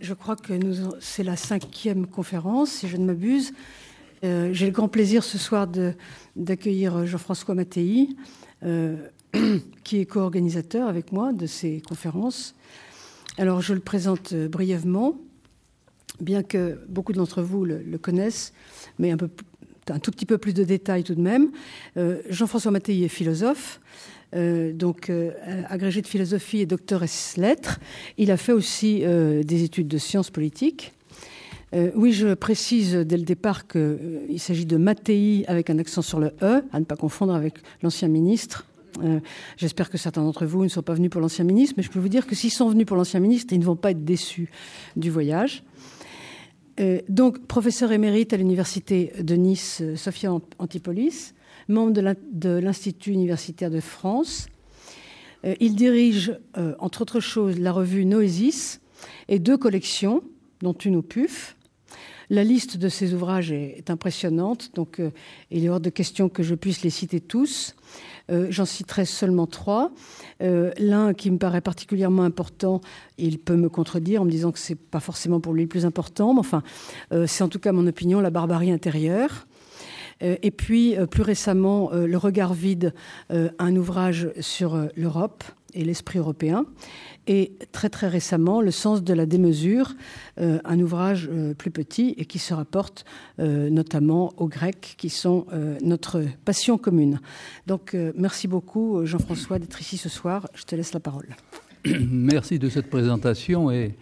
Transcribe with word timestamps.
Je 0.00 0.14
crois 0.14 0.36
que 0.36 0.52
c'est 1.00 1.22
la 1.22 1.36
cinquième 1.36 2.06
conférence, 2.06 2.70
si 2.70 2.88
je 2.88 2.96
ne 2.96 3.04
m'abuse. 3.04 3.52
Euh, 4.24 4.50
j'ai 4.52 4.66
le 4.66 4.72
grand 4.72 4.88
plaisir 4.88 5.22
ce 5.22 5.36
soir 5.36 5.68
d'accueillir 6.36 7.06
Jean-François 7.06 7.54
Mattei, 7.54 8.08
euh, 8.64 8.96
qui 9.84 10.00
est 10.00 10.06
co-organisateur 10.06 10.88
avec 10.88 11.12
moi 11.12 11.32
de 11.32 11.46
ces 11.46 11.82
conférences. 11.86 12.54
Alors, 13.36 13.60
je 13.60 13.74
le 13.74 13.80
présente 13.80 14.32
euh, 14.32 14.48
brièvement, 14.48 15.18
bien 16.20 16.42
que 16.42 16.80
beaucoup 16.88 17.12
d'entre 17.12 17.42
vous 17.42 17.64
le, 17.64 17.98
connaissent, 17.98 18.54
mais 18.98 19.10
un, 19.10 19.18
peu, 19.18 19.28
un 19.90 19.98
tout 19.98 20.10
petit 20.10 20.26
peu 20.26 20.38
plus 20.38 20.54
de 20.54 20.64
détails 20.64 21.04
tout 21.04 21.14
de 21.14 21.20
même. 21.20 21.50
Jean-François 22.28 22.72
Mattei 22.72 23.02
est 23.02 23.08
philosophe. 23.08 23.80
Donc 24.32 25.10
agrégé 25.68 26.02
de 26.02 26.06
philosophie 26.06 26.60
et 26.60 26.66
docteur 26.66 27.02
ès 27.02 27.36
lettres. 27.36 27.80
Il 28.18 28.30
a 28.30 28.36
fait 28.36 28.52
aussi 28.52 29.00
des 29.00 29.64
études 29.64 29.88
de 29.88 29.98
sciences 29.98 30.30
politiques. 30.30 30.92
Euh, 31.74 31.90
oui, 31.94 32.12
je 32.12 32.34
précise 32.34 32.94
dès 32.94 33.16
le 33.16 33.24
départ 33.24 33.66
qu'il 33.66 33.80
euh, 33.80 34.38
s'agit 34.38 34.64
de 34.64 34.76
Mattei 34.76 35.44
avec 35.48 35.68
un 35.68 35.78
accent 35.78 36.02
sur 36.02 36.18
le 36.18 36.32
E, 36.42 36.62
à 36.72 36.80
ne 36.80 36.84
pas 36.84 36.96
confondre 36.96 37.34
avec 37.34 37.54
l'ancien 37.82 38.08
ministre. 38.08 38.66
Euh, 39.02 39.20
j'espère 39.56 39.90
que 39.90 39.98
certains 39.98 40.22
d'entre 40.22 40.46
vous 40.46 40.64
ne 40.64 40.68
sont 40.68 40.82
pas 40.82 40.94
venus 40.94 41.10
pour 41.10 41.20
l'ancien 41.20 41.44
ministre, 41.44 41.74
mais 41.76 41.82
je 41.82 41.90
peux 41.90 41.98
vous 41.98 42.08
dire 42.08 42.26
que 42.26 42.34
s'ils 42.34 42.50
sont 42.50 42.68
venus 42.68 42.86
pour 42.86 42.96
l'ancien 42.96 43.20
ministre, 43.20 43.52
ils 43.52 43.60
ne 43.60 43.64
vont 43.64 43.76
pas 43.76 43.90
être 43.90 44.04
déçus 44.04 44.50
du 44.96 45.10
voyage. 45.10 45.62
donc, 47.08 47.46
professeur 47.46 47.92
émérite 47.92 48.32
à 48.32 48.36
l'université 48.36 49.12
de 49.20 49.34
Nice, 49.34 49.82
Sophia 49.96 50.32
Antipolis, 50.58 51.34
membre 51.68 51.92
de 51.92 52.48
l'Institut 52.50 53.12
universitaire 53.12 53.70
de 53.70 53.80
France. 53.80 54.48
il 55.60 55.76
dirige, 55.76 56.38
entre 56.78 57.02
autres 57.02 57.20
choses, 57.20 57.58
la 57.58 57.72
revue 57.72 58.04
Noesis 58.04 58.80
et 59.28 59.38
deux 59.38 59.56
collections, 59.56 60.22
dont 60.60 60.72
une 60.72 60.96
au 60.96 61.02
PUF, 61.02 61.56
la 62.30 62.44
liste 62.44 62.76
de 62.76 62.90
ces 62.90 63.14
ouvrages 63.14 63.52
est, 63.52 63.88
impressionnante, 63.88 64.72
donc 64.74 65.00
euh, 65.00 65.10
il 65.50 65.64
est 65.64 65.68
hors 65.70 65.80
de 65.80 65.88
question 65.88 66.28
que 66.28 66.42
je 66.42 66.54
puisse 66.54 66.82
les 66.82 66.90
citer 66.90 67.20
tous. 67.20 67.74
Euh, 68.30 68.48
j'en 68.50 68.66
citerai 68.66 69.06
seulement 69.06 69.46
trois. 69.46 69.92
Euh, 70.42 70.70
l'un 70.78 71.14
qui 71.14 71.30
me 71.30 71.38
paraît 71.38 71.62
particulièrement 71.62 72.24
important, 72.24 72.82
il 73.16 73.38
peut 73.38 73.56
me 73.56 73.70
contredire 73.70 74.20
en 74.20 74.24
me 74.26 74.30
disant 74.30 74.52
que 74.52 74.58
c'est 74.58 74.74
pas 74.74 75.00
forcément 75.00 75.40
pour 75.40 75.54
lui 75.54 75.62
le 75.62 75.68
plus 75.68 75.86
important, 75.86 76.34
mais 76.34 76.40
enfin, 76.40 76.62
c'est 77.26 77.42
en 77.42 77.48
tout 77.48 77.58
cas 77.58 77.72
mon 77.72 77.86
opinion, 77.86 78.20
la 78.20 78.30
barbarie 78.30 78.70
intérieure. 78.70 79.47
Et 80.20 80.50
puis, 80.50 80.96
plus 81.10 81.22
récemment, 81.22 81.90
Le 81.92 82.16
regard 82.16 82.54
vide, 82.54 82.92
un 83.30 83.76
ouvrage 83.76 84.30
sur 84.40 84.88
l'Europe 84.96 85.44
et 85.74 85.84
l'esprit 85.84 86.18
européen 86.18 86.66
et 87.28 87.52
très 87.72 87.90
très 87.90 88.08
récemment 88.08 88.60
Le 88.60 88.70
sens 88.70 89.04
de 89.04 89.12
la 89.12 89.26
démesure, 89.26 89.94
euh, 90.40 90.58
un 90.64 90.80
ouvrage 90.80 91.28
euh, 91.30 91.54
plus 91.54 91.70
petit 91.70 92.14
et 92.16 92.24
qui 92.24 92.38
se 92.38 92.54
rapporte 92.54 93.04
euh, 93.38 93.70
notamment 93.70 94.32
aux 94.38 94.48
Grecs 94.48 94.94
qui 94.96 95.10
sont 95.10 95.46
notre 95.82 96.24
passion 96.44 96.78
commune. 96.78 97.20
Donc 97.66 97.96
merci 98.16 98.48
beaucoup 98.48 99.04
Jean-François 99.04 99.58
d'être 99.58 99.80
ici 99.80 99.96
ce 99.96 100.08
soir. 100.08 100.48
Je 100.54 100.64
te 100.64 100.74
laisse 100.74 100.94
la 100.94 101.00
parole. 101.00 101.28
Merci 102.10 102.58
de 102.58 102.68
cette 102.68 102.88
présentation 102.88 103.70
et 103.70 103.94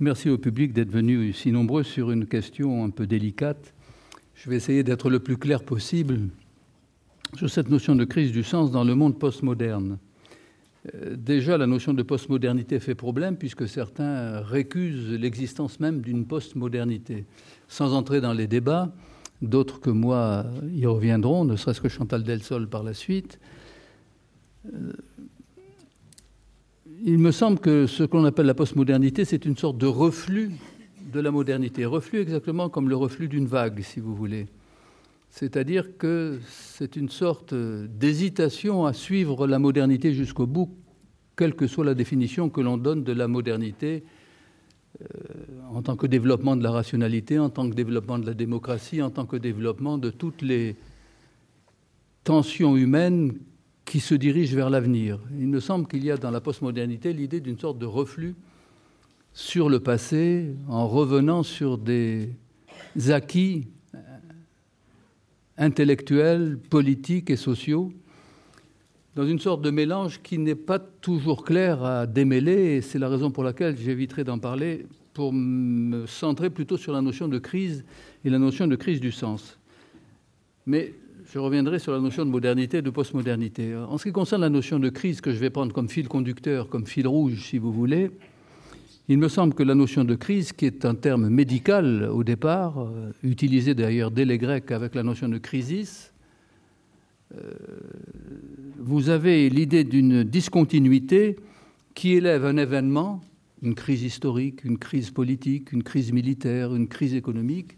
merci 0.00 0.28
au 0.28 0.38
public 0.38 0.72
d'être 0.72 0.90
venu 0.90 1.32
si 1.32 1.52
nombreux 1.52 1.82
sur 1.82 2.10
une 2.10 2.26
question 2.26 2.84
un 2.84 2.90
peu 2.90 3.06
délicate. 3.06 3.72
Je 4.36 4.50
vais 4.50 4.56
essayer 4.56 4.82
d'être 4.82 5.08
le 5.08 5.18
plus 5.18 5.38
clair 5.38 5.62
possible 5.64 6.20
sur 7.36 7.48
cette 7.48 7.70
notion 7.70 7.96
de 7.96 8.04
crise 8.04 8.32
du 8.32 8.44
sens 8.44 8.70
dans 8.70 8.84
le 8.84 8.94
monde 8.94 9.18
postmoderne. 9.18 9.98
Euh, 10.94 11.16
déjà, 11.16 11.56
la 11.56 11.66
notion 11.66 11.94
de 11.94 12.02
postmodernité 12.02 12.78
fait 12.78 12.94
problème 12.94 13.36
puisque 13.36 13.66
certains 13.66 14.40
récusent 14.40 15.10
l'existence 15.18 15.80
même 15.80 16.02
d'une 16.02 16.26
postmodernité. 16.26 17.24
Sans 17.66 17.94
entrer 17.94 18.20
dans 18.20 18.34
les 18.34 18.46
débats, 18.46 18.92
d'autres 19.40 19.80
que 19.80 19.90
moi 19.90 20.44
y 20.70 20.84
reviendront, 20.84 21.46
ne 21.46 21.56
serait-ce 21.56 21.80
que 21.80 21.88
Chantal 21.88 22.22
Delsol 22.22 22.68
par 22.68 22.82
la 22.82 22.92
suite. 22.92 23.40
Euh, 24.66 24.92
il 27.04 27.18
me 27.18 27.32
semble 27.32 27.58
que 27.58 27.86
ce 27.86 28.04
qu'on 28.04 28.24
appelle 28.24 28.46
la 28.46 28.54
postmodernité, 28.54 29.24
c'est 29.24 29.46
une 29.46 29.56
sorte 29.56 29.78
de 29.78 29.86
reflux 29.86 30.50
de 31.10 31.20
la 31.20 31.30
modernité. 31.30 31.84
Reflux 31.84 32.20
exactement 32.20 32.68
comme 32.68 32.88
le 32.88 32.96
reflux 32.96 33.28
d'une 33.28 33.46
vague, 33.46 33.80
si 33.82 34.00
vous 34.00 34.14
voulez. 34.14 34.46
C'est-à-dire 35.30 35.98
que 35.98 36.38
c'est 36.48 36.96
une 36.96 37.08
sorte 37.08 37.54
d'hésitation 37.54 38.86
à 38.86 38.92
suivre 38.92 39.46
la 39.46 39.58
modernité 39.58 40.14
jusqu'au 40.14 40.46
bout, 40.46 40.70
quelle 41.36 41.54
que 41.54 41.66
soit 41.66 41.84
la 41.84 41.94
définition 41.94 42.48
que 42.48 42.60
l'on 42.60 42.78
donne 42.78 43.04
de 43.04 43.12
la 43.12 43.28
modernité 43.28 44.04
euh, 45.02 45.04
en 45.72 45.82
tant 45.82 45.96
que 45.96 46.06
développement 46.06 46.56
de 46.56 46.62
la 46.62 46.70
rationalité, 46.70 47.38
en 47.38 47.50
tant 47.50 47.68
que 47.68 47.74
développement 47.74 48.18
de 48.18 48.26
la 48.26 48.34
démocratie, 48.34 49.02
en 49.02 49.10
tant 49.10 49.26
que 49.26 49.36
développement 49.36 49.98
de 49.98 50.10
toutes 50.10 50.40
les 50.40 50.76
tensions 52.24 52.76
humaines 52.76 53.34
qui 53.84 54.00
se 54.00 54.14
dirigent 54.14 54.56
vers 54.56 54.70
l'avenir. 54.70 55.20
Il 55.38 55.48
me 55.48 55.60
semble 55.60 55.86
qu'il 55.86 56.04
y 56.04 56.10
a 56.10 56.16
dans 56.16 56.30
la 56.30 56.40
postmodernité 56.40 57.12
l'idée 57.12 57.40
d'une 57.40 57.58
sorte 57.58 57.78
de 57.78 57.86
reflux 57.86 58.34
sur 59.36 59.68
le 59.68 59.80
passé 59.80 60.54
en 60.66 60.88
revenant 60.88 61.42
sur 61.42 61.76
des 61.76 62.30
acquis 63.10 63.66
intellectuels, 65.58 66.58
politiques 66.70 67.28
et 67.28 67.36
sociaux, 67.36 67.92
dans 69.14 69.26
une 69.26 69.38
sorte 69.38 69.60
de 69.60 69.70
mélange 69.70 70.22
qui 70.22 70.38
n'est 70.38 70.54
pas 70.54 70.78
toujours 70.78 71.44
clair 71.44 71.84
à 71.84 72.06
démêler, 72.06 72.76
et 72.76 72.80
c'est 72.80 72.98
la 72.98 73.10
raison 73.10 73.30
pour 73.30 73.44
laquelle 73.44 73.76
j'éviterai 73.76 74.24
d'en 74.24 74.38
parler, 74.38 74.86
pour 75.12 75.34
me 75.34 76.06
centrer 76.06 76.48
plutôt 76.48 76.78
sur 76.78 76.94
la 76.94 77.02
notion 77.02 77.28
de 77.28 77.38
crise 77.38 77.84
et 78.24 78.30
la 78.30 78.38
notion 78.38 78.66
de 78.66 78.74
crise 78.74 79.00
du 79.00 79.12
sens. 79.12 79.58
Mais 80.64 80.94
je 81.30 81.38
reviendrai 81.38 81.78
sur 81.78 81.92
la 81.92 82.00
notion 82.00 82.24
de 82.24 82.30
modernité 82.30 82.78
et 82.78 82.82
de 82.82 82.88
postmodernité. 82.90 83.76
En 83.76 83.98
ce 83.98 84.04
qui 84.04 84.12
concerne 84.12 84.40
la 84.40 84.48
notion 84.48 84.78
de 84.78 84.88
crise 84.88 85.20
que 85.20 85.30
je 85.30 85.38
vais 85.38 85.50
prendre 85.50 85.74
comme 85.74 85.90
fil 85.90 86.08
conducteur, 86.08 86.70
comme 86.70 86.86
fil 86.86 87.06
rouge, 87.06 87.50
si 87.50 87.58
vous 87.58 87.72
voulez, 87.72 88.10
il 89.08 89.18
me 89.18 89.28
semble 89.28 89.54
que 89.54 89.62
la 89.62 89.74
notion 89.74 90.04
de 90.04 90.14
crise, 90.16 90.52
qui 90.52 90.66
est 90.66 90.84
un 90.84 90.94
terme 90.94 91.28
médical 91.28 92.08
au 92.10 92.24
départ, 92.24 92.80
euh, 92.80 93.12
utilisé 93.22 93.74
d'ailleurs 93.74 94.10
dès 94.10 94.24
les 94.24 94.38
Grecs 94.38 94.70
avec 94.72 94.94
la 94.94 95.04
notion 95.04 95.28
de 95.28 95.38
crisis, 95.38 96.12
euh, 97.34 97.52
vous 98.78 99.08
avez 99.08 99.48
l'idée 99.48 99.84
d'une 99.84 100.24
discontinuité 100.24 101.36
qui 101.94 102.14
élève 102.14 102.44
un 102.44 102.56
événement, 102.56 103.20
une 103.62 103.74
crise 103.74 104.02
historique, 104.02 104.64
une 104.64 104.78
crise 104.78 105.10
politique, 105.10 105.72
une 105.72 105.82
crise 105.82 106.12
militaire, 106.12 106.74
une 106.74 106.88
crise 106.88 107.14
économique, 107.14 107.76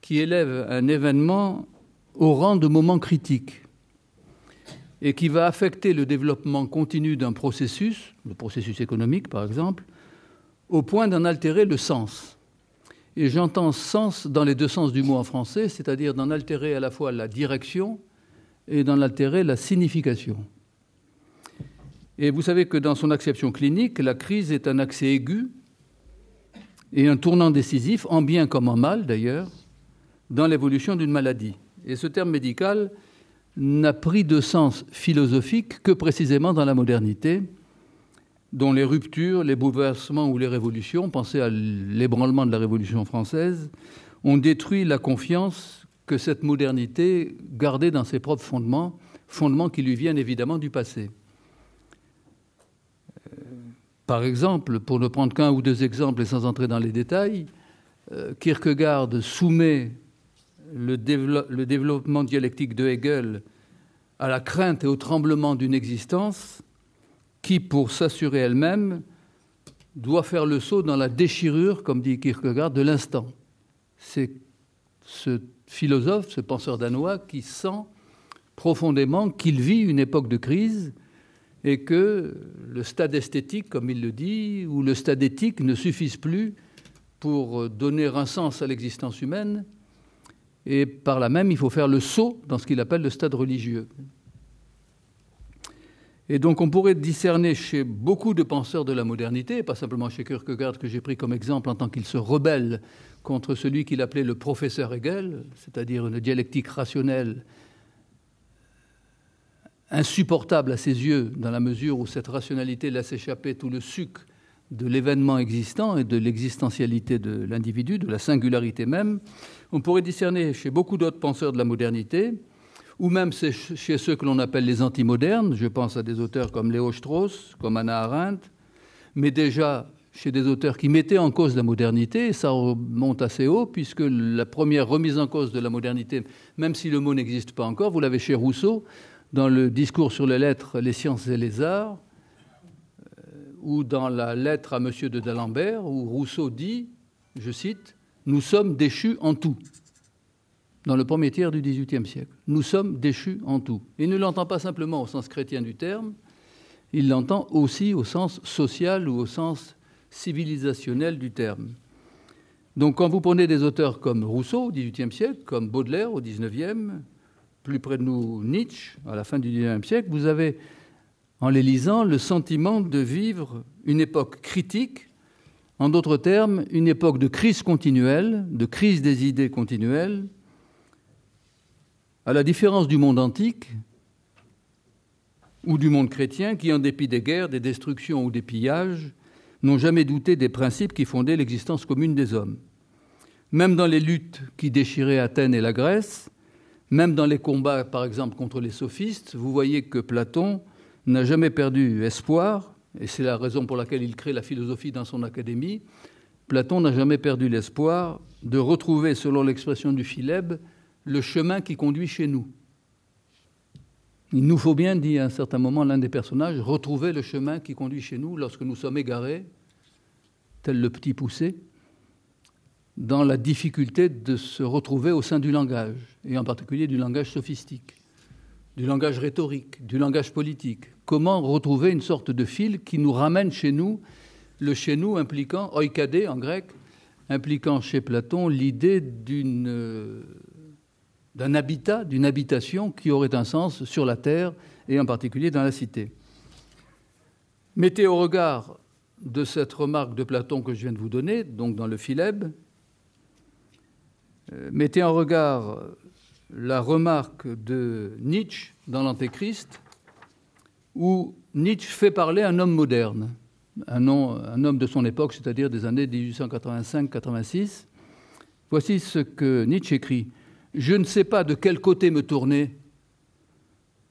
qui 0.00 0.18
élève 0.18 0.66
un 0.68 0.88
événement 0.88 1.66
au 2.14 2.34
rang 2.34 2.56
de 2.56 2.66
moment 2.66 2.98
critique 2.98 3.62
et 5.02 5.12
qui 5.12 5.28
va 5.28 5.46
affecter 5.46 5.92
le 5.92 6.06
développement 6.06 6.66
continu 6.66 7.16
d'un 7.16 7.32
processus, 7.32 8.14
le 8.26 8.34
processus 8.34 8.80
économique 8.80 9.28
par 9.28 9.44
exemple, 9.44 9.84
au 10.68 10.82
point 10.82 11.08
d'en 11.08 11.24
altérer 11.24 11.64
le 11.64 11.76
sens. 11.76 12.38
Et 13.16 13.30
j'entends 13.30 13.72
sens 13.72 14.26
dans 14.26 14.44
les 14.44 14.54
deux 14.54 14.68
sens 14.68 14.92
du 14.92 15.02
mot 15.02 15.16
en 15.16 15.24
français, 15.24 15.68
c'est-à-dire 15.68 16.12
d'en 16.12 16.30
altérer 16.30 16.74
à 16.74 16.80
la 16.80 16.90
fois 16.90 17.12
la 17.12 17.28
direction 17.28 17.98
et 18.68 18.84
d'en 18.84 19.00
altérer 19.00 19.42
la 19.42 19.56
signification. 19.56 20.36
Et 22.18 22.30
vous 22.30 22.42
savez 22.42 22.66
que 22.66 22.76
dans 22.76 22.94
son 22.94 23.10
acception 23.10 23.52
clinique, 23.52 23.98
la 23.98 24.14
crise 24.14 24.52
est 24.52 24.66
un 24.66 24.78
accès 24.78 25.06
aigu 25.06 25.48
et 26.92 27.08
un 27.08 27.16
tournant 27.16 27.50
décisif, 27.50 28.06
en 28.08 28.22
bien 28.22 28.46
comme 28.46 28.68
en 28.68 28.76
mal 28.76 29.06
d'ailleurs, 29.06 29.50
dans 30.30 30.46
l'évolution 30.46 30.96
d'une 30.96 31.10
maladie. 31.10 31.54
Et 31.84 31.96
ce 31.96 32.06
terme 32.06 32.30
médical 32.30 32.90
n'a 33.56 33.92
pris 33.92 34.24
de 34.24 34.40
sens 34.40 34.84
philosophique 34.90 35.82
que 35.82 35.92
précisément 35.92 36.52
dans 36.52 36.64
la 36.64 36.74
modernité, 36.74 37.42
dont 38.56 38.72
les 38.72 38.84
ruptures, 38.84 39.44
les 39.44 39.54
bouleversements 39.54 40.30
ou 40.30 40.38
les 40.38 40.46
révolutions, 40.46 41.10
pensez 41.10 41.42
à 41.42 41.50
l'ébranlement 41.50 42.46
de 42.46 42.50
la 42.50 42.56
Révolution 42.56 43.04
française, 43.04 43.70
ont 44.24 44.38
détruit 44.38 44.84
la 44.84 44.96
confiance 44.96 45.86
que 46.06 46.16
cette 46.16 46.42
modernité 46.42 47.36
gardait 47.52 47.90
dans 47.90 48.04
ses 48.04 48.18
propres 48.18 48.42
fondements, 48.42 48.98
fondements 49.28 49.68
qui 49.68 49.82
lui 49.82 49.94
viennent 49.94 50.16
évidemment 50.16 50.56
du 50.56 50.70
passé. 50.70 51.10
Euh, 53.26 53.42
par 54.06 54.24
exemple, 54.24 54.80
pour 54.80 55.00
ne 55.00 55.08
prendre 55.08 55.34
qu'un 55.34 55.50
ou 55.50 55.60
deux 55.60 55.84
exemples 55.84 56.22
et 56.22 56.26
sans 56.26 56.46
entrer 56.46 56.66
dans 56.66 56.78
les 56.78 56.92
détails, 56.92 57.44
euh, 58.12 58.32
Kierkegaard 58.40 59.10
soumet 59.20 59.92
le, 60.74 60.96
le 61.50 61.66
développement 61.66 62.24
dialectique 62.24 62.74
de 62.74 62.86
Hegel 62.86 63.42
à 64.18 64.28
la 64.28 64.40
crainte 64.40 64.82
et 64.82 64.86
au 64.86 64.96
tremblement 64.96 65.56
d'une 65.56 65.74
existence 65.74 66.62
qui, 67.46 67.60
pour 67.60 67.92
s'assurer 67.92 68.38
elle-même, 68.38 69.02
doit 69.94 70.24
faire 70.24 70.46
le 70.46 70.58
saut 70.58 70.82
dans 70.82 70.96
la 70.96 71.08
déchirure, 71.08 71.84
comme 71.84 72.02
dit 72.02 72.18
Kierkegaard, 72.18 72.72
de 72.72 72.82
l'instant. 72.82 73.28
C'est 73.96 74.32
ce 75.04 75.40
philosophe, 75.68 76.28
ce 76.28 76.40
penseur 76.40 76.76
danois, 76.76 77.20
qui 77.20 77.42
sent 77.42 77.84
profondément 78.56 79.30
qu'il 79.30 79.60
vit 79.60 79.82
une 79.82 80.00
époque 80.00 80.26
de 80.26 80.38
crise 80.38 80.92
et 81.62 81.84
que 81.84 82.34
le 82.66 82.82
stade 82.82 83.14
esthétique, 83.14 83.68
comme 83.68 83.90
il 83.90 84.00
le 84.00 84.10
dit, 84.10 84.66
ou 84.68 84.82
le 84.82 84.96
stade 84.96 85.22
éthique 85.22 85.60
ne 85.60 85.76
suffisent 85.76 86.16
plus 86.16 86.52
pour 87.20 87.70
donner 87.70 88.06
un 88.06 88.26
sens 88.26 88.60
à 88.60 88.66
l'existence 88.66 89.22
humaine, 89.22 89.64
et 90.66 90.84
par 90.84 91.20
là 91.20 91.28
même, 91.28 91.52
il 91.52 91.56
faut 91.56 91.70
faire 91.70 91.86
le 91.86 92.00
saut 92.00 92.42
dans 92.48 92.58
ce 92.58 92.66
qu'il 92.66 92.80
appelle 92.80 93.02
le 93.02 93.10
stade 93.10 93.34
religieux. 93.34 93.86
Et 96.28 96.38
donc 96.40 96.60
on 96.60 96.70
pourrait 96.70 96.96
discerner 96.96 97.54
chez 97.54 97.84
beaucoup 97.84 98.34
de 98.34 98.42
penseurs 98.42 98.84
de 98.84 98.92
la 98.92 99.04
modernité, 99.04 99.62
pas 99.62 99.76
simplement 99.76 100.08
chez 100.08 100.24
Kierkegaard 100.24 100.78
que 100.78 100.88
j'ai 100.88 101.00
pris 101.00 101.16
comme 101.16 101.32
exemple 101.32 101.68
en 101.68 101.76
tant 101.76 101.88
qu'il 101.88 102.04
se 102.04 102.16
rebelle 102.16 102.82
contre 103.22 103.54
celui 103.54 103.84
qu'il 103.84 104.02
appelait 104.02 104.24
le 104.24 104.34
professeur 104.34 104.92
Hegel, 104.92 105.44
c'est-à-dire 105.54 106.06
une 106.06 106.18
dialectique 106.18 106.68
rationnelle 106.68 107.44
insupportable 109.90 110.72
à 110.72 110.76
ses 110.76 111.06
yeux, 111.06 111.32
dans 111.36 111.52
la 111.52 111.60
mesure 111.60 111.98
où 111.98 112.06
cette 112.06 112.26
rationalité 112.26 112.90
laisse 112.90 113.12
échapper 113.12 113.54
tout 113.54 113.70
le 113.70 113.80
suc 113.80 114.18
de 114.72 114.86
l'événement 114.86 115.38
existant 115.38 115.96
et 115.96 116.02
de 116.02 116.16
l'existentialité 116.16 117.20
de 117.20 117.44
l'individu, 117.44 118.00
de 118.00 118.08
la 118.08 118.18
singularité 118.18 118.84
même. 118.84 119.20
On 119.70 119.80
pourrait 119.80 120.02
discerner 120.02 120.52
chez 120.54 120.70
beaucoup 120.70 120.96
d'autres 120.96 121.20
penseurs 121.20 121.52
de 121.52 121.58
la 121.58 121.64
modernité 121.64 122.32
ou 122.98 123.10
même 123.10 123.32
chez 123.32 123.98
ceux 123.98 124.16
que 124.16 124.24
l'on 124.24 124.38
appelle 124.38 124.64
les 124.64 124.80
antimodernes, 124.80 125.54
je 125.54 125.66
pense 125.66 125.96
à 125.96 126.02
des 126.02 126.20
auteurs 126.20 126.50
comme 126.50 126.72
Léo 126.72 126.92
Strauss, 126.92 127.54
comme 127.60 127.76
Anna 127.76 128.00
Arendt, 128.00 128.48
mais 129.14 129.30
déjà 129.30 129.90
chez 130.12 130.32
des 130.32 130.46
auteurs 130.46 130.78
qui 130.78 130.88
mettaient 130.88 131.18
en 131.18 131.30
cause 131.30 131.54
la 131.56 131.62
modernité, 131.62 132.32
ça 132.32 132.48
remonte 132.48 133.20
assez 133.20 133.46
haut, 133.46 133.66
puisque 133.66 134.00
la 134.00 134.46
première 134.46 134.88
remise 134.88 135.18
en 135.18 135.26
cause 135.26 135.52
de 135.52 135.60
la 135.60 135.68
modernité, 135.68 136.24
même 136.56 136.74
si 136.74 136.88
le 136.88 137.00
mot 137.00 137.12
n'existe 137.12 137.52
pas 137.52 137.66
encore, 137.66 137.90
vous 137.90 138.00
l'avez 138.00 138.18
chez 138.18 138.34
Rousseau, 138.34 138.84
dans 139.34 139.48
le 139.48 139.70
discours 139.70 140.12
sur 140.12 140.26
les 140.26 140.38
lettres, 140.38 140.80
les 140.80 140.94
sciences 140.94 141.28
et 141.28 141.36
les 141.36 141.60
arts, 141.60 141.98
euh, 143.28 143.52
ou 143.60 143.84
dans 143.84 144.08
la 144.08 144.34
lettre 144.34 144.72
à 144.72 144.78
M. 144.78 144.90
de 144.90 145.20
D'Alembert, 145.20 145.84
où 145.84 146.08
Rousseau 146.08 146.48
dit, 146.48 146.88
je 147.38 147.50
cite, 147.50 147.96
Nous 148.24 148.40
sommes 148.40 148.76
déchus 148.76 149.18
en 149.20 149.34
tout 149.34 149.56
dans 150.86 150.96
le 150.96 151.04
premier 151.04 151.32
tiers 151.32 151.50
du 151.50 151.60
XVIIIe 151.60 152.06
siècle. 152.06 152.32
Nous 152.46 152.62
sommes 152.62 152.98
déchus 152.98 153.40
en 153.44 153.58
tout. 153.60 153.82
Il 153.98 154.08
ne 154.08 154.16
l'entend 154.16 154.46
pas 154.46 154.60
simplement 154.60 155.02
au 155.02 155.06
sens 155.06 155.28
chrétien 155.28 155.60
du 155.60 155.74
terme, 155.74 156.14
il 156.92 157.08
l'entend 157.08 157.48
aussi 157.50 157.92
au 157.92 158.04
sens 158.04 158.40
social 158.44 159.08
ou 159.08 159.18
au 159.18 159.26
sens 159.26 159.76
civilisationnel 160.10 161.18
du 161.18 161.32
terme. 161.32 161.70
Donc 162.76 162.96
quand 162.96 163.08
vous 163.08 163.20
prenez 163.20 163.46
des 163.46 163.64
auteurs 163.64 164.00
comme 164.00 164.22
Rousseau 164.22 164.66
au 164.66 164.70
XVIIIe 164.70 165.12
siècle, 165.12 165.40
comme 165.44 165.68
Baudelaire 165.68 166.12
au 166.12 166.20
XIXe, 166.20 166.92
plus 167.64 167.80
près 167.80 167.98
de 167.98 168.04
nous 168.04 168.44
Nietzsche 168.44 168.98
à 169.06 169.16
la 169.16 169.24
fin 169.24 169.40
du 169.40 169.50
XIXe 169.50 169.86
siècle, 169.86 170.08
vous 170.10 170.26
avez 170.26 170.56
en 171.40 171.48
les 171.48 171.62
lisant 171.62 172.04
le 172.04 172.16
sentiment 172.16 172.80
de 172.80 172.98
vivre 172.98 173.64
une 173.84 174.00
époque 174.00 174.40
critique, 174.40 175.08
en 175.78 175.88
d'autres 175.88 176.16
termes, 176.16 176.64
une 176.70 176.88
époque 176.88 177.18
de 177.18 177.28
crise 177.28 177.62
continuelle, 177.62 178.46
de 178.50 178.64
crise 178.64 179.02
des 179.02 179.26
idées 179.26 179.50
continuelles, 179.50 180.26
à 182.26 182.32
la 182.32 182.42
différence 182.42 182.88
du 182.88 182.98
monde 182.98 183.20
antique 183.20 183.68
ou 185.64 185.78
du 185.78 185.88
monde 185.88 186.10
chrétien 186.10 186.56
qui, 186.56 186.72
en 186.72 186.80
dépit 186.80 187.06
des 187.06 187.22
guerres, 187.22 187.48
des 187.48 187.60
destructions 187.60 188.24
ou 188.24 188.32
des 188.32 188.42
pillages, 188.42 189.12
n'ont 189.62 189.78
jamais 189.78 190.04
douté 190.04 190.34
des 190.34 190.48
principes 190.48 190.92
qui 190.92 191.04
fondaient 191.04 191.36
l'existence 191.36 191.86
commune 191.86 192.16
des 192.16 192.34
hommes. 192.34 192.58
Même 193.52 193.76
dans 193.76 193.86
les 193.86 194.00
luttes 194.00 194.42
qui 194.56 194.72
déchiraient 194.72 195.20
Athènes 195.20 195.54
et 195.54 195.60
la 195.60 195.72
Grèce, 195.72 196.28
même 196.90 197.14
dans 197.14 197.26
les 197.26 197.38
combats, 197.38 197.84
par 197.84 198.04
exemple, 198.04 198.36
contre 198.36 198.60
les 198.60 198.70
sophistes, 198.70 199.36
vous 199.36 199.52
voyez 199.52 199.82
que 199.82 200.00
Platon 200.00 200.60
n'a 201.06 201.24
jamais 201.24 201.50
perdu 201.50 202.04
espoir, 202.04 202.74
et 203.00 203.06
c'est 203.06 203.22
la 203.22 203.36
raison 203.36 203.66
pour 203.66 203.76
laquelle 203.76 204.02
il 204.02 204.16
crée 204.16 204.32
la 204.32 204.42
philosophie 204.42 204.90
dans 204.90 205.04
son 205.04 205.22
académie. 205.22 205.82
Platon 206.48 206.80
n'a 206.80 206.92
jamais 206.92 207.18
perdu 207.18 207.48
l'espoir 207.48 208.20
de 208.42 208.58
retrouver, 208.58 209.14
selon 209.14 209.44
l'expression 209.44 209.92
du 209.92 210.02
Philèbe, 210.02 210.58
le 211.06 211.20
chemin 211.20 211.60
qui 211.60 211.76
conduit 211.76 212.08
chez 212.08 212.26
nous. 212.26 212.48
Il 214.32 214.44
nous 214.44 214.58
faut 214.58 214.74
bien, 214.74 214.96
dit 214.96 215.18
à 215.18 215.24
un 215.24 215.30
certain 215.30 215.58
moment 215.58 215.84
l'un 215.84 215.98
des 215.98 216.08
personnages, 216.08 216.58
retrouver 216.58 217.12
le 217.12 217.22
chemin 217.22 217.60
qui 217.60 217.74
conduit 217.74 218.02
chez 218.02 218.18
nous 218.18 218.36
lorsque 218.36 218.62
nous 218.62 218.74
sommes 218.74 218.98
égarés, 218.98 219.46
tel 220.62 220.80
le 220.80 220.90
petit 220.90 221.14
poussé, 221.14 221.56
dans 222.96 223.22
la 223.22 223.36
difficulté 223.36 224.08
de 224.08 224.36
se 224.36 224.64
retrouver 224.64 225.12
au 225.12 225.22
sein 225.22 225.38
du 225.38 225.52
langage, 225.52 226.18
et 226.24 226.36
en 226.36 226.44
particulier 226.44 226.88
du 226.88 226.96
langage 226.96 227.30
sophistique, 227.30 227.94
du 228.76 228.84
langage 228.84 229.20
rhétorique, 229.20 229.86
du 229.86 229.98
langage 229.98 230.32
politique. 230.32 230.86
Comment 231.04 231.40
retrouver 231.40 231.92
une 231.92 232.00
sorte 232.00 232.32
de 232.32 232.44
fil 232.44 232.82
qui 232.82 232.98
nous 232.98 233.12
ramène 233.12 233.52
chez 233.52 233.70
nous, 233.70 234.00
le 234.58 234.74
chez 234.74 234.96
nous 234.96 235.18
impliquant, 235.18 235.70
oikade 235.72 236.26
en 236.28 236.36
grec, 236.36 236.64
impliquant 237.28 237.80
chez 237.80 238.00
Platon 238.00 238.48
l'idée 238.48 239.00
d'une 239.00 240.24
d'un 241.36 241.54
habitat, 241.54 242.04
d'une 242.04 242.24
habitation 242.24 242.90
qui 242.90 243.10
aurait 243.10 243.34
un 243.34 243.44
sens 243.44 243.84
sur 243.84 244.06
la 244.06 244.16
terre 244.16 244.54
et 244.88 244.98
en 244.98 245.04
particulier 245.04 245.50
dans 245.50 245.62
la 245.62 245.70
cité. 245.70 246.10
Mettez 247.76 248.06
au 248.06 248.16
regard 248.16 248.78
de 249.20 249.44
cette 249.44 249.74
remarque 249.74 250.14
de 250.14 250.24
Platon 250.24 250.62
que 250.62 250.72
je 250.72 250.82
viens 250.82 250.92
de 250.92 250.98
vous 250.98 251.10
donner, 251.10 251.44
donc 251.44 251.76
dans 251.76 251.86
le 251.86 251.98
Philèbe, 251.98 252.50
euh, 254.52 254.70
mettez 254.72 255.02
en 255.02 255.12
regard 255.12 255.82
la 256.50 256.80
remarque 256.80 257.46
de 257.46 258.16
Nietzsche 258.20 258.72
dans 258.88 259.02
l'Antéchrist, 259.02 259.80
où 260.94 261.34
Nietzsche 261.54 261.90
fait 261.90 262.10
parler 262.10 262.42
un 262.42 262.58
homme 262.58 262.70
moderne, 262.72 263.34
un 263.88 264.08
homme 264.08 264.78
de 264.78 264.86
son 264.86 265.04
époque, 265.04 265.34
c'est-à-dire 265.34 265.68
des 265.68 265.84
années 265.84 266.06
1885-86. 266.06 267.84
Voici 268.70 269.00
ce 269.00 269.18
que 269.18 269.64
Nietzsche 269.64 269.94
écrit. 269.96 270.28
Je 270.76 270.94
ne 270.94 271.04
sais 271.04 271.24
pas 271.24 271.42
de 271.42 271.54
quel 271.54 271.80
côté 271.80 272.10
me 272.10 272.22
tourner. 272.22 272.76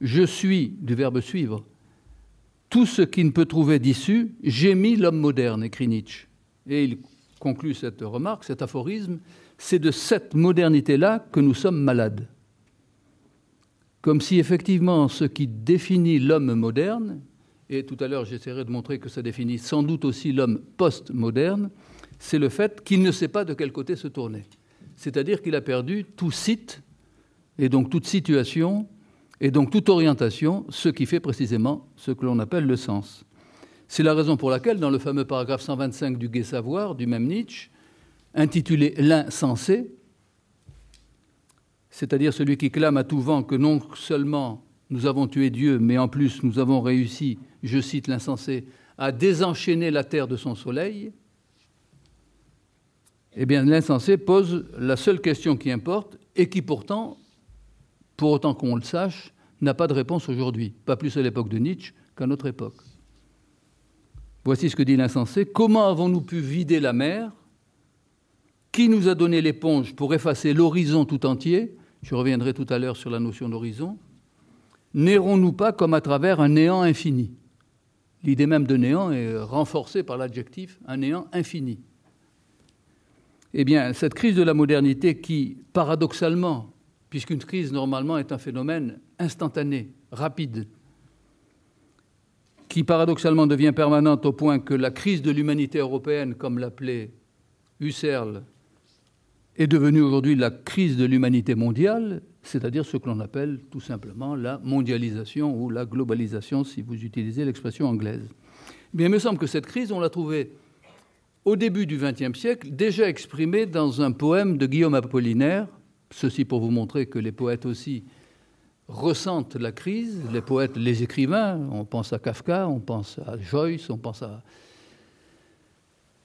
Je 0.01 0.23
suis, 0.23 0.69
du 0.81 0.95
verbe 0.95 1.21
suivre, 1.21 1.63
tout 2.71 2.87
ce 2.87 3.03
qui 3.03 3.23
ne 3.23 3.29
peut 3.29 3.45
trouver 3.45 3.77
d'issue, 3.77 4.33
j'ai 4.43 4.73
mis 4.73 4.95
l'homme 4.95 5.19
moderne, 5.19 5.63
écrit 5.63 5.87
Nietzsche. 5.87 6.27
Et 6.67 6.83
il 6.83 6.97
conclut 7.39 7.75
cette 7.75 8.01
remarque, 8.01 8.43
cet 8.43 8.63
aphorisme, 8.63 9.19
c'est 9.59 9.77
de 9.77 9.91
cette 9.91 10.33
modernité-là 10.33 11.27
que 11.31 11.39
nous 11.39 11.53
sommes 11.53 11.79
malades. 11.79 12.27
Comme 14.01 14.19
si 14.19 14.39
effectivement 14.39 15.07
ce 15.07 15.25
qui 15.25 15.47
définit 15.47 16.17
l'homme 16.17 16.55
moderne, 16.55 17.21
et 17.69 17.85
tout 17.85 17.97
à 17.99 18.07
l'heure 18.07 18.25
j'essaierai 18.25 18.65
de 18.65 18.71
montrer 18.71 18.97
que 18.97 19.09
ça 19.09 19.21
définit 19.21 19.59
sans 19.59 19.83
doute 19.83 20.03
aussi 20.03 20.31
l'homme 20.31 20.61
post-moderne, 20.77 21.69
c'est 22.17 22.39
le 22.39 22.49
fait 22.49 22.83
qu'il 22.83 23.03
ne 23.03 23.11
sait 23.11 23.27
pas 23.27 23.45
de 23.45 23.53
quel 23.53 23.71
côté 23.71 23.95
se 23.95 24.07
tourner 24.07 24.45
c'est-à-dire 24.95 25.41
qu'il 25.41 25.55
a 25.55 25.61
perdu 25.61 26.05
tout 26.05 26.31
site 26.31 26.81
et 27.57 27.69
donc 27.69 27.89
toute 27.89 28.05
situation 28.05 28.87
et 29.41 29.51
donc 29.51 29.71
toute 29.71 29.89
orientation, 29.89 30.65
ce 30.69 30.89
qui 30.89 31.05
fait 31.05 31.19
précisément 31.19 31.87
ce 31.95 32.11
que 32.11 32.25
l'on 32.25 32.39
appelle 32.39 32.65
le 32.65 32.77
sens. 32.77 33.25
C'est 33.87 34.03
la 34.03 34.13
raison 34.13 34.37
pour 34.37 34.49
laquelle, 34.49 34.79
dans 34.79 34.89
le 34.89 34.97
fameux 34.97 35.25
paragraphe 35.25 35.61
125 35.61 36.17
du 36.17 36.29
Gai 36.29 36.43
Savoir, 36.43 36.95
du 36.95 37.05
même 37.05 37.27
Nietzsche, 37.27 37.69
intitulé 38.33 38.93
L'insensé, 38.97 39.91
c'est-à-dire 41.89 42.33
celui 42.33 42.57
qui 42.57 42.71
clame 42.71 42.97
à 42.97 43.03
tout 43.03 43.21
vent 43.21 43.43
que 43.43 43.55
non 43.55 43.79
seulement 43.95 44.65
nous 44.89 45.05
avons 45.05 45.27
tué 45.27 45.49
Dieu, 45.49 45.79
mais 45.79 45.97
en 45.97 46.07
plus 46.07 46.43
nous 46.43 46.59
avons 46.59 46.81
réussi, 46.81 47.39
je 47.63 47.79
cite 47.79 48.07
l'insensé, 48.07 48.65
à 48.97 49.11
désenchaîner 49.11 49.91
la 49.91 50.03
terre 50.03 50.27
de 50.27 50.37
son 50.37 50.55
soleil, 50.55 51.11
eh 53.35 53.45
bien, 53.45 53.63
l'insensé 53.65 54.17
pose 54.17 54.65
la 54.77 54.95
seule 54.95 55.21
question 55.21 55.57
qui 55.57 55.71
importe 55.71 56.17
et 56.35 56.49
qui 56.49 56.61
pourtant, 56.61 57.17
pour 58.17 58.31
autant 58.31 58.53
qu'on 58.53 58.75
le 58.75 58.81
sache, 58.81 59.33
n'a 59.61 59.73
pas 59.73 59.87
de 59.87 59.93
réponse 59.93 60.29
aujourd'hui, 60.29 60.73
pas 60.85 60.95
plus 60.95 61.17
à 61.17 61.21
l'époque 61.21 61.49
de 61.49 61.57
Nietzsche 61.57 61.93
qu'à 62.15 62.27
notre 62.27 62.47
époque. 62.47 62.77
Voici 64.45 64.69
ce 64.69 64.75
que 64.75 64.83
dit 64.83 64.95
l'insensé. 64.95 65.45
Comment 65.45 65.87
avons-nous 65.87 66.21
pu 66.21 66.39
vider 66.39 66.79
la 66.79 66.93
mer? 66.93 67.31
Qui 68.71 68.89
nous 68.89 69.07
a 69.07 69.15
donné 69.15 69.41
l'éponge 69.41 69.95
pour 69.95 70.13
effacer 70.13 70.53
l'horizon 70.53 71.05
tout 71.05 71.25
entier? 71.25 71.77
Je 72.03 72.13
reviendrai 72.13 72.53
tout 72.53 72.67
à 72.69 72.77
l'heure 72.77 72.97
sur 72.97 73.09
la 73.09 73.19
notion 73.19 73.49
d'horizon. 73.49 73.97
N'errons-nous 74.93 75.53
pas 75.53 75.73
comme 75.73 75.93
à 75.93 76.01
travers 76.01 76.39
un 76.39 76.49
néant 76.49 76.81
infini? 76.81 77.31
L'idée 78.23 78.47
même 78.47 78.67
de 78.67 78.77
néant 78.77 79.11
est 79.11 79.37
renforcée 79.37 80.03
par 80.03 80.17
l'adjectif 80.17 80.79
un 80.87 80.97
néant 80.97 81.27
infini. 81.33 81.79
Eh 83.57 83.63
bien, 83.63 83.93
cette 83.93 84.13
crise 84.13 84.35
de 84.35 84.43
la 84.43 84.53
modernité 84.53 85.21
qui, 85.21 85.55
paradoxalement, 85.71 86.73
puisqu'une 87.09 87.39
crise 87.39 87.71
normalement 87.71 88.17
est 88.17 88.33
un 88.33 88.37
phénomène 88.37 88.99
instantané, 89.17 89.91
rapide, 90.11 90.67
qui 92.67 92.83
paradoxalement 92.83 93.47
devient 93.47 93.71
permanente 93.73 94.25
au 94.25 94.33
point 94.33 94.59
que 94.59 94.73
la 94.73 94.91
crise 94.91 95.21
de 95.21 95.31
l'humanité 95.31 95.79
européenne, 95.79 96.35
comme 96.35 96.59
l'appelait 96.59 97.11
Husserl 97.79 98.43
est 99.55 99.67
devenue 99.67 100.01
aujourd'hui 100.01 100.35
la 100.35 100.51
crise 100.51 100.97
de 100.97 101.05
l'humanité 101.05 101.55
mondiale, 101.55 102.23
c'est-à-dire 102.43 102.85
ce 102.85 102.97
que 102.97 103.07
l'on 103.07 103.21
appelle 103.21 103.61
tout 103.71 103.79
simplement 103.79 104.35
la 104.35 104.59
mondialisation 104.65 105.57
ou 105.57 105.69
la 105.69 105.85
globalisation, 105.85 106.65
si 106.65 106.81
vous 106.81 107.05
utilisez 107.05 107.45
l'expression 107.45 107.87
anglaise. 107.87 108.27
Mais 108.93 109.05
il 109.05 109.09
me 109.09 109.19
semble 109.19 109.39
que 109.39 109.47
cette 109.47 109.65
crise, 109.65 109.93
on 109.93 110.01
l'a 110.01 110.09
trouvée 110.09 110.51
au 111.45 111.55
début 111.55 111.85
du 111.85 111.97
XXe 111.97 112.37
siècle, 112.37 112.71
déjà 112.71 113.07
exprimée 113.07 113.67
dans 113.67 114.01
un 114.01 114.11
poème 114.11 114.57
de 114.57 114.65
Guillaume 114.65 114.95
Apollinaire, 114.95 115.67
ceci 116.11 116.43
pour 116.43 116.59
vous 116.59 116.71
montrer 116.71 117.05
que 117.05 117.19
les 117.19 117.31
poètes 117.31 117.67
aussi 117.67 118.03
ressentent 118.87 119.55
la 119.55 119.71
crise, 119.71 120.21
les 120.33 120.41
poètes, 120.41 120.75
les 120.75 121.03
écrivains, 121.03 121.59
on 121.71 121.85
pense 121.85 122.13
à 122.13 122.19
Kafka, 122.19 122.67
on 122.67 122.79
pense 122.79 123.19
à 123.19 123.37
Joyce, 123.37 123.89
on 123.89 123.97
pense 123.97 124.23
à 124.23 124.43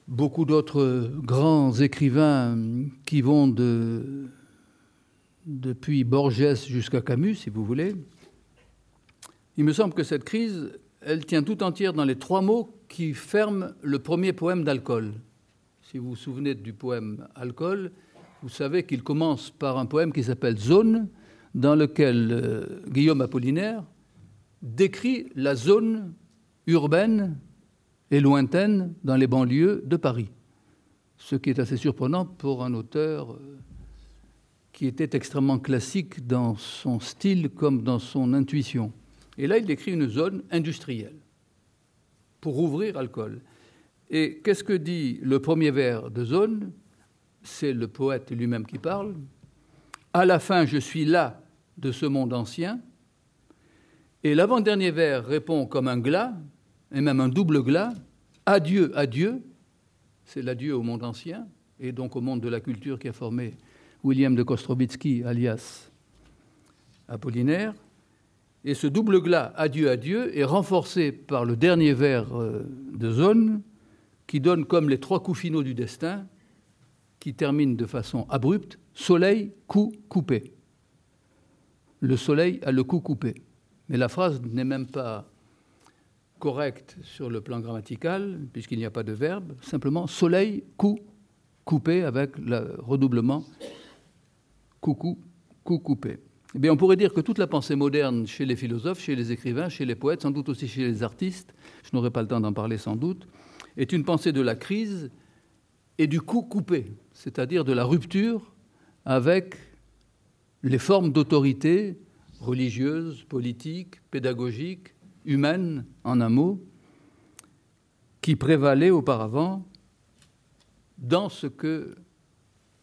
beaucoup 0.09 0.45
d'autres 0.45 1.11
grands 1.23 1.73
écrivains 1.73 2.59
qui 3.07 3.21
vont 3.21 3.47
de, 3.47 4.27
depuis 5.47 6.05
Borges 6.05 6.67
jusqu'à 6.67 7.01
Camus, 7.01 7.37
si 7.37 7.51
vous 7.51 7.65
voulez. 7.65 7.95
Il 9.57 9.65
me 9.65 9.73
semble 9.73 9.95
que 9.95 10.03
cette 10.03 10.25
crise, 10.25 10.73
elle 11.01 11.25
tient 11.25 11.43
tout 11.43 11.63
entière 11.63 11.93
dans 11.93 12.05
les 12.05 12.17
trois 12.17 12.43
mots 12.43 12.75
qui 12.89 13.15
ferment 13.15 13.69
le 13.83 13.99
premier 13.99 14.33
poème 14.33 14.65
d'Alcool. 14.65 15.15
Si 15.83 15.99
vous 15.99 16.11
vous 16.11 16.17
souvenez 16.17 16.55
du 16.55 16.73
poème 16.73 17.27
Alcool, 17.35 17.91
vous 18.43 18.49
savez 18.49 18.85
qu'il 18.85 19.03
commence 19.03 19.51
par 19.51 19.79
un 19.79 19.87
poème 19.87 20.13
qui 20.13 20.23
s'appelle 20.23 20.57
Zone, 20.57 21.09
dans 21.55 21.75
lequel 21.75 22.29
euh, 22.31 22.83
Guillaume 22.89 23.21
Apollinaire 23.21 23.83
décrit 24.63 25.27
la 25.35 25.55
zone 25.57 26.13
urbaine 26.67 27.39
et 28.11 28.21
lointaine 28.21 28.95
dans 29.03 29.17
les 29.17 29.27
banlieues 29.27 29.83
de 29.85 29.97
Paris. 29.97 30.29
Ce 31.17 31.35
qui 31.37 31.51
est 31.51 31.59
assez 31.59 31.77
surprenant 31.77 32.25
pour 32.25 32.65
un 32.65 32.75
auteur 32.75 33.33
euh, 33.33 33.59
qui 34.73 34.87
était 34.87 35.17
extrêmement 35.17 35.59
classique 35.59 36.27
dans 36.27 36.57
son 36.57 37.01
style 37.01 37.51
comme 37.51 37.83
dans 37.83 37.99
son 37.99 38.33
intuition. 38.33 38.93
Et 39.41 39.47
là, 39.47 39.57
il 39.57 39.65
décrit 39.65 39.93
une 39.93 40.07
zone 40.07 40.43
industrielle 40.51 41.17
pour 42.43 42.59
ouvrir 42.59 42.99
alcool. 42.99 43.41
Et 44.11 44.43
qu'est-ce 44.45 44.63
que 44.63 44.75
dit 44.75 45.19
le 45.23 45.41
premier 45.41 45.71
vers 45.71 46.11
de 46.11 46.27
zone? 46.27 46.73
C'est 47.43 47.73
le 47.73 47.89
poète 47.89 48.31
lui-même 48.33 48.67
qui 48.67 48.77
parle. 48.77 49.15
À 50.13 50.27
la 50.27 50.41
fin, 50.41 50.67
je 50.67 50.77
suis 50.77 51.07
là 51.07 51.43
de 51.79 51.91
ce 51.91 52.05
monde 52.05 52.35
ancien. 52.35 52.83
Et 54.23 54.35
l'avant-dernier 54.35 54.91
vers 54.91 55.25
répond 55.25 55.65
comme 55.65 55.89
un 55.89 55.99
glas, 55.99 56.35
et 56.93 57.01
même 57.01 57.21
un 57.21 57.31
double 57.31 57.63
glas. 57.63 57.95
Adieu, 58.45 58.93
adieu. 58.95 59.41
C'est 60.27 60.43
l'adieu 60.43 60.77
au 60.77 60.83
monde 60.83 61.03
ancien, 61.03 61.49
et 61.79 61.93
donc 61.93 62.15
au 62.15 62.21
monde 62.21 62.43
de 62.43 62.49
la 62.51 62.61
culture 62.61 62.99
qui 62.99 63.09
a 63.09 63.15
formé 63.15 63.55
William 64.05 64.35
de 64.35 64.43
Kostrobitsky, 64.43 65.25
alias 65.25 65.91
Apollinaire. 67.09 67.73
Et 68.65 68.75
ce 68.75 68.87
double 68.87 69.21
glas 69.21 69.53
adieu, 69.57 69.91
adieu 69.91 70.37
est 70.37 70.45
renforcé 70.45 71.13
par 71.13 71.45
le 71.45 71.57
dernier 71.57 71.95
vers 71.95 72.39
euh, 72.39 72.67
de 72.93 73.11
zone 73.11 73.63
qui 74.27 74.41
donne 74.41 74.65
comme 74.65 74.89
les 74.89 75.01
trois 75.01 75.23
coups 75.23 75.41
finaux 75.41 75.63
du 75.63 75.75
destin, 75.75 76.27
qui 77.19 77.35
termine 77.35 77.77
de 77.77 77.87
façon 77.87 78.27
abrupte 78.29 78.79
soleil, 78.95 79.53
coup 79.67 79.93
coupé. 80.09 80.53
Le 82.01 82.17
soleil 82.17 82.61
a 82.63 82.73
le 82.73 82.85
coup 82.85 83.01
coupé. 83.01 83.43
Mais 83.89 83.97
la 83.97 84.09
phrase 84.09 84.41
n'est 84.43 84.65
même 84.65 84.87
pas 84.87 85.27
correcte 86.39 86.97
sur 87.03 87.29
le 87.29 87.41
plan 87.41 87.61
grammatical, 87.61 88.47
puisqu'il 88.53 88.79
n'y 88.79 88.85
a 88.85 88.91
pas 88.91 89.03
de 89.03 89.13
verbe, 89.13 89.55
simplement 89.61 90.07
soleil, 90.07 90.65
coup 90.77 90.99
coupé 91.65 92.03
avec 92.03 92.39
le 92.39 92.77
redoublement 92.79 93.45
coucou, 94.81 95.19
coup 95.65 95.79
coupé. 95.79 96.19
Eh 96.55 96.71
on 96.71 96.77
pourrait 96.77 96.97
dire 96.97 97.13
que 97.13 97.21
toute 97.21 97.39
la 97.39 97.47
pensée 97.47 97.77
moderne 97.77 98.27
chez 98.27 98.45
les 98.45 98.57
philosophes, 98.57 99.01
chez 99.01 99.15
les 99.15 99.31
écrivains, 99.31 99.69
chez 99.69 99.85
les 99.85 99.95
poètes, 99.95 100.23
sans 100.23 100.33
doute 100.33 100.49
aussi 100.49 100.67
chez 100.67 100.83
les 100.83 101.03
artistes, 101.03 101.55
je 101.85 101.91
n'aurai 101.93 102.11
pas 102.11 102.23
le 102.23 102.29
temps 102.29 102.41
d'en 102.41 102.53
parler 102.53 102.77
sans 102.77 102.97
doute, 102.97 103.29
est 103.77 103.93
une 103.93 104.05
pensée 104.05 104.33
de 104.33 104.41
la 104.41 104.57
crise 104.57 105.11
et 105.99 106.09
du 106.09 106.21
coup 106.21 106.43
coupé, 106.43 106.93
c'est-à-dire 107.13 107.65
de 107.65 107.73
la 107.73 107.85
rupture 107.85 108.53
avec 109.05 109.55
les 110.63 110.79
formes 110.79 111.13
d'autorité 111.13 111.99
religieuses, 112.41 113.23
politiques, 113.25 114.01
pédagogiques, 114.11 114.95
humaines, 115.25 115.85
en 116.05 116.21
un 116.21 116.31
mot, 116.31 116.65
qui 118.23 118.35
prévalaient 118.35 118.91
auparavant 118.91 119.67
dans 120.99 121.29
ce 121.29 121.47
que 121.47 121.95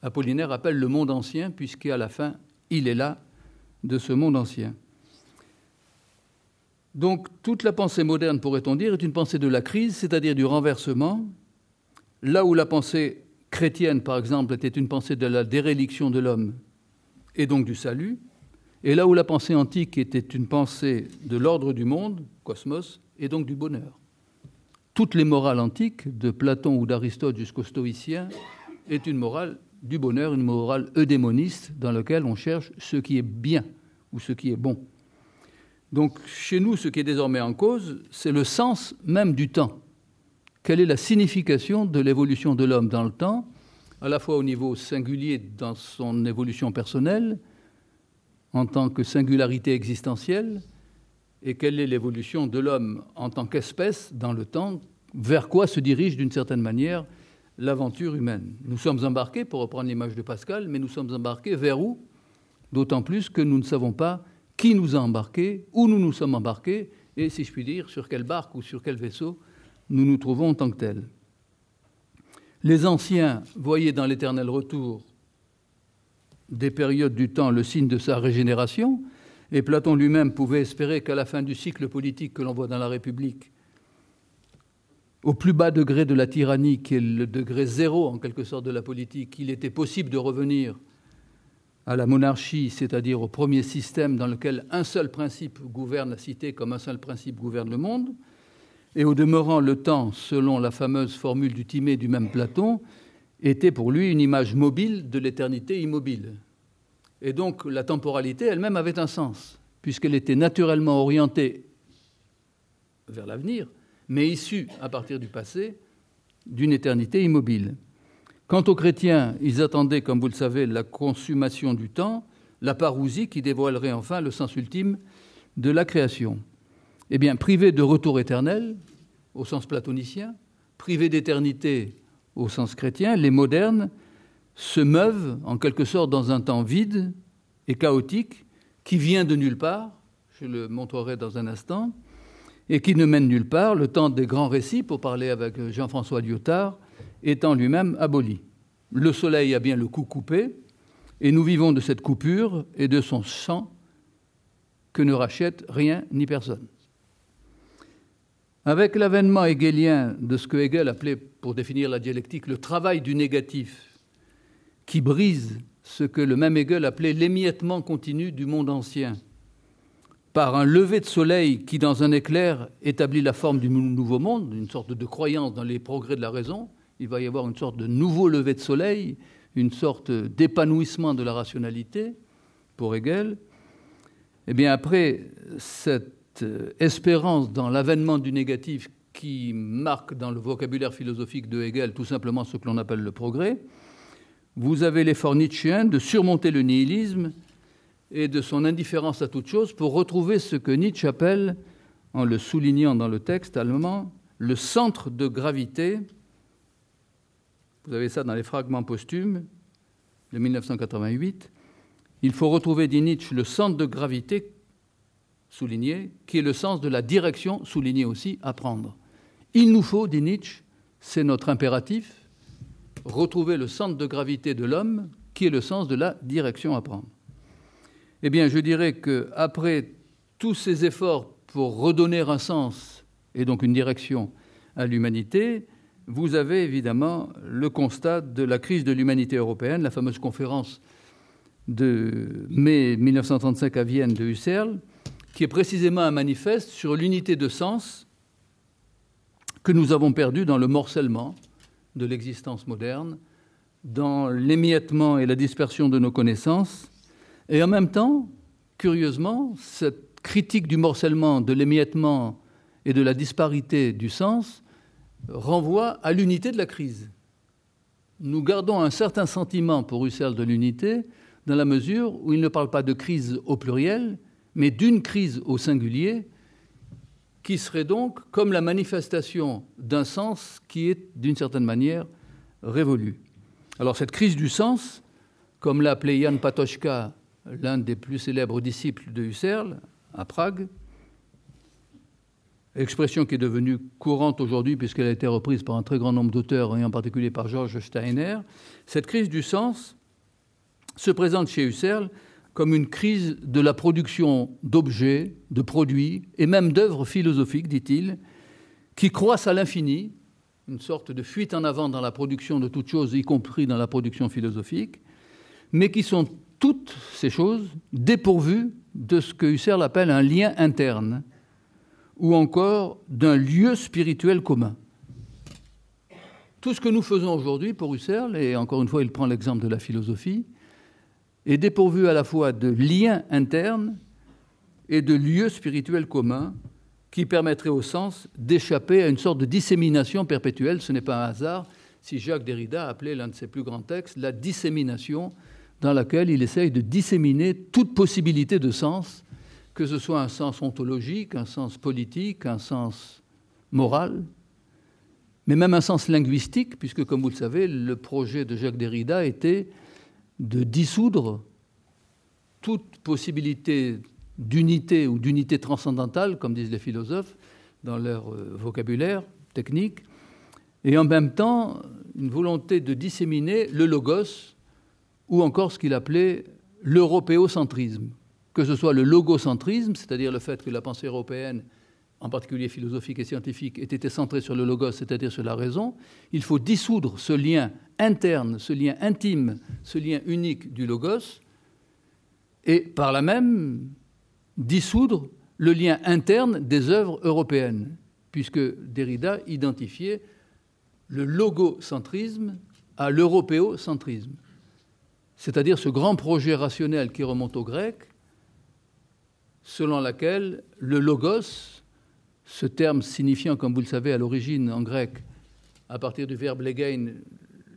Apollinaire 0.01 0.51
appelle 0.51 0.77
le 0.77 0.88
monde 0.88 1.12
ancien, 1.12 1.51
puisqu'à 1.51 1.97
la 1.97 2.07
fin, 2.07 2.36
il 2.69 2.88
est 2.88 2.95
là 2.95 3.19
de 3.84 3.98
ce 3.98 4.13
monde 4.13 4.36
ancien. 4.36 4.74
Donc 6.96 7.27
toute 7.43 7.63
la 7.63 7.74
pensée 7.74 8.03
moderne, 8.03 8.39
pourrait-on 8.39 8.75
dire, 8.75 8.93
est 8.93 9.03
une 9.03 9.13
pensée 9.13 9.39
de 9.39 9.48
la 9.48 9.62
crise, 9.62 9.96
c'est-à-dire 9.96 10.34
du 10.34 10.46
renversement, 10.46 11.25
là 12.24 12.43
où 12.43 12.53
la 12.53 12.65
pensée 12.65 13.24
chrétienne, 13.51 14.01
par 14.01 14.17
exemple, 14.17 14.53
était 14.53 14.67
une 14.67 14.88
pensée 14.88 15.15
de 15.15 15.27
la 15.27 15.43
déréliction 15.43 16.10
de 16.10 16.19
l'homme 16.19 16.55
et 17.36 17.46
donc 17.46 17.65
du 17.65 17.75
salut, 17.75 18.17
et 18.84 18.96
là 18.96 19.05
où 19.05 19.13
la 19.13 19.24
pensée 19.24 19.53
antique 19.53 19.98
était 19.98 20.19
une 20.19 20.48
pensée 20.48 21.07
de 21.24 21.38
l'ordre 21.38 21.74
du 21.74 21.86
monde, 21.86 22.25
cosmos, 22.43 23.00
et 23.19 23.29
donc 23.29 23.46
du 23.46 23.55
bonheur. 23.55 24.00
Toutes 24.93 25.13
les 25.13 25.24
morales 25.24 25.60
antiques, 25.60 26.17
de 26.17 26.31
Platon 26.31 26.77
ou 26.77 26.88
d'Aristote 26.88 27.38
jusqu'aux 27.38 27.63
stoïciens, 27.63 28.29
est 28.89 29.05
une 29.05 29.17
morale 29.17 29.60
du 29.81 30.00
bonheur, 30.00 30.34
une 30.34 30.43
morale 30.43 30.89
eudémoniste 30.96 31.72
dans 31.77 31.91
laquelle 31.91 32.25
on 32.25 32.36
cherche 32.36 32.72
ce 32.77 32.98
qui 32.98 33.17
est 33.17 33.24
bien 33.24 33.63
ou 34.12 34.19
ce 34.19 34.34
qui 34.34 34.51
est 34.51 34.57
bon. 34.57 34.77
Donc 35.91 36.19
chez 36.25 36.60
nous, 36.60 36.75
ce 36.75 36.89
qui 36.89 37.00
est 37.00 37.03
désormais 37.03 37.39
en 37.39 37.53
cause, 37.53 38.01
c'est 38.12 38.31
le 38.31 38.43
sens 38.43 38.96
même 39.05 39.34
du 39.34 39.50
temps. 39.50 39.79
Quelle 40.63 40.81
est 40.81 40.86
la 40.86 40.98
signification 40.98 41.86
de 41.86 42.00
l'évolution 42.00 42.55
de 42.55 42.65
l'homme 42.65 42.89
dans 42.89 43.03
le 43.03 43.12
temps, 43.12 43.48
à 44.01 44.10
la 44.10 44.19
fois 44.19 44.38
au 44.38 44.43
niveau 44.43 44.75
singulier 44.75 45.38
dans 45.38 45.75
son 45.75 46.25
évolution 46.25 46.72
personnelle, 46.72 47.39
en 48.53 48.65
tant 48.65 48.89
que 48.89 49.03
singularité 49.03 49.74
existentielle, 49.74 50.62
et 51.43 51.55
quelle 51.55 51.79
est 51.79 51.88
l'évolution 51.88 52.48
de 52.48 52.60
l'homme 52.60 53.03
en 53.15 53.29
tant 53.29 53.46
qu'espèce 53.46 54.12
dans 54.13 54.34
le 54.34 54.46
temps, 54.46 54.81
vers 55.13 55.48
quoi 55.48 55.67
se 55.67 55.79
dirige 55.79 56.17
d'une 56.17 56.31
certaine 56.31 56.62
manière 56.62 57.05
l'aventure 57.57 58.15
humaine. 58.15 58.55
Nous 58.63 58.77
sommes 58.77 59.03
embarqués, 59.03 59.45
pour 59.45 59.61
reprendre 59.61 59.89
l'image 59.89 60.15
de 60.15 60.21
Pascal, 60.21 60.67
mais 60.67 60.79
nous 60.79 60.87
sommes 60.87 61.11
embarqués 61.13 61.55
vers 61.55 61.79
où? 61.79 61.99
D'autant 62.71 63.01
plus 63.01 63.29
que 63.29 63.41
nous 63.41 63.57
ne 63.57 63.63
savons 63.63 63.93
pas 63.93 64.23
qui 64.57 64.73
nous 64.73 64.95
a 64.95 64.99
embarqués, 64.99 65.65
où 65.71 65.87
nous 65.87 65.99
nous 65.99 66.11
sommes 66.11 66.35
embarqués, 66.35 66.89
et 67.15 67.29
si 67.29 67.43
je 67.43 67.51
puis 67.51 67.63
dire, 67.63 67.89
sur 67.89 68.09
quelle 68.09 68.23
barque 68.23 68.55
ou 68.55 68.61
sur 68.61 68.81
quel 68.81 68.95
vaisseau 68.95 69.39
nous 69.89 70.05
nous 70.05 70.17
trouvons 70.17 70.49
en 70.49 70.53
tant 70.53 70.69
que 70.69 70.77
tels. 70.77 71.07
Les 72.63 72.85
anciens 72.85 73.43
voyaient 73.55 73.93
dans 73.93 74.05
l'éternel 74.05 74.49
retour 74.49 75.05
des 76.49 76.71
périodes 76.71 77.13
du 77.13 77.29
temps 77.29 77.51
le 77.51 77.63
signe 77.63 77.87
de 77.87 77.97
sa 77.97 78.17
régénération, 78.19 79.01
et 79.51 79.61
Platon 79.61 79.95
lui-même 79.95 80.33
pouvait 80.33 80.61
espérer 80.61 81.01
qu'à 81.01 81.15
la 81.15 81.25
fin 81.25 81.41
du 81.41 81.55
cycle 81.55 81.87
politique 81.87 82.33
que 82.33 82.41
l'on 82.41 82.53
voit 82.53 82.67
dans 82.67 82.77
la 82.77 82.87
République, 82.87 83.51
au 85.24 85.33
plus 85.33 85.53
bas 85.53 85.71
degré 85.71 86.05
de 86.05 86.13
la 86.13 86.27
tyrannie, 86.27 86.81
qui 86.81 86.95
est 86.95 87.00
le 87.00 87.27
degré 87.27 87.65
zéro 87.65 88.07
en 88.07 88.17
quelque 88.17 88.43
sorte 88.43 88.65
de 88.65 88.71
la 88.71 88.81
politique, 88.81 89.38
il 89.39 89.50
était 89.50 89.69
possible 89.69 90.09
de 90.09 90.17
revenir 90.17 90.77
à 91.86 91.95
la 91.95 92.05
monarchie, 92.05 92.69
c'est-à-dire 92.69 93.21
au 93.21 93.27
premier 93.27 93.63
système 93.63 94.17
dans 94.17 94.27
lequel 94.27 94.65
un 94.71 94.83
seul 94.83 95.09
principe 95.09 95.59
gouverne 95.62 96.12
la 96.12 96.17
cité 96.17 96.53
comme 96.53 96.74
un 96.74 96.79
seul 96.79 97.00
principe 97.00 97.38
gouverne 97.38 97.69
le 97.69 97.77
monde, 97.77 98.13
et 98.95 99.05
au 99.05 99.15
demeurant 99.15 99.59
le 99.59 99.75
temps, 99.75 100.12
selon 100.12 100.59
la 100.59 100.71
fameuse 100.71 101.15
formule 101.15 101.53
du 101.53 101.65
Timée 101.65 101.97
du 101.97 102.07
même 102.07 102.29
Platon, 102.29 102.81
était 103.41 103.71
pour 103.71 103.91
lui 103.91 104.12
une 104.12 104.19
image 104.19 104.55
mobile 104.55 105.09
de 105.09 105.19
l'éternité 105.19 105.81
immobile. 105.81 106.33
Et 107.21 107.33
donc 107.33 107.65
la 107.65 107.83
temporalité 107.83 108.45
elle-même 108.45 108.75
avait 108.75 109.00
un 109.00 109.07
sens, 109.07 109.59
puisqu'elle 109.81 110.15
était 110.15 110.36
naturellement 110.36 111.01
orientée 111.01 111.65
vers 113.07 113.25
l'avenir, 113.25 113.67
mais 114.09 114.29
issue 114.29 114.67
à 114.81 114.89
partir 114.89 115.19
du 115.19 115.27
passé 115.27 115.77
d'une 116.45 116.71
éternité 116.71 117.23
immobile. 117.23 117.75
Quant 118.47 118.63
aux 118.63 118.75
chrétiens, 118.75 119.35
ils 119.41 119.61
attendaient, 119.61 120.01
comme 120.01 120.21
vous 120.21 120.29
le 120.29 120.33
savez, 120.33 120.65
la 120.65 120.83
consommation 120.83 121.73
du 121.73 121.89
temps, 121.89 122.25
la 122.61 122.73
parousie 122.73 123.27
qui 123.27 123.41
dévoilerait 123.41 123.91
enfin 123.91 124.21
le 124.21 124.31
sens 124.31 124.55
ultime 124.55 124.97
de 125.57 125.69
la 125.69 125.83
création. 125.83 126.39
Eh 127.09 127.17
bien, 127.17 127.35
privés 127.35 127.71
de 127.71 127.81
retour 127.81 128.19
éternel, 128.19 128.77
au 129.33 129.43
sens 129.43 129.65
platonicien, 129.65 130.35
privés 130.77 131.09
d'éternité 131.09 131.95
au 132.35 132.49
sens 132.49 132.75
chrétien, 132.75 133.15
les 133.15 133.31
modernes 133.31 133.89
se 134.55 134.79
meuvent 134.79 135.39
en 135.43 135.57
quelque 135.57 135.85
sorte 135.85 136.09
dans 136.09 136.31
un 136.31 136.41
temps 136.41 136.63
vide 136.63 137.13
et 137.67 137.75
chaotique 137.75 138.45
qui 138.83 138.97
vient 138.97 139.25
de 139.25 139.35
nulle 139.35 139.57
part, 139.57 139.91
je 140.39 140.45
le 140.45 140.67
montrerai 140.67 141.17
dans 141.17 141.37
un 141.37 141.47
instant, 141.47 141.91
et 142.69 142.81
qui 142.81 142.95
ne 142.95 143.05
mène 143.05 143.27
nulle 143.27 143.47
part, 143.47 143.75
le 143.75 143.88
temps 143.88 144.09
des 144.09 144.25
grands 144.25 144.50
récits, 144.50 144.83
pour 144.83 145.00
parler 145.00 145.29
avec 145.29 145.69
Jean-François 145.71 146.21
Lyotard, 146.21 146.77
étant 147.24 147.53
lui-même 147.53 147.95
aboli. 148.00 148.41
le 148.91 149.12
soleil 149.12 149.53
a 149.53 149.59
bien 149.59 149.75
le 149.75 149.88
cou 149.88 150.03
coupé, 150.03 150.55
et 151.19 151.31
nous 151.31 151.43
vivons 151.43 151.74
de 151.74 151.79
cette 151.79 152.01
coupure 152.01 152.65
et 152.75 152.88
de 152.88 153.01
son 153.01 153.24
sang 153.24 153.71
que 154.93 155.01
ne 155.01 155.13
rachète 155.13 155.65
rien 155.69 156.03
ni 156.12 156.25
personne. 156.25 156.67
Avec 158.65 158.95
l'avènement 158.95 159.45
hegelien 159.45 160.15
de 160.19 160.36
ce 160.36 160.47
que 160.47 160.57
Hegel 160.57 160.89
appelait, 160.89 161.15
pour 161.15 161.55
définir 161.55 161.89
la 161.89 162.00
dialectique, 162.00 162.47
le 162.47 162.57
travail 162.57 163.00
du 163.01 163.15
négatif, 163.15 163.97
qui 164.86 165.01
brise 165.01 165.57
ce 165.83 166.03
que 166.03 166.21
le 166.21 166.36
même 166.36 166.57
Hegel 166.57 166.83
appelait 166.83 167.13
l'émiettement 167.13 167.81
continu 167.81 168.31
du 168.31 168.45
monde 168.45 168.69
ancien, 168.69 169.13
par 170.38 170.56
un 170.56 170.65
lever 170.65 171.00
de 171.00 171.08
soleil 171.08 171.65
qui, 171.65 171.79
dans 171.79 172.03
un 172.03 172.12
éclair, 172.12 172.70
établit 172.84 173.24
la 173.24 173.34
forme 173.34 173.58
du 173.58 173.72
nouveau 173.72 174.20
monde, 174.20 174.53
une 174.53 174.70
sorte 174.70 174.94
de 174.94 175.03
croyance 175.03 175.51
dans 175.51 175.63
les 175.63 175.79
progrès 175.79 176.15
de 176.15 176.22
la 176.22 176.29
raison, 176.29 176.70
il 177.00 177.08
va 177.08 177.20
y 177.22 177.25
avoir 177.25 177.48
une 177.48 177.56
sorte 177.56 177.75
de 177.75 177.88
nouveau 177.88 178.29
lever 178.29 178.53
de 178.53 178.60
soleil, 178.60 179.17
une 179.56 179.72
sorte 179.72 180.12
d'épanouissement 180.12 181.15
de 181.15 181.24
la 181.24 181.34
rationalité 181.34 182.13
pour 182.75 182.94
Hegel. 182.94 183.39
Eh 184.48 184.53
bien, 184.53 184.72
après 184.72 185.32
cette 185.58 186.46
espérance 186.79 187.51
dans 187.51 187.72
l'avènement 187.72 188.20
du 188.20 188.32
négatif 188.32 188.89
qui 189.13 189.53
marque 189.56 190.13
dans 190.13 190.29
le 190.29 190.39
vocabulaire 190.39 190.94
philosophique 190.94 191.50
de 191.50 191.63
Hegel 191.63 191.94
tout 191.94 192.06
simplement 192.06 192.44
ce 192.44 192.58
que 192.58 192.65
l'on 192.67 192.77
appelle 192.77 193.01
le 193.01 193.12
progrès, 193.12 193.58
vous 194.56 194.84
avez 194.84 195.03
l'effort 195.03 195.34
nietzschéen 195.34 195.86
de 195.86 195.98
surmonter 195.98 196.51
le 196.51 196.62
nihilisme 196.62 197.32
et 198.11 198.27
de 198.27 198.41
son 198.41 198.65
indifférence 198.65 199.21
à 199.21 199.27
toute 199.27 199.47
chose 199.47 199.73
pour 199.73 199.93
retrouver 199.93 200.39
ce 200.39 200.55
que 200.55 200.71
Nietzsche 200.71 201.07
appelle, 201.07 201.57
en 202.13 202.25
le 202.25 202.37
soulignant 202.37 202.95
dans 202.95 203.07
le 203.07 203.19
texte 203.19 203.57
allemand, 203.57 204.11
le 204.37 204.55
centre 204.55 205.09
de 205.09 205.27
gravité 205.27 205.99
vous 207.87 207.93
avez 207.93 208.09
ça 208.09 208.25
dans 208.25 208.35
les 208.35 208.43
fragments 208.43 208.83
posthumes 208.83 209.45
de 210.33 210.39
1988. 210.39 211.49
Il 212.21 212.33
faut 212.33 212.49
retrouver, 212.49 212.89
dit 212.89 213.01
Nietzsche, 213.01 213.33
le 213.33 213.45
centre 213.45 213.77
de 213.77 213.85
gravité, 213.85 214.51
souligné, 215.49 216.11
qui 216.25 216.39
est 216.39 216.41
le 216.41 216.51
sens 216.51 216.81
de 216.81 216.89
la 216.89 217.01
direction, 217.01 217.63
souligné 217.63 218.03
aussi, 218.03 218.39
à 218.41 218.51
prendre. 218.51 218.97
Il 219.53 219.71
nous 219.71 219.81
faut, 219.81 220.07
dit 220.07 220.21
Nietzsche, 220.21 220.63
c'est 220.99 221.23
notre 221.23 221.47
impératif, 221.47 222.27
retrouver 223.05 223.55
le 223.55 223.67
centre 223.67 223.95
de 223.95 224.05
gravité 224.05 224.53
de 224.53 224.65
l'homme, 224.65 225.09
qui 225.33 225.45
est 225.45 225.49
le 225.49 225.61
sens 225.61 225.87
de 225.87 225.95
la 225.95 226.17
direction 226.23 226.75
à 226.75 226.81
prendre. 226.81 227.07
Eh 228.24 228.29
bien, 228.29 228.47
je 228.47 228.57
dirais 228.59 228.93
qu'après 228.93 229.91
tous 230.39 230.55
ces 230.55 230.86
efforts 230.86 231.33
pour 231.47 231.77
redonner 231.77 232.21
un 232.21 232.39
sens 232.39 233.05
et 233.36 233.45
donc 233.45 233.62
une 233.62 233.74
direction 233.74 234.31
à 234.75 234.88
l'humanité, 234.88 235.67
vous 236.07 236.36
avez 236.36 236.63
évidemment 236.63 237.29
le 237.43 237.69
constat 237.69 238.21
de 238.21 238.43
la 238.43 238.59
crise 238.59 238.83
de 238.83 238.91
l'humanité 238.91 239.36
européenne, 239.36 239.83
la 239.83 239.91
fameuse 239.91 240.19
conférence 240.19 240.81
de 241.67 242.47
mai 242.50 242.95
1935 242.97 243.77
à 243.77 243.83
Vienne 243.83 244.13
de 244.13 244.24
Husserl, 244.25 244.79
qui 245.33 245.43
est 245.43 245.47
précisément 245.47 246.01
un 246.01 246.12
manifeste 246.12 246.69
sur 246.69 246.95
l'unité 246.95 247.36
de 247.36 247.50
sens 247.50 248.07
que 249.63 249.71
nous 249.71 249.91
avons 249.91 250.13
perdue 250.13 250.45
dans 250.45 250.57
le 250.57 250.67
morcellement 250.67 251.36
de 251.95 252.05
l'existence 252.05 252.67
moderne, 252.67 253.17
dans 253.83 254.29
l'émiettement 254.29 255.19
et 255.19 255.25
la 255.25 255.36
dispersion 255.36 255.89
de 255.89 256.00
nos 256.00 256.12
connaissances, 256.12 256.89
et 257.49 257.63
en 257.63 257.67
même 257.67 257.89
temps, 257.89 258.29
curieusement, 258.77 259.53
cette 259.57 260.21
critique 260.21 260.67
du 260.67 260.77
morcellement, 260.77 261.41
de 261.41 261.53
l'émiettement 261.53 262.39
et 262.85 262.93
de 262.93 263.01
la 263.01 263.13
disparité 263.13 263.93
du 263.93 264.09
sens 264.09 264.63
renvoie 265.29 265.99
à 266.03 266.11
l'unité 266.11 266.51
de 266.51 266.57
la 266.57 266.65
crise. 266.65 267.09
Nous 268.19 268.43
gardons 268.43 268.81
un 268.81 268.89
certain 268.89 269.25
sentiment 269.25 269.83
pour 269.83 270.05
Husserl 270.05 270.35
de 270.35 270.43
l'unité 270.43 271.05
dans 271.45 271.55
la 271.55 271.65
mesure 271.65 272.19
où 272.23 272.33
il 272.33 272.41
ne 272.41 272.47
parle 272.47 272.69
pas 272.69 272.83
de 272.83 272.93
crise 272.93 273.39
au 273.45 273.55
pluriel, 273.55 274.17
mais 274.55 274.71
d'une 274.71 275.01
crise 275.01 275.41
au 275.45 275.57
singulier, 275.57 276.27
qui 277.43 277.57
serait 277.57 277.85
donc 277.85 278.19
comme 278.31 278.51
la 278.51 278.59
manifestation 278.59 279.63
d'un 279.77 280.03
sens 280.03 280.59
qui 280.67 280.89
est 280.89 281.09
d'une 281.15 281.37
certaine 281.37 281.63
manière 281.63 282.05
révolu. 282.63 283.21
Alors 283.79 283.95
cette 283.95 284.11
crise 284.11 284.35
du 284.35 284.49
sens, 284.49 285.01
comme 285.59 285.81
l'a 285.81 285.91
appelé 285.91 286.21
Jan 286.21 286.38
Patochka, 286.38 287.13
l'un 287.62 287.77
des 287.77 287.95
plus 287.95 288.19
célèbres 288.19 288.62
disciples 288.62 289.12
de 289.12 289.23
Husserl, 289.23 289.79
à 290.13 290.25
Prague, 290.25 290.67
expression 292.75 293.25
qui 293.25 293.36
est 293.36 293.39
devenue 293.39 293.79
courante 293.99 294.39
aujourd'hui 294.39 294.77
puisqu'elle 294.77 295.07
a 295.07 295.12
été 295.12 295.27
reprise 295.27 295.63
par 295.63 295.75
un 295.75 295.83
très 295.83 295.97
grand 295.97 296.13
nombre 296.13 296.31
d'auteurs, 296.31 296.77
et 296.77 296.83
en 296.83 296.91
particulier 296.91 297.31
par 297.31 297.47
Georges 297.47 297.79
Steiner, 297.79 298.38
cette 298.86 299.07
crise 299.07 299.29
du 299.29 299.41
sens 299.41 299.95
se 300.95 301.12
présente 301.12 301.47
chez 301.47 301.63
Husserl 301.63 302.10
comme 302.53 302.73
une 302.73 302.88
crise 302.88 303.38
de 303.43 303.62
la 303.62 303.73
production 303.73 304.49
d'objets, 304.63 305.36
de 305.51 305.62
produits 305.62 306.23
et 306.39 306.47
même 306.47 306.73
d'œuvres 306.73 307.05
philosophiques, 307.05 307.67
dit-il, 307.67 308.17
qui 308.95 309.12
croissent 309.12 309.47
à 309.47 309.53
l'infini, 309.53 310.12
une 310.67 310.81
sorte 310.81 311.12
de 311.12 311.21
fuite 311.21 311.53
en 311.53 311.63
avant 311.63 311.88
dans 311.88 312.01
la 312.01 312.12
production 312.12 312.60
de 312.60 312.67
toutes 312.67 312.89
choses, 312.89 313.13
y 313.13 313.21
compris 313.21 313.67
dans 313.67 313.77
la 313.77 313.86
production 313.86 314.27
philosophique, 314.27 314.99
mais 315.71 315.91
qui 315.91 316.01
sont 316.01 316.27
toutes 316.60 316.96
ces 317.13 317.30
choses 317.30 317.70
dépourvues 317.93 318.74
de 318.96 319.20
ce 319.20 319.34
que 319.34 319.46
Husserl 319.46 319.84
appelle 319.84 320.10
un 320.10 320.22
lien 320.22 320.54
interne, 320.58 321.24
ou 322.17 322.34
encore 322.34 323.00
d'un 323.08 323.38
lieu 323.38 323.76
spirituel 323.76 324.41
commun. 324.41 324.76
Tout 326.62 326.74
ce 326.74 326.82
que 326.82 326.89
nous 326.89 327.04
faisons 327.04 327.34
aujourd'hui 327.34 327.74
pour 327.74 327.93
Husserl, 327.93 328.36
et 328.36 328.56
encore 328.56 328.82
une 328.82 328.88
fois 328.88 329.04
il 329.04 329.12
prend 329.12 329.28
l'exemple 329.28 329.63
de 329.63 329.67
la 329.67 329.80
philosophie, 329.80 330.46
est 331.46 331.58
dépourvu 331.58 332.08
à 332.08 332.13
la 332.13 332.24
fois 332.24 332.52
de 332.52 332.70
liens 332.70 333.24
internes 333.30 333.98
et 334.89 335.02
de 335.02 335.13
lieux 335.13 335.50
spirituels 335.50 336.08
communs 336.08 336.54
qui 337.12 337.26
permettraient 337.26 337.70
au 337.70 337.82
sens 337.82 338.28
d'échapper 338.38 339.04
à 339.04 339.08
une 339.08 339.17
sorte 339.17 339.38
de 339.38 339.46
dissémination 339.46 340.26
perpétuelle. 340.26 340.82
Ce 340.82 340.91
n'est 340.91 341.02
pas 341.02 341.26
un 341.26 341.30
hasard 341.30 341.67
si 342.02 342.20
Jacques 342.20 342.43
Derrida 342.43 342.88
appelait 342.88 343.15
l'un 343.15 343.28
de 343.28 343.36
ses 343.36 343.48
plus 343.48 343.63
grands 343.63 343.82
textes 343.82 344.17
la 344.17 344.32
dissémination, 344.32 345.34
dans 345.81 345.93
laquelle 345.93 346.29
il 346.29 346.41
essaye 346.41 346.71
de 346.71 346.81
disséminer 346.81 347.53
toute 347.55 347.93
possibilité 347.93 348.59
de 348.59 348.71
sens 348.71 349.23
que 349.77 349.85
ce 349.85 349.99
soit 349.99 350.19
un 350.23 350.27
sens 350.27 350.63
ontologique, 350.63 351.35
un 351.35 351.45
sens 351.45 351.77
politique, 351.77 352.47
un 352.47 352.57
sens 352.57 353.21
moral, 353.71 354.25
mais 355.45 355.55
même 355.55 355.75
un 355.75 355.81
sens 355.81 356.07
linguistique, 356.07 356.79
puisque, 356.79 357.05
comme 357.05 357.21
vous 357.21 357.29
le 357.29 357.35
savez, 357.35 357.67
le 357.67 357.95
projet 357.95 358.43
de 358.43 358.55
Jacques 358.55 358.77
Derrida 358.77 359.23
était 359.23 359.69
de 360.39 360.63
dissoudre 360.63 361.43
toute 362.61 362.97
possibilité 363.03 363.99
d'unité 364.39 365.05
ou 365.05 365.19
d'unité 365.19 365.59
transcendantale, 365.59 366.39
comme 366.39 366.55
disent 366.55 366.71
les 366.71 366.79
philosophes, 366.79 367.37
dans 367.83 367.99
leur 367.99 368.33
euh, 368.33 368.57
vocabulaire 368.57 369.21
technique, 369.53 369.99
et 370.83 370.97
en 370.97 371.03
même 371.03 371.35
temps 371.35 371.83
une 372.15 372.31
volonté 372.31 372.81
de 372.81 372.95
disséminer 372.95 373.67
le 373.67 373.85
logos, 373.85 374.55
ou 375.29 375.41
encore 375.41 375.71
ce 375.71 375.79
qu'il 375.79 375.93
appelait 375.93 376.45
l'européocentrisme, 376.81 378.09
que 378.53 378.65
ce 378.65 378.75
soit 378.75 378.93
le 378.93 379.03
logocentrisme, 379.03 379.95
c'est-à-dire 379.95 380.31
le 380.31 380.39
fait 380.39 380.63
que 380.63 380.69
la 380.69 380.81
pensée 380.81 381.07
européenne, 381.07 381.63
en 382.19 382.29
particulier 382.29 382.69
philosophique 382.69 383.19
et 383.19 383.23
scientifique, 383.23 383.77
ait 383.77 383.83
été 383.83 384.09
centrée 384.09 384.41
sur 384.41 384.55
le 384.55 384.65
logos, 384.65 384.93
c'est-à-dire 384.93 385.31
sur 385.31 385.43
la 385.43 385.55
raison, 385.55 385.95
il 386.31 386.43
faut 386.43 386.59
dissoudre 386.59 387.19
ce 387.19 387.33
lien 387.33 387.71
interne, 387.99 388.57
ce 388.57 388.73
lien 388.73 388.95
intime, 389.01 389.59
ce 389.83 389.97
lien 389.99 390.19
unique 390.25 390.73
du 390.73 390.87
logos, 390.87 391.41
et 392.63 392.81
par 392.81 393.11
là 393.11 393.21
même 393.21 393.89
dissoudre 394.57 395.29
le 395.57 395.73
lien 395.73 395.99
interne 396.03 396.59
des 396.59 396.89
œuvres 396.89 397.19
européennes, 397.23 397.97
puisque 398.31 398.59
Derrida 398.59 399.39
identifiait 399.47 400.21
le 401.07 401.25
logocentrisme 401.25 402.57
à 402.97 403.09
l'européocentrisme, 403.09 404.33
c'est-à-dire 405.38 405.78
ce 405.78 405.88
grand 405.88 406.15
projet 406.15 406.56
rationnel 406.56 407.12
qui 407.12 407.23
remonte 407.23 407.56
aux 407.56 407.63
Grecs, 407.63 408.10
selon 409.62 410.00
laquelle 410.00 410.63
le 410.80 411.00
logos, 411.00 411.84
ce 412.43 412.65
terme 412.65 413.02
signifiant, 413.02 413.56
comme 413.56 413.73
vous 413.73 413.82
le 413.82 413.88
savez, 413.88 414.12
à 414.12 414.17
l'origine 414.17 414.71
en 414.71 414.82
grec, 414.82 415.23
à 415.89 416.00
partir 416.00 416.26
du 416.26 416.36
verbe 416.36 416.62
legein, 416.62 417.13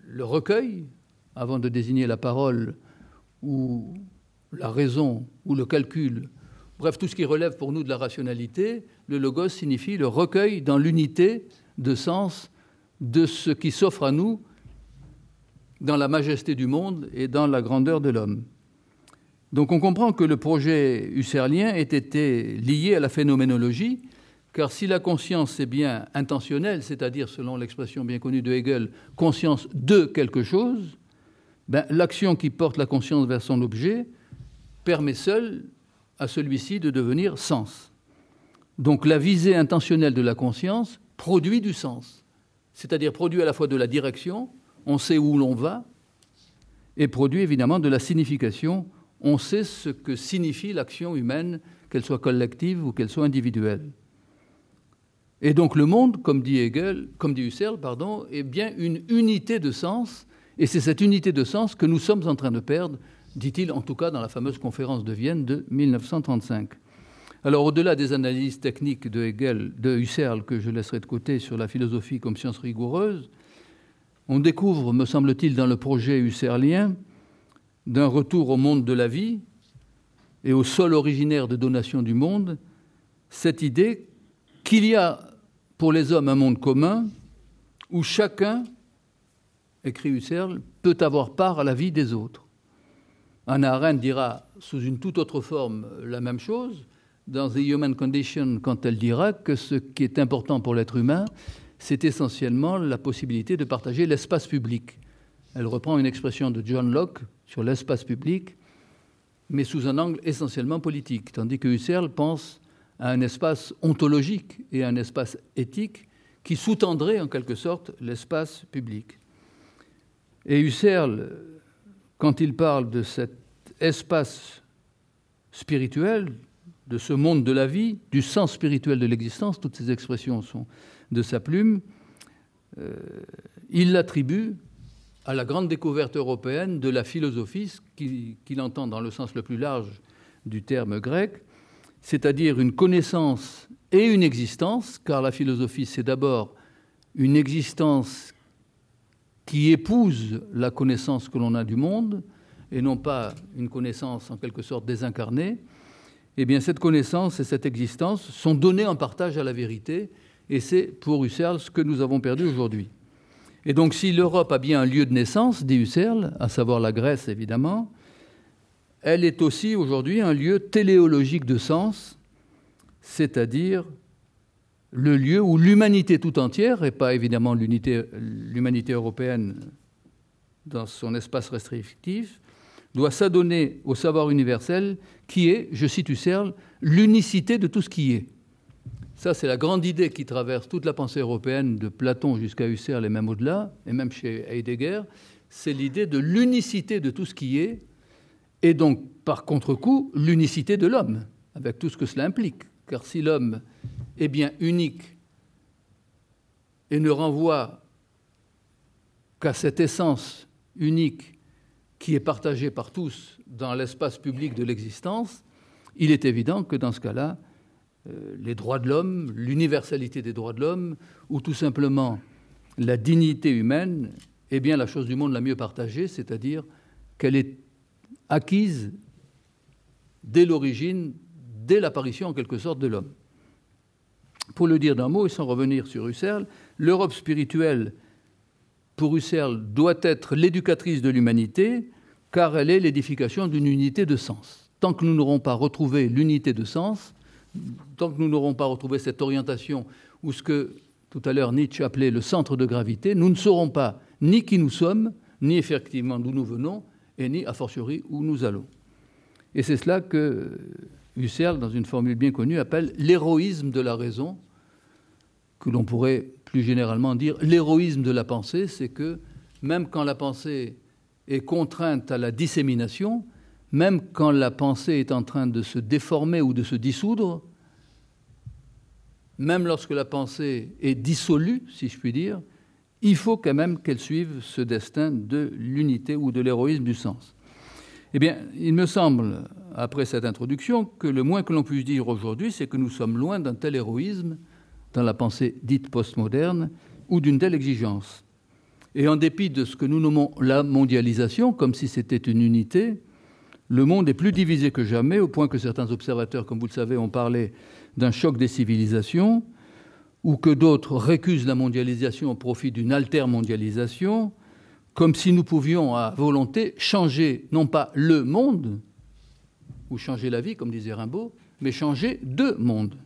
le 0.07 0.25
recueil, 0.25 0.87
avant 1.37 1.59
de 1.59 1.69
désigner 1.69 2.07
la 2.07 2.17
parole 2.17 2.77
ou 3.43 3.95
la 4.53 4.71
raison 4.71 5.27
ou 5.45 5.55
le 5.55 5.67
calcul, 5.67 6.29
bref, 6.79 6.99
tout 6.99 7.09
ce 7.09 7.15
qui 7.15 7.25
relève 7.25 7.57
pour 7.57 7.73
nous 7.73 7.85
de 7.85 7.89
la 7.89 7.99
rationalité, 7.99 8.87
le 9.07 9.19
logos 9.19 9.49
signifie 9.51 9.97
le 9.97 10.07
recueil 10.07 10.63
dans 10.63 10.79
l'unité 10.79 11.47
de 11.79 11.95
sens 11.95 12.51
de 13.01 13.27
ce 13.27 13.51
qui 13.51 13.71
s'offre 13.71 14.05
à 14.05 14.13
nous 14.13 14.43
dans 15.81 15.97
la 15.97 16.09
majesté 16.09 16.55
du 16.55 16.67
monde 16.67 17.09
et 17.13 17.29
dans 17.29 17.47
la 17.47 17.63
grandeur 17.63 18.01
de 18.01 18.11
l'homme. 18.11 18.45
Donc 19.53 19.73
on 19.73 19.81
comprend 19.81 20.13
que 20.13 20.25
le 20.25 20.37
projet 20.37 21.11
husserlien 21.13 21.75
ait 21.75 21.83
été 21.83 22.57
lié 22.59 22.95
à 22.95 23.01
la 23.01 23.09
phénoménologie, 23.09 24.03
car 24.53 24.71
si 24.71 24.87
la 24.87 24.99
conscience 24.99 25.59
est 25.61 25.67
bien 25.67 26.07
intentionnelle, 26.15 26.83
c'est-à-dire, 26.83 27.29
selon 27.29 27.57
l'expression 27.57 28.05
bien 28.05 28.19
connue 28.19 28.43
de 28.43 28.53
Hegel, 28.53 28.91
conscience 29.17 29.69
de 29.75 30.05
quelque 30.05 30.43
chose, 30.43 30.99
ben, 31.69 31.85
l'action 31.89 32.37
qui 32.37 32.51
porte 32.51 32.77
la 32.77 32.87
conscience 32.87 33.27
vers 33.27 33.43
son 33.43 33.63
objet 33.63 34.07
permet 34.85 35.15
seule 35.15 35.67
à 36.19 36.27
celui-ci 36.27 36.81
de 36.81 36.91
devenir 36.91 37.39
sens. 37.39 37.93
Donc 38.79 39.07
la 39.07 39.19
visée 39.19 39.57
intentionnelle 39.57 40.15
de 40.15 40.23
la 40.23 40.35
conscience 40.35 41.01
produit 41.17 41.61
du 41.61 41.73
sens, 41.73 42.25
c'est-à-dire 42.73 43.13
produit 43.13 43.43
à 43.43 43.45
la 43.45 43.53
fois 43.53 43.67
de 43.67 43.77
la 43.77 43.87
direction, 43.87 44.49
on 44.91 44.99
sait 44.99 45.19
où 45.19 45.39
l'on 45.39 45.55
va, 45.55 45.85
et 46.97 47.07
produit 47.07 47.41
évidemment 47.41 47.79
de 47.79 47.89
la 47.89 48.01
signification, 48.01 48.87
on 49.21 49.39
sait 49.39 49.63
ce 49.63 49.89
que 49.89 50.17
signifie 50.17 50.73
l'action 50.73 51.15
humaine, 51.15 51.61
qu'elle 51.91 52.05
soit 52.05 52.19
collective 52.19 52.85
ou 52.85 52.93
qu'elle 52.93 53.09
soit 53.09 53.25
individuelle. 53.25 53.93
Et 55.43 55.55
donc 55.55 55.77
le 55.77 55.87
monde, 55.87 56.23
comme 56.23 56.43
dit 56.43 56.59
Hegel, 56.59 57.09
comme 57.19 57.35
dit 57.35 57.43
Husserl, 57.43 57.79
pardon, 57.79 58.27
est 58.31 58.43
bien 58.43 58.73
une 58.77 59.03
unité 59.09 59.61
de 59.61 59.71
sens, 59.71 60.27
et 60.59 60.67
c'est 60.67 60.81
cette 60.81 61.01
unité 61.01 61.31
de 61.33 61.45
sens 61.45 61.77
que 61.77 61.87
nous 61.87 62.01
sommes 62.01 62.27
en 62.27 62.35
train 62.35 62.51
de 62.51 62.61
perdre, 62.61 62.99
dit-il 63.37 63.71
en 63.71 63.83
tout 63.83 63.95
cas 63.95 64.11
dans 64.11 64.21
la 64.21 64.29
fameuse 64.29 64.59
conférence 64.59 65.05
de 65.05 65.13
Vienne 65.13 65.45
de 65.45 65.65
1935. 65.71 66.71
Alors 67.45 67.65
au-delà 67.65 67.95
des 67.95 68.13
analyses 68.13 68.59
techniques 68.59 69.09
de 69.09 69.23
Hegel, 69.23 69.73
de 69.79 69.97
Husserl, 69.97 70.45
que 70.45 70.59
je 70.59 70.71
laisserai 70.71 70.99
de 70.99 71.07
côté 71.07 71.39
sur 71.39 71.57
la 71.57 71.69
philosophie 71.69 72.19
comme 72.19 72.37
science 72.37 72.59
rigoureuse, 72.59 73.31
on 74.31 74.39
découvre, 74.39 74.93
me 74.93 75.07
semble-t-il, 75.07 75.57
dans 75.57 75.67
le 75.67 75.77
projet 75.77 76.21
husserlien, 76.21 76.95
d'un 77.89 78.07
retour 78.07 78.49
au 78.51 78.57
monde 78.57 78.85
de 78.85 78.93
la 78.93 79.09
vie 79.09 79.41
et 80.45 80.53
au 80.53 80.63
sol 80.63 80.95
originaire 80.95 81.49
de 81.49 81.57
donation 81.57 82.01
du 82.01 82.15
monde, 82.15 82.57
cette 83.29 83.61
idée 83.61 84.07
qu'il 84.63 84.85
y 84.85 84.95
a 84.95 85.19
pour 85.79 85.93
les 85.93 86.13
hommes 86.13 86.29
un 86.29 86.37
monde 86.37 86.61
commun 86.61 87.09
où 87.91 88.05
chacun, 88.05 88.63
écrit 89.83 90.11
Husserl, 90.11 90.63
peut 90.83 90.97
avoir 91.01 91.35
part 91.35 91.59
à 91.59 91.65
la 91.65 91.75
vie 91.75 91.91
des 91.91 92.13
autres. 92.13 92.47
Anna 93.49 93.75
Arendt 93.75 94.01
dira 94.01 94.47
sous 94.61 94.81
une 94.81 95.01
toute 95.01 95.19
autre 95.19 95.41
forme 95.41 95.89
la 96.05 96.21
même 96.21 96.39
chose 96.39 96.87
dans 97.27 97.51
The 97.51 97.57
Human 97.57 97.97
Condition 97.97 98.61
quand 98.63 98.87
elle 98.87 98.97
dira 98.97 99.33
que 99.33 99.57
ce 99.57 99.75
qui 99.75 100.05
est 100.05 100.21
important 100.21 100.61
pour 100.61 100.77
l'être 100.77 100.95
humain, 100.95 101.25
c'est 101.81 102.05
essentiellement 102.05 102.77
la 102.77 102.99
possibilité 102.99 103.57
de 103.57 103.65
partager 103.65 104.07
l'espace 104.07 104.47
public. 104.47 104.99
Elle 105.55 105.67
reprend 105.67 105.99
une 105.99 106.07
expression 106.07 106.51
de 106.51 106.63
John 106.65 106.93
Locke 106.93 107.21
sur 107.47 107.65
l'espace 107.65 108.05
public, 108.05 108.55
mais 109.49 109.65
sous 109.65 109.89
un 109.89 109.97
angle 109.97 110.21
essentiellement 110.23 110.79
politique, 110.79 111.33
tandis 111.33 111.59
que 111.59 111.69
Husserl 111.69 112.11
pense 112.11 112.61
à 112.99 113.11
un 113.11 113.23
espace 113.23 113.75
ontologique 113.81 114.61
et 114.71 114.85
à 114.85 114.89
un 114.89 114.97
espace 114.97 115.39
éthique 115.57 116.07
qui 116.45 116.55
sous-tendrait 116.55 117.19
en 117.19 117.29
quelque 117.29 117.55
sorte 117.55 117.93
l'espace 117.99 118.67
public. 118.71 119.19
Et 120.45 120.61
Husserl, 120.61 121.31
quand 122.19 122.43
il 122.43 122.55
parle 122.55 122.91
de 122.91 123.03
cet 123.03 123.33
espace 123.81 124.63
spirituel, 125.51 126.35
de 126.87 126.99
ce 126.99 127.15
monde 127.15 127.43
de 127.43 127.53
la 127.53 127.67
vie, 127.67 127.99
du 128.11 128.21
sens 128.21 128.53
spirituel 128.53 128.99
de 128.99 129.07
l'existence, 129.07 129.59
toutes 129.59 129.77
ces 129.77 129.91
expressions 129.91 130.43
sont 130.43 130.67
de 131.13 131.23
sa 131.23 131.41
plume, 131.41 131.81
euh, 132.79 132.95
il 133.71 133.93
l'attribue 133.93 134.55
à 135.25 135.35
la 135.35 135.45
grande 135.45 135.69
découverte 135.69 136.17
européenne 136.17 136.81
de 136.81 136.89
la 136.89 137.05
philosophie, 137.05 137.73
qu'il 137.97 138.61
entend 138.61 138.87
dans 138.87 139.01
le 139.01 139.11
sens 139.11 139.35
le 139.35 139.43
plus 139.43 139.59
large 139.59 140.01
du 140.47 140.63
terme 140.63 140.99
grec, 141.01 141.43
c'est-à-dire 142.01 142.59
une 142.59 142.73
connaissance 142.73 143.69
et 143.93 144.07
une 144.07 144.23
existence, 144.23 144.99
car 144.99 145.21
la 145.21 145.33
philosophie, 145.33 145.87
c'est 145.87 146.03
d'abord 146.03 146.55
une 147.15 147.37
existence 147.37 148.33
qui 149.47 149.73
épouse 149.73 150.41
la 150.53 150.71
connaissance 150.71 151.29
que 151.29 151.39
l'on 151.39 151.55
a 151.55 151.65
du 151.65 151.77
monde, 151.77 152.23
et 152.73 152.81
non 152.81 152.97
pas 152.97 153.35
une 153.57 153.69
connaissance 153.69 154.31
en 154.31 154.37
quelque 154.37 154.63
sorte 154.63 154.87
désincarnée, 154.87 155.59
eh 156.37 156.45
bien 156.45 156.61
cette 156.61 156.79
connaissance 156.79 157.41
et 157.41 157.45
cette 157.45 157.67
existence 157.67 158.23
sont 158.23 158.55
données 158.55 158.87
en 158.87 158.97
partage 158.97 159.37
à 159.39 159.45
la 159.45 159.53
vérité, 159.53 160.11
et 160.51 160.59
c'est 160.61 160.83
pour 160.83 161.25
Husserl 161.25 161.61
ce 161.61 161.71
que 161.71 161.81
nous 161.81 162.01
avons 162.03 162.21
perdu 162.21 162.45
aujourd'hui. 162.45 162.91
Et 163.65 163.73
donc 163.73 163.95
si 163.95 164.13
l'Europe 164.13 164.51
a 164.53 164.59
bien 164.59 164.81
un 164.81 164.85
lieu 164.85 165.07
de 165.07 165.13
naissance, 165.13 165.65
dit 165.65 165.77
Husserl, 165.77 166.37
à 166.41 166.49
savoir 166.49 166.81
la 166.81 166.93
Grèce 166.93 167.29
évidemment, 167.29 167.91
elle 169.01 169.25
est 169.25 169.41
aussi 169.41 169.77
aujourd'hui 169.77 170.21
un 170.21 170.35
lieu 170.35 170.59
téléologique 170.59 171.45
de 171.45 171.57
sens, 171.57 172.19
c'est-à-dire 173.01 173.85
le 174.91 175.17
lieu 175.17 175.41
où 175.41 175.57
l'humanité 175.57 176.19
tout 176.19 176.39
entière, 176.39 176.85
et 176.85 176.91
pas 176.91 177.15
évidemment 177.15 177.55
l'humanité 177.55 178.93
européenne 178.93 179.71
dans 180.67 180.87
son 180.87 181.15
espace 181.15 181.49
restrictif, 181.49 182.41
doit 182.93 183.13
s'adonner 183.13 183.81
au 183.85 183.95
savoir 183.95 184.31
universel 184.31 184.99
qui 185.29 185.49
est, 185.49 185.69
je 185.71 185.87
cite 185.87 186.09
Husserl, 186.09 186.55
l'unicité 186.81 187.57
de 187.57 187.69
tout 187.69 187.83
ce 187.83 187.89
qui 187.89 188.13
est. 188.13 188.27
Ça, 189.21 189.35
c'est 189.35 189.47
la 189.47 189.59
grande 189.59 189.85
idée 189.85 190.09
qui 190.09 190.25
traverse 190.25 190.67
toute 190.67 190.87
la 190.87 190.95
pensée 190.95 191.21
européenne, 191.21 191.77
de 191.77 191.91
Platon 191.91 192.39
jusqu'à 192.39 192.67
Husserl 192.67 193.05
et 193.05 193.11
même 193.11 193.29
au-delà, 193.29 193.71
et 193.85 193.93
même 193.93 194.11
chez 194.11 194.47
Heidegger, 194.49 195.03
c'est 195.51 195.75
l'idée 195.75 196.07
de 196.07 196.17
l'unicité 196.17 197.01
de 197.01 197.11
tout 197.11 197.27
ce 197.27 197.35
qui 197.35 197.59
est, 197.59 197.83
et 198.63 198.73
donc, 198.73 199.05
par 199.27 199.45
contre-coup, 199.45 200.11
l'unicité 200.15 200.79
de 200.79 200.87
l'homme, 200.87 201.27
avec 201.55 201.79
tout 201.79 201.91
ce 201.91 201.99
que 201.99 202.07
cela 202.07 202.25
implique. 202.25 202.63
Car 202.87 203.05
si 203.05 203.21
l'homme 203.21 203.61
est 204.17 204.29
bien 204.29 204.53
unique 204.59 205.19
et 206.91 206.99
ne 206.99 207.11
renvoie 207.11 207.85
qu'à 209.39 209.53
cette 209.53 209.81
essence 209.81 210.49
unique 210.77 211.39
qui 211.99 212.15
est 212.15 212.21
partagée 212.21 212.71
par 212.71 212.91
tous 212.91 213.39
dans 213.47 213.75
l'espace 213.75 214.17
public 214.17 214.55
de 214.55 214.65
l'existence, 214.65 215.45
il 215.95 216.11
est 216.11 216.25
évident 216.25 216.65
que 216.65 216.77
dans 216.77 216.93
ce 216.93 217.01
cas-là, 217.01 217.37
les 218.07 218.55
droits 218.55 218.79
de 218.79 218.89
l'homme, 218.89 219.33
l'universalité 219.35 220.23
des 220.23 220.33
droits 220.33 220.53
de 220.53 220.61
l'homme, 220.61 220.97
ou 221.29 221.41
tout 221.41 221.55
simplement 221.55 222.19
la 222.79 222.97
dignité 222.97 223.51
humaine, 223.51 224.13
est 224.51 224.61
bien 224.61 224.77
la 224.77 224.87
chose 224.87 225.07
du 225.07 225.17
monde 225.17 225.33
la 225.33 225.41
mieux 225.41 225.57
partagée, 225.57 226.09
c'est-à-dire 226.09 226.65
qu'elle 227.19 227.37
est 227.37 227.59
acquise 228.29 228.93
dès 230.25 230.45
l'origine, 230.45 231.13
dès 231.67 231.81
l'apparition 231.81 232.29
en 232.29 232.35
quelque 232.35 232.59
sorte 232.59 232.79
de 232.79 232.87
l'homme. 232.87 233.13
Pour 234.55 234.67
le 234.67 234.79
dire 234.79 234.97
d'un 234.97 235.09
mot 235.09 235.27
et 235.27 235.31
sans 235.31 235.47
revenir 235.47 235.87
sur 235.87 236.09
Husserl, 236.09 236.47
l'Europe 236.77 237.13
spirituelle, 237.13 237.95
pour 238.97 239.17
Husserl, 239.17 239.63
doit 239.73 239.99
être 240.03 240.35
l'éducatrice 240.35 241.03
de 241.03 241.11
l'humanité, 241.11 241.91
car 242.33 242.57
elle 242.57 242.71
est 242.71 242.81
l'édification 242.81 243.47
d'une 243.47 243.67
unité 243.67 244.07
de 244.07 244.17
sens. 244.17 244.73
Tant 244.81 244.95
que 244.95 245.05
nous 245.05 245.15
n'aurons 245.15 245.41
pas 245.41 245.55
retrouvé 245.55 246.09
l'unité 246.09 246.53
de 246.53 246.65
sens, 246.65 247.15
tant 247.97 248.11
que 248.11 248.21
nous 248.21 248.29
n'aurons 248.29 248.55
pas 248.55 248.65
retrouvé 248.65 248.99
cette 248.99 249.23
orientation 249.23 249.87
ou 250.23 250.33
ce 250.33 250.43
que 250.43 250.75
tout 251.11 251.23
à 251.25 251.33
l'heure 251.33 251.53
Nietzsche 251.53 251.83
appelait 251.83 252.11
le 252.11 252.21
centre 252.21 252.57
de 252.57 252.65
gravité, 252.65 253.15
nous 253.15 253.29
ne 253.29 253.35
saurons 253.35 253.69
pas 253.69 254.01
ni 254.21 254.45
qui 254.45 254.59
nous 254.59 254.71
sommes, 254.71 255.13
ni 255.41 255.57
effectivement 255.57 256.19
d'où 256.19 256.31
nous 256.31 256.45
venons, 256.45 256.85
et 257.19 257.29
ni 257.29 257.45
a 257.47 257.53
fortiori 257.53 258.05
où 258.09 258.23
nous 258.23 258.45
allons. 258.45 258.67
Et 259.55 259.63
c'est 259.63 259.77
cela 259.77 260.01
que 260.01 260.59
Husserl, 261.17 261.59
dans 261.59 261.69
une 261.69 261.85
formule 261.85 262.15
bien 262.15 262.31
connue, 262.31 262.59
appelle 262.59 262.93
l'héroïsme 262.97 263.71
de 263.71 263.81
la 263.81 263.97
raison, 263.97 264.39
que 265.59 265.69
l'on 265.71 265.85
pourrait 265.85 266.29
plus 266.45 266.63
généralement 266.63 267.15
dire 267.15 267.37
l'héroïsme 267.43 268.03
de 268.03 268.11
la 268.11 268.25
pensée, 268.25 268.67
c'est 268.69 268.89
que 268.89 269.19
même 269.63 269.89
quand 269.89 270.05
la 270.05 270.15
pensée 270.15 270.77
est 271.29 271.41
contrainte 271.41 272.11
à 272.11 272.19
la 272.19 272.31
dissémination, 272.31 273.25
même 273.73 274.01
quand 274.13 274.31
la 274.31 274.51
pensée 274.51 274.95
est 274.95 275.13
en 275.13 275.23
train 275.23 275.47
de 275.47 275.63
se 275.63 275.79
déformer 275.79 276.41
ou 276.41 276.53
de 276.53 276.63
se 276.63 276.75
dissoudre, 276.75 277.43
même 279.39 279.67
lorsque 279.67 279.91
la 279.91 280.05
pensée 280.05 280.75
est 280.81 280.95
dissolue, 280.95 281.63
si 281.71 281.89
je 281.89 281.99
puis 281.99 282.13
dire, 282.13 282.41
il 283.03 283.17
faut 283.17 283.37
quand 283.37 283.55
même 283.55 283.79
qu'elle 283.81 283.99
suive 283.99 284.41
ce 284.41 284.61
destin 284.61 285.11
de 285.11 285.51
l'unité 285.57 286.17
ou 286.17 286.33
de 286.33 286.41
l'héroïsme 286.41 286.85
du 286.85 286.95
sens. 286.95 287.35
Eh 288.13 288.19
bien, 288.19 288.39
il 288.59 288.75
me 288.75 288.87
semble, 288.87 289.49
après 289.75 290.05
cette 290.05 290.25
introduction, 290.25 290.85
que 290.85 291.07
le 291.07 291.23
moins 291.23 291.43
que 291.43 291.53
l'on 291.53 291.63
puisse 291.63 291.85
dire 291.85 292.09
aujourd'hui, 292.09 292.53
c'est 292.53 292.67
que 292.67 292.77
nous 292.77 292.91
sommes 292.91 293.17
loin 293.17 293.39
d'un 293.39 293.55
tel 293.55 293.77
héroïsme 293.77 294.37
dans 294.93 295.03
la 295.03 295.15
pensée 295.15 295.57
dite 295.63 295.91
postmoderne 295.91 296.71
ou 297.09 297.21
d'une 297.21 297.39
telle 297.39 297.55
exigence. 297.55 298.25
Et 298.97 299.07
en 299.07 299.17
dépit 299.17 299.49
de 299.49 299.65
ce 299.65 299.77
que 299.77 299.87
nous 299.87 300.01
nommons 300.01 300.33
la 300.41 300.65
mondialisation, 300.65 301.53
comme 301.53 301.75
si 301.75 301.87
c'était 301.87 302.17
une 302.17 302.43
unité, 302.43 303.01
le 303.71 303.85
monde 303.85 304.09
est 304.09 304.15
plus 304.15 304.33
divisé 304.33 304.73
que 304.73 304.85
jamais, 304.85 305.21
au 305.21 305.29
point 305.29 305.47
que 305.47 305.57
certains 305.57 305.93
observateurs, 305.93 306.45
comme 306.45 306.59
vous 306.59 306.67
le 306.67 306.73
savez, 306.73 306.97
ont 306.97 307.09
parlé 307.09 307.53
d'un 307.97 308.11
choc 308.11 308.37
des 308.37 308.49
civilisations, 308.49 309.45
ou 310.25 310.37
que 310.37 310.51
d'autres 310.51 310.97
récusent 310.97 311.47
la 311.47 311.55
mondialisation 311.55 312.33
au 312.33 312.35
profit 312.35 312.73
d'une 312.73 312.93
alter-mondialisation, 312.93 314.33
comme 314.93 315.15
si 315.15 315.33
nous 315.33 315.45
pouvions 315.45 315.95
à 315.95 316.11
volonté 316.17 316.75
changer 316.79 317.47
non 317.53 317.69
pas 317.69 317.93
le 317.95 318.25
monde, 318.25 318.81
ou 319.89 319.99
changer 319.99 320.31
la 320.31 320.41
vie, 320.41 320.57
comme 320.57 320.73
disait 320.73 320.93
Rimbaud, 320.93 321.33
mais 321.61 321.71
changer 321.71 322.19
deux 322.25 322.57
mondes. 322.57 322.97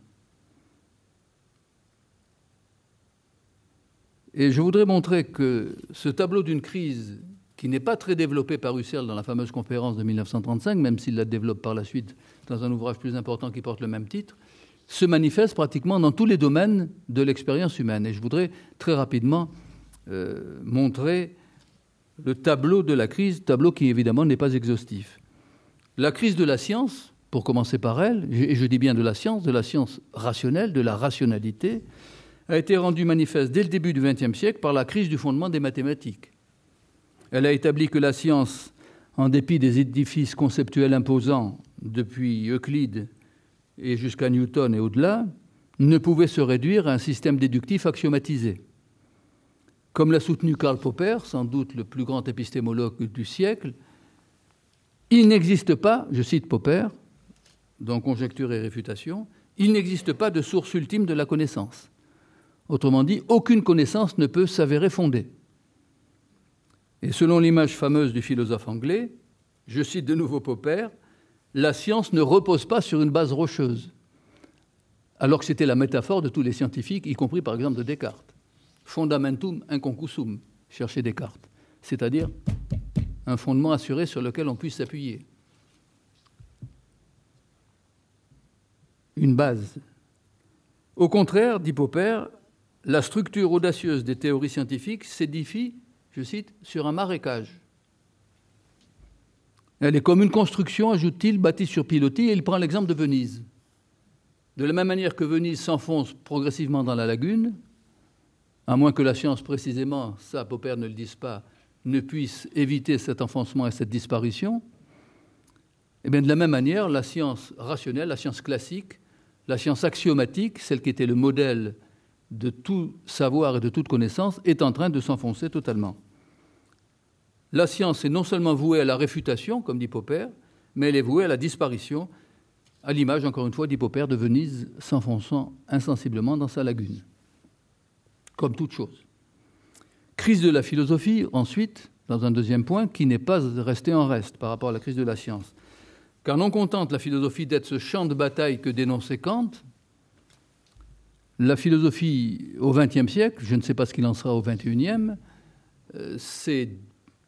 Et 4.33 4.51
je 4.51 4.61
voudrais 4.61 4.85
montrer 4.85 5.25
que 5.25 5.77
ce 5.91 6.09
tableau 6.09 6.41
d'une 6.41 6.61
crise 6.61 7.21
qui 7.57 7.69
n'est 7.69 7.79
pas 7.79 7.95
très 7.95 8.15
développé 8.15 8.57
par 8.57 8.77
Husserl 8.77 9.07
dans 9.07 9.15
la 9.15 9.23
fameuse 9.23 9.51
conférence 9.51 9.95
de 9.95 10.03
1935, 10.03 10.75
même 10.75 10.99
s'il 10.99 11.15
la 11.15 11.25
développe 11.25 11.61
par 11.61 11.73
la 11.73 11.83
suite 11.83 12.15
dans 12.47 12.63
un 12.63 12.71
ouvrage 12.71 12.97
plus 12.97 13.15
important 13.15 13.51
qui 13.51 13.61
porte 13.61 13.79
le 13.79 13.87
même 13.87 14.07
titre, 14.07 14.37
se 14.87 15.05
manifeste 15.05 15.55
pratiquement 15.55 15.99
dans 15.99 16.11
tous 16.11 16.25
les 16.25 16.37
domaines 16.37 16.89
de 17.09 17.21
l'expérience 17.21 17.79
humaine. 17.79 18.05
Et 18.05 18.13
je 18.13 18.21
voudrais 18.21 18.51
très 18.77 18.93
rapidement 18.93 19.49
euh, 20.09 20.59
montrer 20.63 21.35
le 22.23 22.35
tableau 22.35 22.83
de 22.83 22.93
la 22.93 23.07
crise, 23.07 23.43
tableau 23.43 23.71
qui 23.71 23.87
évidemment 23.87 24.25
n'est 24.25 24.37
pas 24.37 24.53
exhaustif. 24.53 25.19
La 25.97 26.11
crise 26.11 26.35
de 26.35 26.43
la 26.43 26.57
science, 26.57 27.13
pour 27.31 27.43
commencer 27.43 27.77
par 27.77 28.01
elle, 28.03 28.27
et 28.31 28.55
je 28.55 28.65
dis 28.65 28.79
bien 28.79 28.93
de 28.93 29.01
la 29.01 29.13
science, 29.13 29.43
de 29.43 29.51
la 29.51 29.63
science 29.63 29.99
rationnelle, 30.13 30.73
de 30.73 30.81
la 30.81 30.95
rationalité, 30.95 31.83
a 32.47 32.57
été 32.57 32.77
rendue 32.77 33.05
manifeste 33.05 33.51
dès 33.51 33.63
le 33.63 33.69
début 33.69 33.93
du 33.93 34.01
XXe 34.01 34.37
siècle 34.37 34.59
par 34.59 34.73
la 34.73 34.85
crise 34.85 35.09
du 35.09 35.17
fondement 35.17 35.49
des 35.49 35.59
mathématiques. 35.59 36.31
Elle 37.35 37.45
a 37.45 37.51
établi 37.51 37.89
que 37.89 37.99
la 37.99 38.13
science, 38.13 38.73
en 39.17 39.27
dépit 39.27 39.59
des 39.59 39.79
édifices 39.79 40.35
conceptuels 40.35 40.93
imposants 40.93 41.57
depuis 41.81 42.47
Euclide 42.47 43.09
et 43.77 43.97
jusqu'à 43.97 44.29
Newton 44.29 44.73
et 44.73 44.79
au-delà, 44.79 45.25
ne 45.77 45.97
pouvait 45.97 46.27
se 46.27 46.39
réduire 46.39 46.87
à 46.87 46.93
un 46.93 46.97
système 46.97 47.35
déductif 47.37 47.85
axiomatisé. 47.87 48.61
Comme 49.91 50.13
l'a 50.13 50.21
soutenu 50.21 50.55
Karl 50.55 50.77
Popper, 50.77 51.17
sans 51.25 51.43
doute 51.43 51.75
le 51.75 51.83
plus 51.83 52.05
grand 52.05 52.25
épistémologue 52.25 53.03
du 53.03 53.25
siècle, 53.25 53.73
il 55.09 55.27
n'existe 55.27 55.75
pas, 55.75 56.07
je 56.11 56.21
cite 56.21 56.47
Popper, 56.47 56.87
dans 57.81 57.99
Conjecture 57.99 58.53
et 58.53 58.61
réfutation, 58.61 59.27
il 59.57 59.73
n'existe 59.73 60.13
pas 60.13 60.31
de 60.31 60.41
source 60.41 60.73
ultime 60.73 61.05
de 61.05 61.13
la 61.13 61.25
connaissance. 61.25 61.91
Autrement 62.69 63.03
dit, 63.03 63.23
aucune 63.27 63.61
connaissance 63.61 64.17
ne 64.17 64.25
peut 64.25 64.47
s'avérer 64.47 64.89
fondée. 64.89 65.27
Et 67.05 67.11
selon 67.11 67.37
l'image 67.37 67.75
fameuse 67.75 68.13
du 68.13 68.23
philosophe 68.23 68.67
anglais, 68.67 69.11
je 69.67 69.83
cite 69.83 70.05
de 70.05 70.15
nouveau 70.15 70.39
Popper, 70.39 70.87
la 71.53 71.71
science 71.71 72.13
ne 72.13 72.21
repose 72.21 72.65
pas 72.65 72.81
sur 72.81 72.99
une 72.99 73.11
base 73.11 73.31
rocheuse, 73.31 73.93
alors 75.19 75.37
que 75.37 75.45
c'était 75.45 75.67
la 75.67 75.75
métaphore 75.75 76.23
de 76.23 76.29
tous 76.29 76.41
les 76.41 76.51
scientifiques, 76.51 77.05
y 77.05 77.13
compris 77.13 77.43
par 77.43 77.53
exemple 77.53 77.77
de 77.77 77.83
Descartes. 77.83 78.33
Fundamentum 78.85 79.63
inconcussum, 79.69 80.39
chercher 80.67 81.03
Descartes, 81.03 81.47
c'est-à-dire 81.83 82.27
un 83.27 83.37
fondement 83.37 83.71
assuré 83.71 84.07
sur 84.07 84.23
lequel 84.23 84.49
on 84.49 84.55
puisse 84.55 84.77
s'appuyer. 84.77 85.19
Une 89.15 89.35
base. 89.35 89.75
Au 90.95 91.07
contraire, 91.07 91.59
dit 91.59 91.71
Popper, 91.71 92.23
la 92.83 93.03
structure 93.03 93.51
audacieuse 93.51 94.03
des 94.03 94.15
théories 94.15 94.49
scientifiques 94.49 95.03
s'édifie, 95.03 95.75
je 96.15 96.23
cite, 96.23 96.53
sur 96.61 96.87
un 96.87 96.93
marécage. 96.93 97.59
Elle 99.81 99.97
est 99.97 100.01
comme 100.01 100.23
une 100.23 100.31
construction, 100.31 100.91
ajoute-t-il, 100.91 101.37
bâtie 101.37 101.65
sur 101.65 101.85
pilotis, 101.85 102.29
et 102.29 102.31
il 102.31 102.43
prend 102.43 102.57
l'exemple 102.57 102.87
de 102.87 102.93
Venise. 102.93 103.43
De 104.55 104.63
la 104.63 104.71
même 104.71 104.87
manière 104.87 105.15
que 105.15 105.25
Venise 105.25 105.59
s'enfonce 105.59 106.13
progressivement 106.13 106.85
dans 106.85 106.95
la 106.95 107.05
lagune, 107.05 107.53
à 108.65 108.77
moins 108.77 108.93
que 108.93 109.01
la 109.01 109.13
science 109.13 109.41
précisément, 109.41 110.15
ça 110.17 110.45
Popper 110.45 110.75
ne 110.77 110.87
le 110.87 110.93
dise 110.93 111.15
pas, 111.15 111.43
ne 111.83 111.99
puisse 111.99 112.47
éviter 112.55 112.97
cet 112.97 113.21
enfoncement 113.21 113.67
et 113.67 113.71
cette 113.71 113.89
disparition, 113.89 114.61
eh 116.05 116.09
bien 116.09 116.21
de 116.21 116.29
la 116.29 116.37
même 116.37 116.51
manière, 116.51 116.87
la 116.87 117.03
science 117.03 117.53
rationnelle, 117.57 118.07
la 118.07 118.15
science 118.15 118.41
classique, 118.41 118.99
la 119.49 119.57
science 119.57 119.83
axiomatique, 119.83 120.59
celle 120.59 120.81
qui 120.81 120.89
était 120.89 121.05
le 121.05 121.15
modèle 121.15 121.75
de 122.31 122.49
tout 122.49 122.95
savoir 123.05 123.57
et 123.57 123.59
de 123.59 123.69
toute 123.69 123.89
connaissance, 123.89 124.39
est 124.45 124.61
en 124.61 124.71
train 124.71 124.89
de 124.89 125.01
s'enfoncer 125.01 125.49
totalement. 125.49 125.97
La 127.51 127.67
science 127.67 128.03
est 128.05 128.09
non 128.09 128.23
seulement 128.23 128.53
vouée 128.53 128.81
à 128.81 128.85
la 128.85 128.97
réfutation, 128.97 129.61
comme 129.61 129.79
dit 129.79 129.87
Popper, 129.87 130.27
mais 130.75 130.89
elle 130.89 130.95
est 130.95 131.01
vouée 131.01 131.23
à 131.23 131.27
la 131.27 131.37
disparition, 131.37 132.09
à 132.83 132.93
l'image, 132.93 133.25
encore 133.25 133.47
une 133.47 133.53
fois, 133.53 133.67
dit 133.67 133.77
Popper, 133.77 134.07
de 134.07 134.15
Venise 134.15 134.69
s'enfonçant 134.79 135.53
insensiblement 135.67 136.37
dans 136.37 136.47
sa 136.47 136.63
lagune, 136.63 137.03
comme 138.35 138.55
toute 138.55 138.71
chose. 138.71 139.05
Crise 140.17 140.41
de 140.41 140.49
la 140.49 140.61
philosophie, 140.61 141.25
ensuite, 141.33 141.91
dans 142.07 142.25
un 142.25 142.31
deuxième 142.31 142.63
point, 142.63 142.87
qui 142.87 143.05
n'est 143.05 143.19
pas 143.19 143.39
resté 143.39 143.93
en 143.93 144.07
reste 144.07 144.37
par 144.37 144.49
rapport 144.49 144.69
à 144.69 144.71
la 144.71 144.79
crise 144.79 144.95
de 144.95 145.03
la 145.03 145.15
science. 145.15 145.55
Car 146.23 146.37
non 146.37 146.51
contente 146.51 146.91
la 146.91 146.99
philosophie 146.99 147.45
d'être 147.45 147.65
ce 147.65 147.79
champ 147.79 148.05
de 148.05 148.13
bataille 148.13 148.61
que 148.61 148.69
dénonçait 148.69 149.17
Kant, 149.17 149.51
la 151.37 151.55
philosophie 151.55 152.53
au 152.59 152.71
XXe 152.71 153.11
siècle, 153.11 153.43
je 153.43 153.55
ne 153.55 153.61
sais 153.61 153.73
pas 153.73 153.85
ce 153.85 153.93
qu'il 153.93 154.05
en 154.05 154.13
sera 154.13 154.33
au 154.33 154.41
XXIe, 154.41 155.15
euh, 155.95 156.17
s'est 156.17 156.69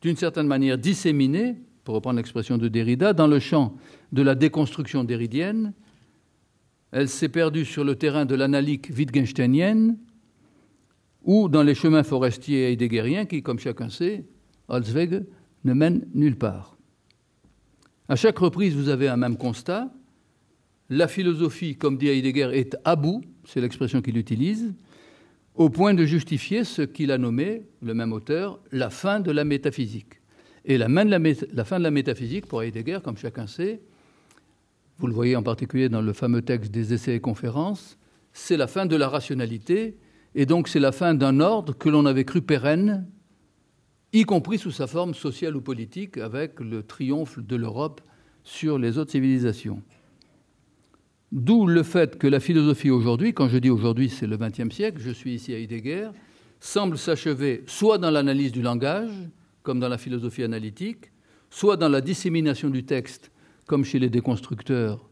d'une 0.01 0.15
certaine 0.15 0.47
manière 0.47 0.77
disséminée, 0.77 1.55
pour 1.83 1.95
reprendre 1.95 2.17
l'expression 2.17 2.57
de 2.57 2.67
Derrida, 2.67 3.13
dans 3.13 3.27
le 3.27 3.39
champ 3.39 3.77
de 4.11 4.21
la 4.21 4.35
déconstruction 4.35 5.03
déridienne. 5.03 5.73
Elle 6.91 7.09
s'est 7.09 7.29
perdue 7.29 7.65
sur 7.65 7.83
le 7.83 7.95
terrain 7.95 8.25
de 8.25 8.35
l'analyse 8.35 8.79
wittgensteinienne, 8.95 9.97
ou 11.23 11.49
dans 11.49 11.63
les 11.63 11.75
chemins 11.75 12.03
forestiers 12.03 12.71
heideggeriens 12.71 13.25
qui, 13.25 13.41
comme 13.41 13.59
chacun 13.59 13.89
sait, 13.89 14.25
Holzweg, 14.67 15.25
ne 15.63 15.73
mènent 15.73 16.07
nulle 16.13 16.37
part. 16.37 16.77
À 18.09 18.15
chaque 18.15 18.37
reprise, 18.37 18.75
vous 18.75 18.89
avez 18.89 19.09
un 19.09 19.17
même 19.17 19.37
constat. 19.37 19.91
La 20.89 21.07
philosophie, 21.09 21.75
comme 21.75 21.97
dit 21.97 22.07
Heidegger, 22.07 22.51
est 22.53 22.77
à 22.85 22.95
bout, 22.95 23.21
c'est 23.45 23.59
l'expression 23.59 24.01
qu'il 24.01 24.17
utilise, 24.17 24.73
au 25.57 25.69
point 25.69 25.95
de 25.95 26.05
justifier 26.05 26.63
ce 26.63 26.83
qu'il 26.83 27.11
a 27.11 27.17
nommé, 27.17 27.63
le 27.81 27.95
même 27.95 28.13
auteur, 28.13 28.59
la 28.71 28.91
fin 28.91 29.19
de 29.19 29.31
la 29.31 29.43
métaphysique. 29.43 30.21
Et 30.65 30.77
la, 30.77 30.87
fin 30.87 31.79
de 31.79 31.83
la 31.83 31.91
métaphysique, 31.91 32.45
pour 32.45 32.61
Heidegger, 32.61 32.99
comme 33.03 33.17
chacun 33.17 33.47
sait, 33.47 33.81
vous 34.99 35.07
le 35.07 35.13
voyez 35.13 35.35
en 35.35 35.43
particulier 35.43 35.89
dans 35.89 36.01
le 36.01 36.13
fameux 36.13 36.43
texte 36.43 36.71
des 36.71 36.93
essais 36.93 37.15
et 37.15 37.19
conférences, 37.19 37.97
c'est 38.33 38.57
la 38.57 38.67
fin 38.67 38.85
de 38.85 38.95
la 38.95 39.09
rationalité 39.09 39.97
et 40.35 40.45
donc 40.45 40.67
c'est 40.67 40.79
la 40.79 40.91
fin 40.91 41.15
d'un 41.15 41.39
ordre 41.39 41.75
que 41.75 41.89
l'on 41.89 42.05
avait 42.05 42.25
cru 42.25 42.41
pérenne, 42.41 43.07
y 44.13 44.23
compris 44.23 44.59
sous 44.59 44.71
sa 44.71 44.85
forme 44.85 45.15
sociale 45.15 45.55
ou 45.55 45.61
politique, 45.61 46.17
avec 46.17 46.59
le 46.59 46.83
triomphe 46.83 47.39
de 47.39 47.55
l'Europe 47.55 48.01
sur 48.43 48.77
les 48.77 48.99
autres 48.99 49.11
civilisations. 49.11 49.81
D'où 51.31 51.67
le 51.67 51.83
fait 51.83 52.17
que 52.17 52.27
la 52.27 52.39
philosophie 52.39 52.89
aujourd'hui, 52.89 53.33
quand 53.33 53.49
je 53.49 53.57
dis 53.57 53.69
aujourd'hui 53.69 54.09
c'est 54.09 54.27
le 54.27 54.37
XXe 54.37 54.73
siècle, 54.73 55.01
je 55.01 55.11
suis 55.11 55.33
ici 55.35 55.53
à 55.53 55.59
Heidegger, 55.59 56.09
semble 56.59 56.97
s'achever 56.97 57.63
soit 57.67 57.97
dans 57.97 58.11
l'analyse 58.11 58.53
du 58.53 58.61
langage, 58.61 59.11
comme 59.61 59.79
dans 59.79 59.89
la 59.89 59.97
philosophie 59.97 60.43
analytique, 60.43 61.11
soit 61.49 61.75
dans 61.75 61.89
la 61.89 61.99
dissémination 61.99 62.69
du 62.69 62.85
texte, 62.85 63.31
comme 63.65 63.83
chez 63.83 63.99
les 63.99 64.09
déconstructeurs, 64.09 65.09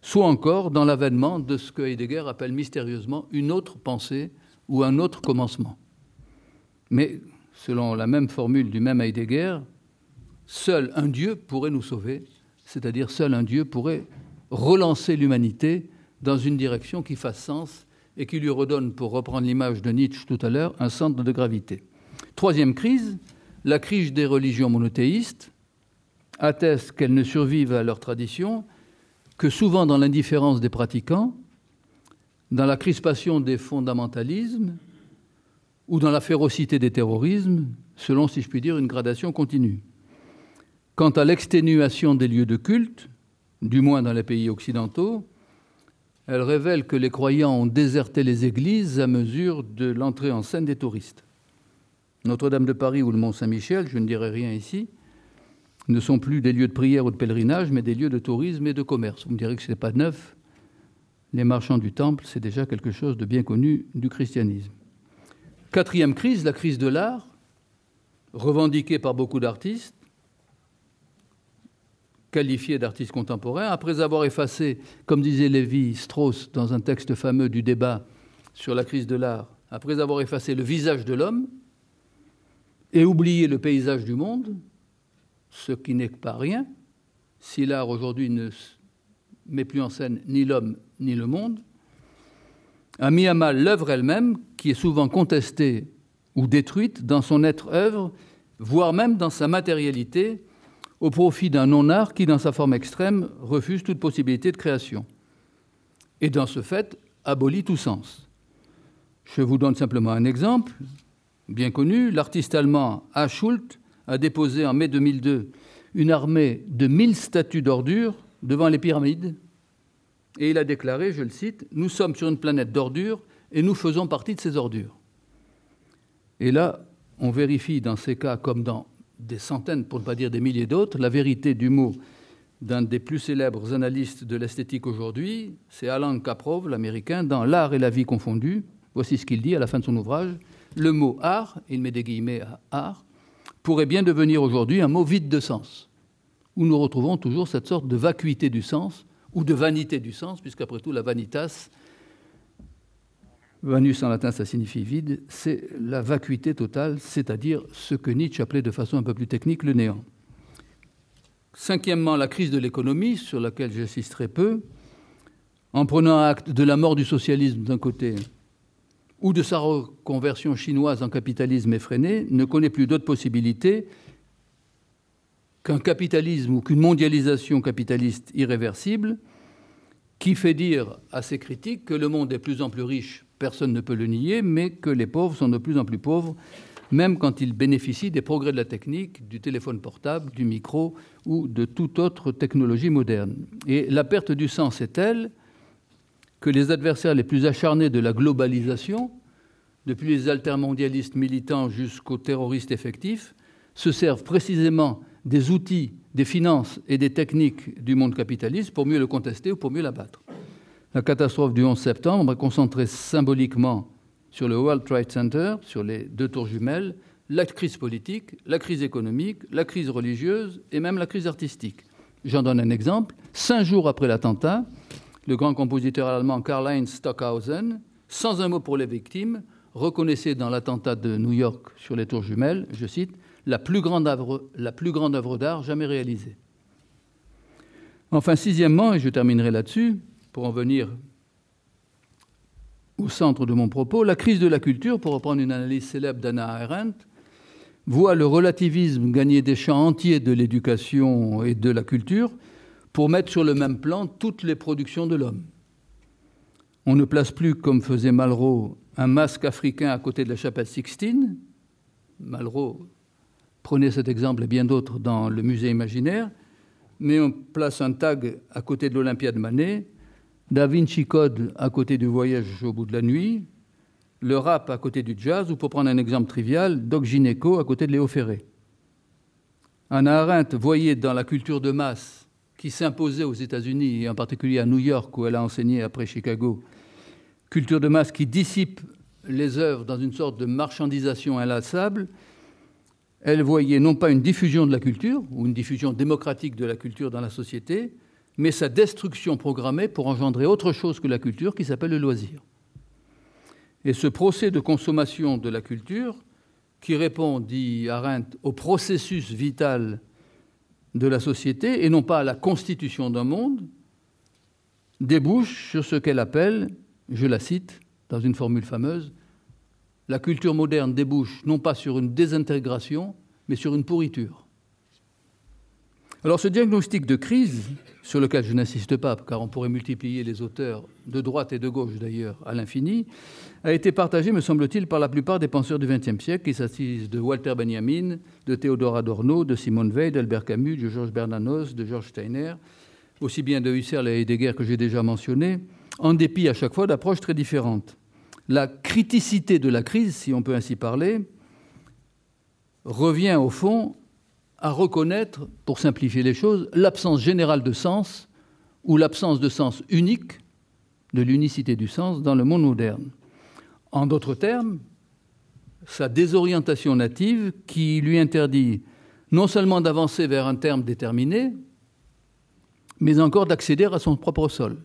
soit 0.00 0.26
encore 0.26 0.70
dans 0.70 0.84
l'avènement 0.84 1.40
de 1.40 1.56
ce 1.56 1.72
que 1.72 1.82
Heidegger 1.82 2.24
appelle 2.28 2.52
mystérieusement 2.52 3.26
une 3.32 3.50
autre 3.50 3.78
pensée 3.78 4.30
ou 4.68 4.84
un 4.84 5.00
autre 5.00 5.20
commencement. 5.20 5.76
Mais, 6.90 7.20
selon 7.52 7.96
la 7.96 8.06
même 8.06 8.28
formule 8.28 8.70
du 8.70 8.78
même 8.78 9.00
Heidegger, 9.00 9.58
seul 10.46 10.92
un 10.94 11.08
Dieu 11.08 11.34
pourrait 11.34 11.70
nous 11.70 11.82
sauver, 11.82 12.24
c'est-à-dire 12.64 13.10
seul 13.10 13.34
un 13.34 13.42
Dieu 13.42 13.64
pourrait 13.64 14.04
relancer 14.50 15.16
l'humanité 15.16 15.90
dans 16.22 16.38
une 16.38 16.56
direction 16.56 17.02
qui 17.02 17.16
fasse 17.16 17.42
sens 17.42 17.86
et 18.16 18.26
qui 18.26 18.40
lui 18.40 18.50
redonne, 18.50 18.92
pour 18.92 19.12
reprendre 19.12 19.46
l'image 19.46 19.82
de 19.82 19.90
Nietzsche 19.90 20.26
tout 20.26 20.38
à 20.44 20.50
l'heure, 20.50 20.74
un 20.80 20.88
centre 20.88 21.22
de 21.22 21.32
gravité. 21.32 21.84
Troisième 22.34 22.74
crise, 22.74 23.18
la 23.64 23.78
crise 23.78 24.12
des 24.12 24.26
religions 24.26 24.70
monothéistes 24.70 25.52
atteste 26.38 26.92
qu'elles 26.92 27.14
ne 27.14 27.22
survivent 27.22 27.72
à 27.72 27.82
leur 27.82 28.00
tradition 28.00 28.64
que 29.36 29.50
souvent 29.50 29.86
dans 29.86 29.98
l'indifférence 29.98 30.60
des 30.60 30.68
pratiquants 30.68 31.34
dans 32.50 32.66
la 32.66 32.76
crispation 32.76 33.40
des 33.40 33.58
fondamentalismes 33.58 34.76
ou 35.86 36.00
dans 36.00 36.10
la 36.10 36.20
férocité 36.20 36.78
des 36.78 36.90
terrorismes, 36.90 37.66
selon, 37.96 38.28
si 38.28 38.42
je 38.42 38.48
puis 38.48 38.60
dire, 38.60 38.78
une 38.78 38.86
gradation 38.86 39.32
continue. 39.32 39.80
Quant 40.94 41.10
à 41.10 41.24
l'exténuation 41.24 42.14
des 42.14 42.28
lieux 42.28 42.46
de 42.46 42.56
culte, 42.56 43.08
du 43.62 43.80
moins 43.80 44.02
dans 44.02 44.12
les 44.12 44.22
pays 44.22 44.48
occidentaux, 44.48 45.26
elle 46.26 46.42
révèle 46.42 46.86
que 46.86 46.96
les 46.96 47.10
croyants 47.10 47.54
ont 47.54 47.66
déserté 47.66 48.22
les 48.22 48.44
églises 48.44 49.00
à 49.00 49.06
mesure 49.06 49.64
de 49.64 49.86
l'entrée 49.86 50.30
en 50.30 50.42
scène 50.42 50.66
des 50.66 50.76
touristes. 50.76 51.24
Notre-Dame 52.24 52.66
de 52.66 52.74
Paris 52.74 53.02
ou 53.02 53.10
le 53.10 53.18
Mont-Saint-Michel, 53.18 53.88
je 53.88 53.98
ne 53.98 54.06
dirai 54.06 54.30
rien 54.30 54.52
ici, 54.52 54.88
ne 55.88 56.00
sont 56.00 56.18
plus 56.18 56.42
des 56.42 56.52
lieux 56.52 56.68
de 56.68 56.72
prière 56.72 57.06
ou 57.06 57.10
de 57.10 57.16
pèlerinage, 57.16 57.70
mais 57.70 57.80
des 57.80 57.94
lieux 57.94 58.10
de 58.10 58.18
tourisme 58.18 58.66
et 58.66 58.74
de 58.74 58.82
commerce. 58.82 59.24
Vous 59.24 59.32
me 59.32 59.38
direz 59.38 59.56
que 59.56 59.62
ce 59.62 59.70
n'est 59.70 59.76
pas 59.76 59.92
neuf, 59.92 60.36
les 61.32 61.44
marchands 61.44 61.78
du 61.78 61.92
temple, 61.92 62.24
c'est 62.26 62.40
déjà 62.40 62.66
quelque 62.66 62.90
chose 62.90 63.16
de 63.16 63.24
bien 63.24 63.42
connu 63.42 63.86
du 63.94 64.08
christianisme. 64.08 64.72
Quatrième 65.72 66.14
crise, 66.14 66.44
la 66.44 66.52
crise 66.52 66.78
de 66.78 66.86
l'art, 66.86 67.26
revendiquée 68.32 68.98
par 68.98 69.14
beaucoup 69.14 69.40
d'artistes, 69.40 69.94
qualifiés 72.38 72.78
d'artistes 72.78 73.10
contemporains, 73.10 73.66
après 73.66 74.00
avoir 74.00 74.24
effacé, 74.24 74.78
comme 75.06 75.22
disait 75.22 75.48
Lévi-Strauss 75.48 76.52
dans 76.52 76.72
un 76.72 76.78
texte 76.78 77.16
fameux 77.16 77.48
du 77.48 77.64
débat 77.64 78.06
sur 78.54 78.76
la 78.76 78.84
crise 78.84 79.08
de 79.08 79.16
l'art, 79.16 79.48
après 79.72 79.98
avoir 79.98 80.20
effacé 80.20 80.54
le 80.54 80.62
visage 80.62 81.04
de 81.04 81.14
l'homme, 81.14 81.48
et 82.92 83.04
oublier 83.04 83.48
le 83.48 83.58
paysage 83.58 84.04
du 84.04 84.14
monde, 84.14 84.54
ce 85.50 85.72
qui 85.72 85.94
n'est 85.94 86.08
pas 86.08 86.36
rien, 86.36 86.64
si 87.40 87.66
l'art 87.66 87.88
aujourd'hui 87.88 88.30
ne 88.30 88.50
met 89.48 89.64
plus 89.64 89.82
en 89.82 89.90
scène 89.90 90.20
ni 90.28 90.44
l'homme 90.44 90.76
ni 91.00 91.16
le 91.16 91.26
monde, 91.26 91.58
a 93.00 93.10
mis 93.10 93.26
à 93.26 93.34
mal 93.34 93.64
l'œuvre 93.64 93.90
elle-même, 93.90 94.38
qui 94.56 94.70
est 94.70 94.74
souvent 94.74 95.08
contestée 95.08 95.88
ou 96.36 96.46
détruite 96.46 97.04
dans 97.04 97.20
son 97.20 97.42
être-œuvre, 97.42 98.12
voire 98.60 98.92
même 98.92 99.16
dans 99.16 99.30
sa 99.30 99.48
matérialité, 99.48 100.44
au 101.00 101.10
profit 101.10 101.50
d'un 101.50 101.66
non-art 101.66 102.14
qui, 102.14 102.26
dans 102.26 102.38
sa 102.38 102.52
forme 102.52 102.74
extrême, 102.74 103.28
refuse 103.40 103.82
toute 103.82 104.00
possibilité 104.00 104.52
de 104.52 104.56
création. 104.56 105.06
Et 106.20 106.30
dans 106.30 106.46
ce 106.46 106.62
fait, 106.62 106.98
abolit 107.24 107.64
tout 107.64 107.76
sens. 107.76 108.28
Je 109.24 109.42
vous 109.42 109.58
donne 109.58 109.74
simplement 109.74 110.10
un 110.10 110.24
exemple, 110.24 110.72
bien 111.48 111.70
connu. 111.70 112.10
L'artiste 112.10 112.54
allemand 112.54 113.04
H. 113.14 113.28
Schult 113.28 113.78
a 114.06 114.18
déposé 114.18 114.66
en 114.66 114.74
mai 114.74 114.88
2002 114.88 115.50
une 115.94 116.10
armée 116.10 116.64
de 116.68 116.86
1000 116.86 117.14
statues 117.14 117.62
d'ordures 117.62 118.14
devant 118.42 118.68
les 118.68 118.78
pyramides. 118.78 119.36
Et 120.38 120.50
il 120.50 120.58
a 120.58 120.64
déclaré, 120.64 121.12
je 121.12 121.22
le 121.22 121.30
cite, 121.30 121.66
Nous 121.72 121.88
sommes 121.88 122.14
sur 122.14 122.28
une 122.28 122.38
planète 122.38 122.72
d'ordures 122.72 123.20
et 123.52 123.62
nous 123.62 123.74
faisons 123.74 124.06
partie 124.06 124.34
de 124.34 124.40
ces 124.40 124.56
ordures. 124.56 124.96
Et 126.40 126.52
là, 126.52 126.80
on 127.18 127.30
vérifie 127.30 127.80
dans 127.80 127.96
ces 127.96 128.16
cas, 128.16 128.36
comme 128.36 128.62
dans 128.62 128.86
des 129.18 129.38
centaines, 129.38 129.84
pour 129.84 130.00
ne 130.00 130.04
pas 130.04 130.14
dire 130.14 130.30
des 130.30 130.40
milliers 130.40 130.66
d'autres, 130.66 130.98
la 130.98 131.08
vérité 131.08 131.54
du 131.54 131.70
mot 131.70 131.92
d'un 132.60 132.82
des 132.82 132.98
plus 132.98 133.18
célèbres 133.18 133.72
analystes 133.72 134.24
de 134.24 134.36
l'esthétique 134.36 134.86
aujourd'hui, 134.86 135.56
c'est 135.68 135.88
Alan 135.88 136.18
Kaprov, 136.18 136.68
l'américain, 136.68 137.22
dans 137.22 137.44
L'art 137.44 137.74
et 137.74 137.78
la 137.78 137.90
vie 137.90 138.04
confondus. 138.04 138.64
Voici 138.94 139.16
ce 139.16 139.26
qu'il 139.26 139.42
dit 139.42 139.54
à 139.54 139.58
la 139.58 139.66
fin 139.66 139.78
de 139.78 139.84
son 139.84 139.96
ouvrage. 139.96 140.32
Le 140.76 140.92
mot 140.92 141.18
art, 141.22 141.60
il 141.68 141.80
met 141.80 141.90
des 141.90 142.02
guillemets 142.02 142.40
à 142.40 142.60
art, 142.70 143.04
pourrait 143.62 143.86
bien 143.86 144.02
devenir 144.02 144.42
aujourd'hui 144.42 144.80
un 144.80 144.88
mot 144.88 145.04
vide 145.04 145.28
de 145.28 145.40
sens, 145.40 145.88
où 146.56 146.66
nous 146.66 146.78
retrouvons 146.78 147.16
toujours 147.16 147.48
cette 147.48 147.66
sorte 147.66 147.86
de 147.86 147.96
vacuité 147.96 148.50
du 148.50 148.62
sens, 148.62 149.06
ou 149.34 149.44
de 149.44 149.54
vanité 149.54 150.00
du 150.00 150.12
sens, 150.12 150.40
puisqu'après 150.40 150.80
tout, 150.80 150.90
la 150.90 151.02
vanitas, 151.02 151.70
vanus 153.62 154.02
en 154.02 154.08
latin, 154.08 154.30
ça 154.30 154.44
signifie 154.44 154.82
vide, 154.82 155.22
c'est 155.28 155.68
la 155.80 156.02
vacuité 156.02 156.54
totale, 156.54 156.98
c'est-à-dire 157.00 157.62
ce 157.72 157.94
que 157.94 158.10
Nietzsche 158.10 158.42
appelait 158.42 158.62
de 158.62 158.70
façon 158.70 158.96
un 158.96 159.02
peu 159.02 159.14
plus 159.14 159.26
technique 159.26 159.62
le 159.62 159.72
néant. 159.72 160.04
Cinquièmement, 161.54 162.16
la 162.16 162.28
crise 162.28 162.50
de 162.50 162.58
l'économie, 162.58 163.16
sur 163.16 163.40
laquelle 163.40 163.72
j'insisterai 163.72 164.28
peu, 164.28 164.62
en 165.72 165.86
prenant 165.86 166.20
acte 166.20 166.50
de 166.50 166.62
la 166.62 166.76
mort 166.76 166.96
du 166.96 167.04
socialisme 167.04 167.62
d'un 167.62 167.78
côté 167.78 168.14
ou 169.20 169.32
de 169.32 169.42
sa 169.42 169.58
reconversion 169.58 170.54
chinoise 170.54 171.02
en 171.02 171.08
capitalisme 171.08 171.72
effréné, 171.72 172.26
ne 172.30 172.44
connaît 172.44 172.70
plus 172.70 172.86
d'autre 172.86 173.04
possibilité 173.04 173.88
qu'un 175.64 175.80
capitalisme 175.80 176.54
ou 176.54 176.60
qu'une 176.60 176.80
mondialisation 176.80 177.60
capitaliste 177.60 178.30
irréversible 178.34 179.18
qui 180.18 180.34
fait 180.34 180.54
dire 180.54 180.98
à 181.12 181.22
ses 181.22 181.38
critiques 181.38 181.84
que 181.84 181.94
le 181.94 182.08
monde 182.08 182.32
est 182.32 182.36
de 182.36 182.42
plus 182.42 182.62
en 182.62 182.70
plus 182.70 182.82
riche, 182.82 183.24
personne 183.38 183.72
ne 183.72 183.80
peut 183.80 183.94
le 183.94 184.06
nier, 184.06 184.42
mais 184.42 184.70
que 184.70 184.90
les 184.90 185.06
pauvres 185.06 185.36
sont 185.36 185.48
de 185.48 185.58
plus 185.58 185.78
en 185.78 185.84
plus 185.84 185.98
pauvres, 185.98 186.36
même 186.90 187.18
quand 187.18 187.40
ils 187.40 187.52
bénéficient 187.52 188.10
des 188.10 188.22
progrès 188.22 188.52
de 188.52 188.56
la 188.56 188.64
technique, 188.64 189.28
du 189.28 189.40
téléphone 189.40 189.80
portable, 189.80 190.30
du 190.32 190.44
micro 190.44 190.94
ou 191.26 191.46
de 191.46 191.64
toute 191.64 191.98
autre 191.98 192.32
technologie 192.32 192.90
moderne. 192.90 193.46
Et 193.66 193.86
la 193.90 194.04
perte 194.04 194.32
du 194.32 194.48
sens 194.48 194.80
est 194.80 194.94
telle 194.94 195.30
que 196.40 196.50
les 196.50 196.70
adversaires 196.70 197.14
les 197.14 197.24
plus 197.24 197.46
acharnés 197.46 197.90
de 197.90 197.98
la 197.98 198.12
globalisation, 198.12 199.10
depuis 199.86 200.08
les 200.08 200.28
altermondialistes 200.28 201.14
militants 201.14 201.68
jusqu'aux 201.68 202.18
terroristes 202.18 202.70
effectifs, 202.70 203.34
se 203.74 203.92
servent 203.92 204.24
précisément 204.24 205.00
des 205.24 205.50
outils, 205.50 205.92
des 206.14 206.24
finances 206.24 206.80
et 206.88 206.98
des 206.98 207.10
techniques 207.10 207.82
du 207.82 207.94
monde 207.94 208.14
capitaliste 208.14 208.72
pour 208.72 208.86
mieux 208.86 208.98
le 208.98 209.06
contester 209.06 209.52
ou 209.52 209.56
pour 209.56 209.70
mieux 209.70 209.82
l'abattre. 209.82 210.22
La 210.94 211.02
catastrophe 211.02 211.52
du 211.52 211.62
11 211.62 211.78
septembre 211.78 212.32
est 212.32 212.36
concentrée 212.36 212.86
symboliquement 212.86 213.88
sur 214.30 214.48
le 214.48 214.58
World 214.58 214.84
Trade 214.84 215.12
Center, 215.12 215.56
sur 215.60 215.82
les 215.82 216.04
deux 216.04 216.28
tours 216.28 216.46
jumelles, 216.46 216.96
la 217.28 217.44
crise 217.44 217.76
politique, 217.76 218.36
la 218.46 218.58
crise 218.58 218.82
économique, 218.82 219.40
la 219.52 219.66
crise 219.66 219.90
religieuse 219.90 220.62
et 220.72 220.80
même 220.80 220.96
la 220.96 221.06
crise 221.06 221.26
artistique. 221.26 221.84
J'en 222.24 222.42
donne 222.42 222.58
un 222.58 222.70
exemple. 222.70 223.14
Cinq 223.34 223.64
jours 223.64 223.86
après 223.86 224.08
l'attentat, 224.08 224.64
le 225.26 225.36
grand 225.36 225.52
compositeur 225.52 226.08
allemand 226.08 226.40
Karl-Heinz 226.40 226.88
Stockhausen, 226.88 227.82
sans 228.08 228.40
un 228.40 228.48
mot 228.48 228.60
pour 228.60 228.78
les 228.78 228.86
victimes, 228.86 229.42
reconnaissait 229.74 230.34
dans 230.34 230.48
l'attentat 230.48 230.94
de 230.94 231.18
New 231.18 231.32
York 231.32 231.66
sur 231.76 231.96
les 231.96 232.06
tours 232.06 232.22
jumelles, 232.22 232.66
je 232.72 232.86
cite, 232.86 233.10
la 233.44 233.58
plus 233.58 233.82
grande 233.82 234.06
œuvre, 234.08 235.36
d'art 235.36 235.62
jamais 235.62 235.86
réalisée. 235.86 236.38
Enfin, 238.10 238.36
sixièmement, 238.36 238.94
et 238.94 238.98
je 238.98 239.10
terminerai 239.10 239.50
là-dessus, 239.50 239.98
pour 240.38 240.46
en 240.46 240.52
venir 240.52 240.88
au 242.96 243.08
centre 243.08 243.44
de 243.44 243.52
mon 243.54 243.68
propos, 243.68 244.04
la 244.04 244.14
crise 244.14 244.38
de 244.38 244.46
la 244.46 244.60
culture, 244.60 245.00
pour 245.00 245.12
reprendre 245.12 245.42
une 245.42 245.50
analyse 245.50 245.88
célèbre 245.88 246.20
d'Anna 246.20 246.48
Arendt, 246.48 247.08
voit 247.88 248.14
le 248.14 248.24
relativisme 248.24 249.10
gagner 249.10 249.42
des 249.42 249.56
champs 249.56 249.88
entiers 249.88 250.20
de 250.20 250.30
l'éducation 250.30 251.42
et 251.42 251.56
de 251.56 251.70
la 251.70 251.82
culture 251.82 252.30
pour 252.92 253.08
mettre 253.08 253.32
sur 253.32 253.42
le 253.42 253.54
même 253.54 253.80
plan 253.80 254.06
toutes 254.06 254.44
les 254.44 254.54
productions 254.54 255.08
de 255.08 255.16
l'homme. 255.16 255.42
On 256.86 256.94
ne 256.94 257.04
place 257.04 257.32
plus, 257.32 257.56
comme 257.56 257.82
faisait 257.82 258.12
Malraux, 258.12 258.78
un 258.96 259.08
masque 259.08 259.44
africain 259.44 259.90
à 259.90 259.98
côté 259.98 260.22
de 260.22 260.28
la 260.28 260.36
chapelle 260.36 260.68
Sixtine. 260.68 261.36
Malraux 262.20 262.86
prenait 263.64 263.90
cet 263.90 264.06
exemple 264.06 264.44
et 264.44 264.46
bien 264.46 264.64
d'autres 264.64 265.00
dans 265.00 265.30
le 265.30 265.42
musée 265.42 265.70
imaginaire, 265.70 266.30
mais 267.00 267.18
on 267.18 267.32
place 267.32 267.80
un 267.80 267.92
tag 267.92 268.38
à 268.52 268.62
côté 268.62 268.88
de 268.88 268.94
l'Olympiade 268.94 269.34
Manet, 269.34 269.88
Da 270.50 270.66
Vinci 270.66 271.04
Code 271.04 271.52
à 271.56 271.68
côté 271.68 271.98
du 271.98 272.06
voyage 272.06 272.62
au 272.62 272.72
bout 272.72 272.86
de 272.86 272.94
la 272.94 273.02
nuit, 273.02 273.44
le 274.20 274.38
rap 274.38 274.70
à 274.70 274.78
côté 274.78 275.02
du 275.02 275.14
jazz, 275.16 275.50
ou 275.50 275.56
pour 275.56 275.68
prendre 275.68 275.90
un 275.90 275.98
exemple 275.98 276.26
trivial, 276.26 276.88
Doc 276.88 277.04
Gineco 277.04 277.58
à 277.58 277.64
côté 277.64 277.86
de 277.86 277.92
Léo 277.92 278.06
Ferré. 278.06 278.46
Anna 279.90 280.22
Arendt 280.22 280.56
voyait 280.56 280.96
dans 280.96 281.12
la 281.12 281.24
culture 281.24 281.60
de 281.60 281.70
masse 281.70 282.26
qui 282.56 282.70
s'imposait 282.70 283.24
aux 283.24 283.34
États-Unis, 283.34 284.04
et 284.04 284.08
en 284.08 284.14
particulier 284.14 284.58
à 284.58 284.64
New 284.64 284.78
York, 284.78 285.16
où 285.18 285.26
elle 285.26 285.34
a 285.34 285.42
enseigné 285.42 285.82
après 285.82 286.06
Chicago, 286.06 286.62
culture 287.50 287.78
de 287.78 287.88
masse 287.88 288.10
qui 288.10 288.26
dissipe 288.26 288.80
les 289.28 289.58
œuvres 289.58 289.84
dans 289.84 289.98
une 289.98 290.14
sorte 290.14 290.40
de 290.40 290.46
marchandisation 290.46 291.38
inlassable, 291.38 292.08
elle 293.20 293.42
voyait 293.42 293.80
non 293.80 293.94
pas 293.94 294.10
une 294.10 294.22
diffusion 294.22 294.66
de 294.66 294.72
la 294.72 294.80
culture, 294.80 295.22
ou 295.30 295.46
une 295.46 295.52
diffusion 295.52 295.92
démocratique 295.92 296.56
de 296.56 296.64
la 296.64 296.76
culture 296.76 297.10
dans 297.10 297.20
la 297.20 297.30
société, 297.30 297.92
mais 298.38 298.52
sa 298.52 298.68
destruction 298.68 299.36
programmée 299.36 299.88
pour 299.88 300.06
engendrer 300.06 300.46
autre 300.46 300.72
chose 300.72 301.00
que 301.00 301.08
la 301.08 301.18
culture 301.18 301.54
qui 301.54 301.64
s'appelle 301.64 301.90
le 301.90 301.98
loisir. 301.98 302.40
Et 303.84 303.92
ce 303.92 304.06
procès 304.06 304.50
de 304.50 304.60
consommation 304.60 305.38
de 305.38 305.48
la 305.48 305.60
culture, 305.60 306.16
qui 306.80 306.94
répond, 306.94 307.40
dit 307.40 307.88
Arendt, 307.88 308.38
au 308.44 308.52
processus 308.52 309.32
vital 309.32 310.00
de 310.94 311.06
la 311.08 311.18
société 311.18 311.84
et 311.84 311.90
non 311.90 312.02
pas 312.02 312.20
à 312.20 312.24
la 312.24 312.36
constitution 312.36 313.10
d'un 313.10 313.24
monde, 313.24 313.66
débouche 315.00 315.70
sur 315.70 315.84
ce 315.84 315.96
qu'elle 315.96 316.20
appelle, 316.20 316.68
je 317.08 317.26
la 317.26 317.40
cite 317.40 317.80
dans 318.08 318.20
une 318.20 318.34
formule 318.34 318.64
fameuse, 318.64 319.12
la 320.06 320.20
culture 320.20 320.54
moderne 320.54 320.94
débouche 320.94 321.42
non 321.44 321.58
pas 321.58 321.74
sur 321.74 321.98
une 321.98 322.14
désintégration, 322.14 323.14
mais 323.48 323.56
sur 323.56 323.74
une 323.74 323.84
pourriture. 323.84 324.47
Alors 326.24 326.40
ce 326.40 326.48
diagnostic 326.48 327.06
de 327.06 327.14
crise, 327.14 327.70
sur 328.02 328.18
lequel 328.18 328.42
je 328.42 328.52
n'insiste 328.52 328.96
pas, 328.96 329.14
car 329.14 329.40
on 329.40 329.46
pourrait 329.46 329.68
multiplier 329.68 330.24
les 330.24 330.42
auteurs 330.42 330.82
de 331.06 331.20
droite 331.20 331.52
et 331.52 331.60
de 331.60 331.68
gauche 331.68 331.92
d'ailleurs 332.00 332.36
à 332.44 332.54
l'infini, 332.54 333.06
a 333.62 333.72
été 333.72 333.92
partagé, 333.92 334.32
me 334.32 334.40
semble-t-il, 334.40 334.88
par 334.88 334.98
la 334.98 335.08
plupart 335.08 335.38
des 335.38 335.46
penseurs 335.46 335.78
du 335.78 335.86
XXe 335.86 336.18
siècle, 336.18 336.44
qui 336.44 336.54
s'assisent 336.54 337.08
de 337.08 337.20
Walter 337.20 337.54
Benjamin, 337.56 338.16
de 338.46 338.54
Théodore 338.56 338.96
Adorno, 338.96 339.44
de 339.44 339.54
Simone 339.54 339.92
Weil, 339.92 340.10
d'Albert 340.10 340.44
Camus, 340.44 340.76
de 340.76 340.88
Georges 340.88 341.12
Bernanos, 341.12 341.76
de 341.76 341.84
Georges 341.84 342.08
Steiner, 342.08 342.54
aussi 343.20 343.44
bien 343.44 343.60
de 343.60 343.70
Husserl 343.70 344.08
et 344.08 344.20
Heidegger 344.20 344.54
que 344.56 344.64
j'ai 344.64 344.76
déjà 344.76 345.04
mentionné, 345.04 345.60
en 346.00 346.14
dépit 346.14 346.48
à 346.48 346.54
chaque 346.54 346.74
fois 346.74 346.88
d'approches 346.88 347.20
très 347.20 347.34
différentes. 347.34 347.96
La 348.48 348.66
criticité 348.66 349.60
de 349.60 349.68
la 349.68 349.84
crise, 349.84 350.16
si 350.16 350.34
on 350.34 350.42
peut 350.42 350.56
ainsi 350.56 350.74
parler, 350.74 351.20
revient 352.84 353.36
au 353.38 353.50
fond 353.50 353.94
à 354.58 354.70
reconnaître, 354.70 355.48
pour 355.64 355.78
simplifier 355.78 356.22
les 356.22 356.34
choses, 356.34 356.68
l'absence 356.72 357.20
générale 357.20 357.62
de 357.62 357.72
sens 357.72 358.28
ou 358.84 358.96
l'absence 358.96 359.40
de 359.40 359.48
sens 359.48 359.82
unique, 359.88 360.38
de 361.14 361.22
l'unicité 361.22 361.76
du 361.76 361.88
sens 361.88 362.22
dans 362.22 362.34
le 362.34 362.44
monde 362.44 362.62
moderne. 362.62 363.10
En 363.92 364.06
d'autres 364.06 364.34
termes, 364.34 364.80
sa 365.86 366.08
désorientation 366.08 366.96
native 366.96 367.52
qui 367.66 368.00
lui 368.00 368.18
interdit 368.18 368.82
non 369.30 369.46
seulement 369.46 369.80
d'avancer 369.80 370.26
vers 370.26 370.46
un 370.46 370.56
terme 370.56 370.82
déterminé, 370.82 371.52
mais 373.00 373.20
encore 373.20 373.46
d'accéder 373.46 373.84
à 373.84 373.98
son 373.98 374.16
propre 374.16 374.48
sol. 374.48 374.76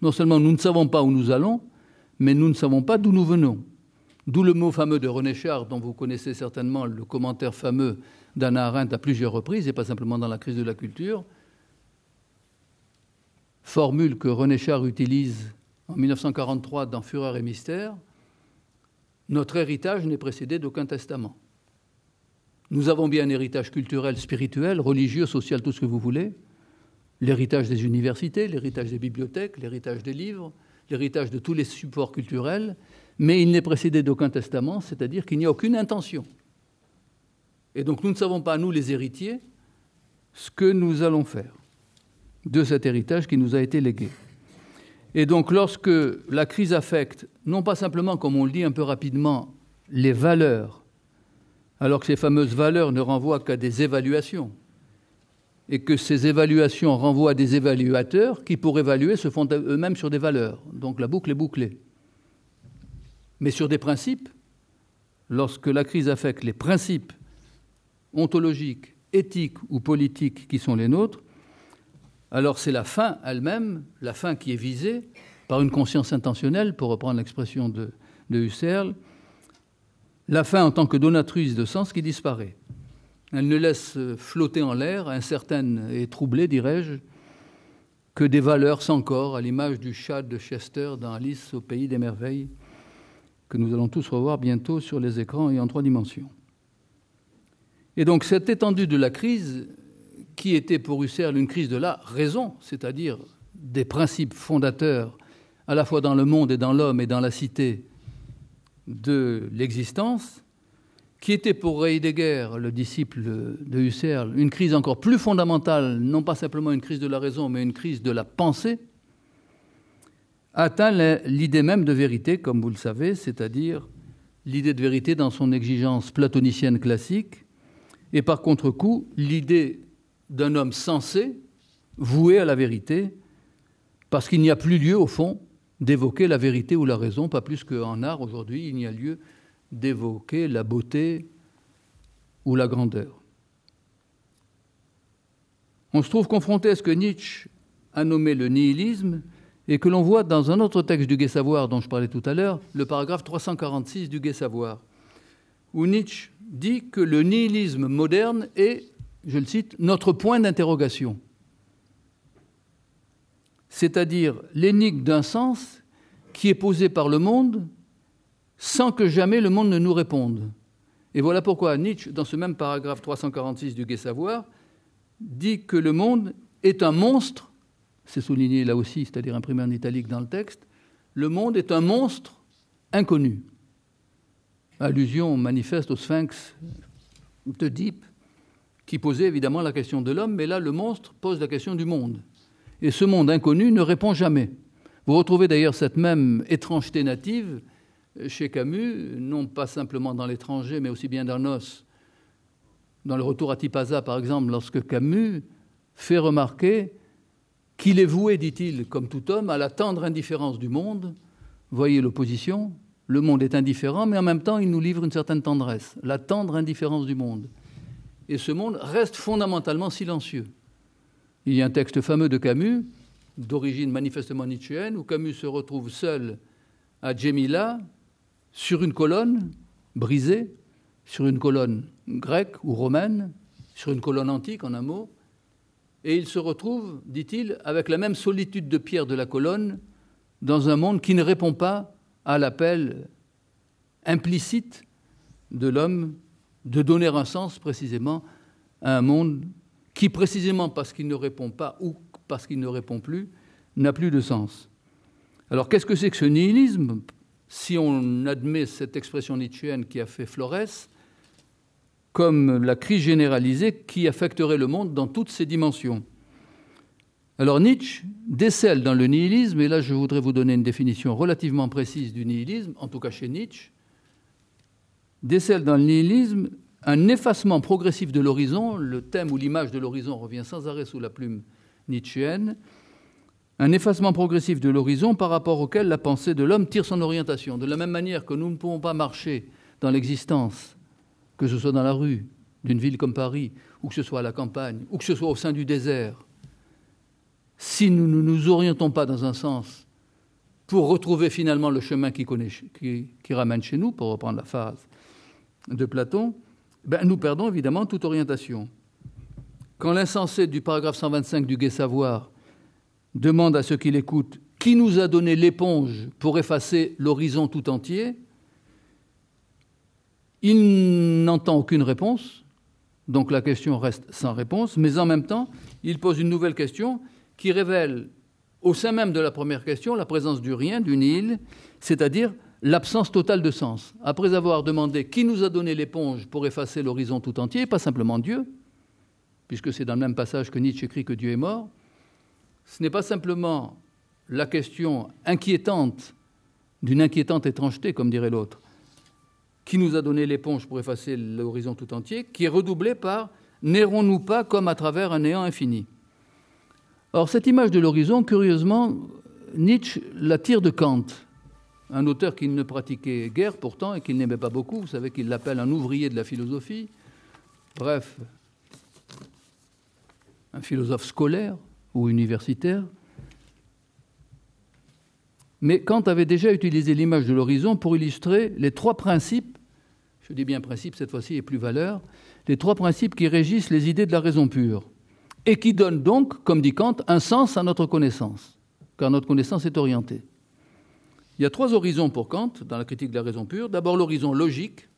Non 0.00 0.12
seulement 0.12 0.40
nous 0.40 0.52
ne 0.52 0.56
savons 0.56 0.88
pas 0.88 1.02
où 1.02 1.10
nous 1.10 1.30
allons, 1.30 1.60
mais 2.18 2.34
nous 2.34 2.48
ne 2.48 2.54
savons 2.54 2.82
pas 2.82 2.98
d'où 2.98 3.12
nous 3.12 3.24
venons. 3.24 3.58
D'où 4.26 4.42
le 4.42 4.54
mot 4.54 4.70
fameux 4.70 4.98
de 4.98 5.08
René 5.08 5.34
Char, 5.34 5.66
dont 5.66 5.80
vous 5.80 5.92
connaissez 5.92 6.34
certainement 6.34 6.86
le 6.86 7.04
commentaire 7.04 7.54
fameux 7.54 7.98
d'Anna 8.36 8.66
Arendt 8.66 8.94
à 8.94 8.98
plusieurs 8.98 9.32
reprises, 9.32 9.68
et 9.68 9.72
pas 9.72 9.84
simplement 9.84 10.18
dans 10.18 10.28
la 10.28 10.38
crise 10.38 10.56
de 10.56 10.62
la 10.62 10.74
culture. 10.74 11.24
Formule 13.62 14.18
que 14.18 14.28
René 14.28 14.58
Char 14.58 14.84
utilise 14.86 15.52
en 15.88 15.96
1943 15.96 16.86
dans 16.86 17.02
Fureur 17.02 17.36
et 17.36 17.42
Mystère. 17.42 17.96
Notre 19.28 19.56
héritage 19.56 20.06
n'est 20.06 20.18
précédé 20.18 20.58
d'aucun 20.58 20.86
testament. 20.86 21.36
Nous 22.70 22.88
avons 22.88 23.08
bien 23.08 23.24
un 23.24 23.30
héritage 23.30 23.70
culturel, 23.70 24.16
spirituel, 24.16 24.80
religieux, 24.80 25.26
social, 25.26 25.60
tout 25.60 25.72
ce 25.72 25.80
que 25.80 25.86
vous 25.86 25.98
voulez. 25.98 26.32
L'héritage 27.20 27.68
des 27.68 27.84
universités, 27.84 28.48
l'héritage 28.48 28.90
des 28.90 28.98
bibliothèques, 28.98 29.58
l'héritage 29.58 30.02
des 30.02 30.12
livres, 30.12 30.52
l'héritage 30.88 31.30
de 31.30 31.38
tous 31.38 31.54
les 31.54 31.64
supports 31.64 32.12
culturels, 32.12 32.76
mais 33.18 33.42
il 33.42 33.50
n'est 33.50 33.60
précédé 33.60 34.02
d'aucun 34.02 34.30
testament, 34.30 34.80
c'est-à-dire 34.80 35.26
qu'il 35.26 35.38
n'y 35.38 35.46
a 35.46 35.50
aucune 35.50 35.76
intention. 35.76 36.24
Et 37.74 37.84
donc 37.84 38.02
nous 38.02 38.10
ne 38.10 38.16
savons 38.16 38.40
pas, 38.40 38.58
nous 38.58 38.70
les 38.70 38.92
héritiers, 38.92 39.40
ce 40.32 40.50
que 40.50 40.70
nous 40.70 41.02
allons 41.02 41.24
faire 41.24 41.54
de 42.46 42.64
cet 42.64 42.86
héritage 42.86 43.26
qui 43.26 43.36
nous 43.36 43.54
a 43.54 43.60
été 43.60 43.80
légué. 43.80 44.08
Et 45.14 45.26
donc 45.26 45.50
lorsque 45.50 45.90
la 46.28 46.46
crise 46.46 46.72
affecte, 46.72 47.28
non 47.46 47.62
pas 47.62 47.74
simplement, 47.74 48.16
comme 48.16 48.36
on 48.36 48.44
le 48.44 48.52
dit 48.52 48.64
un 48.64 48.72
peu 48.72 48.82
rapidement, 48.82 49.54
les 49.90 50.12
valeurs, 50.12 50.84
alors 51.80 52.00
que 52.00 52.06
ces 52.06 52.16
fameuses 52.16 52.54
valeurs 52.54 52.92
ne 52.92 53.00
renvoient 53.00 53.40
qu'à 53.40 53.56
des 53.56 53.82
évaluations, 53.82 54.52
et 55.68 55.80
que 55.80 55.96
ces 55.96 56.26
évaluations 56.26 56.96
renvoient 56.96 57.30
à 57.30 57.34
des 57.34 57.54
évaluateurs 57.54 58.44
qui, 58.44 58.56
pour 58.56 58.78
évaluer, 58.80 59.14
se 59.14 59.30
font 59.30 59.48
eux-mêmes 59.50 59.94
sur 59.94 60.10
des 60.10 60.18
valeurs. 60.18 60.60
Donc 60.72 60.98
la 60.98 61.06
boucle 61.06 61.30
est 61.30 61.34
bouclée. 61.34 61.78
Mais 63.38 63.52
sur 63.52 63.68
des 63.68 63.78
principes, 63.78 64.28
lorsque 65.28 65.68
la 65.68 65.84
crise 65.84 66.08
affecte 66.08 66.42
les 66.42 66.52
principes 66.52 67.12
ontologiques, 68.12 68.94
éthiques 69.12 69.58
ou 69.68 69.80
politiques 69.80 70.48
qui 70.48 70.58
sont 70.58 70.76
les 70.76 70.88
nôtres, 70.88 71.20
alors 72.30 72.58
c'est 72.58 72.72
la 72.72 72.84
fin 72.84 73.18
elle-même, 73.24 73.84
la 74.00 74.14
fin 74.14 74.36
qui 74.36 74.52
est 74.52 74.56
visée 74.56 75.08
par 75.48 75.60
une 75.60 75.70
conscience 75.70 76.12
intentionnelle, 76.12 76.76
pour 76.76 76.90
reprendre 76.90 77.18
l'expression 77.18 77.68
de, 77.68 77.92
Husserl, 78.30 78.94
la 80.28 80.44
fin 80.44 80.64
en 80.64 80.70
tant 80.70 80.86
que 80.86 80.96
donatrice 80.96 81.56
de 81.56 81.64
sens 81.64 81.92
qui 81.92 82.02
disparaît. 82.02 82.56
Elle 83.32 83.48
ne 83.48 83.56
laisse 83.56 83.98
flotter 84.16 84.62
en 84.62 84.74
l'air, 84.74 85.08
incertaine 85.08 85.88
et 85.90 86.06
troublée, 86.06 86.46
dirais-je, 86.46 86.98
que 88.14 88.24
des 88.24 88.40
valeurs 88.40 88.82
sans 88.82 89.02
corps, 89.02 89.34
à 89.34 89.40
l'image 89.40 89.80
du 89.80 89.92
chat 89.92 90.22
de 90.22 90.38
Chester 90.38 90.94
dans 91.00 91.12
Alice 91.12 91.52
au 91.52 91.60
pays 91.60 91.88
des 91.88 91.98
merveilles, 91.98 92.48
que 93.48 93.58
nous 93.58 93.74
allons 93.74 93.88
tous 93.88 94.08
revoir 94.08 94.38
bientôt 94.38 94.78
sur 94.78 95.00
les 95.00 95.18
écrans 95.18 95.50
et 95.50 95.58
en 95.58 95.66
trois 95.66 95.82
dimensions. 95.82 96.30
Et 97.96 98.04
donc 98.04 98.24
cette 98.24 98.48
étendue 98.48 98.86
de 98.86 98.96
la 98.96 99.10
crise, 99.10 99.68
qui 100.36 100.54
était 100.54 100.78
pour 100.78 101.02
Husserl 101.02 101.36
une 101.36 101.48
crise 101.48 101.68
de 101.68 101.76
la 101.76 102.00
raison, 102.04 102.54
c'est-à-dire 102.60 103.18
des 103.54 103.84
principes 103.84 104.34
fondateurs 104.34 105.18
à 105.66 105.74
la 105.74 105.84
fois 105.84 106.00
dans 106.00 106.14
le 106.14 106.24
monde 106.24 106.50
et 106.50 106.56
dans 106.56 106.72
l'homme 106.72 107.00
et 107.00 107.06
dans 107.06 107.20
la 107.20 107.30
cité 107.30 107.84
de 108.86 109.48
l'existence, 109.52 110.42
qui 111.20 111.32
était 111.32 111.54
pour 111.54 111.86
Heidegger, 111.86 112.48
le 112.58 112.72
disciple 112.72 113.22
de 113.22 113.78
Husserl, 113.78 114.32
une 114.38 114.48
crise 114.48 114.74
encore 114.74 114.98
plus 114.98 115.18
fondamentale, 115.18 115.98
non 115.98 116.22
pas 116.22 116.34
simplement 116.34 116.72
une 116.72 116.80
crise 116.80 116.98
de 116.98 117.06
la 117.06 117.18
raison, 117.18 117.48
mais 117.48 117.62
une 117.62 117.74
crise 117.74 118.02
de 118.02 118.10
la 118.10 118.24
pensée, 118.24 118.78
atteint 120.54 120.90
l'idée 121.26 121.62
même 121.62 121.84
de 121.84 121.92
vérité, 121.92 122.38
comme 122.38 122.62
vous 122.62 122.70
le 122.70 122.76
savez, 122.76 123.14
c'est-à-dire 123.14 123.86
l'idée 124.46 124.74
de 124.74 124.80
vérité 124.80 125.14
dans 125.14 125.30
son 125.30 125.52
exigence 125.52 126.10
platonicienne 126.10 126.80
classique, 126.80 127.44
et 128.12 128.22
par 128.22 128.42
contre-coup, 128.42 129.08
l'idée 129.16 129.80
d'un 130.28 130.54
homme 130.54 130.72
sensé, 130.72 131.36
voué 131.96 132.38
à 132.38 132.44
la 132.44 132.54
vérité, 132.54 133.14
parce 134.10 134.28
qu'il 134.28 134.40
n'y 134.40 134.50
a 134.50 134.56
plus 134.56 134.78
lieu, 134.78 134.98
au 134.98 135.06
fond, 135.06 135.40
d'évoquer 135.80 136.28
la 136.28 136.38
vérité 136.38 136.76
ou 136.76 136.84
la 136.84 136.96
raison, 136.96 137.28
pas 137.28 137.40
plus 137.40 137.64
qu'en 137.64 138.02
art 138.02 138.20
aujourd'hui, 138.20 138.68
il 138.68 138.74
n'y 138.74 138.86
a 138.86 138.92
lieu 138.92 139.18
d'évoquer 139.72 140.48
la 140.48 140.62
beauté 140.62 141.28
ou 142.44 142.56
la 142.56 142.66
grandeur. 142.66 143.22
On 145.92 146.02
se 146.02 146.10
trouve 146.10 146.28
confronté 146.28 146.70
à 146.70 146.76
ce 146.76 146.82
que 146.82 146.90
Nietzsche 146.90 147.48
a 147.94 148.04
nommé 148.04 148.34
le 148.34 148.48
nihilisme 148.48 149.22
et 149.68 149.78
que 149.78 149.88
l'on 149.88 150.02
voit 150.02 150.22
dans 150.22 150.50
un 150.50 150.60
autre 150.60 150.82
texte 150.82 151.08
du 151.08 151.16
Gai 151.16 151.28
Savoir 151.28 151.68
dont 151.68 151.80
je 151.80 151.88
parlais 151.88 152.08
tout 152.08 152.22
à 152.24 152.34
l'heure, 152.34 152.60
le 152.72 152.86
paragraphe 152.86 153.24
346 153.24 154.08
du 154.08 154.20
Gai 154.20 154.32
Savoir, 154.32 154.80
où 155.72 155.86
Nietzsche 155.86 156.30
dit 156.50 156.90
que 156.90 157.00
le 157.00 157.22
nihilisme 157.22 157.86
moderne 157.86 158.48
est, 158.56 158.92
je 159.24 159.38
le 159.38 159.46
cite, 159.46 159.76
notre 159.78 160.12
point 160.12 160.40
d'interrogation, 160.40 161.18
c'est-à-dire 163.68 164.42
l'énigme 164.52 165.02
d'un 165.02 165.22
sens 165.22 165.80
qui 166.32 166.48
est 166.48 166.54
posé 166.54 166.88
par 166.88 167.08
le 167.08 167.18
monde 167.18 167.66
sans 168.58 168.92
que 168.92 169.08
jamais 169.08 169.40
le 169.40 169.48
monde 169.48 169.70
ne 169.70 169.78
nous 169.78 169.94
réponde. 169.94 170.50
Et 171.14 171.20
voilà 171.20 171.40
pourquoi 171.40 171.78
Nietzsche, 171.78 172.12
dans 172.12 172.24
ce 172.24 172.36
même 172.36 172.56
paragraphe 172.56 173.00
346 173.00 173.74
du 173.74 173.86
Gai 173.86 173.96
Savoir, 173.96 174.44
dit 175.20 175.64
que 175.64 175.76
le 175.76 175.92
monde 175.92 176.34
est 176.62 176.82
un 176.82 176.92
monstre, 176.92 177.52
c'est 178.04 178.20
souligné 178.20 178.64
là 178.64 178.76
aussi, 178.76 179.04
c'est-à-dire 179.04 179.34
imprimé 179.34 179.62
en 179.62 179.70
italique 179.70 180.08
dans 180.08 180.20
le 180.20 180.28
texte, 180.28 180.66
le 181.14 181.28
monde 181.28 181.56
est 181.56 181.72
un 181.72 181.80
monstre 181.80 182.42
inconnu. 182.92 183.42
Allusion 184.80 185.36
manifeste 185.36 185.90
au 185.90 185.96
sphinx 185.96 186.56
de 187.46 187.68
Deep, 187.68 188.06
qui 188.86 188.98
posait 188.98 189.26
évidemment 189.26 189.60
la 189.60 189.72
question 189.72 190.00
de 190.00 190.10
l'homme, 190.10 190.34
mais 190.34 190.46
là 190.46 190.58
le 190.58 190.72
monstre 190.72 191.12
pose 191.20 191.38
la 191.38 191.48
question 191.48 191.74
du 191.74 191.84
monde. 191.84 192.22
Et 192.80 192.90
ce 192.90 193.04
monde 193.04 193.30
inconnu 193.30 193.70
ne 193.72 193.82
répond 193.82 194.14
jamais. 194.14 194.50
Vous 195.06 195.16
retrouvez 195.16 195.48
d'ailleurs 195.48 195.74
cette 195.74 195.98
même 195.98 196.44
étrangeté 196.48 197.04
native 197.04 197.60
chez 198.26 198.48
Camus, 198.48 199.16
non 199.18 199.46
pas 199.46 199.66
simplement 199.66 200.14
dans 200.14 200.26
l'étranger, 200.26 200.80
mais 200.80 200.88
aussi 200.88 201.08
bien 201.08 201.26
dans 201.26 201.38
Nos. 201.38 201.58
Dans 203.04 203.16
le 203.18 203.22
retour 203.22 203.50
à 203.50 203.56
Tipaza, 203.56 204.00
par 204.00 204.18
exemple, 204.18 204.50
lorsque 204.50 204.86
Camus 204.86 205.42
fait 205.94 206.18
remarquer 206.18 206.92
qu'il 207.76 207.98
est 207.98 208.06
voué, 208.06 208.38
dit-il, 208.38 208.86
comme 208.86 209.08
tout 209.08 209.30
homme, 209.30 209.50
à 209.50 209.58
la 209.58 209.68
tendre 209.68 210.04
indifférence 210.04 210.58
du 210.58 210.68
monde. 210.68 211.14
Voyez 211.70 212.00
l'opposition. 212.00 212.72
Le 213.10 213.20
monde 213.20 213.42
est 213.42 213.56
indifférent, 213.56 214.06
mais 214.06 214.16
en 214.18 214.22
même 214.22 214.40
temps, 214.40 214.58
il 214.58 214.70
nous 214.70 214.78
livre 214.78 215.04
une 215.04 215.10
certaine 215.10 215.42
tendresse, 215.42 215.96
la 216.04 216.20
tendre 216.20 216.54
indifférence 216.54 217.06
du 217.06 217.16
monde. 217.16 217.48
Et 218.28 218.38
ce 218.38 218.52
monde 218.52 218.78
reste 218.80 219.16
fondamentalement 219.16 219.90
silencieux. 219.90 220.44
Il 221.44 221.54
y 221.54 221.60
a 221.60 221.64
un 221.64 221.70
texte 221.70 222.02
fameux 222.02 222.28
de 222.28 222.38
Camus, 222.38 222.86
d'origine 223.36 223.90
manifestement 223.90 224.46
nietzschéenne, 224.46 224.96
où 224.96 225.02
Camus 225.02 225.32
se 225.32 225.48
retrouve 225.48 225.90
seul 225.90 226.38
à 227.02 227.12
Djemila, 227.12 227.80
sur 228.52 228.84
une 228.84 228.92
colonne 228.92 229.50
brisée, 229.96 230.54
sur 231.04 231.26
une 231.26 231.40
colonne 231.40 231.86
grecque 232.06 232.62
ou 232.62 232.74
romaine, 232.74 233.32
sur 233.74 233.90
une 233.90 234.00
colonne 234.00 234.30
antique 234.30 234.62
en 234.62 234.72
un 234.72 234.82
mot, 234.82 235.10
et 236.04 236.16
il 236.16 236.28
se 236.28 236.38
retrouve, 236.38 237.02
dit-il, 237.06 237.58
avec 237.64 237.88
la 237.88 237.98
même 237.98 238.14
solitude 238.14 238.68
de 238.68 238.78
pierre 238.78 239.06
de 239.06 239.16
la 239.16 239.26
colonne, 239.26 239.80
dans 240.42 240.68
un 240.68 240.76
monde 240.76 241.00
qui 241.00 241.16
ne 241.16 241.24
répond 241.24 241.54
pas 241.54 241.96
à 242.24 242.38
l'appel 242.38 243.08
implicite 244.04 244.82
de 245.50 245.68
l'homme 245.68 246.14
de 246.64 246.82
donner 246.82 247.06
un 247.06 247.24
sens 247.24 247.58
précisément 247.58 248.22
à 248.82 248.98
un 248.98 249.02
monde 249.02 249.44
qui, 249.94 250.08
précisément 250.08 250.68
parce 250.68 250.92
qu'il 250.92 251.08
ne 251.08 251.14
répond 251.14 251.50
pas 251.50 251.76
ou 251.80 251.96
parce 252.28 252.46
qu'il 252.46 252.60
ne 252.60 252.66
répond 252.66 253.00
plus, 253.00 253.30
n'a 253.76 253.92
plus 253.92 254.10
de 254.10 254.20
sens. 254.20 254.68
Alors 255.50 255.68
qu'est-ce 255.68 255.86
que 255.86 255.96
c'est 255.96 256.10
que 256.10 256.16
ce 256.16 256.24
nihilisme? 256.24 257.02
Si 257.48 257.76
on 257.76 258.26
admet 258.26 258.66
cette 258.66 258.96
expression 258.96 259.36
nietzschéenne 259.36 259.84
qui 259.84 260.00
a 260.00 260.06
fait 260.06 260.26
Flores, 260.26 260.88
comme 262.12 262.62
la 262.62 262.76
crise 262.76 263.02
généralisée 263.02 263.84
qui 263.86 264.06
affecterait 264.08 264.56
le 264.56 264.66
monde 264.66 264.94
dans 264.94 265.06
toutes 265.06 265.30
ses 265.30 265.46
dimensions. 265.46 266.04
Alors 267.40 267.58
Nietzsche 267.58 268.04
décèle 268.28 268.82
dans 268.82 268.92
le 268.92 269.06
nihilisme, 269.06 269.62
et 269.62 269.68
là 269.68 269.80
je 269.80 269.94
voudrais 269.94 270.20
vous 270.20 270.34
donner 270.34 270.52
une 270.52 270.62
définition 270.62 271.16
relativement 271.16 271.70
précise 271.70 272.12
du 272.12 272.26
nihilisme, 272.26 272.74
en 272.76 272.86
tout 272.86 273.00
cas 273.00 273.08
chez 273.08 273.28
Nietzsche, 273.28 273.70
décèle 275.22 275.64
dans 275.64 275.78
le 275.78 275.84
nihilisme 275.84 276.50
un 276.82 277.08
effacement 277.08 277.62
progressif 277.62 278.12
de 278.12 278.20
l'horizon, 278.20 278.76
le 278.76 279.00
thème 279.00 279.32
ou 279.32 279.38
l'image 279.38 279.70
de 279.70 279.78
l'horizon 279.78 280.18
revient 280.18 280.42
sans 280.44 280.68
arrêt 280.68 280.84
sous 280.84 281.00
la 281.00 281.08
plume 281.08 281.40
nietzschéenne, 281.88 282.58
un 283.58 283.72
effacement 283.72 284.12
progressif 284.12 284.60
de 284.60 284.68
l'horizon 284.68 285.14
par 285.14 285.30
rapport 285.30 285.60
auquel 285.60 285.88
la 285.88 285.96
pensée 285.96 286.34
de 286.34 286.44
l'homme 286.44 286.66
tire 286.66 286.84
son 286.84 287.00
orientation. 287.00 287.56
De 287.56 287.64
la 287.64 287.78
même 287.78 287.90
manière 287.90 288.26
que 288.26 288.34
nous 288.34 288.50
ne 288.50 288.56
pouvons 288.56 288.80
pas 288.80 288.92
marcher 288.92 289.48
dans 289.80 289.88
l'existence, 289.88 290.76
que 291.38 291.48
ce 291.48 291.58
soit 291.58 291.72
dans 291.72 291.82
la 291.82 291.92
rue 291.92 292.26
d'une 292.64 292.80
ville 292.80 292.98
comme 292.98 293.14
Paris, 293.14 293.52
ou 293.82 293.88
que 293.88 293.94
ce 293.94 294.02
soit 294.02 294.18
à 294.18 294.22
la 294.22 294.32
campagne, 294.32 294.84
ou 294.90 294.98
que 294.98 295.04
ce 295.04 295.14
soit 295.14 295.30
au 295.30 295.36
sein 295.36 295.52
du 295.52 295.64
désert, 295.64 296.26
si 297.62 297.90
nous 297.90 298.08
ne 298.08 298.22
nous 298.22 298.48
orientons 298.48 298.90
pas 298.90 299.04
dans 299.04 299.22
un 299.26 299.34
sens 299.34 299.86
pour 300.66 300.88
retrouver 300.88 301.28
finalement 301.28 301.68
le 301.68 301.80
chemin 301.80 302.10
qui, 302.10 302.24
ramène 303.34 303.62
chez 303.62 303.76
nous, 303.76 303.92
pour 303.92 304.08
reprendre 304.08 304.38
la 304.38 304.44
phrase 304.44 304.88
de 305.68 305.84
Platon, 305.84 306.34
ben, 306.86 307.06
nous 307.06 307.18
perdons 307.18 307.48
évidemment 307.48 307.84
toute 307.84 308.06
orientation. 308.06 308.66
Quand 309.76 309.92
l'insensé 309.92 310.46
du 310.46 310.62
paragraphe 310.62 310.96
125 310.96 311.44
du 311.44 311.58
Gai 311.58 311.68
Savoir 311.68 312.30
demande 313.14 313.54
à 313.56 313.62
ceux 313.62 313.76
qui 313.76 313.90
l'écoutent 313.90 314.40
qui 314.58 314.74
nous 314.74 314.98
a 314.98 315.06
donné 315.06 315.36
l'éponge 315.36 316.08
pour 316.18 316.38
effacer 316.38 316.96
l'horizon 316.98 317.46
tout 317.46 317.68
entier, 317.68 318.16
il 320.40 321.24
n'entend 321.24 321.56
aucune 321.56 321.82
réponse, 321.82 322.42
donc 323.06 323.30
la 323.30 323.42
question 323.42 323.78
reste 323.78 324.04
sans 324.10 324.32
réponse, 324.32 324.78
mais 324.78 324.96
en 324.96 325.04
même 325.04 325.26
temps, 325.26 325.50
il 325.82 325.98
pose 325.98 326.18
une 326.18 326.30
nouvelle 326.30 326.54
question 326.54 327.00
qui 327.40 327.52
révèle 327.52 328.10
au 328.60 328.74
sein 328.74 328.92
même 328.92 329.12
de 329.12 329.18
la 329.18 329.30
première 329.30 329.64
question 329.64 329.94
la 329.94 330.04
présence 330.04 330.42
du 330.42 330.52
rien, 330.52 330.82
du 330.82 330.98
nil, 330.98 331.38
c'est-à-dire 331.80 332.34
l'absence 332.60 333.10
totale 333.10 333.40
de 333.40 333.50
sens. 333.50 333.94
Après 334.04 334.34
avoir 334.34 334.62
demandé 334.62 335.08
qui 335.08 335.24
nous 335.24 335.42
a 335.42 335.48
donné 335.48 335.74
l'éponge 335.74 336.26
pour 336.26 336.46
effacer 336.46 336.82
l'horizon 336.82 337.18
tout 337.18 337.40
entier, 337.40 337.64
pas 337.64 337.78
simplement 337.78 338.18
Dieu, 338.18 338.46
puisque 339.48 339.72
c'est 339.72 339.86
dans 339.86 339.94
le 339.94 340.00
même 340.00 340.14
passage 340.14 340.50
que 340.50 340.58
Nietzsche 340.58 340.84
écrit 340.84 341.02
que 341.02 341.14
Dieu 341.14 341.32
est 341.32 341.36
mort, 341.36 341.70
ce 342.66 342.82
n'est 342.82 342.90
pas 342.90 343.00
simplement 343.00 343.82
la 344.28 344.44
question 344.44 345.08
inquiétante 345.24 346.14
d'une 346.82 347.00
inquiétante 347.00 347.46
étrangeté, 347.46 347.94
comme 347.94 348.10
dirait 348.10 348.28
l'autre, 348.28 348.60
qui 349.64 349.78
nous 349.78 349.96
a 349.96 350.02
donné 350.02 350.26
l'éponge 350.26 350.66
pour 350.66 350.78
effacer 350.78 351.16
l'horizon 351.16 351.74
tout 351.74 351.94
entier, 351.94 352.24
qui 352.24 352.44
est 352.44 352.48
redoublée 352.48 352.94
par 352.94 353.30
n'errons-nous 353.62 354.20
pas 354.20 354.44
comme 354.44 354.68
à 354.68 354.74
travers 354.74 355.12
un 355.12 355.20
néant 355.20 355.42
infini 355.42 355.86
Or, 357.12 357.28
cette 357.28 357.46
image 357.46 357.70
de 357.70 357.80
l'horizon, 357.80 358.22
curieusement, 358.22 358.96
Nietzsche 359.56 360.00
la 360.14 360.38
tire 360.38 360.60
de 360.60 360.70
Kant, 360.70 361.06
un 361.90 362.06
auteur 362.06 362.36
qui 362.36 362.46
ne 362.48 362.62
pratiquait 362.62 363.30
guère 363.30 363.56
pourtant 363.56 363.94
et 363.94 364.00
qu'il 364.00 364.16
n'aimait 364.16 364.36
pas 364.36 364.48
beaucoup. 364.50 364.80
Vous 364.80 364.86
savez 364.86 365.10
qu'il 365.10 365.28
l'appelle 365.28 365.58
un 365.58 365.70
ouvrier 365.70 366.08
de 366.08 366.14
la 366.14 366.22
philosophie. 366.22 366.88
Bref, 367.76 368.16
un 370.52 370.60
philosophe 370.60 371.04
scolaire 371.04 371.56
ou 371.94 372.08
universitaire. 372.08 372.84
Mais 375.60 375.82
Kant 375.82 376.02
avait 376.02 376.26
déjà 376.26 376.52
utilisé 376.52 376.94
l'image 376.94 377.26
de 377.26 377.34
l'horizon 377.34 377.76
pour 377.76 377.96
illustrer 377.96 378.52
les 378.56 378.70
trois 378.70 378.96
principes, 378.96 379.58
je 380.22 380.32
dis 380.32 380.44
bien 380.44 380.60
principes 380.60 380.94
cette 380.94 381.10
fois-ci 381.10 381.34
et 381.34 381.42
plus 381.42 381.58
valeur, 381.58 382.00
les 382.46 382.56
trois 382.56 382.74
principes 382.76 383.14
qui 383.14 383.28
régissent 383.28 383.70
les 383.70 383.88
idées 383.88 384.06
de 384.06 384.12
la 384.12 384.20
raison 384.20 384.48
pure 384.48 384.84
et 385.46 385.56
qui 385.56 385.74
donnent 385.74 386.02
donc, 386.02 386.42
comme 386.44 386.60
dit 386.60 386.72
Kant, 386.72 386.96
un 387.08 387.20
sens 387.20 387.56
à 387.56 387.62
notre 387.62 387.86
connaissance, 387.86 388.58
car 388.98 389.10
notre 389.10 389.26
connaissance 389.26 389.64
est 389.66 389.76
orientée. 389.76 390.22
Il 391.38 391.42
y 391.42 391.46
a 391.46 391.50
trois 391.50 391.72
horizons 391.72 392.10
pour 392.10 392.28
Kant 392.28 392.52
dans 392.66 392.76
la 392.76 392.84
critique 392.84 393.10
de 393.10 393.14
la 393.14 393.22
raison 393.22 393.46
pure. 393.46 393.70
D'abord 393.70 393.96
l'horizon 393.96 394.34
logique, 394.34 394.88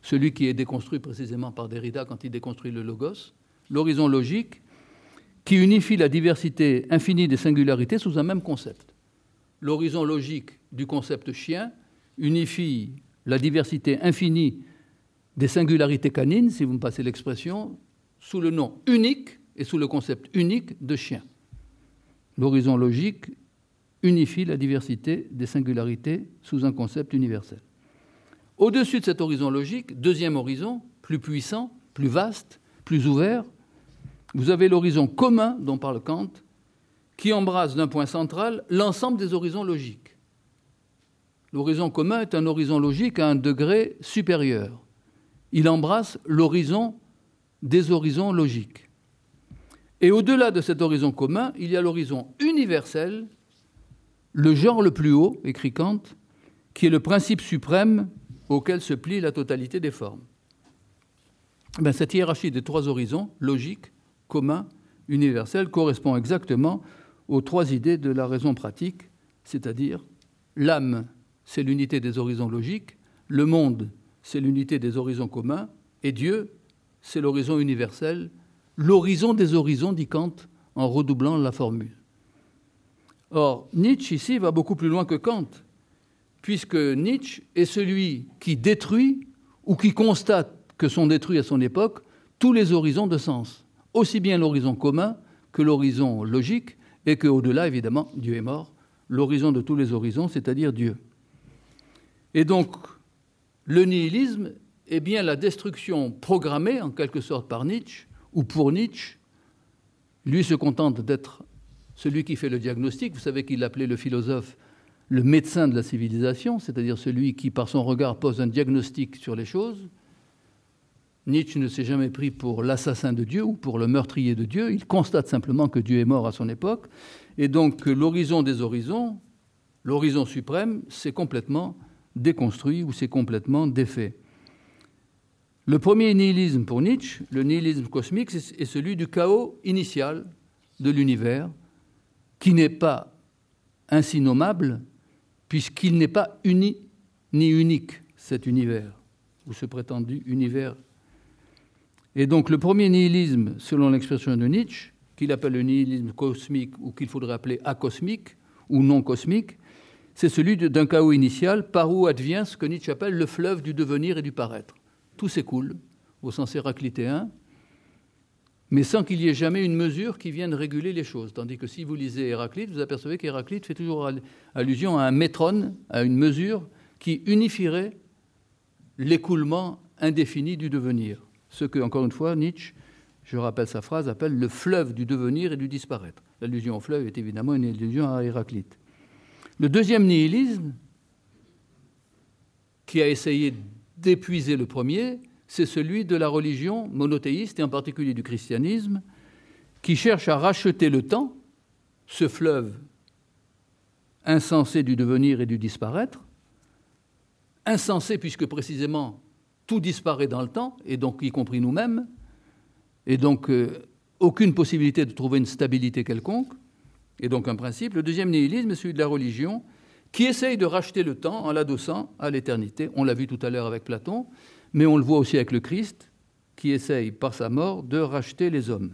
celui 0.00 0.32
qui 0.32 0.46
est 0.46 0.54
déconstruit 0.54 0.98
précisément 0.98 1.52
par 1.52 1.68
Derrida 1.68 2.04
quand 2.04 2.24
il 2.24 2.30
déconstruit 2.30 2.72
le 2.72 2.82
logos. 2.82 3.34
L'horizon 3.68 4.08
logique 4.08 4.62
qui 5.44 5.56
unifie 5.56 5.96
la 5.96 6.08
diversité 6.08 6.86
infinie 6.90 7.28
des 7.28 7.36
singularités 7.36 7.98
sous 7.98 8.18
un 8.18 8.22
même 8.22 8.40
concept. 8.40 8.94
L'horizon 9.60 10.04
logique 10.04 10.58
du 10.72 10.86
concept 10.86 11.32
chien 11.32 11.72
unifie 12.16 12.94
la 13.26 13.38
diversité 13.38 14.00
infinie 14.00 14.64
des 15.36 15.48
singularités 15.48 16.10
canines, 16.10 16.50
si 16.50 16.64
vous 16.64 16.72
me 16.72 16.78
passez 16.78 17.02
l'expression, 17.02 17.78
sous 18.20 18.40
le 18.40 18.50
nom 18.50 18.80
unique 18.86 19.38
et 19.56 19.64
sous 19.64 19.78
le 19.78 19.86
concept 19.86 20.34
unique 20.34 20.84
de 20.84 20.96
chien. 20.96 21.22
L'horizon 22.38 22.76
logique 22.76 23.26
unifie 24.02 24.44
la 24.44 24.56
diversité 24.56 25.28
des 25.30 25.46
singularités 25.46 26.28
sous 26.42 26.64
un 26.64 26.72
concept 26.72 27.12
universel. 27.12 27.60
Au-dessus 28.58 29.00
de 29.00 29.04
cet 29.04 29.20
horizon 29.20 29.50
logique, 29.50 30.00
deuxième 30.00 30.36
horizon, 30.36 30.82
plus 31.02 31.18
puissant, 31.18 31.72
plus 31.94 32.08
vaste, 32.08 32.60
plus 32.84 33.06
ouvert, 33.06 33.44
vous 34.34 34.50
avez 34.50 34.68
l'horizon 34.68 35.06
commun 35.06 35.56
dont 35.60 35.78
parle 35.78 36.00
Kant, 36.00 36.30
qui 37.16 37.32
embrasse 37.32 37.76
d'un 37.76 37.88
point 37.88 38.06
central 38.06 38.64
l'ensemble 38.70 39.18
des 39.18 39.34
horizons 39.34 39.64
logiques. 39.64 40.16
L'horizon 41.52 41.90
commun 41.90 42.20
est 42.20 42.34
un 42.34 42.46
horizon 42.46 42.78
logique 42.78 43.18
à 43.18 43.28
un 43.28 43.34
degré 43.34 43.96
supérieur. 44.00 44.82
Il 45.52 45.68
embrasse 45.68 46.18
l'horizon 46.24 46.94
des 47.62 47.90
horizons 47.90 48.32
logiques. 48.32 48.88
Et 50.02 50.10
au-delà 50.10 50.50
de 50.50 50.60
cet 50.60 50.82
horizon 50.82 51.12
commun, 51.12 51.52
il 51.56 51.70
y 51.70 51.76
a 51.76 51.80
l'horizon 51.80 52.26
universel 52.40 53.28
le 54.32 54.54
genre 54.54 54.82
le 54.82 54.90
plus 54.90 55.12
haut, 55.12 55.40
écrit 55.44 55.72
Kant, 55.72 56.02
qui 56.74 56.86
est 56.86 56.90
le 56.90 57.00
principe 57.00 57.40
suprême 57.40 58.08
auquel 58.48 58.80
se 58.80 58.94
plie 58.94 59.20
la 59.20 59.30
totalité 59.30 59.78
des 59.78 59.90
formes. 59.90 60.22
Ben, 61.78 61.92
cette 61.92 62.14
hiérarchie 62.14 62.50
des 62.50 62.62
trois 62.62 62.88
horizons, 62.88 63.30
logique, 63.38 63.92
commun, 64.28 64.66
universel, 65.08 65.68
correspond 65.68 66.16
exactement 66.16 66.82
aux 67.28 67.40
trois 67.40 67.72
idées 67.72 67.98
de 67.98 68.10
la 68.10 68.26
raison 68.26 68.54
pratique, 68.54 69.10
c'est-à-dire 69.44 70.04
l'âme, 70.56 71.06
c'est 71.44 71.62
l'unité 71.62 72.00
des 72.00 72.18
horizons 72.18 72.48
logiques, 72.48 72.96
le 73.28 73.46
monde, 73.46 73.90
c'est 74.22 74.40
l'unité 74.40 74.78
des 74.78 74.96
horizons 74.96 75.28
communs, 75.28 75.68
et 76.02 76.12
Dieu, 76.12 76.52
c'est 77.00 77.20
l'horizon 77.20 77.58
universel, 77.58 78.30
l'horizon 78.82 79.34
des 79.34 79.54
horizons, 79.54 79.92
dit 79.92 80.06
Kant, 80.06 80.34
en 80.74 80.88
redoublant 80.88 81.36
la 81.36 81.52
formule. 81.52 81.96
Or, 83.30 83.68
Nietzsche 83.72 84.16
ici 84.16 84.38
va 84.38 84.50
beaucoup 84.50 84.76
plus 84.76 84.88
loin 84.88 85.04
que 85.04 85.14
Kant, 85.14 85.48
puisque 86.42 86.74
Nietzsche 86.74 87.42
est 87.54 87.64
celui 87.64 88.26
qui 88.40 88.56
détruit 88.56 89.28
ou 89.64 89.76
qui 89.76 89.92
constate 89.92 90.58
que 90.76 90.88
sont 90.88 91.06
détruits 91.06 91.38
à 91.38 91.42
son 91.42 91.60
époque 91.60 92.00
tous 92.38 92.52
les 92.52 92.72
horizons 92.72 93.06
de 93.06 93.18
sens, 93.18 93.64
aussi 93.94 94.20
bien 94.20 94.36
l'horizon 94.36 94.74
commun 94.74 95.16
que 95.52 95.62
l'horizon 95.62 96.24
logique, 96.24 96.76
et 97.06 97.16
qu'au-delà, 97.16 97.66
évidemment, 97.66 98.10
Dieu 98.16 98.34
est 98.34 98.42
mort, 98.42 98.72
l'horizon 99.08 99.52
de 99.52 99.60
tous 99.60 99.76
les 99.76 99.92
horizons, 99.92 100.28
c'est-à-dire 100.28 100.72
Dieu. 100.72 100.96
Et 102.34 102.44
donc, 102.44 102.74
le 103.64 103.84
nihilisme 103.84 104.52
est 104.88 105.00
bien 105.00 105.22
la 105.22 105.36
destruction 105.36 106.10
programmée, 106.10 106.80
en 106.80 106.90
quelque 106.90 107.20
sorte, 107.20 107.48
par 107.48 107.64
Nietzsche, 107.64 108.06
ou 108.32 108.44
pour 108.44 108.72
Nietzsche. 108.72 109.18
Lui 110.24 110.44
se 110.44 110.54
contente 110.54 111.00
d'être 111.00 111.42
celui 111.94 112.24
qui 112.24 112.36
fait 112.36 112.48
le 112.48 112.58
diagnostic, 112.58 113.14
vous 113.14 113.20
savez 113.20 113.44
qu'il 113.44 113.62
appelait 113.64 113.86
le 113.86 113.96
philosophe 113.96 114.56
le 115.12 115.22
médecin 115.22 115.68
de 115.68 115.74
la 115.74 115.82
civilisation, 115.82 116.58
c'est-à-dire 116.58 116.96
celui 116.96 117.34
qui, 117.34 117.50
par 117.50 117.68
son 117.68 117.84
regard, 117.84 118.16
pose 118.16 118.40
un 118.40 118.46
diagnostic 118.46 119.16
sur 119.16 119.36
les 119.36 119.44
choses. 119.44 119.90
Nietzsche 121.26 121.60
ne 121.60 121.68
s'est 121.68 121.84
jamais 121.84 122.08
pris 122.08 122.30
pour 122.30 122.62
l'assassin 122.62 123.12
de 123.12 123.22
Dieu 123.22 123.44
ou 123.44 123.52
pour 123.52 123.78
le 123.78 123.86
meurtrier 123.86 124.34
de 124.34 124.46
Dieu, 124.46 124.72
il 124.72 124.86
constate 124.86 125.28
simplement 125.28 125.68
que 125.68 125.80
Dieu 125.80 126.00
est 126.00 126.06
mort 126.06 126.26
à 126.26 126.32
son 126.32 126.48
époque, 126.48 126.86
et 127.36 127.48
donc 127.48 127.84
l'horizon 127.84 128.42
des 128.42 128.62
horizons, 128.62 129.18
l'horizon 129.84 130.24
suprême, 130.24 130.82
c'est 130.88 131.12
complètement 131.12 131.76
déconstruit 132.16 132.82
ou 132.82 132.92
c'est 132.92 133.08
complètement 133.08 133.66
défait. 133.66 134.16
Le 135.64 135.78
premier 135.78 136.12
nihilisme 136.12 136.64
pour 136.64 136.82
Nietzsche, 136.82 137.24
le 137.30 137.44
nihilisme 137.44 137.86
cosmique, 137.86 138.34
est 138.34 138.64
celui 138.64 138.96
du 138.96 139.06
chaos 139.06 139.60
initial 139.62 140.26
de 140.80 140.90
l'univers, 140.90 141.48
qui 142.40 142.52
n'est 142.52 142.68
pas 142.68 143.16
ainsi 143.88 144.20
nommable, 144.20 144.80
puisqu'il 145.48 145.98
n'est 145.98 146.08
pas 146.08 146.40
uni 146.42 146.78
ni 147.32 147.48
unique, 147.48 148.02
cet 148.16 148.46
univers, 148.46 148.92
ou 149.46 149.52
ce 149.52 149.64
prétendu 149.66 150.22
univers. 150.26 150.74
Et 152.16 152.26
donc 152.26 152.50
le 152.50 152.58
premier 152.58 152.88
nihilisme, 152.88 153.54
selon 153.58 153.90
l'expression 153.90 154.36
de 154.36 154.46
Nietzsche, 154.46 154.92
qu'il 155.14 155.30
appelle 155.30 155.52
le 155.52 155.62
nihilisme 155.62 156.12
cosmique 156.12 156.74
ou 156.80 156.90
qu'il 156.90 157.08
faudrait 157.08 157.34
appeler 157.34 157.60
acosmique 157.64 158.36
ou 158.68 158.82
non 158.82 159.02
cosmique, 159.02 159.58
c'est 160.14 160.28
celui 160.28 160.56
d'un 160.56 160.86
chaos 160.86 161.12
initial 161.12 161.70
par 161.70 161.94
où 161.94 162.08
advient 162.08 162.42
ce 162.44 162.56
que 162.56 162.66
Nietzsche 162.66 162.90
appelle 162.90 163.14
le 163.14 163.26
fleuve 163.26 163.62
du 163.62 163.72
devenir 163.72 164.18
et 164.18 164.22
du 164.22 164.32
paraître. 164.32 164.74
Tout 165.22 165.28
s'écoule, 165.28 165.76
au 166.20 166.32
sens 166.32 166.52
héraclitéen, 166.56 167.30
mais 168.70 168.82
sans 168.82 169.04
qu'il 169.04 169.20
y 169.20 169.28
ait 169.28 169.34
jamais 169.34 169.64
une 169.64 169.76
mesure 169.76 170.18
qui 170.18 170.32
vienne 170.32 170.52
réguler 170.52 170.92
les 170.92 171.04
choses. 171.04 171.32
Tandis 171.32 171.58
que 171.58 171.68
si 171.68 171.84
vous 171.84 171.94
lisez 171.94 172.30
Héraclite, 172.30 172.70
vous 172.70 172.80
apercevez 172.80 173.18
qu'Héraclite 173.18 173.64
fait 173.64 173.74
toujours 173.74 174.10
allusion 174.52 174.98
à 174.98 175.04
un 175.04 175.12
métrone, 175.12 175.76
à 175.90 176.02
une 176.02 176.16
mesure 176.16 176.68
qui 176.98 177.22
unifierait 177.26 177.96
l'écoulement 178.98 179.80
indéfini 180.00 180.56
du 180.56 180.68
devenir. 180.68 181.24
Ce 181.50 181.64
que, 181.66 181.78
encore 181.78 182.04
une 182.04 182.10
fois, 182.10 182.34
Nietzsche, 182.34 182.74
je 183.22 183.36
rappelle 183.36 183.68
sa 183.68 183.80
phrase, 183.80 184.08
appelle 184.08 184.36
le 184.36 184.48
fleuve 184.48 184.92
du 184.92 185.06
devenir 185.06 185.52
et 185.52 185.56
du 185.56 185.68
disparaître. 185.68 186.24
L'allusion 186.40 186.78
au 186.78 186.80
fleuve 186.80 187.06
est 187.06 187.16
évidemment 187.16 187.54
une 187.54 187.66
allusion 187.66 188.12
à 188.12 188.24
Héraclite. 188.24 188.76
Le 189.60 189.68
deuxième 189.68 190.04
nihilisme, 190.04 190.74
qui 192.86 193.00
a 193.00 193.08
essayé 193.08 193.54
d'épuiser 194.02 194.56
le 194.56 194.66
premier, 194.66 195.20
c'est 195.46 195.66
celui 195.66 196.04
de 196.04 196.16
la 196.16 196.28
religion 196.28 196.88
monothéiste 196.88 197.60
et 197.60 197.62
en 197.62 197.68
particulier 197.68 198.14
du 198.14 198.22
christianisme, 198.22 199.02
qui 199.80 199.96
cherche 199.96 200.28
à 200.28 200.36
racheter 200.36 200.90
le 200.90 201.02
temps, 201.02 201.36
ce 202.06 202.28
fleuve 202.28 202.74
insensé 204.24 204.82
du 204.82 204.96
devenir 204.96 205.40
et 205.40 205.46
du 205.46 205.58
disparaître, 205.58 206.20
insensé 207.66 208.18
puisque 208.18 208.46
précisément 208.46 209.20
tout 209.66 209.80
disparaît 209.80 210.26
dans 210.26 210.42
le 210.42 210.48
temps, 210.48 210.76
et 210.84 210.96
donc 210.96 211.20
y 211.22 211.30
compris 211.30 211.60
nous-mêmes, 211.60 212.06
et 213.06 213.16
donc 213.16 213.50
euh, 213.50 213.86
aucune 214.20 214.54
possibilité 214.54 215.06
de 215.06 215.12
trouver 215.12 215.38
une 215.38 215.46
stabilité 215.46 216.04
quelconque, 216.04 216.52
et 217.20 217.28
donc 217.28 217.48
un 217.48 217.56
principe. 217.56 217.94
Le 217.94 218.02
deuxième 218.02 218.30
nihilisme 218.30 218.70
est 218.70 218.74
celui 218.74 218.94
de 218.94 218.98
la 218.98 219.06
religion, 219.06 219.62
qui 220.12 220.24
essaye 220.24 220.58
de 220.58 220.66
racheter 220.66 221.02
le 221.02 221.14
temps 221.14 221.46
en 221.46 221.52
l'adossant 221.52 222.12
à 222.18 222.30
l'éternité. 222.30 222.90
On 222.94 223.04
l'a 223.04 223.14
vu 223.14 223.26
tout 223.26 223.38
à 223.42 223.50
l'heure 223.50 223.66
avec 223.66 223.84
Platon, 223.84 224.26
mais 224.72 224.86
on 224.86 224.96
le 224.96 225.02
voit 225.02 225.18
aussi 225.18 225.36
avec 225.36 225.52
le 225.52 225.60
Christ, 225.60 226.10
qui 226.54 226.70
essaye 226.70 227.10
par 227.10 227.34
sa 227.34 227.48
mort 227.48 227.82
de 227.82 227.98
racheter 227.98 228.50
les 228.50 228.70
hommes. 228.70 228.92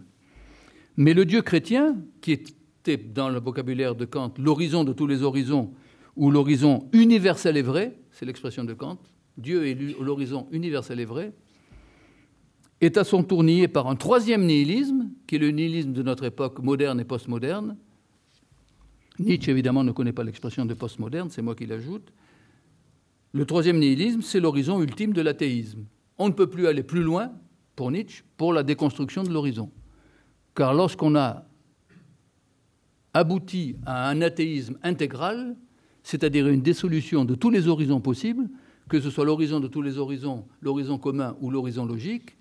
Mais 0.96 1.14
le 1.14 1.24
Dieu 1.24 1.42
chrétien, 1.42 1.96
qui 2.20 2.32
était 2.32 2.96
dans 2.96 3.28
le 3.28 3.40
vocabulaire 3.40 3.94
de 3.94 4.04
Kant 4.04 4.32
l'horizon 4.38 4.84
de 4.84 4.92
tous 4.92 5.06
les 5.06 5.22
horizons, 5.22 5.72
ou 6.16 6.30
l'horizon 6.30 6.88
universel 6.92 7.56
et 7.56 7.62
vrai, 7.62 7.98
c'est 8.10 8.24
l'expression 8.24 8.64
de 8.64 8.74
Kant, 8.74 8.98
Dieu 9.36 9.66
est 9.66 9.74
l'horizon 10.00 10.48
universel 10.50 10.98
et 10.98 11.04
vrai, 11.04 11.32
est 12.80 12.96
à 12.96 13.04
son 13.04 13.22
tour 13.22 13.42
nié 13.44 13.68
par 13.68 13.88
un 13.88 13.96
troisième 13.96 14.44
nihilisme, 14.44 15.10
qui 15.26 15.36
est 15.36 15.38
le 15.38 15.50
nihilisme 15.50 15.92
de 15.92 16.02
notre 16.02 16.24
époque 16.24 16.60
moderne 16.60 17.00
et 17.00 17.04
postmoderne. 17.04 17.76
Nietzsche, 19.18 19.50
évidemment, 19.50 19.84
ne 19.84 19.92
connaît 19.92 20.12
pas 20.12 20.24
l'expression 20.24 20.64
de 20.64 20.74
postmoderne, 20.74 21.30
c'est 21.30 21.42
moi 21.42 21.54
qui 21.54 21.66
l'ajoute. 21.66 22.12
Le 23.32 23.44
troisième 23.44 23.78
nihilisme, 23.78 24.22
c'est 24.22 24.40
l'horizon 24.40 24.80
ultime 24.82 25.12
de 25.12 25.20
l'athéisme. 25.20 25.84
On 26.18 26.28
ne 26.28 26.32
peut 26.32 26.48
plus 26.48 26.66
aller 26.66 26.82
plus 26.82 27.02
loin, 27.02 27.32
pour 27.76 27.90
Nietzsche, 27.90 28.24
pour 28.36 28.52
la 28.52 28.62
déconstruction 28.62 29.22
de 29.22 29.30
l'horizon. 29.30 29.70
Car 30.54 30.74
lorsqu'on 30.74 31.14
a 31.14 31.46
abouti 33.14 33.76
à 33.86 34.08
un 34.08 34.22
athéisme 34.22 34.78
intégral, 34.82 35.56
c'est-à-dire 36.02 36.48
une 36.48 36.62
dissolution 36.62 37.24
de 37.24 37.34
tous 37.34 37.50
les 37.50 37.68
horizons 37.68 38.00
possibles, 38.00 38.48
que 38.88 39.00
ce 39.00 39.10
soit 39.10 39.24
l'horizon 39.24 39.60
de 39.60 39.68
tous 39.68 39.82
les 39.82 39.98
horizons, 39.98 40.46
l'horizon 40.62 40.98
commun 40.98 41.36
ou 41.40 41.50
l'horizon 41.50 41.84
logique, 41.84 42.36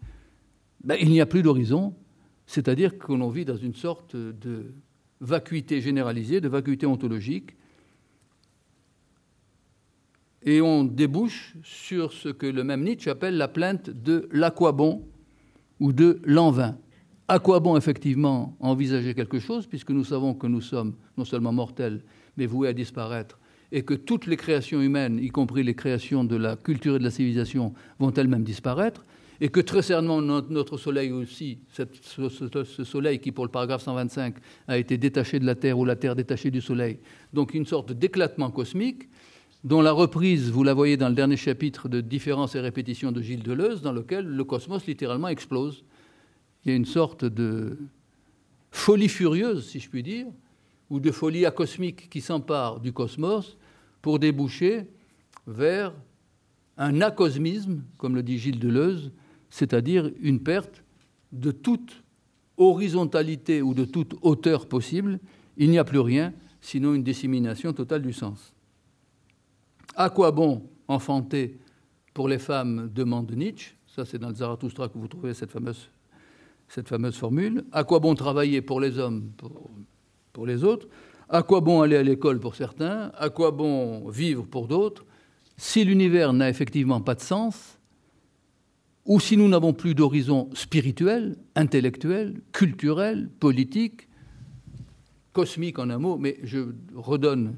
ben, 0.84 0.98
il 1.02 1.10
n'y 1.10 1.22
a 1.22 1.26
plus 1.26 1.44
d'horizon, 1.44 1.94
c'est-à-dire 2.46 2.98
que 2.98 3.12
l'on 3.12 3.30
vit 3.30 3.46
dans 3.46 3.58
une 3.58 3.76
sorte 3.76 4.16
de 4.16 4.74
vacuité 5.22 5.82
généralisée, 5.82 6.42
de 6.42 6.48
vacuité 6.48 6.86
ontologique, 6.86 7.56
et 10.44 10.62
on 10.62 10.84
débouche 10.84 11.56
sur 11.64 12.14
ce 12.14 12.30
que 12.30 12.46
le 12.46 12.64
même 12.64 12.84
Nietzsche 12.84 13.10
appelle 13.10 13.38
la 13.38 13.48
plainte 13.48 13.90
de 13.90 14.30
l'aquabon 14.32 15.04
ou 15.80 15.92
de 15.92 16.22
l'envin. 16.24 16.78
À 17.28 17.40
quoi 17.40 17.60
bon 17.60 17.76
effectivement 17.76 18.56
envisager 18.62 19.14
quelque 19.14 19.40
chose, 19.40 19.68
puisque 19.68 19.92
nous 19.92 20.06
savons 20.06 20.34
que 20.34 20.48
nous 20.48 20.62
sommes 20.62 20.96
non 21.18 21.26
seulement 21.26 21.52
mortels, 21.52 22.02
mais 22.38 22.46
voués 22.46 22.70
à 22.70 22.74
disparaître, 22.74 23.40
et 23.74 23.84
que 23.84 23.94
toutes 23.94 24.28
les 24.28 24.38
créations 24.38 24.82
humaines, 24.82 25.20
y 25.22 25.30
compris 25.30 25.64
les 25.64 25.76
créations 25.76 26.24
de 26.24 26.38
la 26.38 26.56
culture 26.56 26.96
et 26.96 27.00
de 27.00 27.04
la 27.04 27.12
civilisation, 27.12 27.74
vont 28.00 28.14
elles-mêmes 28.14 28.46
disparaître, 28.46 29.06
et 29.40 29.50
que 29.50 29.60
très 29.60 29.82
certainement 29.82 30.22
notre 30.22 30.78
Soleil 30.78 31.12
aussi, 31.12 31.60
ce, 31.72 32.84
Soleil 32.84 33.20
qui 33.20 33.32
pour 33.32 33.46
le 33.46 33.52
paragraphe 33.52 33.84
125 33.84 34.36
a 34.68 34.78
été 34.78 34.98
détaché 34.98 35.40
de 35.40 35.46
la 35.46 35.56
Terre 35.56 35.78
ou 35.78 35.86
la 35.86 35.96
Terre 35.96 36.16
détachée 36.16 36.52
du 36.52 36.62
Soleil, 36.62 37.00
donc 37.34 37.54
une 37.54 37.66
sorte 37.66 37.92
d'éclatement 37.92 38.50
cosmique, 38.52 39.10
dont 39.64 39.82
la 39.82 39.92
reprise, 39.92 40.50
vous 40.50 40.64
la 40.64 40.74
voyez 40.74 40.98
dans 40.98 41.10
le 41.10 41.16
dernier 41.16 41.38
chapitre 41.38 41.90
de 41.90 42.02
Différence 42.02 42.56
et 42.56 42.60
répétition 42.60 43.12
de 43.12 43.22
Gilles 43.22 43.44
Deleuze, 43.44 43.82
dans 43.82 43.92
lequel 43.92 44.26
le 44.26 44.44
cosmos 44.44 44.86
littéralement 44.86 45.28
explose. 45.28 45.84
Il 46.64 46.72
y 46.72 46.74
a 46.74 46.76
une 46.76 46.86
sorte 46.86 47.26
de 47.26 47.78
folie 48.72 49.10
furieuse, 49.10 49.68
si 49.68 49.80
je 49.80 49.90
puis 49.90 50.04
dire, 50.04 50.28
ou 50.90 51.00
de 51.00 51.12
folie 51.12 51.46
acosmique 51.46 52.10
qui 52.10 52.22
s'empare 52.22 52.80
du 52.80 52.94
cosmos 52.94 53.58
pour 54.02 54.20
déboucher 54.20 54.88
vers 55.48 55.94
un 56.78 57.02
acosmisme, 57.02 57.84
comme 57.98 58.16
le 58.16 58.24
dit 58.24 58.38
Gilles 58.38 58.60
Deleuze, 58.60 59.12
c'est-à-dire 59.50 60.12
une 60.22 60.42
perte 60.42 60.84
de 61.32 61.52
toute 61.52 62.04
horizontalité 62.58 63.62
ou 63.62 63.74
de 63.74 63.86
toute 63.86 64.16
hauteur 64.22 64.68
possible. 64.68 65.20
Il 65.58 65.70
n'y 65.70 65.78
a 65.78 65.84
plus 65.84 66.00
rien, 66.00 66.34
sinon 66.62 66.94
une 66.94 67.04
dissémination 67.04 67.74
totale 67.74 68.02
du 68.02 68.14
sens. 68.14 68.54
À 69.96 70.10
quoi 70.10 70.32
bon 70.32 70.64
enfanter 70.88 71.58
pour 72.14 72.28
les 72.28 72.40
femmes 72.40 72.90
demande 72.94 73.32
Nietzsche 73.32 73.76
Ça, 73.88 74.06
c'est 74.06 74.18
dans 74.18 74.30
le 74.30 74.36
Zarathustra 74.36 74.90
que 74.90 74.98
vous 74.98 75.08
trouvez 75.08 75.34
cette 75.34 75.52
fameuse 75.52 75.90
cette 76.68 76.90
fameuse 76.90 77.16
formule. 77.16 77.64
À 77.72 77.84
quoi 77.84 78.00
bon 78.00 78.16
travailler 78.16 78.62
pour 78.62 78.80
les 78.80 78.98
hommes, 78.98 79.32
pour, 80.34 80.46
les 80.46 80.64
autres? 80.64 80.88
À 81.30 81.44
quoi 81.44 81.62
bon 81.62 81.82
aller 81.82 81.96
à 81.96 82.04
l'école 82.04 82.40
pour 82.40 82.56
certains? 82.56 83.12
À 83.18 83.30
quoi 83.30 83.52
bon 83.52 84.10
vivre 84.10 84.46
pour 84.46 84.68
d'autres? 84.68 85.06
Si 85.58 85.84
l'univers 85.84 86.34
n'a 86.34 86.50
effectivement 86.50 87.02
pas 87.02 87.16
de 87.16 87.22
sens, 87.22 87.77
ou 89.08 89.22
si 89.22 89.38
nous 89.38 89.48
n'avons 89.48 89.74
plus 89.74 89.96
d'horizon 89.96 90.50
spirituel, 90.54 91.38
intellectuel, 91.56 92.42
culturel, 92.52 93.30
politique, 93.40 94.10
cosmique 95.32 95.80
en 95.80 95.90
un 95.90 95.98
mot, 95.98 96.18
mais 96.18 96.38
je 96.44 96.60
redonne 96.94 97.56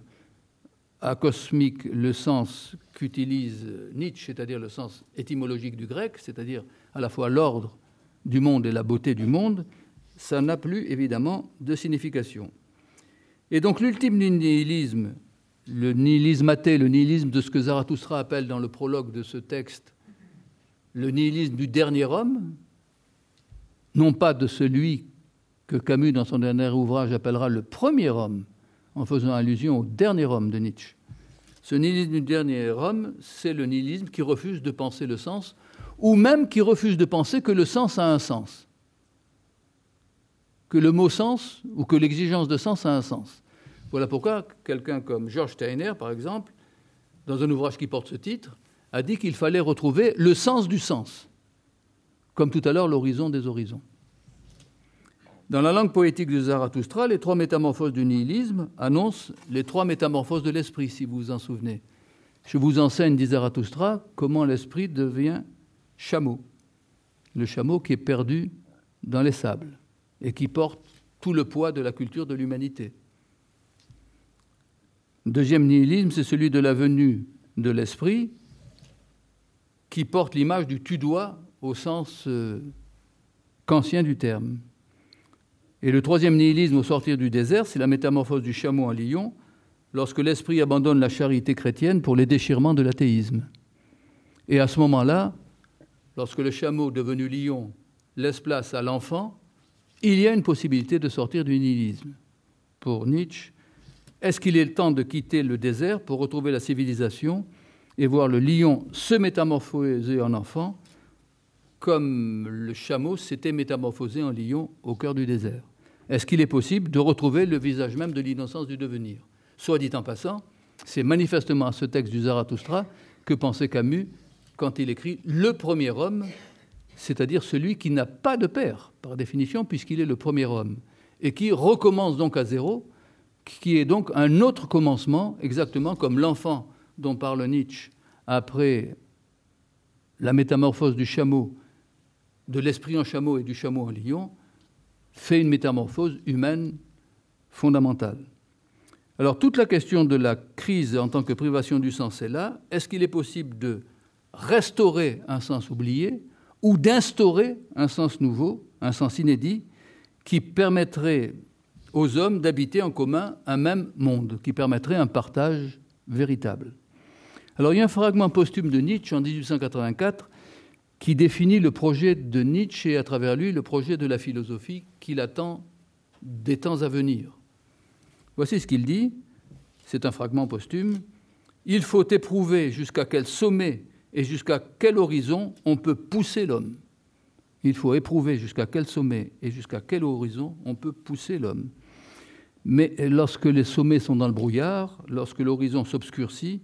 à 1.02 1.16
cosmique 1.16 1.86
le 1.86 2.14
sens 2.14 2.76
qu'utilise 2.93 3.66
Nietzsche, 3.95 4.28
c'est-à-dire 4.28 4.60
le 4.60 4.70
sens 4.70 5.04
étymologique 5.18 5.76
du 5.76 5.88
grec, 5.88 6.18
c'est-à-dire 6.18 6.64
à 6.93 7.00
la 7.00 7.10
fois 7.10 7.30
l'ordre 7.30 7.78
du 8.26 8.39
monde 8.41 8.68
et 8.68 8.72
la 8.72 8.84
beauté 8.84 9.16
du 9.16 9.26
monde, 9.26 9.66
ça 10.18 10.41
n'a 10.41 10.58
plus 10.58 10.86
évidemment 10.91 11.50
de 11.62 11.76
signification. 11.76 12.52
Et 13.50 13.60
donc 13.60 13.80
l'ultime 13.80 14.18
nihilisme, 14.18 15.16
le 15.66 15.93
nihilisme 15.93 16.50
athée, 16.50 16.78
le 16.78 16.89
nihilisme 16.89 17.32
de 17.32 17.41
ce 17.41 17.50
que 17.50 17.62
Zarathustra 17.62 18.20
appelle 18.20 18.47
dans 18.47 18.60
le 18.60 18.68
prologue 18.68 19.12
de 19.12 19.24
ce 19.24 19.38
texte 19.38 19.95
le 21.00 21.12
nihilisme 21.12 21.56
du 21.56 21.68
dernier 21.68 22.06
homme, 22.06 22.56
non 23.95 24.12
pas 24.14 24.34
de 24.34 24.47
celui 24.47 25.06
que 25.66 25.78
Camus, 25.78 26.12
dans 26.12 26.26
son 26.26 26.39
dernier 26.39 26.70
ouvrage, 26.70 27.14
appellera 27.14 27.47
le 27.47 27.62
premier 27.62 28.10
homme, 28.10 28.43
en 28.95 29.06
faisant 29.06 29.32
allusion 29.32 29.80
au 29.80 29.84
dernier 29.86 30.26
homme 30.26 30.50
de 30.50 30.60
Nietzsche. 30.60 30.95
Ce 31.62 31.76
nihilisme 31.76 32.12
du 32.12 32.22
dernier 32.22 32.70
homme, 32.70 33.14
c'est 33.22 33.54
le 33.54 33.66
nihilisme 33.66 34.08
qui 34.08 34.22
refuse 34.22 34.62
de 34.62 34.72
penser 34.72 35.08
le 35.08 35.18
sens 35.18 35.56
ou 35.97 36.16
même 36.16 36.50
qui 36.50 36.62
refusent 36.62 36.97
de 36.97 37.06
penser 37.06 37.41
que 37.41 37.52
le 37.52 37.66
sens 37.66 37.97
a 37.97 38.12
un 38.12 38.20
sens, 38.20 38.68
que 40.68 40.78
le 40.78 40.91
mot 40.91 41.10
sens 41.10 41.62
ou 41.76 41.86
que 41.86 41.95
l'exigence 41.95 42.47
de 42.47 42.58
sens 42.58 42.86
a 42.86 42.95
un 42.95 43.02
sens. 43.02 43.41
Voilà 43.91 44.08
pourquoi 44.08 44.47
quelqu'un 44.64 45.02
comme 45.02 45.30
George 45.30 45.54
Steiner, 45.54 45.93
par 45.97 46.12
exemple, 46.12 46.54
dans 47.26 47.41
un 47.41 47.50
ouvrage 47.50 47.78
qui 47.78 47.88
porte 47.88 48.08
ce 48.08 48.16
titre, 48.16 48.58
a 48.91 49.03
dit 49.03 49.17
qu'il 49.17 49.35
fallait 49.35 49.59
retrouver 49.59 50.13
le 50.17 50.33
sens 50.33 50.67
du 50.67 50.79
sens, 50.79 51.29
comme 52.33 52.49
tout 52.49 52.61
à 52.65 52.73
l'heure 52.73 52.87
l'horizon 52.87 53.29
des 53.29 53.47
horizons. 53.47 53.81
Dans 55.49 55.61
la 55.61 55.71
langue 55.71 55.91
poétique 55.91 56.29
de 56.29 56.41
Zarathustra, 56.41 57.07
les 57.07 57.19
trois 57.19 57.35
métamorphoses 57.35 57.93
du 57.93 58.05
nihilisme 58.05 58.69
annoncent 58.77 59.33
les 59.49 59.63
trois 59.63 59.83
métamorphoses 59.83 60.43
de 60.43 60.51
l'esprit, 60.51 60.89
si 60.89 61.05
vous 61.05 61.15
vous 61.15 61.31
en 61.31 61.39
souvenez. 61.39 61.81
Je 62.45 62.57
vous 62.57 62.79
enseigne, 62.79 63.15
dit 63.15 63.27
Zarathustra, 63.27 64.05
comment 64.15 64.45
l'esprit 64.45 64.87
devient 64.87 65.41
chameau. 65.97 66.39
Le 67.35 67.45
chameau 67.45 67.79
qui 67.79 67.93
est 67.93 67.97
perdu 67.97 68.51
dans 69.03 69.21
les 69.21 69.31
sables 69.31 69.79
et 70.21 70.33
qui 70.33 70.47
porte 70.47 70.79
tout 71.19 71.33
le 71.33 71.45
poids 71.45 71.71
de 71.71 71.81
la 71.81 71.91
culture 71.91 72.25
de 72.25 72.35
l'humanité. 72.35 72.93
Deuxième 75.25 75.65
nihilisme, 75.65 76.11
c'est 76.11 76.23
celui 76.23 76.49
de 76.49 76.59
la 76.59 76.73
venue 76.73 77.25
de 77.57 77.69
l'esprit 77.71 78.31
qui 79.89 80.05
porte 80.05 80.35
l'image 80.35 80.67
du 80.67 80.81
tudois 80.81 81.39
au 81.61 81.73
sens 81.73 82.25
euh, 82.27 82.61
kantien 83.65 84.03
du 84.03 84.17
terme. 84.17 84.59
Et 85.81 85.91
le 85.91 86.01
troisième 86.01 86.35
nihilisme 86.35 86.77
au 86.77 86.83
sortir 86.83 87.17
du 87.17 87.29
désert, 87.29 87.65
c'est 87.65 87.79
la 87.79 87.87
métamorphose 87.87 88.43
du 88.43 88.53
chameau 88.53 88.85
en 88.85 88.91
lion, 88.91 89.33
lorsque 89.93 90.19
l'esprit 90.19 90.61
abandonne 90.61 90.99
la 90.99 91.09
charité 91.09 91.55
chrétienne 91.55 92.01
pour 92.01 92.15
les 92.15 92.25
déchirements 92.25 92.73
de 92.73 92.81
l'athéisme. 92.81 93.47
Et 94.47 94.59
à 94.59 94.67
ce 94.67 94.79
moment-là, 94.81 95.33
lorsque 96.17 96.39
le 96.39 96.51
chameau 96.51 96.91
devenu 96.91 97.29
lion 97.29 97.71
laisse 98.17 98.39
place 98.39 98.73
à 98.73 98.81
l'enfant, 98.81 99.39
il 100.01 100.19
y 100.19 100.27
a 100.27 100.33
une 100.33 100.43
possibilité 100.43 100.99
de 100.99 101.09
sortir 101.09 101.43
du 101.43 101.57
nihilisme. 101.57 102.13
Pour 102.79 103.05
Nietzsche, 103.05 103.53
est-ce 104.21 104.39
qu'il 104.39 104.57
est 104.57 104.65
le 104.65 104.73
temps 104.73 104.91
de 104.91 105.03
quitter 105.03 105.43
le 105.43 105.57
désert 105.57 106.01
pour 106.01 106.19
retrouver 106.19 106.51
la 106.51 106.59
civilisation 106.59 107.45
et 108.00 108.08
voir 108.08 108.30
le 108.30 108.39
lion 108.39 108.88
se 108.93 109.14
métamorphoser 109.14 110.22
en 110.22 110.34
enfant 110.34 110.80
comme 111.80 112.47
le 112.50 112.74
chameau 112.74 113.18
s'était 113.18 113.52
métamorphosé 113.52 114.24
en 114.24 114.32
lion 114.32 114.70
au 114.84 114.95
cœur 114.95 115.14
du 115.14 115.26
désert. 115.26 115.62
Est-ce 116.10 116.26
qu'il 116.26 116.41
est 116.41 116.47
possible 116.47 116.89
de 116.89 117.00
retrouver 117.00 117.45
le 117.45 117.60
visage 117.60 117.97
même 117.97 118.14
de 118.14 118.22
l'innocence 118.22 118.68
du 118.68 118.78
devenir? 118.78 119.18
Soit 119.58 119.80
dit 119.80 119.89
en 119.93 120.02
passant, 120.02 120.41
c'est 120.86 121.04
manifestement 121.04 121.68
à 121.68 121.72
ce 121.74 121.86
texte 121.86 122.12
du 122.12 122.22
Zarathustra 122.22 122.86
que 123.26 123.34
pensait 123.34 123.68
Camus 123.68 124.08
quand 124.56 124.80
il 124.80 124.89
écrit 124.89 125.20
le 125.26 125.52
premier 125.52 125.91
homme, 125.91 126.26
c'est-à-dire 126.95 127.43
celui 127.43 127.76
qui 127.76 127.89
n'a 127.91 128.06
pas 128.06 128.38
de 128.38 128.47
père, 128.47 128.93
par 129.02 129.18
définition, 129.18 129.66
puisqu'il 129.66 130.00
est 130.00 130.06
le 130.06 130.16
premier 130.16 130.45
homme, 130.45 130.78
et 131.22 131.34
qui 131.34 131.52
recommence 131.52 132.16
donc 132.16 132.38
à 132.38 132.45
zéro, 132.45 132.89
qui 133.43 133.78
est 133.78 133.86
donc 133.86 134.10
un 134.16 134.39
autre 134.39 134.68
commencement, 134.68 135.38
exactement 135.41 135.95
comme 135.95 136.18
l'enfant 136.18 136.68
dont 137.00 137.16
parle 137.16 137.45
Nietzsche 137.47 137.91
après 138.28 138.95
la 140.20 140.34
métamorphose 140.34 140.95
du 140.95 141.06
chameau, 141.06 141.58
de 142.47 142.60
l'esprit 142.60 142.97
en 142.97 143.04
chameau 143.04 143.38
et 143.38 143.43
du 143.43 143.54
chameau 143.54 143.88
en 143.88 143.91
lion, 143.91 144.32
fait 145.12 145.41
une 145.41 145.50
métamorphose 145.50 146.20
humaine 146.26 146.78
fondamentale. 147.50 148.20
Alors 149.18 149.38
toute 149.38 149.58
la 149.58 149.66
question 149.66 150.06
de 150.06 150.16
la 150.16 150.36
crise 150.36 150.97
en 150.97 151.10
tant 151.10 151.24
que 151.24 151.34
privation 151.34 151.80
du 151.80 151.91
sens 151.91 152.22
est 152.22 152.30
là. 152.30 152.62
Est-ce 152.72 152.88
qu'il 152.88 153.04
est 153.04 153.08
possible 153.08 153.58
de 153.58 153.82
restaurer 154.34 155.22
un 155.28 155.39
sens 155.41 155.70
oublié 155.70 156.24
ou 156.62 156.78
d'instaurer 156.78 157.58
un 157.76 157.88
sens 157.88 158.22
nouveau, 158.22 158.66
un 158.82 158.91
sens 158.91 159.20
inédit, 159.20 159.64
qui 160.24 160.41
permettrait 160.41 161.34
aux 161.91 162.18
hommes 162.18 162.39
d'habiter 162.39 162.82
en 162.82 162.91
commun 162.91 163.38
un 163.45 163.58
même 163.58 163.91
monde, 163.97 164.39
qui 164.43 164.54
permettrait 164.54 164.95
un 164.95 165.08
partage 165.08 165.80
véritable? 166.08 166.74
Alors 167.60 167.74
il 167.74 167.78
y 167.78 167.82
a 167.82 167.84
un 167.84 167.89
fragment 167.89 168.30
posthume 168.30 168.70
de 168.70 168.80
Nietzsche 168.80 169.14
en 169.14 169.20
1884 169.20 170.30
qui 170.97 171.14
définit 171.14 171.60
le 171.60 171.72
projet 171.72 172.16
de 172.16 172.41
Nietzsche 172.41 172.91
et 172.91 172.97
à 172.97 173.03
travers 173.03 173.36
lui 173.36 173.51
le 173.51 173.62
projet 173.62 173.97
de 173.97 174.05
la 174.05 174.18
philosophie 174.18 174.86
qu'il 175.01 175.20
attend 175.20 175.66
des 176.22 176.55
temps 176.55 176.84
à 176.84 176.88
venir. 176.88 177.38
Voici 178.38 178.62
ce 178.62 178.68
qu'il 178.68 178.86
dit, 178.86 179.12
c'est 179.86 180.05
un 180.05 180.12
fragment 180.12 180.47
posthume. 180.47 180.99
Il 181.66 181.82
faut 181.82 182.10
éprouver 182.10 182.72
jusqu'à 182.72 183.03
quel 183.03 183.28
sommet 183.28 183.84
et 184.14 184.24
jusqu'à 184.24 184.64
quel 184.80 184.97
horizon 184.97 185.53
on 185.66 185.76
peut 185.76 185.95
pousser 185.95 186.45
l'homme. 186.45 186.78
Il 187.66 187.74
faut 187.74 187.93
éprouver 187.93 188.38
jusqu'à 188.38 188.68
quel 188.68 188.88
sommet 188.88 189.34
et 189.41 189.51
jusqu'à 189.51 189.82
quel 189.82 190.05
horizon 190.05 190.55
on 190.64 190.76
peut 190.76 190.93
pousser 190.93 191.38
l'homme. 191.38 191.68
Mais 192.64 192.95
lorsque 193.10 193.47
les 193.47 193.66
sommets 193.66 193.99
sont 193.99 194.16
dans 194.16 194.28
le 194.28 194.34
brouillard, 194.34 195.03
lorsque 195.10 195.39
l'horizon 195.39 195.84
s'obscurcit, 195.84 196.62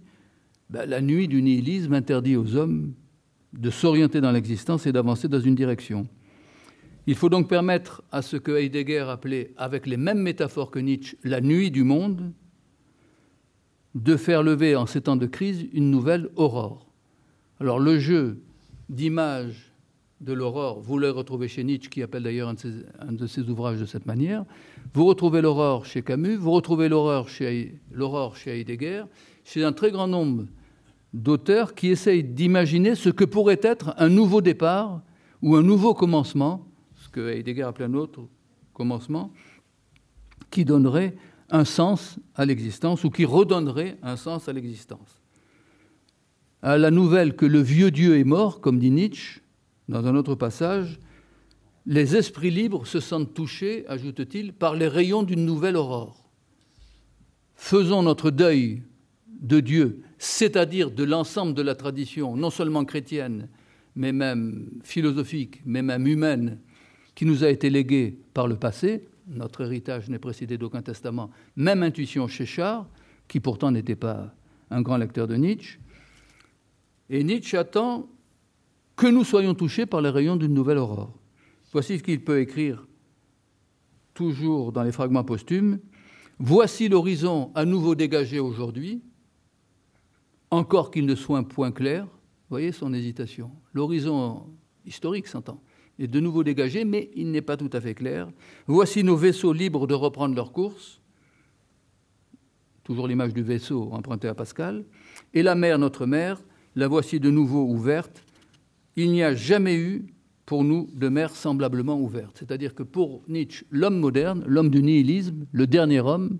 ben, 0.70 0.86
la 0.86 1.00
nuit 1.00 1.28
du 1.28 1.42
nihilisme 1.42 1.92
interdit 1.92 2.36
aux 2.36 2.56
hommes 2.56 2.94
de 3.52 3.70
s'orienter 3.70 4.20
dans 4.20 4.32
l'existence 4.32 4.86
et 4.86 4.92
d'avancer 4.92 5.28
dans 5.28 5.40
une 5.40 5.54
direction. 5.54 6.06
Il 7.06 7.14
faut 7.14 7.28
donc 7.28 7.48
permettre 7.48 8.02
à 8.10 8.20
ce 8.20 8.36
que 8.36 8.50
Heidegger 8.50 9.06
appelait, 9.08 9.52
avec 9.56 9.86
les 9.86 9.96
mêmes 9.96 10.20
métaphores 10.20 10.70
que 10.70 10.80
Nietzsche, 10.80 11.16
la 11.22 11.40
nuit 11.40 11.70
du 11.70 11.84
monde, 11.84 12.32
de 13.94 14.16
faire 14.16 14.42
lever 14.42 14.76
en 14.76 14.86
ces 14.86 15.02
temps 15.02 15.16
de 15.16 15.26
crise 15.26 15.66
une 15.72 15.90
nouvelle 15.90 16.28
aurore. 16.36 16.92
Alors 17.60 17.78
le 17.78 17.98
jeu 17.98 18.42
d'image 18.88 19.65
de 20.20 20.32
l'aurore, 20.32 20.80
vous 20.80 20.98
le 20.98 21.10
retrouvez 21.10 21.46
chez 21.46 21.62
Nietzsche, 21.62 21.90
qui 21.90 22.02
appelle 22.02 22.22
d'ailleurs 22.22 22.48
un, 22.48 23.12
de 23.12 23.26
ses 23.26 23.42
ouvrages 23.50 23.78
de 23.78 23.84
cette 23.84 24.06
manière. 24.06 24.44
Vous 24.94 25.04
retrouvez 25.04 25.42
l'aurore 25.42 25.84
chez 25.84 26.02
Camus, 26.02 26.36
vous 26.36 26.52
retrouvez 26.52 26.88
l'aurore 26.88 27.28
chez, 27.28 27.78
chez 28.34 28.60
Heidegger, 28.60 29.04
chez 29.44 29.62
un 29.62 29.72
très 29.72 29.90
grand 29.90 30.08
nombre 30.08 30.46
d'auteurs 31.12 31.74
qui 31.74 31.88
essayent 31.88 32.24
d'imaginer 32.24 32.94
ce 32.94 33.10
que 33.10 33.24
pourrait 33.24 33.60
être 33.62 33.94
un 33.98 34.08
nouveau 34.08 34.40
départ 34.40 35.02
ou 35.42 35.54
un 35.54 35.62
nouveau 35.62 35.94
commencement, 35.94 36.66
ce 36.94 37.08
que 37.08 37.28
Heidegger 37.30 37.62
appelait 37.62 37.86
un 37.86 37.94
autre 37.94 38.26
commencement, 38.72 39.32
qui 40.50 40.64
donnerait 40.64 41.14
un 41.50 41.64
sens 41.64 42.18
à 42.34 42.44
l'existence 42.44 43.04
ou 43.04 43.10
qui 43.10 43.24
redonnerait 43.24 43.98
un 44.02 44.16
sens 44.16 44.48
à 44.48 44.52
l'existence. 44.52 45.20
À 46.62 46.78
la 46.78 46.90
nouvelle 46.90 47.36
que 47.36 47.46
le 47.46 47.60
vieux 47.60 47.90
Dieu 47.90 48.18
est 48.18 48.24
mort, 48.24 48.60
comme 48.60 48.78
dit 48.78 48.90
Nietzsche 48.90 49.42
dans 49.88 50.06
un 50.06 50.14
autre 50.16 50.34
passage, 50.34 50.98
les 51.86 52.16
esprits 52.16 52.50
libres 52.50 52.86
se 52.86 52.98
sentent 53.00 53.32
touchés, 53.32 53.86
ajoute-t-il, 53.88 54.52
par 54.52 54.74
les 54.74 54.88
rayons 54.88 55.22
d'une 55.22 55.44
nouvelle 55.44 55.76
aurore. 55.76 56.28
Faisons 57.54 58.02
notre 58.02 58.30
deuil 58.30 58.82
de 59.40 59.60
Dieu, 59.60 60.02
c'est-à-dire 60.18 60.90
de 60.90 61.04
l'ensemble 61.04 61.54
de 61.54 61.62
la 61.62 61.74
tradition, 61.74 62.36
non 62.36 62.50
seulement 62.50 62.84
chrétienne, 62.84 63.48
mais 63.94 64.12
même 64.12 64.68
philosophique, 64.82 65.60
mais 65.64 65.82
même 65.82 66.06
humaine, 66.06 66.58
qui 67.14 67.24
nous 67.24 67.44
a 67.44 67.48
été 67.48 67.70
léguée 67.70 68.18
par 68.34 68.48
le 68.48 68.56
passé, 68.56 69.08
notre 69.28 69.62
héritage 69.62 70.08
n'est 70.08 70.18
précédé 70.18 70.58
d'aucun 70.58 70.82
testament, 70.82 71.30
même 71.56 71.82
intuition 71.82 72.28
chez 72.28 72.46
Char, 72.46 72.88
qui 73.28 73.40
pourtant 73.40 73.70
n'était 73.70 73.96
pas 73.96 74.34
un 74.70 74.82
grand 74.82 74.96
lecteur 74.96 75.26
de 75.26 75.36
Nietzsche. 75.36 75.78
Et 77.08 77.24
Nietzsche 77.24 77.56
attend 77.56 78.08
que 78.96 79.06
nous 79.06 79.24
soyons 79.24 79.54
touchés 79.54 79.86
par 79.86 80.00
les 80.00 80.08
rayons 80.10 80.36
d'une 80.36 80.54
nouvelle 80.54 80.78
aurore. 80.78 81.12
Voici 81.72 81.98
ce 81.98 82.02
qu'il 82.02 82.24
peut 82.24 82.40
écrire, 82.40 82.86
toujours 84.14 84.72
dans 84.72 84.82
les 84.82 84.92
fragments 84.92 85.24
posthumes. 85.24 85.78
Voici 86.38 86.88
l'horizon 86.88 87.50
à 87.54 87.64
nouveau 87.64 87.94
dégagé 87.94 88.38
aujourd'hui, 88.40 89.02
encore 90.50 90.90
qu'il 90.90 91.06
ne 91.06 91.14
soit 91.14 91.42
point 91.42 91.72
clair. 91.72 92.06
Voyez 92.48 92.72
son 92.72 92.92
hésitation. 92.92 93.50
L'horizon 93.74 94.46
historique 94.84 95.26
s'entend 95.26 95.60
est 95.98 96.06
de 96.06 96.20
nouveau 96.20 96.44
dégagé, 96.44 96.84
mais 96.84 97.10
il 97.14 97.30
n'est 97.30 97.42
pas 97.42 97.56
tout 97.56 97.70
à 97.72 97.80
fait 97.80 97.94
clair. 97.94 98.28
Voici 98.66 99.02
nos 99.02 99.16
vaisseaux 99.16 99.52
libres 99.52 99.86
de 99.86 99.94
reprendre 99.94 100.34
leur 100.34 100.52
course. 100.52 101.00
Toujours 102.84 103.08
l'image 103.08 103.32
du 103.32 103.42
vaisseau 103.42 103.90
emprunté 103.92 104.28
à 104.28 104.34
Pascal. 104.34 104.84
Et 105.34 105.42
la 105.42 105.54
mer, 105.54 105.78
notre 105.78 106.06
mer, 106.06 106.40
la 106.74 106.86
voici 106.86 107.18
de 107.18 107.30
nouveau 107.30 107.64
ouverte. 107.64 108.25
Il 108.96 109.12
n'y 109.12 109.22
a 109.22 109.34
jamais 109.34 109.76
eu 109.76 110.06
pour 110.46 110.64
nous 110.64 110.88
de 110.94 111.08
mer 111.08 111.34
semblablement 111.34 112.00
ouverte. 112.00 112.36
C'est-à-dire 112.38 112.74
que 112.74 112.82
pour 112.82 113.22
Nietzsche, 113.28 113.66
l'homme 113.70 113.98
moderne, 113.98 114.42
l'homme 114.46 114.70
du 114.70 114.82
nihilisme, 114.82 115.46
le 115.52 115.66
dernier 115.66 116.00
homme, 116.00 116.38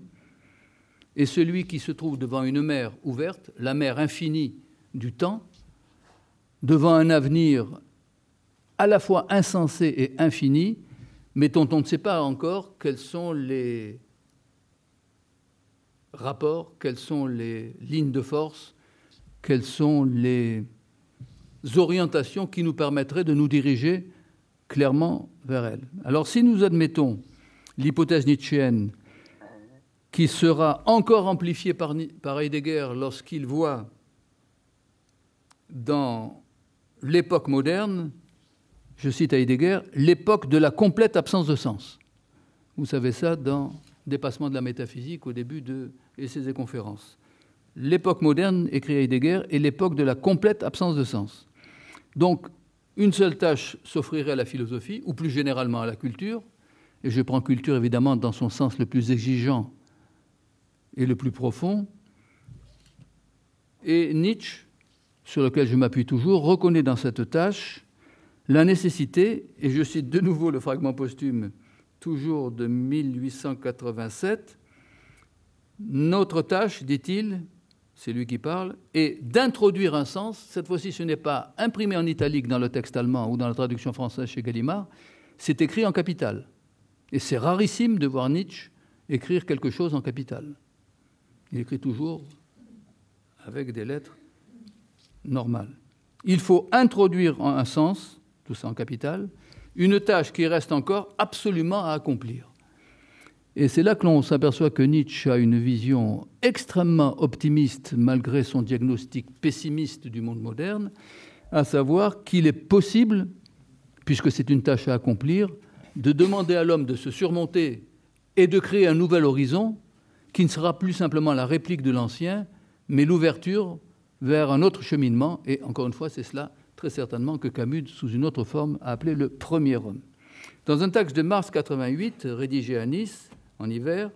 est 1.15 1.25
celui 1.25 1.65
qui 1.65 1.79
se 1.79 1.91
trouve 1.91 2.17
devant 2.17 2.43
une 2.43 2.61
mer 2.61 2.91
ouverte, 3.03 3.51
la 3.57 3.73
mer 3.73 3.99
infinie 3.99 4.55
du 4.93 5.11
temps, 5.13 5.43
devant 6.63 6.93
un 6.93 7.09
avenir 7.09 7.67
à 8.77 8.87
la 8.87 8.99
fois 8.99 9.25
insensé 9.29 9.93
et 9.97 10.21
infini, 10.21 10.77
mais 11.35 11.49
dont 11.49 11.67
on 11.71 11.81
ne 11.81 11.85
sait 11.85 11.97
pas 11.97 12.21
encore 12.21 12.77
quels 12.79 12.97
sont 12.97 13.33
les 13.33 13.99
rapports, 16.13 16.73
quelles 16.79 16.97
sont 16.97 17.27
les 17.27 17.75
lignes 17.81 18.11
de 18.11 18.21
force, 18.21 18.75
quelles 19.41 19.63
sont 19.63 20.03
les 20.03 20.63
orientations 21.75 22.47
qui 22.47 22.63
nous 22.63 22.73
permettraient 22.73 23.23
de 23.23 23.33
nous 23.33 23.47
diriger 23.47 24.07
clairement 24.67 25.29
vers 25.45 25.65
elles. 25.65 25.87
Alors 26.03 26.27
si 26.27 26.43
nous 26.43 26.63
admettons 26.63 27.19
l'hypothèse 27.77 28.25
nietzschéenne 28.25 28.91
qui 30.11 30.27
sera 30.27 30.81
encore 30.85 31.27
amplifié 31.27 31.73
par, 31.73 31.95
par 32.21 32.39
Heidegger 32.39 32.89
lorsqu'il 32.95 33.45
voit 33.45 33.89
dans 35.69 36.41
l'époque 37.01 37.47
moderne, 37.47 38.11
je 38.97 39.09
cite 39.09 39.33
Heidegger, 39.33 39.79
l'époque 39.93 40.49
de 40.49 40.57
la 40.57 40.71
complète 40.71 41.17
absence 41.17 41.45
de 41.47 41.55
sens. 41.55 41.99
Vous 42.77 42.85
savez 42.85 43.11
ça 43.11 43.35
dans 43.35 43.73
Dépassement 44.07 44.49
de 44.49 44.55
la 44.55 44.61
métaphysique 44.61 45.27
au 45.27 45.33
début 45.33 45.61
de 45.61 45.91
Essais 46.17 46.47
et 46.47 46.53
conférences. 46.53 47.17
L'époque 47.75 48.21
moderne, 48.21 48.69
écrit 48.71 48.93
Heidegger, 48.93 49.41
est 49.49 49.59
l'époque 49.59 49.95
de 49.95 50.03
la 50.03 50.15
complète 50.15 50.63
absence 50.63 50.95
de 50.95 51.03
sens. 51.03 51.46
Donc, 52.17 52.47
une 52.97 53.13
seule 53.13 53.37
tâche 53.37 53.77
s'offrirait 53.83 54.31
à 54.31 54.35
la 54.35 54.45
philosophie, 54.45 55.03
ou 55.05 55.13
plus 55.13 55.29
généralement 55.29 55.81
à 55.81 55.85
la 55.85 55.95
culture, 55.95 56.41
et 57.03 57.11
je 57.11 57.21
prends 57.21 57.41
culture 57.41 57.75
évidemment 57.75 58.15
dans 58.17 58.31
son 58.31 58.49
sens 58.49 58.79
le 58.79 58.87
plus 58.87 59.11
exigeant 59.11 59.71
et 60.95 61.05
le 61.05 61.15
plus 61.15 61.31
profond. 61.31 61.87
Et 63.83 64.15
Nietzsche, 64.15 64.65
sur 65.23 65.43
lequel 65.43 65.67
je 65.67 65.75
m'appuie 65.75 66.07
toujours, 66.07 66.41
reconnaît 66.41 66.81
dans 66.81 66.95
cette 66.95 67.29
tâche 67.29 67.85
la 68.47 68.65
nécessité, 68.65 69.45
et 69.59 69.69
je 69.69 69.83
cite 69.83 70.09
de 70.09 70.19
nouveau 70.19 70.49
le 70.49 70.59
fragment 70.59 70.93
posthume, 70.93 71.51
toujours 71.99 72.49
de 72.49 72.65
1887, 72.65 74.57
notre 75.79 76.41
tâche, 76.41 76.83
dit-il, 76.83 77.43
c'est 77.97 78.13
lui 78.13 78.27
qui 78.27 78.37
parle, 78.37 78.75
est 78.93 79.19
d'introduire 79.23 79.95
un 79.95 80.05
sens. 80.05 80.37
Cette 80.51 80.67
fois-ci, 80.67 80.91
ce 80.91 81.01
n'est 81.01 81.15
pas 81.15 81.55
imprimé 81.57 81.97
en 81.97 82.05
italique 82.05 82.47
dans 82.47 82.59
le 82.59 82.69
texte 82.69 82.95
allemand 82.95 83.29
ou 83.29 83.37
dans 83.37 83.47
la 83.47 83.55
traduction 83.55 83.91
française 83.91 84.29
chez 84.29 84.43
Gallimard, 84.43 84.87
c'est 85.39 85.61
écrit 85.63 85.83
en 85.83 85.91
capital. 85.91 86.47
Et 87.11 87.17
c'est 87.17 87.39
rarissime 87.39 87.97
de 87.97 88.05
voir 88.05 88.29
Nietzsche 88.29 88.69
écrire 89.09 89.47
quelque 89.47 89.71
chose 89.71 89.95
en 89.95 90.01
capital. 90.01 90.45
Il 91.51 91.59
écrit 91.59 91.79
toujours 91.79 92.21
avec 93.43 93.71
des 93.71 93.83
lettres 93.83 94.15
normales. 95.25 95.75
Il 96.23 96.39
faut 96.39 96.69
introduire 96.71 97.41
un 97.41 97.65
sens, 97.65 98.21
tout 98.45 98.53
ça 98.53 98.67
en 98.67 98.75
capital, 98.75 99.27
une 99.75 99.99
tâche 99.99 100.31
qui 100.31 100.45
reste 100.45 100.71
encore 100.71 101.15
absolument 101.17 101.83
à 101.83 101.93
accomplir. 101.93 102.47
Et 103.59 103.67
c'est 103.67 103.81
là 103.81 103.95
que 103.95 104.05
l'on 104.05 104.21
s'aperçoit 104.21 104.69
que 104.69 104.83
Nietzsche 104.83 105.31
a 105.31 105.37
une 105.37 105.57
vision 105.57 106.27
extrêmement 106.43 107.19
optimiste 107.23 107.95
malgré 107.97 108.43
son 108.43 108.61
diagnostic 108.61 109.25
pessimiste 109.41 110.07
du 110.07 110.21
monde 110.21 110.39
moderne, 110.39 110.91
à 111.51 111.63
savoir 111.63 112.23
qu'il 112.23 112.45
est 112.45 112.53
possible, 112.53 113.27
puisque 114.05 114.31
c'est 114.31 114.51
une 114.51 114.61
tâche 114.61 114.87
à 114.87 114.93
accomplir, 114.93 115.49
de 115.95 116.11
demander 116.11 116.53
à 116.53 116.63
l'homme 116.63 116.85
de 116.85 116.95
se 116.95 117.09
surmonter 117.09 117.83
et 118.35 118.45
de 118.45 118.59
créer 118.59 118.85
un 118.85 118.93
nouvel 118.93 119.25
horizon 119.25 119.79
qui 120.33 120.43
ne 120.43 120.49
sera 120.49 120.77
plus 120.77 120.93
simplement 120.93 121.33
la 121.33 121.47
réplique 121.47 121.81
de 121.81 121.89
l'ancien, 121.89 122.45
mais 122.89 123.05
l'ouverture 123.05 123.79
vers 124.21 124.51
un 124.51 124.61
autre 124.61 124.83
cheminement, 124.83 125.41
et 125.47 125.63
encore 125.63 125.87
une 125.87 125.93
fois, 125.93 126.09
c'est 126.09 126.21
cela 126.21 126.51
très 126.75 126.91
certainement 126.91 127.39
que 127.39 127.47
Camus, 127.47 127.87
sous 127.87 128.09
une 128.09 128.23
autre 128.23 128.43
forme, 128.43 128.77
a 128.81 128.91
appelé 128.91 129.15
le 129.15 129.29
premier 129.29 129.77
homme. 129.77 130.01
Dans 130.67 130.83
un 130.83 130.91
texte 130.91 131.15
de 131.15 131.23
mars 131.23 131.49
88, 131.49 132.27
rédigé 132.29 132.77
à 132.77 132.85
Nice, 132.85 133.31
en 133.59 133.69
hiver, 133.69 134.11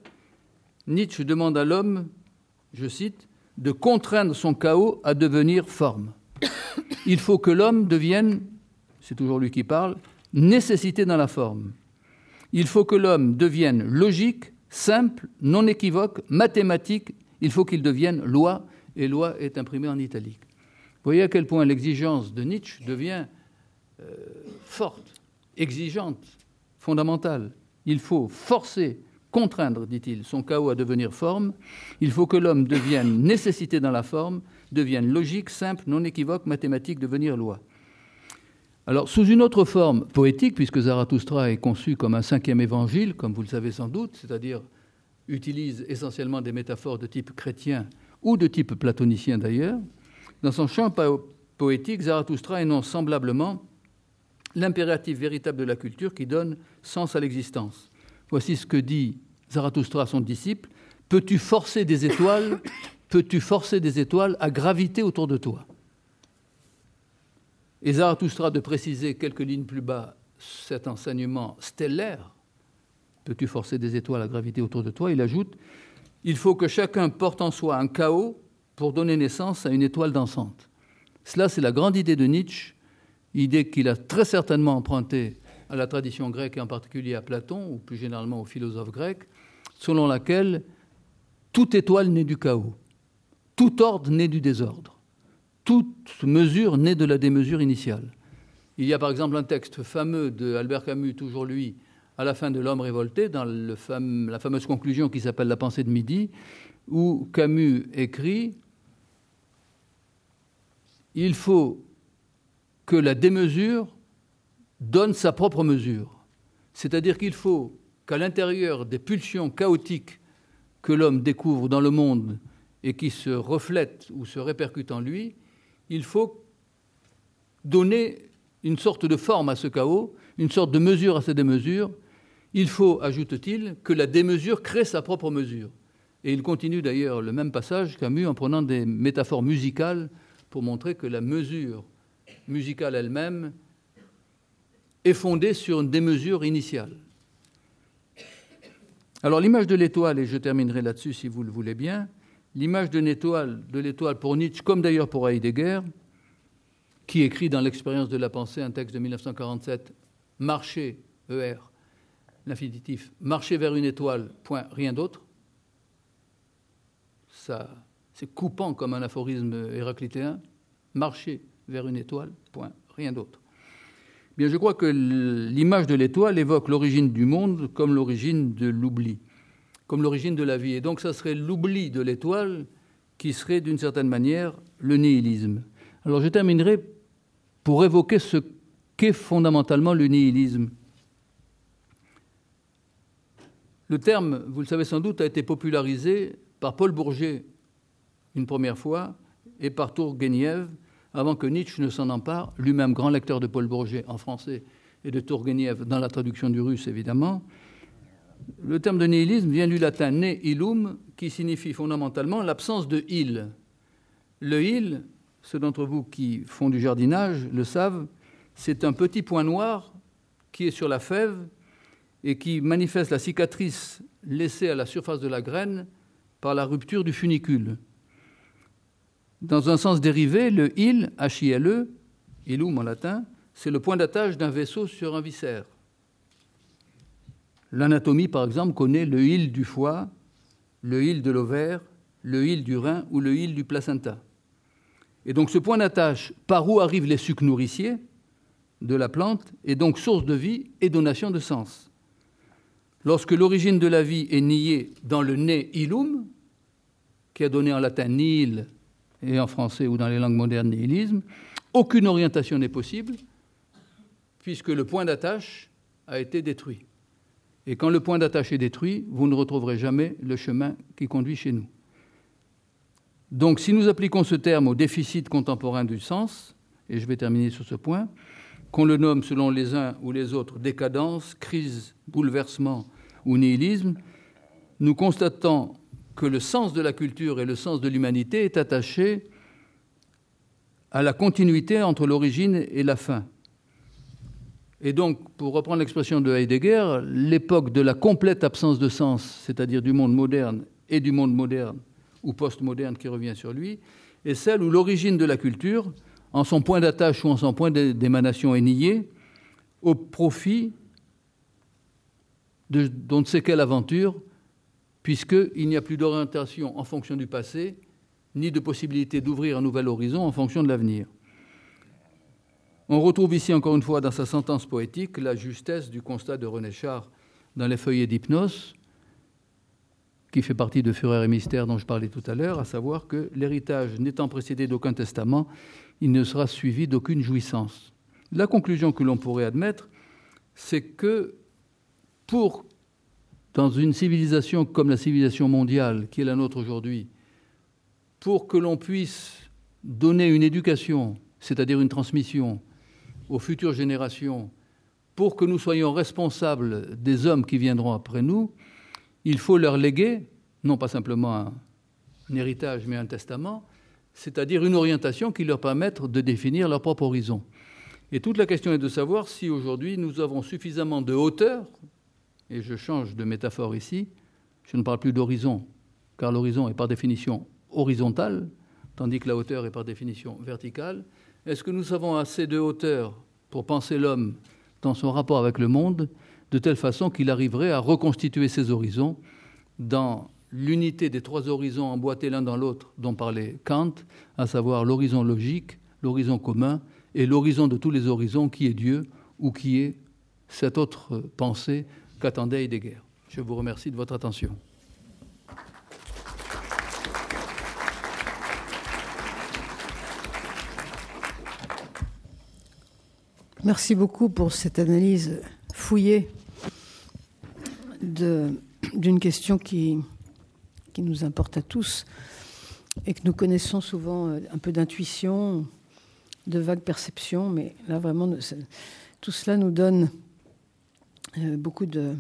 Nietzsche 0.88 1.24
demande 1.24 1.58
à 1.58 1.66
l'homme, 1.66 2.08
je 2.74 2.88
cite, 2.88 3.28
de 3.58 3.72
contraindre 3.72 4.36
son 4.36 4.54
chaos 4.54 5.02
à 5.04 5.14
devenir 5.14 5.70
forme. 5.70 6.14
Il 7.06 7.20
faut 7.20 7.38
que 7.38 7.52
l'homme 7.52 7.88
devienne, 7.88 8.42
c'est 9.00 9.16
toujours 9.16 9.40
lui 9.40 9.52
qui 9.52 9.64
parle, 9.64 9.98
nécessité 10.34 11.06
dans 11.06 11.18
la 11.18 11.28
forme. 11.28 11.74
Il 12.54 12.68
faut 12.68 12.86
que 12.86 12.96
l'homme 12.96 13.38
devienne 13.38 13.84
logique, 13.84 14.54
simple, 14.70 15.28
non 15.42 15.68
équivoque, 15.68 16.22
mathématique. 16.30 17.14
Il 17.42 17.52
faut 17.52 17.66
qu'il 17.66 17.82
devienne 17.82 18.24
loi, 18.24 18.66
et 18.96 19.08
loi 19.08 19.40
est 19.40 19.58
imprimée 19.58 19.88
en 19.88 20.00
italique. 20.00 20.42
Voyez 21.04 21.24
à 21.24 21.28
quel 21.28 21.48
point 21.48 21.66
l'exigence 21.66 22.34
de 22.34 22.44
Nietzsche 22.44 22.84
devient 22.86 23.26
euh, 24.02 24.04
forte, 24.66 25.22
exigeante, 25.58 26.38
fondamentale. 26.78 27.52
Il 27.86 28.00
faut 28.00 28.28
forcer, 28.28 29.00
contraindre, 29.32 29.88
dit-il, 29.88 30.24
son 30.24 30.44
chaos 30.44 30.70
à 30.70 30.76
devenir 30.76 31.14
forme. 31.14 31.54
Il 32.02 32.12
faut 32.12 32.28
que 32.28 32.38
l'homme 32.38 32.68
devienne 32.68 33.22
nécessité 33.22 33.80
dans 33.80 33.92
la 33.92 34.04
forme, 34.04 34.42
devienne 34.72 35.12
logique, 35.12 35.50
simple, 35.50 35.84
non 35.88 36.04
équivoque, 36.04 36.46
mathématique, 36.46 37.00
devenir 37.00 37.38
loi. 37.38 37.60
Alors, 38.88 39.08
sous 39.08 39.26
une 39.26 39.42
autre 39.42 39.64
forme 39.64 40.08
poétique, 40.08 40.56
puisque 40.56 40.80
Zarathustra 40.80 41.52
est 41.52 41.58
conçu 41.58 41.96
comme 41.96 42.16
un 42.16 42.22
cinquième 42.22 42.62
évangile, 42.62 43.14
comme 43.14 43.34
vous 43.34 43.44
le 43.44 43.48
savez 43.48 43.72
sans 43.72 43.88
doute, 43.88 44.18
c'est-à-dire 44.18 44.62
utilise 45.28 45.86
essentiellement 45.88 46.42
des 46.42 46.52
métaphores 46.52 46.98
de 46.98 47.08
type 47.08 47.36
chrétien 47.36 47.88
ou 48.22 48.38
de 48.38 48.48
type 48.48 48.74
platonicien 48.76 49.38
d'ailleurs, 49.38 49.80
dans 50.42 50.52
son 50.52 50.68
champ 50.68 50.94
poétique, 51.58 52.02
Zarathustra 52.02 52.62
énonce 52.62 52.88
semblablement 52.88 53.64
l'impératif 54.56 55.20
véritable 55.20 55.60
de 55.60 55.64
la 55.64 55.76
culture 55.76 56.14
qui 56.14 56.26
donne 56.26 56.58
sens 56.82 57.16
à 57.16 57.20
l'existence. 57.20 57.91
Voici 58.32 58.56
ce 58.56 58.66
que 58.66 58.78
dit 58.78 59.20
Zarathustra 59.52 60.04
à 60.04 60.06
son 60.06 60.22
disciple. 60.22 60.70
Peux-tu 61.10 61.38
forcer 61.38 61.86
des 61.86 62.06
étoiles 62.06 62.62
Peux-tu 63.10 63.42
forcer 63.42 63.82
des 63.82 64.00
étoiles 64.00 64.38
à 64.40 64.50
graviter 64.50 65.04
autour 65.04 65.28
de 65.28 65.36
toi? 65.36 65.66
Et 67.82 67.94
Zarathustra 67.94 68.52
de 68.52 68.62
préciser 68.62 69.16
quelques 69.16 69.42
lignes 69.42 69.66
plus 69.66 69.82
bas 69.82 70.16
cet 70.38 70.88
enseignement 70.88 71.58
stellaire, 71.60 72.34
peux-tu 73.26 73.48
forcer 73.48 73.78
des 73.78 73.98
étoiles 73.98 74.22
à 74.22 74.28
graviter 74.30 74.62
autour 74.62 74.82
de 74.82 74.92
toi? 74.92 75.12
Il 75.12 75.20
ajoute, 75.20 75.58
il 76.24 76.38
faut 76.38 76.56
que 76.56 76.70
chacun 76.70 77.10
porte 77.10 77.42
en 77.42 77.52
soi 77.52 77.78
un 77.78 77.88
chaos 77.88 78.42
pour 78.78 78.94
donner 78.94 79.18
naissance 79.18 79.66
à 79.66 79.72
une 79.72 79.84
étoile 79.84 80.14
dansante. 80.14 80.70
Cela, 81.26 81.50
c'est 81.50 81.62
la 81.62 81.72
grande 81.72 81.98
idée 81.98 82.16
de 82.16 82.26
Nietzsche, 82.26 82.76
idée 83.34 83.70
qu'il 83.70 83.88
a 83.90 83.96
très 83.96 84.26
certainement 84.26 84.78
empruntée 84.78 85.38
à 85.72 85.76
la 85.76 85.88
tradition 85.88 86.30
grecque 86.30 86.58
et 86.58 86.62
en 86.62 86.68
particulier 86.68 87.16
à 87.16 87.24
Platon, 87.24 87.68
ou 87.72 87.78
plus 87.80 87.98
généralement 87.98 88.40
aux 88.40 88.46
philosophes 88.46 88.92
grecs, 88.92 89.24
selon 89.74 90.06
laquelle 90.06 90.64
toute 91.54 91.74
étoile 91.74 92.10
naît 92.10 92.24
du 92.24 92.38
chaos, 92.38 92.76
tout 93.56 93.82
ordre 93.82 94.12
naît 94.12 94.28
du 94.28 94.42
désordre 94.42 95.02
toute 95.64 96.24
mesure 96.24 96.78
naît 96.78 96.96
de 96.96 97.06
la 97.06 97.18
démesure 97.18 97.62
initiale. 97.62 98.12
Il 98.78 98.86
y 98.86 98.94
a 98.94 99.00
par 99.00 99.12
exemple 99.12 99.36
un 99.38 99.44
texte 99.44 99.84
fameux 99.84 100.32
de 100.32 100.56
Albert 100.56 100.84
Camus, 100.84 101.16
toujours 101.16 101.46
lui, 101.46 101.76
à 102.18 102.24
la 102.24 102.34
fin 102.34 102.52
de 102.52 102.60
L'homme 102.60 102.82
révolté, 102.82 103.30
dans 103.30 103.46
la 103.46 104.40
fameuse 104.40 104.66
conclusion 104.66 105.10
qui 105.10 105.20
s'appelle 105.20 105.48
La 105.48 105.58
pensée 105.58 105.84
de 105.84 105.90
midi, 105.90 106.30
où 106.88 107.30
Camus 107.34 107.88
écrit 107.94 108.58
Il 111.16 111.36
faut 111.36 111.86
que 112.86 112.96
la 112.96 113.16
démesure 113.16 113.88
donne 114.82 115.14
sa 115.14 115.32
propre 115.32 115.64
mesure. 115.64 116.26
C'est-à-dire 116.74 117.18
qu'il 117.18 117.34
faut 117.34 117.80
qu'à 118.08 118.18
l'intérieur 118.18 118.86
des 118.86 119.00
pulsions 119.00 119.50
chaotiques 119.50 120.20
que 120.82 120.92
l'homme 120.92 121.22
découvre 121.22 121.70
dans 121.70 121.80
le 121.80 121.92
monde 121.92 122.40
et 122.84 122.96
qui 122.96 123.12
se 123.12 123.30
reflètent 123.30 124.08
ou 124.12 124.26
se 124.26 124.40
répercutent 124.40 124.92
en 124.92 125.00
lui, 125.00 125.36
il 125.90 126.04
faut 126.04 126.44
donner 127.64 128.18
une 128.64 128.80
sorte 128.80 129.06
de 129.06 129.16
forme 129.16 129.50
à 129.50 129.56
ce 129.56 129.68
chaos, 129.68 130.16
une 130.40 130.50
sorte 130.50 130.72
de 130.72 130.80
mesure 130.80 131.18
à 131.18 131.22
ces 131.22 131.36
démesures. 131.36 131.92
Il 132.54 132.68
faut, 132.68 133.02
ajoute-t-il, 133.02 133.76
que 133.84 133.94
la 133.94 134.08
démesure 134.08 134.64
crée 134.64 134.84
sa 134.84 135.04
propre 135.04 135.30
mesure. 135.30 135.70
Et 136.24 136.34
il 136.34 136.42
continue 136.42 136.82
d'ailleurs 136.82 137.22
le 137.22 137.32
même 137.32 137.52
passage, 137.52 137.98
Camus, 137.98 138.28
en 138.28 138.34
prenant 138.34 138.62
des 138.62 138.86
métaphores 138.86 139.44
musicales 139.44 140.10
pour 140.50 140.64
montrer 140.64 140.96
que 140.96 141.08
la 141.08 141.22
mesure 141.22 141.84
musicale 142.48 142.96
elle-même 142.96 143.54
est 145.04 145.14
fondée 145.14 145.54
sur 145.54 145.82
une 145.82 145.90
démesure 145.90 146.46
initiale. 146.46 146.96
Alors 149.24 149.40
l'image 149.40 149.68
de 149.68 149.76
l'étoile, 149.76 150.20
et 150.20 150.26
je 150.26 150.38
terminerai 150.38 150.82
là-dessus 150.82 151.14
si 151.14 151.28
vous 151.28 151.44
le 151.44 151.52
voulez 151.52 151.76
bien, 151.76 152.10
l'image 152.56 152.90
de 152.90 153.00
l'étoile, 153.00 154.20
pour 154.20 154.36
Nietzsche, 154.36 154.64
comme 154.64 154.82
d'ailleurs 154.82 155.10
pour 155.10 155.30
Heidegger, 155.30 155.82
qui 157.08 157.22
écrit 157.22 157.50
dans 157.50 157.62
L'expérience 157.62 158.10
de 158.10 158.18
la 158.18 158.30
pensée 158.30 158.62
un 158.62 158.72
texte 158.72 158.94
de 158.94 159.00
1947, 159.00 159.94
Marcher, 160.40 161.04
ER, 161.30 161.56
l'infinitif, 162.46 163.12
marcher 163.20 163.58
vers 163.58 163.76
une 163.76 163.86
étoile, 163.86 164.32
point, 164.44 164.66
rien 164.72 164.94
d'autre. 164.94 165.22
C'est 167.28 168.34
coupant 168.34 168.74
comme 168.74 168.94
un 168.94 169.02
aphorisme 169.02 169.54
héraclitéen. 169.74 170.40
Marcher 170.94 171.42
vers 171.68 171.88
une 171.88 171.98
étoile, 171.98 172.32
point, 172.52 172.72
rien 172.96 173.12
d'autre. 173.12 173.41
Je 174.50 174.58
crois 174.58 174.74
que 174.74 174.86
l'image 174.86 175.88
de 175.88 175.96
l'étoile 175.96 176.40
évoque 176.40 176.68
l'origine 176.68 177.12
du 177.12 177.26
monde 177.26 177.72
comme 177.74 177.94
l'origine 177.94 178.54
de 178.54 178.68
l'oubli 178.68 179.18
comme 179.92 180.04
l'origine 180.04 180.36
de 180.36 180.44
la 180.44 180.56
vie. 180.56 180.76
Et 180.76 180.80
donc 180.80 181.02
ça 181.02 181.12
serait 181.12 181.36
l'oubli 181.36 181.92
de 181.92 182.00
l'étoile 182.00 182.66
qui 183.18 183.34
serait 183.34 183.60
d'une 183.60 183.78
certaine 183.78 184.08
manière 184.08 184.54
le 184.78 184.96
nihilisme. 184.96 185.64
Alors 186.06 186.22
je 186.22 186.30
terminerai 186.30 186.82
pour 187.66 187.84
évoquer 187.84 188.18
ce 188.18 188.38
qu'est 188.96 189.12
fondamentalement 189.12 189.94
le 189.94 190.08
nihilisme. 190.08 190.70
Le 193.90 194.00
terme, 194.00 194.46
vous 194.48 194.62
le 194.62 194.66
savez 194.66 194.86
sans 194.86 195.02
doute, 195.02 195.20
a 195.20 195.26
été 195.26 195.44
popularisé 195.44 196.38
par 196.62 196.78
Paul 196.78 196.94
Bourget 196.94 197.44
une 198.34 198.46
première 198.46 198.78
fois 198.78 199.18
et 199.60 199.72
par 199.72 199.94
Tourgueniev 199.94 200.70
avant 201.14 201.36
que 201.36 201.48
Nietzsche 201.48 201.82
ne 201.82 201.90
s'en 201.90 202.10
empare, 202.10 202.54
lui-même 202.58 202.94
grand 202.94 203.10
lecteur 203.10 203.40
de 203.40 203.48
Paul 203.48 203.68
Bourget 203.68 204.06
en 204.08 204.18
français 204.18 204.64
et 205.04 205.12
de 205.12 205.20
Tourgueniev 205.20 205.86
dans 205.86 206.00
la 206.00 206.08
traduction 206.08 206.50
du 206.50 206.62
russe 206.62 206.88
évidemment. 206.88 207.42
Le 208.64 208.80
terme 208.80 208.98
de 208.98 209.06
nihilisme 209.06 209.50
vient 209.50 209.68
du 209.68 209.78
latin 209.78 210.12
ne 210.12 210.34
illum, 210.44 210.98
qui 211.18 211.30
signifie 211.30 211.74
fondamentalement 211.74 212.42
l'absence 212.42 212.88
de 212.88 213.04
il. 213.08 213.50
Le 214.40 214.64
il, 214.64 215.04
ceux 215.44 215.60
d'entre 215.60 215.86
vous 215.86 216.04
qui 216.04 216.44
font 216.46 216.70
du 216.70 216.80
jardinage 216.80 217.48
le 217.52 217.64
savent, 217.64 218.08
c'est 218.56 218.84
un 218.84 218.94
petit 218.94 219.22
point 219.22 219.44
noir 219.44 219.94
qui 220.52 220.68
est 220.68 220.72
sur 220.72 220.88
la 220.88 221.00
fève 221.00 221.48
et 222.24 222.38
qui 222.38 222.62
manifeste 222.62 223.12
la 223.12 223.20
cicatrice 223.20 224.02
laissée 224.24 224.70
à 224.70 224.76
la 224.76 224.86
surface 224.86 225.20
de 225.20 225.28
la 225.28 225.42
graine 225.42 225.88
par 226.40 226.56
la 226.56 226.66
rupture 226.66 227.04
du 227.04 227.14
funicule. 227.14 227.78
Dans 229.42 229.70
un 229.70 229.78
sens 229.78 230.02
dérivé, 230.02 230.52
le 230.52 230.78
il, 230.80 231.12
H-I-L-E, 231.18 231.90
illum 232.46 232.78
en 232.78 232.84
latin, 232.84 233.26
c'est 233.54 233.72
le 233.72 233.80
point 233.80 233.98
d'attache 233.98 234.38
d'un 234.38 234.50
vaisseau 234.50 234.86
sur 234.86 235.16
un 235.16 235.22
viscère. 235.22 235.66
L'anatomie, 237.72 238.28
par 238.28 238.44
exemple, 238.44 238.74
connaît 238.74 239.06
le 239.06 239.24
hil 239.24 239.52
du 239.52 239.64
foie, 239.64 240.10
le 240.82 241.04
hil 241.04 241.22
de 241.22 241.32
l'ovaire, 241.32 241.82
le 242.22 242.46
hil 242.46 242.64
du 242.64 242.78
rein 242.78 243.06
ou 243.10 243.20
le 243.20 243.36
hil 243.36 243.56
du 243.56 243.64
placenta. 243.64 244.20
Et 245.26 245.34
donc 245.34 245.50
ce 245.50 245.58
point 245.58 245.78
d'attache 245.78 246.34
par 246.48 246.68
où 246.70 246.80
arrivent 246.80 247.06
les 247.06 247.18
sucs 247.18 247.42
nourriciers 247.42 247.98
de 248.82 248.96
la 248.96 249.10
plante 249.10 249.54
est 249.64 249.76
donc 249.76 250.00
source 250.00 250.26
de 250.26 250.34
vie 250.34 250.72
et 250.82 250.90
donation 250.90 251.32
de 251.32 251.40
sens. 251.40 251.92
Lorsque 253.04 253.32
l'origine 253.32 253.80
de 253.80 253.88
la 253.88 254.04
vie 254.04 254.28
est 254.30 254.42
niée 254.42 254.92
dans 255.04 255.22
le 255.22 255.36
ne 255.36 255.64
ilum, 255.74 256.28
qui 257.34 257.44
a 257.44 257.50
donné 257.50 257.74
en 257.74 257.80
latin 257.80 258.08
nihil 258.08 258.68
et 259.24 259.40
en 259.40 259.48
français 259.48 259.88
ou 259.88 259.98
dans 259.98 260.08
les 260.08 260.20
langues 260.20 260.36
modernes 260.36 260.70
nihilisme, 260.70 261.22
aucune 261.74 262.08
orientation 262.08 262.58
n'est 262.58 262.70
possible 262.70 263.16
puisque 264.40 264.70
le 264.70 264.86
point 264.86 265.06
d'attache 265.06 265.70
a 266.08 266.20
été 266.20 266.42
détruit. 266.42 266.86
Et 267.68 267.76
quand 267.76 267.90
le 267.90 268.00
point 268.00 268.18
d'attache 268.18 268.52
est 268.52 268.58
détruit, 268.58 269.06
vous 269.10 269.28
ne 269.28 269.36
retrouverez 269.36 269.78
jamais 269.78 270.16
le 270.22 270.36
chemin 270.36 270.76
qui 270.96 271.08
conduit 271.08 271.36
chez 271.36 271.52
nous. 271.52 271.66
Donc 273.32 273.60
si 273.60 273.72
nous 273.72 273.88
appliquons 273.88 274.24
ce 274.24 274.36
terme 274.36 274.68
au 274.68 274.76
déficit 274.76 275.30
contemporain 275.30 275.86
du 275.86 276.00
sens, 276.00 276.56
et 276.90 277.00
je 277.00 277.06
vais 277.06 277.16
terminer 277.16 277.50
sur 277.50 277.64
ce 277.64 277.76
point, 277.76 278.10
qu'on 278.72 278.86
le 278.86 278.98
nomme 278.98 279.24
selon 279.24 279.52
les 279.52 279.76
uns 279.76 279.96
ou 280.02 280.12
les 280.12 280.34
autres 280.34 280.60
décadence, 280.60 281.36
crise, 281.36 281.96
bouleversement 282.08 282.88
ou 283.26 283.38
nihilisme, 283.38 283.96
nous 284.80 284.96
constatons 284.96 285.74
que 286.16 286.26
le 286.26 286.40
sens 286.40 286.74
de 286.74 286.82
la 286.82 286.94
culture 286.94 287.40
et 287.40 287.46
le 287.46 287.56
sens 287.56 287.82
de 287.82 287.88
l'humanité 287.88 288.44
est 288.44 288.58
attaché 288.58 289.30
à 290.92 291.02
la 291.02 291.14
continuité 291.14 291.82
entre 291.82 292.06
l'origine 292.06 292.56
et 292.56 292.84
la 292.84 292.96
fin. 292.96 293.26
Et 294.82 294.94
donc, 294.94 295.20
pour 295.38 295.54
reprendre 295.54 295.80
l'expression 295.80 296.22
de 296.22 296.32
Heidegger, 296.34 297.02
l'époque 297.06 297.72
de 297.72 297.82
la 297.82 297.94
complète 297.94 298.44
absence 298.44 298.80
de 298.80 298.90
sens, 298.90 299.24
c'est-à-dire 299.46 299.82
du 299.82 299.94
monde 299.94 300.14
moderne 300.14 300.66
et 300.90 301.00
du 301.00 301.12
monde 301.12 301.34
moderne 301.34 301.78
ou 302.24 302.34
postmoderne 302.34 302.98
qui 302.98 303.08
revient 303.08 303.36
sur 303.36 303.54
lui, 303.54 303.80
est 304.26 304.34
celle 304.34 304.62
où 304.62 304.70
l'origine 304.70 305.18
de 305.18 305.26
la 305.26 305.38
culture, 305.38 305.94
en 306.34 306.44
son 306.44 306.62
point 306.62 306.80
d'attache 306.80 307.24
ou 307.24 307.30
en 307.30 307.38
son 307.38 307.54
point 307.54 307.72
d'émanation, 307.72 308.56
est 308.56 308.62
niée 308.62 309.10
au 309.82 309.96
profit 309.96 310.74
de 312.70 312.88
d'on 312.88 313.22
ne 313.22 313.26
sait 313.26 313.42
quelle 313.42 313.60
aventure, 313.60 314.16
puisqu'il 315.04 315.68
n'y 315.68 315.76
a 315.76 315.82
plus 315.82 315.98
d'orientation 315.98 316.78
en 316.78 316.84
fonction 316.84 317.16
du 317.16 317.28
passé, 317.28 317.76
ni 318.36 318.52
de 318.52 318.60
possibilité 318.60 319.22
d'ouvrir 319.22 319.58
un 319.58 319.62
nouvel 319.62 319.88
horizon 319.88 320.22
en 320.22 320.32
fonction 320.32 320.64
de 320.64 320.68
l'avenir. 320.68 321.08
On 322.88 323.02
retrouve 323.02 323.34
ici 323.34 323.54
encore 323.54 323.76
une 323.76 323.82
fois 323.82 324.02
dans 324.02 324.12
sa 324.12 324.26
sentence 324.26 324.66
poétique 324.66 325.18
la 325.18 325.36
justesse 325.36 325.90
du 325.90 326.02
constat 326.02 326.38
de 326.38 326.46
René 326.46 326.72
Char 326.72 327.10
dans 327.56 327.68
les 327.68 327.78
feuillets 327.78 328.08
d'hypnose, 328.08 328.74
qui 330.32 330.42
fait 330.42 330.54
partie 330.54 330.84
de 330.84 330.92
Fureur 330.92 331.24
et 331.24 331.28
Mystère 331.28 331.68
dont 331.68 331.78
je 331.78 331.86
parlais 331.86 332.08
tout 332.08 332.24
à 332.26 332.36
l'heure, 332.36 332.60
à 332.60 332.66
savoir 332.66 333.08
que 333.08 333.30
l'héritage 333.36 334.00
n'étant 334.00 334.28
précédé 334.28 334.68
d'aucun 334.68 334.94
testament, 334.94 335.48
il 336.00 336.12
ne 336.12 336.24
sera 336.24 336.48
suivi 336.48 336.88
d'aucune 336.88 337.22
jouissance. 337.22 337.94
La 338.32 338.48
conclusion 338.48 338.92
que 338.92 339.04
l'on 339.04 339.18
pourrait 339.18 339.46
admettre, 339.46 339.90
c'est 340.56 340.82
que 340.82 341.36
pour, 342.28 342.66
dans 343.54 343.70
une 343.70 343.94
civilisation 343.94 344.66
comme 344.66 344.90
la 344.90 344.98
civilisation 344.98 345.48
mondiale, 345.48 346.08
qui 346.10 346.22
est 346.22 346.26
la 346.26 346.36
nôtre 346.36 346.58
aujourd'hui, 346.58 347.08
pour 348.20 348.48
que 348.48 348.58
l'on 348.58 348.78
puisse 348.78 349.50
donner 349.84 350.28
une 350.28 350.44
éducation, 350.44 351.18
c'est-à-dire 351.40 351.82
une 351.82 351.90
transmission, 351.90 352.62
aux 353.30 353.40
futures 353.40 353.74
générations, 353.74 354.52
pour 355.16 355.36
que 355.36 355.46
nous 355.46 355.60
soyons 355.60 355.92
responsables 355.92 357.02
des 357.02 357.26
hommes 357.26 357.46
qui 357.46 357.58
viendront 357.58 357.94
après 357.94 358.22
nous, 358.22 358.52
il 359.26 359.38
faut 359.38 359.58
leur 359.58 359.78
léguer, 359.78 360.28
non 360.64 360.78
pas 360.78 360.88
simplement 360.88 361.36
un, 361.36 362.36
héritage, 362.36 362.88
mais 362.88 362.96
un 362.96 363.06
testament, 363.06 363.68
c'est-à-dire 364.14 364.64
une 364.64 364.76
orientation 364.76 365.32
qui 365.32 365.44
leur 365.44 365.60
permette 365.60 366.02
de 366.02 366.22
définir 366.22 366.70
leur 366.70 366.82
propre 366.82 367.04
horizon. 367.04 367.44
Et 368.14 368.20
toute 368.20 368.38
la 368.38 368.46
question 368.46 368.72
est 368.72 368.78
de 368.78 368.88
savoir 368.88 369.28
si 369.28 369.50
aujourd'hui 369.50 369.98
nous 369.98 370.20
avons 370.20 370.42
suffisamment 370.42 371.02
de 371.02 371.14
hauteur, 371.14 371.66
et 372.52 372.62
je 372.62 372.76
change 372.76 373.16
de 373.16 373.24
métaphore 373.24 373.76
ici, 373.76 374.10
je 374.64 374.76
ne 374.76 374.84
parle 374.84 375.00
plus 375.00 375.14
d'horizon, 375.14 375.66
car 376.18 376.32
l'horizon 376.32 376.68
est 376.68 376.74
par 376.74 376.90
définition 376.90 377.48
horizontal, 377.72 378.50
tandis 378.98 379.20
que 379.20 379.30
la 379.30 379.38
hauteur 379.38 379.66
est 379.66 379.72
par 379.72 379.86
définition 379.86 380.38
verticale. 380.42 381.06
Est-ce 381.46 381.64
que 381.64 381.72
nous 381.72 381.94
avons 381.94 382.18
assez 382.18 382.48
de 382.48 382.60
hauteur 382.60 383.18
pour 383.50 383.66
penser 383.66 383.98
l'homme 383.98 384.36
dans 384.82 384.94
son 384.94 385.12
rapport 385.12 385.38
avec 385.38 385.60
le 385.60 385.70
monde, 385.70 386.10
de 386.52 386.58
telle 386.58 386.76
façon 386.76 387.10
qu'il 387.10 387.30
arriverait 387.30 387.72
à 387.72 387.80
reconstituer 387.80 388.50
ses 388.50 388.70
horizons 388.70 389.16
dans 389.80 390.30
l'unité 390.52 391.10
des 391.10 391.22
trois 391.22 391.48
horizons 391.48 391.86
emboîtés 391.86 392.30
l'un 392.30 392.42
dans 392.42 392.58
l'autre 392.58 392.92
dont 392.98 393.14
parlait 393.14 393.60
Kant, 393.64 393.94
à 394.38 394.46
savoir 394.46 394.84
l'horizon 394.84 395.24
logique, 395.24 395.80
l'horizon 396.02 396.38
commun 396.38 396.82
et 397.16 397.26
l'horizon 397.26 397.70
de 397.70 397.78
tous 397.78 397.92
les 397.92 398.08
horizons 398.08 398.50
qui 398.50 398.66
est 398.66 398.74
Dieu 398.74 399.04
ou 399.40 399.54
qui 399.54 399.80
est 399.80 399.96
cette 400.50 400.78
autre 400.78 401.24
pensée 401.38 401.86
qu'attendait 402.22 402.64
Heidegger. 402.64 402.98
Je 403.30 403.42
vous 403.42 403.56
remercie 403.56 403.92
de 403.92 403.96
votre 403.96 404.14
attention. 404.14 404.56
Merci 413.64 413.96
beaucoup 413.96 414.30
pour 414.30 414.54
cette 414.54 414.80
analyse 414.80 415.42
fouillée 415.74 416.30
d'une 418.02 419.20
question 419.20 419.58
qui, 419.58 419.98
qui 420.94 421.02
nous 421.02 421.24
importe 421.24 421.58
à 421.58 421.62
tous 421.62 422.06
et 423.06 423.14
que 423.14 423.22
nous 423.24 423.34
connaissons 423.34 423.82
souvent 423.82 424.28
euh, 424.28 424.40
un 424.52 424.58
peu 424.58 424.72
d'intuition, 424.72 425.66
de 426.48 426.60
vague 426.60 426.82
perception, 426.82 427.50
mais 427.50 427.76
là 427.88 428.00
vraiment, 428.00 428.30
tout 429.22 429.32
cela 429.32 429.58
nous 429.58 429.72
donne 429.72 430.10
beaucoup 431.58 431.86
de, 431.86 432.16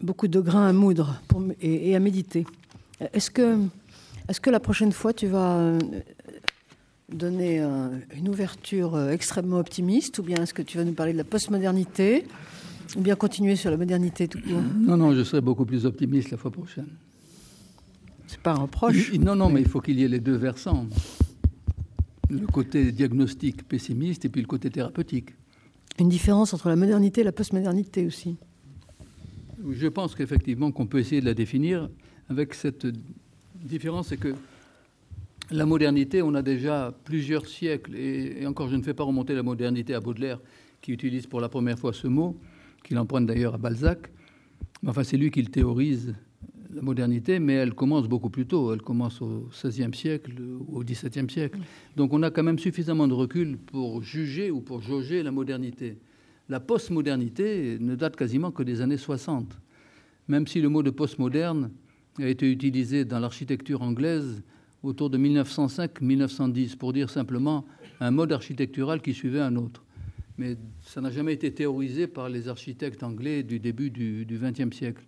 beaucoup 0.00 0.28
de 0.28 0.40
grains 0.40 0.68
à 0.68 0.72
moudre 0.72 1.20
pour, 1.28 1.42
et, 1.60 1.94
à 1.94 2.00
méditer. 2.00 2.46
Est-ce 3.12 3.30
que, 3.30 3.58
est 4.28 4.40
que 4.40 4.50
la 4.50 4.60
prochaine 4.60 4.92
fois, 4.92 5.12
tu 5.12 5.26
vas 5.26 5.56
euh, 5.56 5.78
donner 7.10 7.60
une 8.14 8.28
ouverture 8.28 9.10
extrêmement 9.10 9.58
optimiste 9.58 10.18
ou 10.18 10.22
bien 10.22 10.42
est-ce 10.42 10.54
que 10.54 10.62
tu 10.62 10.78
vas 10.78 10.84
nous 10.84 10.92
parler 10.92 11.12
de 11.12 11.18
la 11.18 11.24
postmodernité 11.24 12.26
ou 12.96 13.00
bien 13.00 13.16
continuer 13.16 13.56
sur 13.56 13.70
la 13.70 13.76
modernité 13.76 14.28
tout 14.28 14.40
court? 14.40 14.62
Non, 14.78 14.96
non, 14.96 15.14
je 15.14 15.24
serai 15.24 15.40
beaucoup 15.40 15.64
plus 15.64 15.86
optimiste 15.86 16.30
la 16.30 16.36
fois 16.36 16.50
prochaine. 16.50 16.88
C'est 18.26 18.40
pas 18.40 18.52
un 18.52 18.60
reproche. 18.62 19.12
Non, 19.14 19.36
non, 19.36 19.48
mais 19.48 19.60
il 19.60 19.68
faut 19.68 19.80
qu'il 19.80 19.98
y 19.98 20.04
ait 20.04 20.08
les 20.08 20.20
deux 20.20 20.36
versants. 20.36 20.86
Le 22.30 22.46
côté 22.46 22.90
diagnostic 22.90 23.68
pessimiste 23.68 24.24
et 24.24 24.28
puis 24.28 24.40
le 24.40 24.46
côté 24.46 24.70
thérapeutique. 24.70 25.30
Une 25.98 26.08
différence 26.08 26.52
entre 26.54 26.68
la 26.68 26.76
modernité 26.76 27.20
et 27.20 27.24
la 27.24 27.32
postmodernité 27.32 28.06
aussi. 28.06 28.36
Je 29.70 29.86
pense 29.86 30.14
qu'effectivement 30.14 30.72
qu'on 30.72 30.86
peut 30.86 30.98
essayer 30.98 31.20
de 31.20 31.26
la 31.26 31.34
définir 31.34 31.88
avec 32.28 32.54
cette 32.54 32.86
différence, 33.62 34.08
c'est 34.08 34.16
que 34.16 34.34
la 35.50 35.66
modernité, 35.66 36.22
on 36.22 36.34
a 36.34 36.42
déjà 36.42 36.92
plusieurs 37.04 37.46
siècles, 37.46 37.94
et, 37.94 38.46
encore 38.46 38.68
je 38.68 38.76
ne 38.76 38.82
fais 38.82 38.94
pas 38.94 39.04
remonter 39.04 39.34
la 39.34 39.42
modernité 39.42 39.94
à 39.94 40.00
Baudelaire, 40.00 40.40
qui 40.80 40.92
utilise 40.92 41.26
pour 41.26 41.40
la 41.40 41.48
première 41.48 41.78
fois 41.78 41.92
ce 41.92 42.06
mot, 42.06 42.36
qu'il 42.82 42.98
emprunte 42.98 43.26
d'ailleurs 43.26 43.54
à 43.54 43.58
Balzac. 43.58 44.10
Enfin, 44.86 45.04
c'est 45.04 45.16
lui 45.16 45.30
qui 45.30 45.42
le 45.42 45.50
théorise, 45.50 46.14
la 46.74 46.82
modernité, 46.82 47.38
mais 47.38 47.54
elle 47.54 47.74
commence 47.74 48.08
beaucoup 48.08 48.30
plus 48.30 48.46
tôt. 48.46 48.72
Elle 48.72 48.82
commence 48.82 49.22
au 49.22 49.48
XVIe 49.50 49.94
siècle 49.94 50.32
ou 50.40 50.78
au 50.78 50.84
XVIIe 50.84 51.30
siècle. 51.30 51.58
Donc 51.96 52.12
on 52.12 52.22
a 52.22 52.30
quand 52.30 52.42
même 52.42 52.58
suffisamment 52.58 53.06
de 53.06 53.14
recul 53.14 53.56
pour 53.56 54.02
juger 54.02 54.50
ou 54.50 54.60
pour 54.60 54.82
jauger 54.82 55.22
la 55.22 55.30
modernité. 55.30 55.98
La 56.48 56.60
postmodernité 56.60 57.78
ne 57.80 57.94
date 57.94 58.16
quasiment 58.16 58.50
que 58.50 58.62
des 58.62 58.80
années 58.80 58.98
60. 58.98 59.56
Même 60.28 60.46
si 60.46 60.60
le 60.60 60.68
mot 60.68 60.82
de 60.82 60.90
postmoderne 60.90 61.70
a 62.18 62.26
été 62.26 62.50
utilisé 62.50 63.04
dans 63.04 63.20
l'architecture 63.20 63.82
anglaise 63.82 64.42
autour 64.82 65.10
de 65.10 65.18
1905-1910 65.18 66.76
pour 66.76 66.92
dire 66.92 67.08
simplement 67.08 67.64
un 68.00 68.10
mode 68.10 68.32
architectural 68.32 69.00
qui 69.00 69.14
suivait 69.14 69.40
un 69.40 69.56
autre 69.56 69.84
mais 70.36 70.56
ça 70.82 71.00
n'a 71.00 71.10
jamais 71.10 71.32
été 71.32 71.52
théorisé 71.52 72.06
par 72.06 72.28
les 72.28 72.48
architectes 72.48 73.02
anglais 73.02 73.42
du 73.42 73.60
début 73.60 73.90
du 73.90 74.26
XXe 74.28 74.76
siècle. 74.76 75.04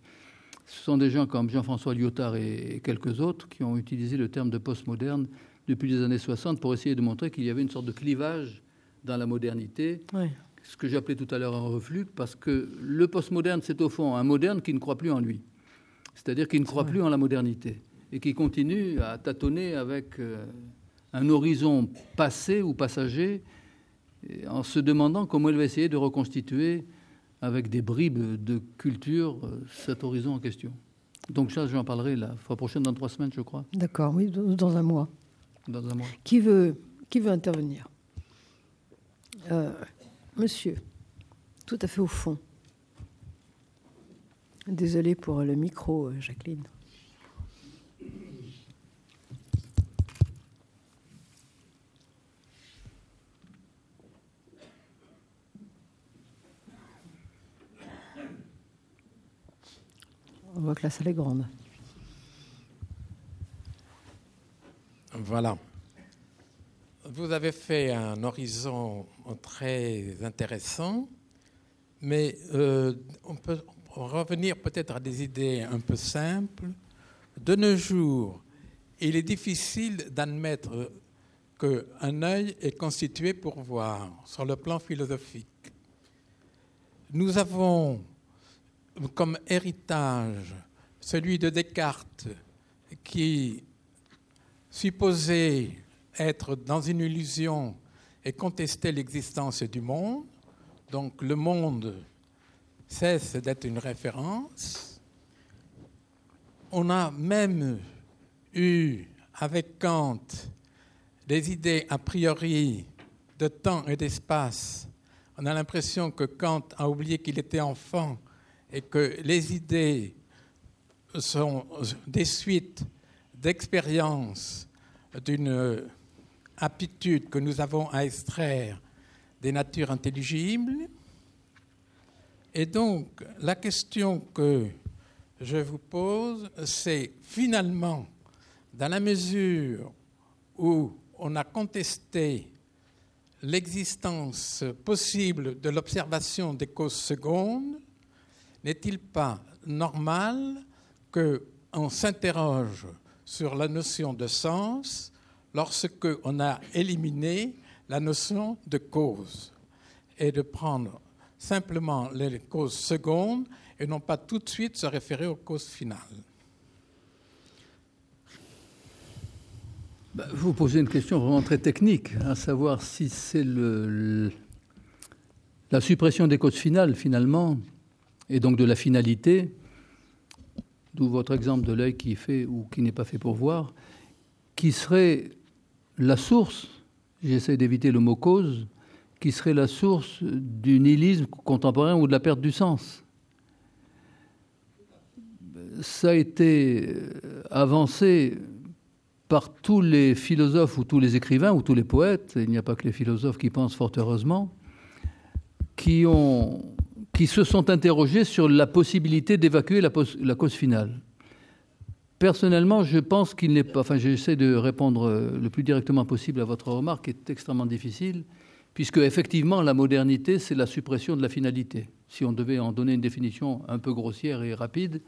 Ce 0.67 0.83
sont 0.83 0.99
des 0.99 1.11
gens 1.11 1.27
comme 1.27 1.49
Jean-François 1.49 1.95
Lyotard 1.95 2.35
et 2.35 2.81
quelques 2.83 3.21
autres 3.21 3.49
qui 3.49 3.63
ont 3.63 3.77
utilisé 3.77 4.17
le 4.17 4.29
terme 4.29 4.51
de 4.51 4.59
postmoderne 4.59 5.29
depuis 5.69 5.89
les 5.89 6.03
années 6.03 6.19
60 6.19 6.61
pour 6.61 6.75
essayer 6.75 6.97
de 6.97 7.01
montrer 7.01 7.31
qu'il 7.31 7.45
y 7.45 7.51
avait 7.51 7.63
une 7.63 7.71
sorte 7.71 7.87
de 7.87 7.93
clivage 7.93 8.63
dans 9.05 9.17
la 9.17 9.27
modernité, 9.27 10.03
ce 10.65 10.77
que 10.77 10.89
j'appelais 10.89 11.15
tout 11.15 11.33
à 11.33 11.39
l'heure 11.39 11.55
un 11.55 11.61
reflux, 11.61 12.05
parce 12.05 12.35
que 12.35 12.69
le 12.81 13.07
postmoderne, 13.07 13.61
c'est 13.63 13.81
au 13.81 13.89
fond 13.89 14.17
un 14.17 14.25
moderne 14.25 14.61
qui 14.61 14.75
ne 14.75 14.81
croit 14.81 14.99
plus 14.99 15.13
en 15.13 15.21
lui, 15.21 15.41
c'est-à-dire 16.17 16.49
qui 16.49 16.59
ne 16.59 16.65
croit 16.65 16.85
plus 16.85 17.01
en 17.01 17.09
la 17.09 17.17
modernité 17.17 17.81
et 18.11 18.19
qui 18.19 18.35
continue 18.35 19.01
à 19.01 19.19
tâtonner 19.19 19.75
avec 19.75 20.19
euh, 20.19 20.45
un 21.13 21.29
horizon 21.29 21.89
passé 22.17 22.63
ou 22.63 22.75
passager 22.75 23.43
en 24.49 24.65
se 24.65 24.81
demandant 24.81 25.27
comment 25.27 25.49
elle 25.49 25.57
va 25.57 25.65
essayer 25.65 25.89
de 25.89 25.97
reconstituer 25.97 26.85
avec 27.47 27.71
des 27.71 27.81
bribes 27.81 28.43
de 28.43 28.61
culture 28.77 29.39
euh, 29.45 29.65
cet 29.71 30.03
horizon 30.03 30.35
en 30.35 30.41
question. 30.41 30.73
Donc 31.31 31.53
ça, 31.53 31.67
j'en 31.67 31.85
parlerai 31.85 32.17
la 32.17 32.37
fois 32.37 32.57
prochaine, 32.57 32.83
dans 32.83 32.93
trois 32.93 33.09
semaines, 33.09 33.33
je 33.33 33.41
crois. 33.41 33.65
D'accord, 33.73 34.15
oui, 34.15 34.31
dans 34.31 34.77
un 34.77 34.83
mois. 34.83 35.09
Dans 35.69 35.87
un 35.89 35.95
mois. 35.95 36.07
Qui 36.25 36.41
veut, 36.41 36.77
qui 37.09 37.21
veut 37.21 37.31
intervenir 37.31 37.89
euh, 39.51 39.73
Monsieur, 40.37 40.77
tout 41.67 41.79
à 41.81 41.87
fait 41.87 42.01
au 42.01 42.07
fond. 42.07 42.37
Désolé 44.67 45.15
pour 45.15 45.43
le 45.43 45.55
micro, 45.55 46.09
euh, 46.09 46.21
Jacqueline. 46.21 46.65
On 60.57 60.61
voit 60.61 60.75
que 60.75 60.85
la 60.85 60.91
salle 60.91 61.09
est 61.09 61.13
grande. 61.15 61.47
Voilà. 65.13 65.57
Vous 67.05 67.31
avez 67.31 67.53
fait 67.53 67.93
un 67.93 68.23
horizon 68.25 69.07
très 69.43 70.17
intéressant, 70.23 71.09
mais 72.01 72.37
euh, 72.55 72.95
on 73.25 73.37
peut 73.37 73.61
revenir 73.91 74.57
peut-être 74.57 74.97
à 74.97 75.01
des 75.01 75.23
idées 75.23 75.61
un 75.61 75.79
peu 75.79 75.95
simples 75.95 76.67
de 77.39 77.55
nos 77.55 77.77
jours, 77.77 78.43
il 79.01 79.15
est 79.15 79.23
difficile 79.23 79.97
d'admettre 80.11 80.91
qu'un 81.59 82.23
œil 82.23 82.57
est 82.61 82.77
constitué 82.77 83.35
pour 83.35 83.61
voir 83.61 84.11
sur 84.25 84.45
le 84.45 84.57
plan 84.57 84.79
philosophique. 84.79 85.47
Nous 87.13 87.39
avons 87.39 88.01
comme 89.15 89.39
héritage 89.47 90.55
celui 91.01 91.39
de 91.39 91.51
Descartes 91.51 92.29
qui 93.05 93.63
supposait 94.71 95.71
être 96.19 96.57
dans 96.57 96.81
une 96.81 97.01
illusion 97.01 97.77
et 98.25 98.33
contester 98.33 98.91
l'existence 98.91 99.63
du 99.63 99.81
monde. 99.81 100.25
Donc 100.91 101.23
le 101.23 101.37
monde 101.37 102.03
cesse 102.89 103.37
d'être 103.37 103.65
une 103.65 103.79
référence. 103.79 105.01
On 106.73 106.91
a 106.91 107.11
même 107.11 107.79
eu 108.55 109.05
avec 109.35 109.79
Kant 109.79 110.27
des 111.27 111.53
idées 111.53 111.87
a 111.89 111.99
priori 111.99 112.87
de 113.39 113.49
temps 113.49 113.87
et 113.87 113.97
d'espace. 113.97 114.89
On 115.39 115.47
a 115.47 115.55
l'impression 115.55 116.11
que 116.11 116.25
Kant 116.25 116.65
a 116.77 116.89
oublié 116.89 117.19
qu'il 117.19 117.39
était 117.39 117.61
enfant 117.61 118.19
et 118.73 118.83
que 118.83 119.17
les 119.23 119.55
idées 119.55 120.15
sont 121.19 121.67
des 122.07 122.25
suites 122.25 122.83
d'expériences 123.35 124.69
d'une 125.25 125.89
aptitude 126.57 127.29
que 127.29 127.39
nous 127.39 127.61
avons 127.61 127.89
à 127.91 128.05
extraire 128.05 128.81
des 129.41 129.53
natures 129.53 129.91
intelligibles. 129.91 130.89
Et 132.55 132.67
donc, 132.67 133.23
la 133.39 133.55
question 133.55 134.21
que 134.33 134.67
je 135.41 135.59
vous 135.59 135.79
pose, 135.79 136.51
c'est 136.65 137.13
finalement, 137.23 138.07
dans 138.73 138.89
la 138.89 139.01
mesure 139.01 139.93
où 140.57 140.93
on 141.19 141.37
a 141.37 141.45
contesté 141.45 142.47
l'existence 143.43 144.65
possible 144.85 145.61
de 145.61 145.69
l'observation 145.69 146.55
des 146.55 146.67
causes 146.67 146.95
secondes, 146.95 147.79
n'est-il 148.67 148.99
pas 148.99 149.41
normal 149.65 150.57
qu'on 151.13 151.89
s'interroge 151.89 152.87
sur 153.25 153.55
la 153.55 153.69
notion 153.69 154.13
de 154.13 154.27
sens 154.27 155.13
lorsque 155.55 156.09
on 156.25 156.41
a 156.41 156.61
éliminé 156.75 157.55
la 157.89 158.01
notion 158.01 158.59
de 158.67 158.79
cause 158.79 159.53
et 160.19 160.33
de 160.33 160.43
prendre 160.43 161.01
simplement 161.39 162.11
les 162.11 162.41
causes 162.41 162.75
secondes 162.75 163.47
et 163.79 163.87
non 163.87 164.01
pas 164.01 164.17
tout 164.17 164.41
de 164.41 164.49
suite 164.49 164.77
se 164.77 164.87
référer 164.87 165.27
aux 165.27 165.37
causes 165.37 165.69
finales? 165.69 166.01
Bah, 170.13 170.27
vous 170.33 170.53
posez 170.53 170.81
une 170.81 170.89
question 170.89 171.21
vraiment 171.21 171.43
très 171.43 171.59
technique, 171.59 172.17
à 172.25 172.35
savoir 172.35 172.83
si 172.83 173.11
c'est 173.11 173.45
la 175.71 175.81
suppression 175.81 176.27
des 176.27 176.39
causes 176.39 176.57
finales 176.57 176.97
finalement, 176.97 177.59
et 178.29 178.41
donc 178.41 178.57
de 178.57 178.65
la 178.65 178.75
finalité, 178.75 179.55
d'où 180.95 181.09
votre 181.09 181.33
exemple 181.33 181.67
de 181.67 181.73
l'œil 181.73 181.97
qui 181.97 182.13
est 182.13 182.17
fait 182.17 182.47
ou 182.47 182.67
qui 182.73 182.83
n'est 182.83 182.93
pas 182.93 183.05
fait 183.05 183.19
pour 183.19 183.35
voir, 183.35 183.73
qui 184.57 184.73
serait 184.73 185.31
la 185.99 186.17
source, 186.17 186.69
j'essaie 187.23 187.57
d'éviter 187.57 187.91
le 187.91 188.01
mot 188.01 188.17
cause, 188.17 188.67
qui 189.21 189.33
serait 189.33 189.55
la 189.55 189.67
source 189.67 190.23
du 190.23 190.81
nihilisme 190.81 191.27
contemporain 191.27 191.95
ou 191.95 192.07
de 192.07 192.13
la 192.13 192.21
perte 192.21 192.41
du 192.41 192.53
sens. 192.53 193.05
Ça 195.81 196.11
a 196.11 196.15
été 196.15 196.95
avancé 197.51 198.39
par 199.29 199.53
tous 199.53 199.81
les 199.81 200.15
philosophes 200.15 200.79
ou 200.79 200.85
tous 200.85 201.01
les 201.01 201.17
écrivains 201.17 201.53
ou 201.53 201.63
tous 201.63 201.75
les 201.75 201.85
poètes, 201.85 202.35
il 202.37 202.49
n'y 202.49 202.59
a 202.59 202.63
pas 202.63 202.77
que 202.77 202.85
les 202.85 202.93
philosophes 202.93 203.39
qui 203.39 203.51
pensent 203.51 203.75
fort 203.75 203.91
heureusement, 203.97 204.55
qui, 205.75 206.05
ont, 206.07 206.76
qui 207.17 207.27
se 207.27 207.45
sont 207.45 207.71
interrogés 207.71 208.25
sur 208.25 208.47
la 208.47 208.67
possibilité 208.67 209.39
d'évacuer 209.39 209.81
la, 209.81 209.89
cause 210.35 210.53
finale. 210.53 211.01
Personnellement, 212.19 212.85
je 212.85 212.99
pense 212.99 213.33
qu'il 213.33 213.55
n'est 213.55 213.65
pas. 213.65 213.81
Enfin, 213.81 213.97
j'essaie 213.97 214.37
de 214.37 214.55
répondre 214.55 215.31
le 215.41 215.49
plus 215.49 215.63
directement 215.63 216.05
possible 216.05 216.43
à 216.43 216.45
votre 216.45 216.69
remarque, 216.69 217.05
qui 217.05 217.11
est 217.11 217.31
extrêmement 217.31 217.65
difficile, 217.65 218.25
puisque 218.75 218.99
effectivement, 218.99 219.63
la 219.63 219.73
modernité, 219.73 220.39
c'est 220.39 220.55
la 220.55 220.67
suppression 220.67 221.17
de 221.17 221.23
la 221.23 221.31
finalité. 221.31 221.89
Si 222.09 222.23
on 222.25 222.33
devait 222.33 222.59
en 222.59 222.73
donner 222.73 222.93
une 222.93 223.01
définition 223.01 223.63
un 223.67 223.79
peu 223.79 223.95
grossière 223.95 224.43
et 224.43 224.53
rapide, 224.53 225.01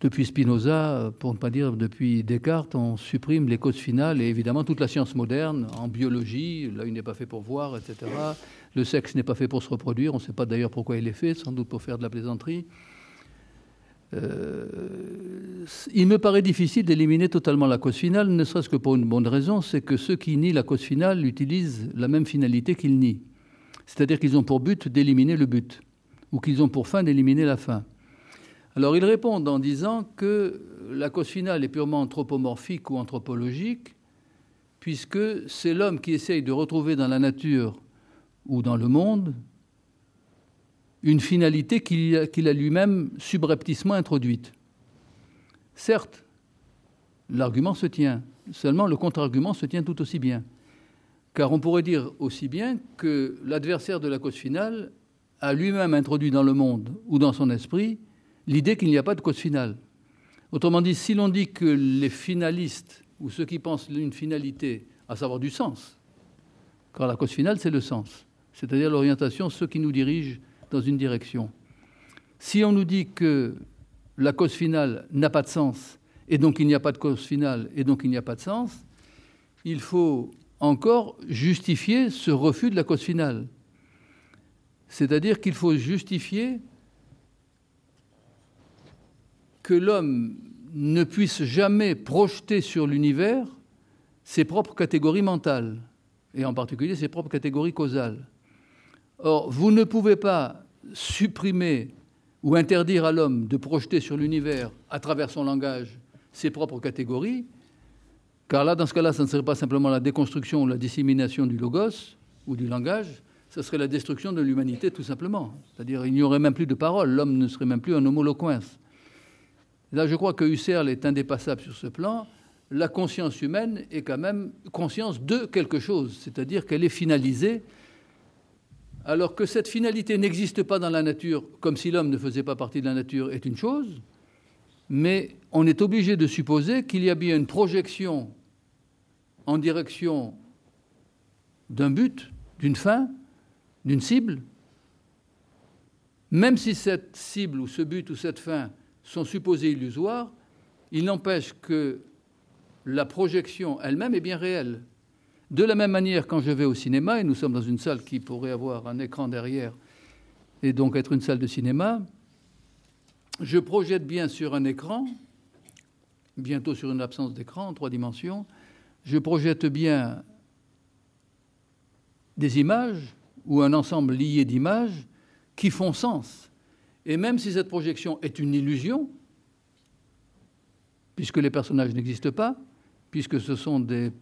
depuis 0.00 0.26
Spinoza, 0.26 1.12
pour 1.18 1.32
ne 1.32 1.38
pas 1.38 1.50
dire 1.50 1.72
depuis 1.72 2.24
Descartes, 2.24 2.74
on 2.74 2.96
supprime 2.96 3.48
les 3.48 3.58
causes 3.58 3.76
finales 3.76 4.20
et 4.20 4.26
évidemment 4.26 4.64
toute 4.64 4.80
la 4.80 4.88
science 4.88 5.14
moderne, 5.14 5.68
en 5.76 5.88
biologie, 5.88 6.70
l'œil 6.72 6.92
n'est 6.92 7.02
pas 7.02 7.14
fait 7.14 7.26
pour 7.26 7.40
voir, 7.40 7.76
etc. 7.76 8.06
Le 8.74 8.84
sexe 8.84 9.14
n'est 9.14 9.22
pas 9.22 9.34
fait 9.34 9.48
pour 9.48 9.62
se 9.62 9.68
reproduire, 9.68 10.14
on 10.14 10.18
ne 10.18 10.22
sait 10.22 10.32
pas 10.32 10.46
d'ailleurs 10.46 10.70
pourquoi 10.70 10.96
il 10.96 11.08
est 11.08 11.12
fait, 11.12 11.34
sans 11.34 11.52
doute 11.52 11.68
pour 11.68 11.82
faire 11.82 11.98
de 11.98 12.02
la 12.02 12.10
plaisanterie. 12.10 12.66
Euh, 14.14 14.66
il 15.92 16.06
me 16.06 16.18
paraît 16.18 16.42
difficile 16.42 16.84
d'éliminer 16.84 17.28
totalement 17.28 17.66
la 17.66 17.78
cause 17.78 17.96
finale, 17.96 18.28
ne 18.28 18.44
serait-ce 18.44 18.68
que 18.68 18.76
pour 18.76 18.94
une 18.94 19.04
bonne 19.04 19.26
raison, 19.26 19.60
c'est 19.60 19.82
que 19.82 19.96
ceux 19.96 20.16
qui 20.16 20.36
nient 20.36 20.52
la 20.52 20.62
cause 20.62 20.80
finale 20.80 21.24
utilisent 21.26 21.90
la 21.94 22.08
même 22.08 22.24
finalité 22.24 22.74
qu'ils 22.74 22.98
nient. 22.98 23.20
C'est-à-dire 23.86 24.18
qu'ils 24.18 24.36
ont 24.36 24.42
pour 24.42 24.60
but 24.60 24.88
d'éliminer 24.88 25.36
le 25.36 25.46
but, 25.46 25.80
ou 26.32 26.40
qu'ils 26.40 26.62
ont 26.62 26.68
pour 26.68 26.88
fin 26.88 27.02
d'éliminer 27.02 27.44
la 27.44 27.56
fin. 27.56 27.84
Alors 28.76 28.96
ils 28.96 29.04
répondent 29.04 29.48
en 29.48 29.58
disant 29.58 30.08
que 30.16 30.62
la 30.90 31.10
cause 31.10 31.26
finale 31.26 31.64
est 31.64 31.68
purement 31.68 32.00
anthropomorphique 32.00 32.90
ou 32.90 32.96
anthropologique, 32.96 33.94
puisque 34.80 35.48
c'est 35.48 35.74
l'homme 35.74 36.00
qui 36.00 36.12
essaye 36.12 36.42
de 36.42 36.52
retrouver 36.52 36.96
dans 36.96 37.08
la 37.08 37.18
nature 37.18 37.78
ou 38.48 38.62
dans 38.62 38.76
le 38.76 38.88
monde 38.88 39.34
une 41.02 41.20
finalité 41.20 41.80
qu'il 41.80 42.48
a 42.48 42.52
lui-même 42.52 43.10
subrepticement 43.18 43.94
introduite. 43.94 44.52
Certes, 45.74 46.24
l'argument 47.30 47.74
se 47.74 47.86
tient, 47.86 48.22
seulement 48.50 48.86
le 48.86 48.96
contre-argument 48.96 49.54
se 49.54 49.66
tient 49.66 49.84
tout 49.84 50.00
aussi 50.02 50.18
bien. 50.18 50.42
Car 51.34 51.52
on 51.52 51.60
pourrait 51.60 51.82
dire 51.82 52.10
aussi 52.18 52.48
bien 52.48 52.78
que 52.96 53.38
l'adversaire 53.44 54.00
de 54.00 54.08
la 54.08 54.18
cause 54.18 54.34
finale 54.34 54.90
a 55.40 55.52
lui-même 55.52 55.94
introduit 55.94 56.32
dans 56.32 56.42
le 56.42 56.52
monde 56.52 56.90
ou 57.06 57.20
dans 57.20 57.32
son 57.32 57.48
esprit 57.50 57.98
l'idée 58.48 58.76
qu'il 58.76 58.88
n'y 58.88 58.98
a 58.98 59.04
pas 59.04 59.14
de 59.14 59.20
cause 59.20 59.36
finale. 59.36 59.76
Autrement 60.50 60.80
dit, 60.80 60.96
si 60.96 61.14
l'on 61.14 61.28
dit 61.28 61.46
que 61.46 61.66
les 61.66 62.08
finalistes, 62.08 63.04
ou 63.20 63.30
ceux 63.30 63.44
qui 63.44 63.58
pensent 63.60 63.88
une 63.88 64.12
finalité, 64.12 64.88
à 65.08 65.14
savoir 65.14 65.38
du 65.38 65.50
sens, 65.50 65.96
car 66.92 67.06
la 67.06 67.14
cause 67.14 67.30
finale, 67.30 67.60
c'est 67.60 67.70
le 67.70 67.80
sens, 67.80 68.26
c'est-à-dire 68.58 68.90
l'orientation, 68.90 69.50
ceux 69.50 69.68
qui 69.68 69.78
nous 69.78 69.92
dirigent 69.92 70.40
dans 70.72 70.80
une 70.80 70.96
direction. 70.96 71.48
Si 72.40 72.64
on 72.64 72.72
nous 72.72 72.84
dit 72.84 73.06
que 73.06 73.54
la 74.16 74.32
cause 74.32 74.52
finale 74.52 75.06
n'a 75.12 75.30
pas 75.30 75.42
de 75.42 75.46
sens, 75.46 76.00
et 76.28 76.38
donc 76.38 76.58
il 76.58 76.66
n'y 76.66 76.74
a 76.74 76.80
pas 76.80 76.90
de 76.90 76.98
cause 76.98 77.24
finale, 77.24 77.70
et 77.76 77.84
donc 77.84 78.00
il 78.02 78.10
n'y 78.10 78.16
a 78.16 78.22
pas 78.22 78.34
de 78.34 78.40
sens, 78.40 78.84
il 79.64 79.78
faut 79.78 80.32
encore 80.58 81.16
justifier 81.28 82.10
ce 82.10 82.32
refus 82.32 82.70
de 82.70 82.74
la 82.74 82.82
cause 82.82 83.00
finale. 83.00 83.46
C'est-à-dire 84.88 85.40
qu'il 85.40 85.54
faut 85.54 85.76
justifier 85.76 86.58
que 89.62 89.74
l'homme 89.74 90.36
ne 90.74 91.04
puisse 91.04 91.44
jamais 91.44 91.94
projeter 91.94 92.60
sur 92.60 92.88
l'univers 92.88 93.46
ses 94.24 94.44
propres 94.44 94.74
catégories 94.74 95.22
mentales, 95.22 95.80
et 96.34 96.44
en 96.44 96.54
particulier 96.54 96.96
ses 96.96 97.08
propres 97.08 97.30
catégories 97.30 97.72
causales. 97.72 98.26
Or, 99.18 99.50
vous 99.50 99.70
ne 99.70 99.84
pouvez 99.84 100.16
pas 100.16 100.64
supprimer 100.92 101.94
ou 102.42 102.54
interdire 102.54 103.04
à 103.04 103.12
l'homme 103.12 103.48
de 103.48 103.56
projeter 103.56 104.00
sur 104.00 104.16
l'univers, 104.16 104.70
à 104.90 105.00
travers 105.00 105.30
son 105.30 105.44
langage, 105.44 105.98
ses 106.32 106.50
propres 106.50 106.78
catégories, 106.78 107.46
car 108.48 108.64
là, 108.64 108.74
dans 108.74 108.86
ce 108.86 108.94
cas-là, 108.94 109.12
ça 109.12 109.24
ne 109.24 109.28
serait 109.28 109.42
pas 109.42 109.54
simplement 109.54 109.90
la 109.90 110.00
déconstruction 110.00 110.62
ou 110.62 110.66
la 110.66 110.78
dissémination 110.78 111.46
du 111.46 111.58
logos 111.58 112.16
ou 112.46 112.56
du 112.56 112.66
langage, 112.66 113.22
ce 113.50 113.60
serait 113.60 113.78
la 113.78 113.88
destruction 113.88 114.32
de 114.32 114.40
l'humanité 114.40 114.90
tout 114.90 115.02
simplement. 115.02 115.54
C'est-à-dire 115.74 116.06
il 116.06 116.14
n'y 116.14 116.22
aurait 116.22 116.38
même 116.38 116.54
plus 116.54 116.66
de 116.66 116.74
parole, 116.74 117.10
l'homme 117.10 117.36
ne 117.36 117.48
serait 117.48 117.66
même 117.66 117.80
plus 117.80 117.94
un 117.94 118.04
homo 118.04 118.22
loquens. 118.22 118.78
Là, 119.92 120.06
je 120.06 120.14
crois 120.14 120.34
que 120.34 120.44
Husserl 120.44 120.88
est 120.88 121.04
indépassable 121.06 121.60
sur 121.60 121.74
ce 121.74 121.86
plan. 121.86 122.26
La 122.70 122.88
conscience 122.88 123.40
humaine 123.40 123.84
est 123.90 124.02
quand 124.02 124.18
même 124.18 124.52
conscience 124.72 125.22
de 125.22 125.46
quelque 125.46 125.78
chose, 125.78 126.18
c'est-à-dire 126.20 126.66
qu'elle 126.66 126.84
est 126.84 126.90
finalisée, 126.90 127.62
alors 129.08 129.34
que 129.34 129.46
cette 129.46 129.68
finalité 129.68 130.18
n'existe 130.18 130.62
pas 130.62 130.78
dans 130.78 130.90
la 130.90 131.02
nature, 131.02 131.42
comme 131.60 131.78
si 131.78 131.90
l'homme 131.90 132.10
ne 132.10 132.18
faisait 132.18 132.42
pas 132.42 132.56
partie 132.56 132.82
de 132.82 132.86
la 132.86 132.92
nature, 132.92 133.32
est 133.32 133.46
une 133.46 133.56
chose, 133.56 134.02
mais 134.90 135.36
on 135.50 135.66
est 135.66 135.80
obligé 135.80 136.18
de 136.18 136.26
supposer 136.26 136.84
qu'il 136.84 137.02
y 137.02 137.08
a 137.08 137.14
bien 137.14 137.34
une 137.34 137.46
projection 137.46 138.30
en 139.46 139.56
direction 139.56 140.34
d'un 141.70 141.90
but, 141.90 142.30
d'une 142.58 142.76
fin, 142.76 143.08
d'une 143.86 144.02
cible, 144.02 144.42
même 146.30 146.58
si 146.58 146.74
cette 146.74 147.16
cible 147.16 147.60
ou 147.60 147.66
ce 147.66 147.80
but 147.80 148.10
ou 148.10 148.14
cette 148.14 148.38
fin 148.38 148.70
sont 149.02 149.24
supposés 149.24 149.70
illusoires, 149.72 150.30
Il 150.90 151.04
n'empêche 151.04 151.54
que 151.60 152.00
la 152.86 153.04
projection 153.04 153.80
elle-même 153.82 154.14
est 154.14 154.20
bien 154.20 154.38
réelle. 154.38 154.82
De 155.50 155.64
la 155.64 155.74
même 155.74 155.90
manière, 155.90 156.26
quand 156.26 156.40
je 156.40 156.50
vais 156.50 156.66
au 156.66 156.74
cinéma, 156.74 157.20
et 157.20 157.24
nous 157.24 157.34
sommes 157.34 157.54
dans 157.54 157.62
une 157.62 157.78
salle 157.78 158.02
qui 158.02 158.20
pourrait 158.20 158.50
avoir 158.50 158.86
un 158.86 158.98
écran 158.98 159.28
derrière, 159.28 159.72
et 160.62 160.74
donc 160.74 160.94
être 160.94 161.12
une 161.12 161.22
salle 161.22 161.38
de 161.38 161.46
cinéma, 161.46 162.02
je 163.40 163.58
projette 163.58 164.06
bien 164.06 164.28
sur 164.28 164.54
un 164.54 164.64
écran, 164.64 165.06
bientôt 166.36 166.74
sur 166.74 166.90
une 166.90 167.00
absence 167.00 167.32
d'écran 167.32 167.68
en 167.68 167.74
trois 167.74 167.88
dimensions, 167.88 168.44
je 169.04 169.16
projette 169.16 169.64
bien 169.64 170.22
des 172.36 172.58
images 172.58 173.14
ou 173.46 173.62
un 173.62 173.72
ensemble 173.72 174.14
lié 174.14 174.44
d'images 174.44 175.06
qui 175.56 175.70
font 175.70 175.94
sens. 175.94 176.50
Et 177.06 177.16
même 177.16 177.38
si 177.38 177.52
cette 177.52 177.68
projection 177.68 178.20
est 178.20 178.38
une 178.38 178.54
illusion, 178.54 179.08
puisque 181.16 181.38
les 181.38 181.50
personnages 181.50 181.94
n'existent 181.94 182.32
pas, 182.32 182.54
puisque 183.10 183.40
ce 183.40 183.56
sont 183.56 183.80
des 183.80 184.12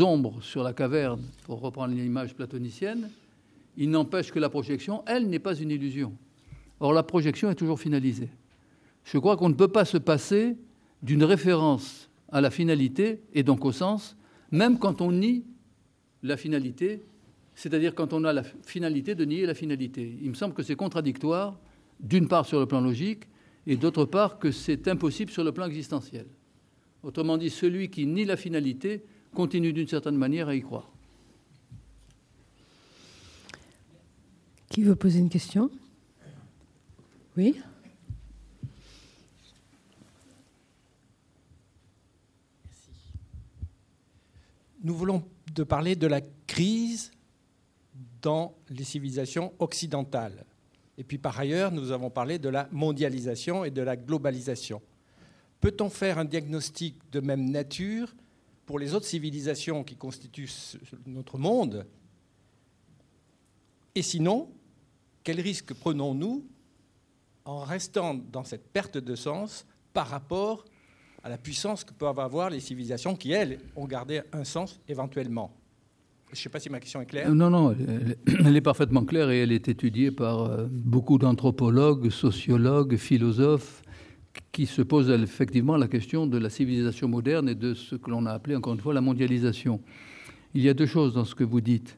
ombres 0.00 0.42
sur 0.42 0.62
la 0.62 0.72
caverne, 0.72 1.22
pour 1.44 1.60
reprendre 1.60 1.94
l'image 1.94 2.34
platonicienne, 2.34 3.10
il 3.76 3.90
n'empêche 3.90 4.30
que 4.30 4.38
la 4.38 4.50
projection, 4.50 5.02
elle, 5.06 5.28
n'est 5.28 5.38
pas 5.38 5.54
une 5.54 5.70
illusion. 5.70 6.12
Or, 6.80 6.92
la 6.92 7.02
projection 7.02 7.50
est 7.50 7.54
toujours 7.54 7.80
finalisée. 7.80 8.28
Je 9.04 9.18
crois 9.18 9.36
qu'on 9.36 9.48
ne 9.48 9.54
peut 9.54 9.68
pas 9.68 9.84
se 9.84 9.98
passer 9.98 10.56
d'une 11.02 11.24
référence 11.24 12.08
à 12.30 12.40
la 12.40 12.50
finalité, 12.50 13.20
et 13.32 13.42
donc 13.42 13.64
au 13.64 13.72
sens, 13.72 14.16
même 14.50 14.78
quand 14.78 15.00
on 15.00 15.12
nie 15.12 15.44
la 16.22 16.36
finalité, 16.36 17.02
c'est-à-dire 17.54 17.94
quand 17.94 18.12
on 18.12 18.24
a 18.24 18.32
la 18.32 18.42
finalité 18.42 19.14
de 19.14 19.24
nier 19.24 19.46
la 19.46 19.54
finalité. 19.54 20.16
Il 20.22 20.30
me 20.30 20.34
semble 20.34 20.54
que 20.54 20.62
c'est 20.62 20.76
contradictoire, 20.76 21.58
d'une 21.98 22.28
part 22.28 22.46
sur 22.46 22.58
le 22.58 22.66
plan 22.66 22.80
logique, 22.80 23.24
et 23.66 23.76
d'autre 23.76 24.04
part 24.04 24.38
que 24.38 24.50
c'est 24.50 24.88
impossible 24.88 25.30
sur 25.30 25.44
le 25.44 25.52
plan 25.52 25.66
existentiel. 25.66 26.26
Autrement 27.02 27.36
dit, 27.36 27.50
celui 27.50 27.90
qui 27.90 28.06
nie 28.06 28.24
la 28.24 28.36
finalité 28.36 29.02
continue 29.34 29.72
d'une 29.72 29.88
certaine 29.88 30.16
manière 30.16 30.48
à 30.48 30.54
y 30.54 30.62
croire. 30.62 30.90
Qui 34.68 34.82
veut 34.82 34.96
poser 34.96 35.18
une 35.18 35.28
question? 35.28 35.70
Oui? 37.36 37.60
Nous 44.82 44.94
voulons 44.94 45.24
de 45.54 45.62
parler 45.64 45.96
de 45.96 46.06
la 46.06 46.20
crise 46.46 47.10
dans 48.22 48.54
les 48.68 48.84
civilisations 48.84 49.52
occidentales. 49.58 50.44
Et 50.96 51.04
puis 51.04 51.18
par 51.18 51.38
ailleurs, 51.38 51.72
nous 51.72 51.90
avons 51.92 52.10
parlé 52.10 52.38
de 52.38 52.48
la 52.48 52.68
mondialisation 52.72 53.64
et 53.64 53.70
de 53.70 53.82
la 53.82 53.96
globalisation. 53.96 54.80
Peut-on 55.60 55.90
faire 55.90 56.18
un 56.18 56.24
diagnostic 56.24 56.96
de 57.12 57.20
même 57.20 57.50
nature 57.50 58.14
pour 58.70 58.78
les 58.78 58.94
autres 58.94 59.06
civilisations 59.06 59.82
qui 59.82 59.96
constituent 59.96 60.48
notre 61.04 61.38
monde 61.38 61.84
Et 63.96 64.02
sinon, 64.02 64.48
quel 65.24 65.40
risque 65.40 65.74
prenons-nous 65.74 66.46
en 67.44 67.64
restant 67.64 68.14
dans 68.14 68.44
cette 68.44 68.72
perte 68.72 68.96
de 68.96 69.16
sens 69.16 69.66
par 69.92 70.06
rapport 70.06 70.64
à 71.24 71.28
la 71.28 71.36
puissance 71.36 71.82
que 71.82 71.92
peuvent 71.92 72.20
avoir 72.20 72.48
les 72.48 72.60
civilisations 72.60 73.16
qui, 73.16 73.32
elles, 73.32 73.58
ont 73.74 73.86
gardé 73.86 74.22
un 74.32 74.44
sens 74.44 74.78
éventuellement? 74.86 75.52
Je 76.28 76.38
ne 76.38 76.42
sais 76.42 76.48
pas 76.48 76.60
si 76.60 76.70
ma 76.70 76.78
question 76.78 77.00
est 77.00 77.06
claire. 77.06 77.34
Non, 77.34 77.50
non, 77.50 77.74
elle, 77.74 78.56
est 78.56 78.60
parfaitement 78.60 79.04
claire 79.04 79.30
et 79.30 79.40
elle 79.40 79.50
est 79.50 79.66
étudiée 79.66 80.12
par 80.12 80.42
euh, 80.42 80.68
beaucoup 80.70 81.18
d'anthropologues, 81.18 82.08
sociologues, 82.10 82.96
philosophes 82.98 83.82
qui 84.60 84.66
se 84.66 84.82
posent 84.82 85.08
effectivement 85.08 85.78
la 85.78 85.88
question 85.88 86.26
de 86.26 86.36
la 86.36 86.50
civilisation 86.50 87.08
moderne 87.08 87.48
et 87.48 87.54
de 87.54 87.72
ce 87.72 87.96
que 87.96 88.10
l'on 88.10 88.26
a 88.26 88.32
appelé 88.32 88.56
encore 88.56 88.74
une 88.74 88.78
fois 88.78 88.92
la 88.92 89.00
mondialisation. 89.00 89.80
Il 90.52 90.60
y 90.60 90.68
a 90.68 90.74
deux 90.74 90.84
choses 90.84 91.14
dans 91.14 91.24
ce 91.24 91.34
que 91.34 91.44
vous 91.44 91.62
dites. 91.62 91.96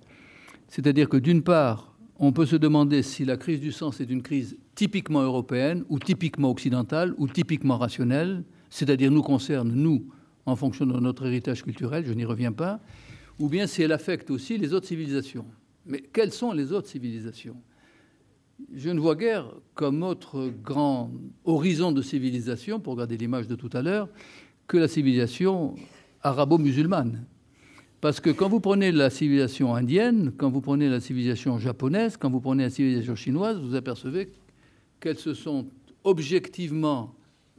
C'est-à-dire 0.69 1.09
que 1.09 1.17
d'une 1.17 1.43
part, 1.43 1.93
on 2.21 2.31
peut 2.31 2.47
se 2.47 2.55
demander 2.55 3.03
si 3.03 3.25
la 3.25 3.37
crise 3.37 3.59
du 3.59 3.73
sens 3.73 4.01
est 4.01 4.09
une 4.09 4.23
crise 4.23 4.57
typiquement 4.77 5.23
européenne 5.23 5.83
ou 5.89 5.99
typiquement 5.99 6.53
occidentale 6.53 7.15
ou 7.19 7.27
typiquement 7.27 7.79
rationnelle, 7.79 8.45
c'est-à-dire 8.71 9.11
nous 9.11 9.23
concerne, 9.23 9.73
nous, 9.73 10.07
en 10.47 10.55
fonction 10.55 10.87
de 10.87 10.93
notre 11.01 11.27
héritage 11.27 11.65
culturel, 11.65 12.05
je 12.07 12.13
n'y 12.13 12.25
reviens 12.25 12.53
pas, 12.53 12.79
ou 13.41 13.49
bien 13.49 13.67
si 13.67 13.83
elle 13.83 13.91
affecte 13.91 14.31
aussi 14.31 14.57
les 14.57 14.73
autres 14.73 14.87
civilisations. 14.87 15.47
Mais 15.85 16.01
quelles 16.01 16.33
sont 16.33 16.53
les 16.53 16.71
autres 16.71 16.87
civilisations? 16.87 17.57
Je 18.75 18.91
ne 18.91 19.01
vois 19.01 19.17
guère 19.17 19.53
comme 19.75 20.03
autre 20.03 20.53
grand 20.63 21.11
horizon 21.45 21.93
de 21.93 22.03
civilisation, 22.03 22.81
pour 22.81 22.95
regarder 22.95 23.17
l'image 23.17 23.49
de 23.49 23.55
tout 23.55 23.71
à 23.73 23.83
l'heure, 23.83 24.09
que 24.67 24.77
la 24.77 24.89
civilisation 24.89 25.75
arabo-musulmane. 26.23 27.25
Parce 28.01 28.21
que 28.21 28.31
quand 28.31 28.49
vous 28.49 28.61
prenez 28.61 28.91
la 28.91 29.11
civilisation 29.11 29.75
indienne, 29.75 30.33
quand 30.37 30.51
vous 30.51 30.61
prenez 30.61 30.89
la 30.89 31.01
civilisation 31.01 31.59
japonaise, 31.59 32.17
quand 32.17 32.31
vous 32.31 32.41
prenez 32.41 32.65
la 32.65 32.71
civilisation 32.71 33.15
chinoise, 33.15 33.61
vous 33.61 33.75
apercevez 33.75 34.33
qu'elles 34.99 35.19
se 35.19 35.35
sont 35.35 35.67
objectivement 36.05 37.15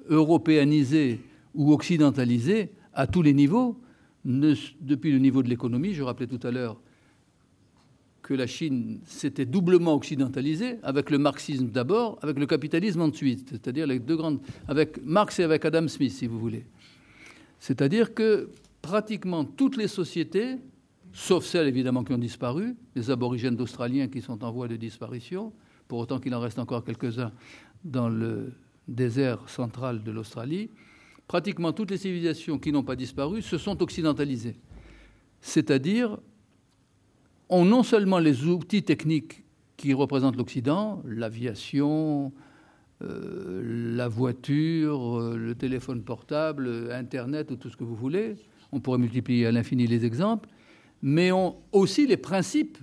européanisées 0.09 1.21
ou 1.53 1.71
occidentalisées 1.71 2.71
à 2.93 3.07
tous 3.07 3.21
les 3.21 3.33
niveaux, 3.33 3.79
depuis 4.25 5.11
le 5.11 5.19
niveau 5.19 5.43
de 5.43 5.49
l'économie. 5.49 5.93
Je 5.93 6.03
rappelais 6.03 6.27
tout 6.27 6.45
à 6.45 6.51
l'heure 6.51 6.79
que 8.23 8.33
la 8.33 8.47
Chine 8.47 9.01
s'était 9.05 9.45
doublement 9.45 9.93
occidentalisée, 9.93 10.79
avec 10.81 11.11
le 11.11 11.17
marxisme 11.17 11.67
d'abord, 11.67 12.17
avec 12.21 12.39
le 12.39 12.45
capitalisme 12.45 13.01
ensuite, 13.01 13.49
c'est-à-dire 13.51 13.85
deux 13.99 14.15
grandes, 14.15 14.39
avec 14.67 15.03
Marx 15.03 15.39
et 15.39 15.43
avec 15.43 15.65
Adam 15.65 15.87
Smith, 15.87 16.13
si 16.13 16.25
vous 16.25 16.39
voulez. 16.39 16.65
C'est-à-dire 17.59 18.13
que 18.13 18.49
pratiquement 18.81 19.43
toutes 19.43 19.75
les 19.75 19.89
sociétés, 19.89 20.55
sauf 21.11 21.45
celles 21.45 21.67
évidemment 21.67 22.03
qui 22.03 22.13
ont 22.13 22.17
disparu, 22.17 22.75
les 22.95 23.11
aborigènes 23.11 23.57
d'Australiens 23.57 24.07
qui 24.07 24.21
sont 24.21 24.43
en 24.43 24.51
voie 24.51 24.69
de 24.69 24.77
disparition, 24.77 25.51
pour 25.89 25.99
autant 25.99 26.19
qu'il 26.19 26.33
en 26.33 26.39
reste 26.39 26.59
encore 26.59 26.83
quelques-uns 26.83 27.33
dans 27.83 28.07
le 28.07 28.53
désert 28.87 29.49
central 29.49 30.01
de 30.01 30.11
l'Australie, 30.11 30.69
pratiquement 31.27 31.73
toutes 31.73 31.91
les 31.91 31.97
civilisations 31.97 32.57
qui 32.57 32.71
n'ont 32.71 32.83
pas 32.83 32.95
disparu 32.95 33.41
se 33.41 33.57
sont 33.57 33.81
occidentalisées. 33.83 34.55
C'est-à-dire, 35.41 36.17
ont 37.49 37.65
non 37.65 37.83
seulement 37.83 38.19
les 38.19 38.45
outils 38.45 38.83
techniques 38.83 39.43
qui 39.77 39.93
représentent 39.93 40.37
l'Occident, 40.37 41.01
l'aviation, 41.05 42.31
euh, 43.01 43.95
la 43.95 44.07
voiture, 44.07 45.19
euh, 45.19 45.37
le 45.37 45.55
téléphone 45.55 46.03
portable, 46.03 46.91
Internet 46.91 47.51
ou 47.51 47.55
tout 47.55 47.69
ce 47.69 47.77
que 47.77 47.83
vous 47.83 47.95
voulez, 47.95 48.35
on 48.71 48.79
pourrait 48.79 48.97
multiplier 48.97 49.47
à 49.47 49.51
l'infini 49.51 49.87
les 49.87 50.05
exemples, 50.05 50.49
mais 51.01 51.31
ont 51.31 51.57
aussi 51.71 52.07
les 52.07 52.17
principes 52.17 52.77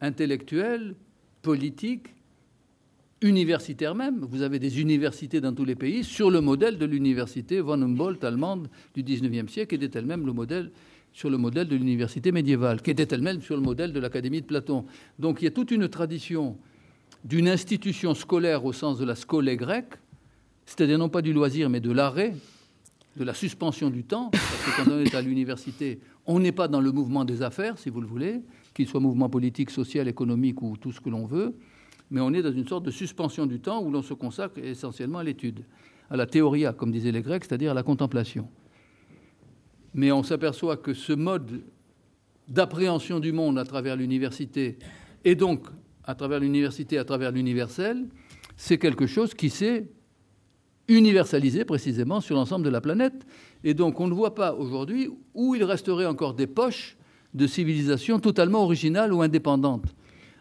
intellectuels, 0.00 0.94
politiques, 1.42 2.14
universitaire 3.22 3.94
même. 3.94 4.24
Vous 4.30 4.42
avez 4.42 4.58
des 4.58 4.80
universités 4.80 5.40
dans 5.40 5.52
tous 5.52 5.64
les 5.64 5.74
pays 5.74 6.04
sur 6.04 6.30
le 6.30 6.40
modèle 6.40 6.78
de 6.78 6.86
l'université 6.86 7.60
von 7.60 7.82
Humboldt 7.82 8.24
allemande 8.26 8.68
du 8.94 9.02
XIXe 9.02 9.52
siècle, 9.52 9.76
qui 9.76 9.84
était 9.84 9.98
elle-même 9.98 10.24
le 10.24 10.32
modèle 10.32 10.70
sur 11.12 11.30
le 11.30 11.36
modèle 11.36 11.68
de 11.68 11.76
l'université 11.76 12.32
médiévale, 12.32 12.82
qui 12.82 12.90
était 12.90 13.08
elle-même 13.14 13.42
sur 13.42 13.56
le 13.56 13.62
modèle 13.62 13.92
de 13.92 14.00
l'Académie 14.00 14.40
de 14.40 14.46
Platon. 14.46 14.84
Donc 15.18 15.40
il 15.40 15.44
y 15.44 15.48
a 15.48 15.50
toute 15.50 15.70
une 15.70 15.88
tradition 15.88 16.56
d'une 17.24 17.48
institution 17.48 18.14
scolaire 18.14 18.64
au 18.64 18.72
sens 18.72 18.98
de 18.98 19.04
la 19.04 19.14
scolée 19.14 19.56
grecque, 19.56 19.94
c'est-à-dire 20.66 20.98
non 20.98 21.08
pas 21.08 21.22
du 21.22 21.32
loisir, 21.32 21.68
mais 21.68 21.80
de 21.80 21.92
l'arrêt, 21.92 22.34
de 23.16 23.24
la 23.24 23.34
suspension 23.34 23.90
du 23.90 24.04
temps, 24.04 24.30
parce 24.30 24.64
que 24.64 24.84
quand 24.84 24.90
on 24.90 25.00
est 25.00 25.14
à 25.14 25.20
l'université, 25.20 26.00
on 26.26 26.38
n'est 26.38 26.52
pas 26.52 26.68
dans 26.68 26.80
le 26.80 26.92
mouvement 26.92 27.24
des 27.24 27.42
affaires, 27.42 27.76
si 27.78 27.90
vous 27.90 28.00
le 28.00 28.06
voulez, 28.06 28.40
qu'il 28.72 28.86
soit 28.86 29.00
mouvement 29.00 29.28
politique, 29.28 29.70
social, 29.70 30.06
économique 30.08 30.62
ou 30.62 30.76
tout 30.76 30.92
ce 30.92 31.00
que 31.00 31.10
l'on 31.10 31.26
veut 31.26 31.54
mais 32.10 32.20
on 32.20 32.32
est 32.32 32.42
dans 32.42 32.52
une 32.52 32.66
sorte 32.66 32.84
de 32.84 32.90
suspension 32.90 33.46
du 33.46 33.60
temps 33.60 33.82
où 33.82 33.90
l'on 33.90 34.02
se 34.02 34.14
consacre 34.14 34.58
essentiellement 34.58 35.18
à 35.18 35.24
l'étude, 35.24 35.64
à 36.10 36.16
la 36.16 36.26
théoria, 36.26 36.72
comme 36.72 36.90
disaient 36.90 37.12
les 37.12 37.22
Grecs, 37.22 37.44
c'est-à-dire 37.44 37.70
à 37.70 37.74
la 37.74 37.82
contemplation. 37.82 38.48
Mais 39.94 40.12
on 40.12 40.22
s'aperçoit 40.22 40.76
que 40.76 40.94
ce 40.94 41.12
mode 41.12 41.62
d'appréhension 42.48 43.20
du 43.20 43.32
monde 43.32 43.58
à 43.58 43.64
travers 43.64 43.96
l'université, 43.96 44.78
et 45.24 45.34
donc 45.34 45.66
à 46.04 46.14
travers 46.14 46.40
l'université, 46.40 46.98
à 46.98 47.04
travers 47.04 47.30
l'universel, 47.30 48.06
c'est 48.56 48.78
quelque 48.78 49.06
chose 49.06 49.34
qui 49.34 49.50
s'est 49.50 49.88
universalisé 50.88 51.64
précisément 51.64 52.20
sur 52.20 52.34
l'ensemble 52.34 52.64
de 52.64 52.70
la 52.70 52.80
planète. 52.80 53.26
Et 53.62 53.74
donc 53.74 54.00
on 54.00 54.08
ne 54.08 54.14
voit 54.14 54.34
pas 54.34 54.54
aujourd'hui 54.54 55.08
où 55.34 55.54
il 55.54 55.62
resterait 55.62 56.06
encore 56.06 56.34
des 56.34 56.48
poches 56.48 56.96
de 57.32 57.46
civilisation 57.46 58.18
totalement 58.18 58.64
originales 58.64 59.12
ou 59.12 59.22
indépendantes. 59.22 59.94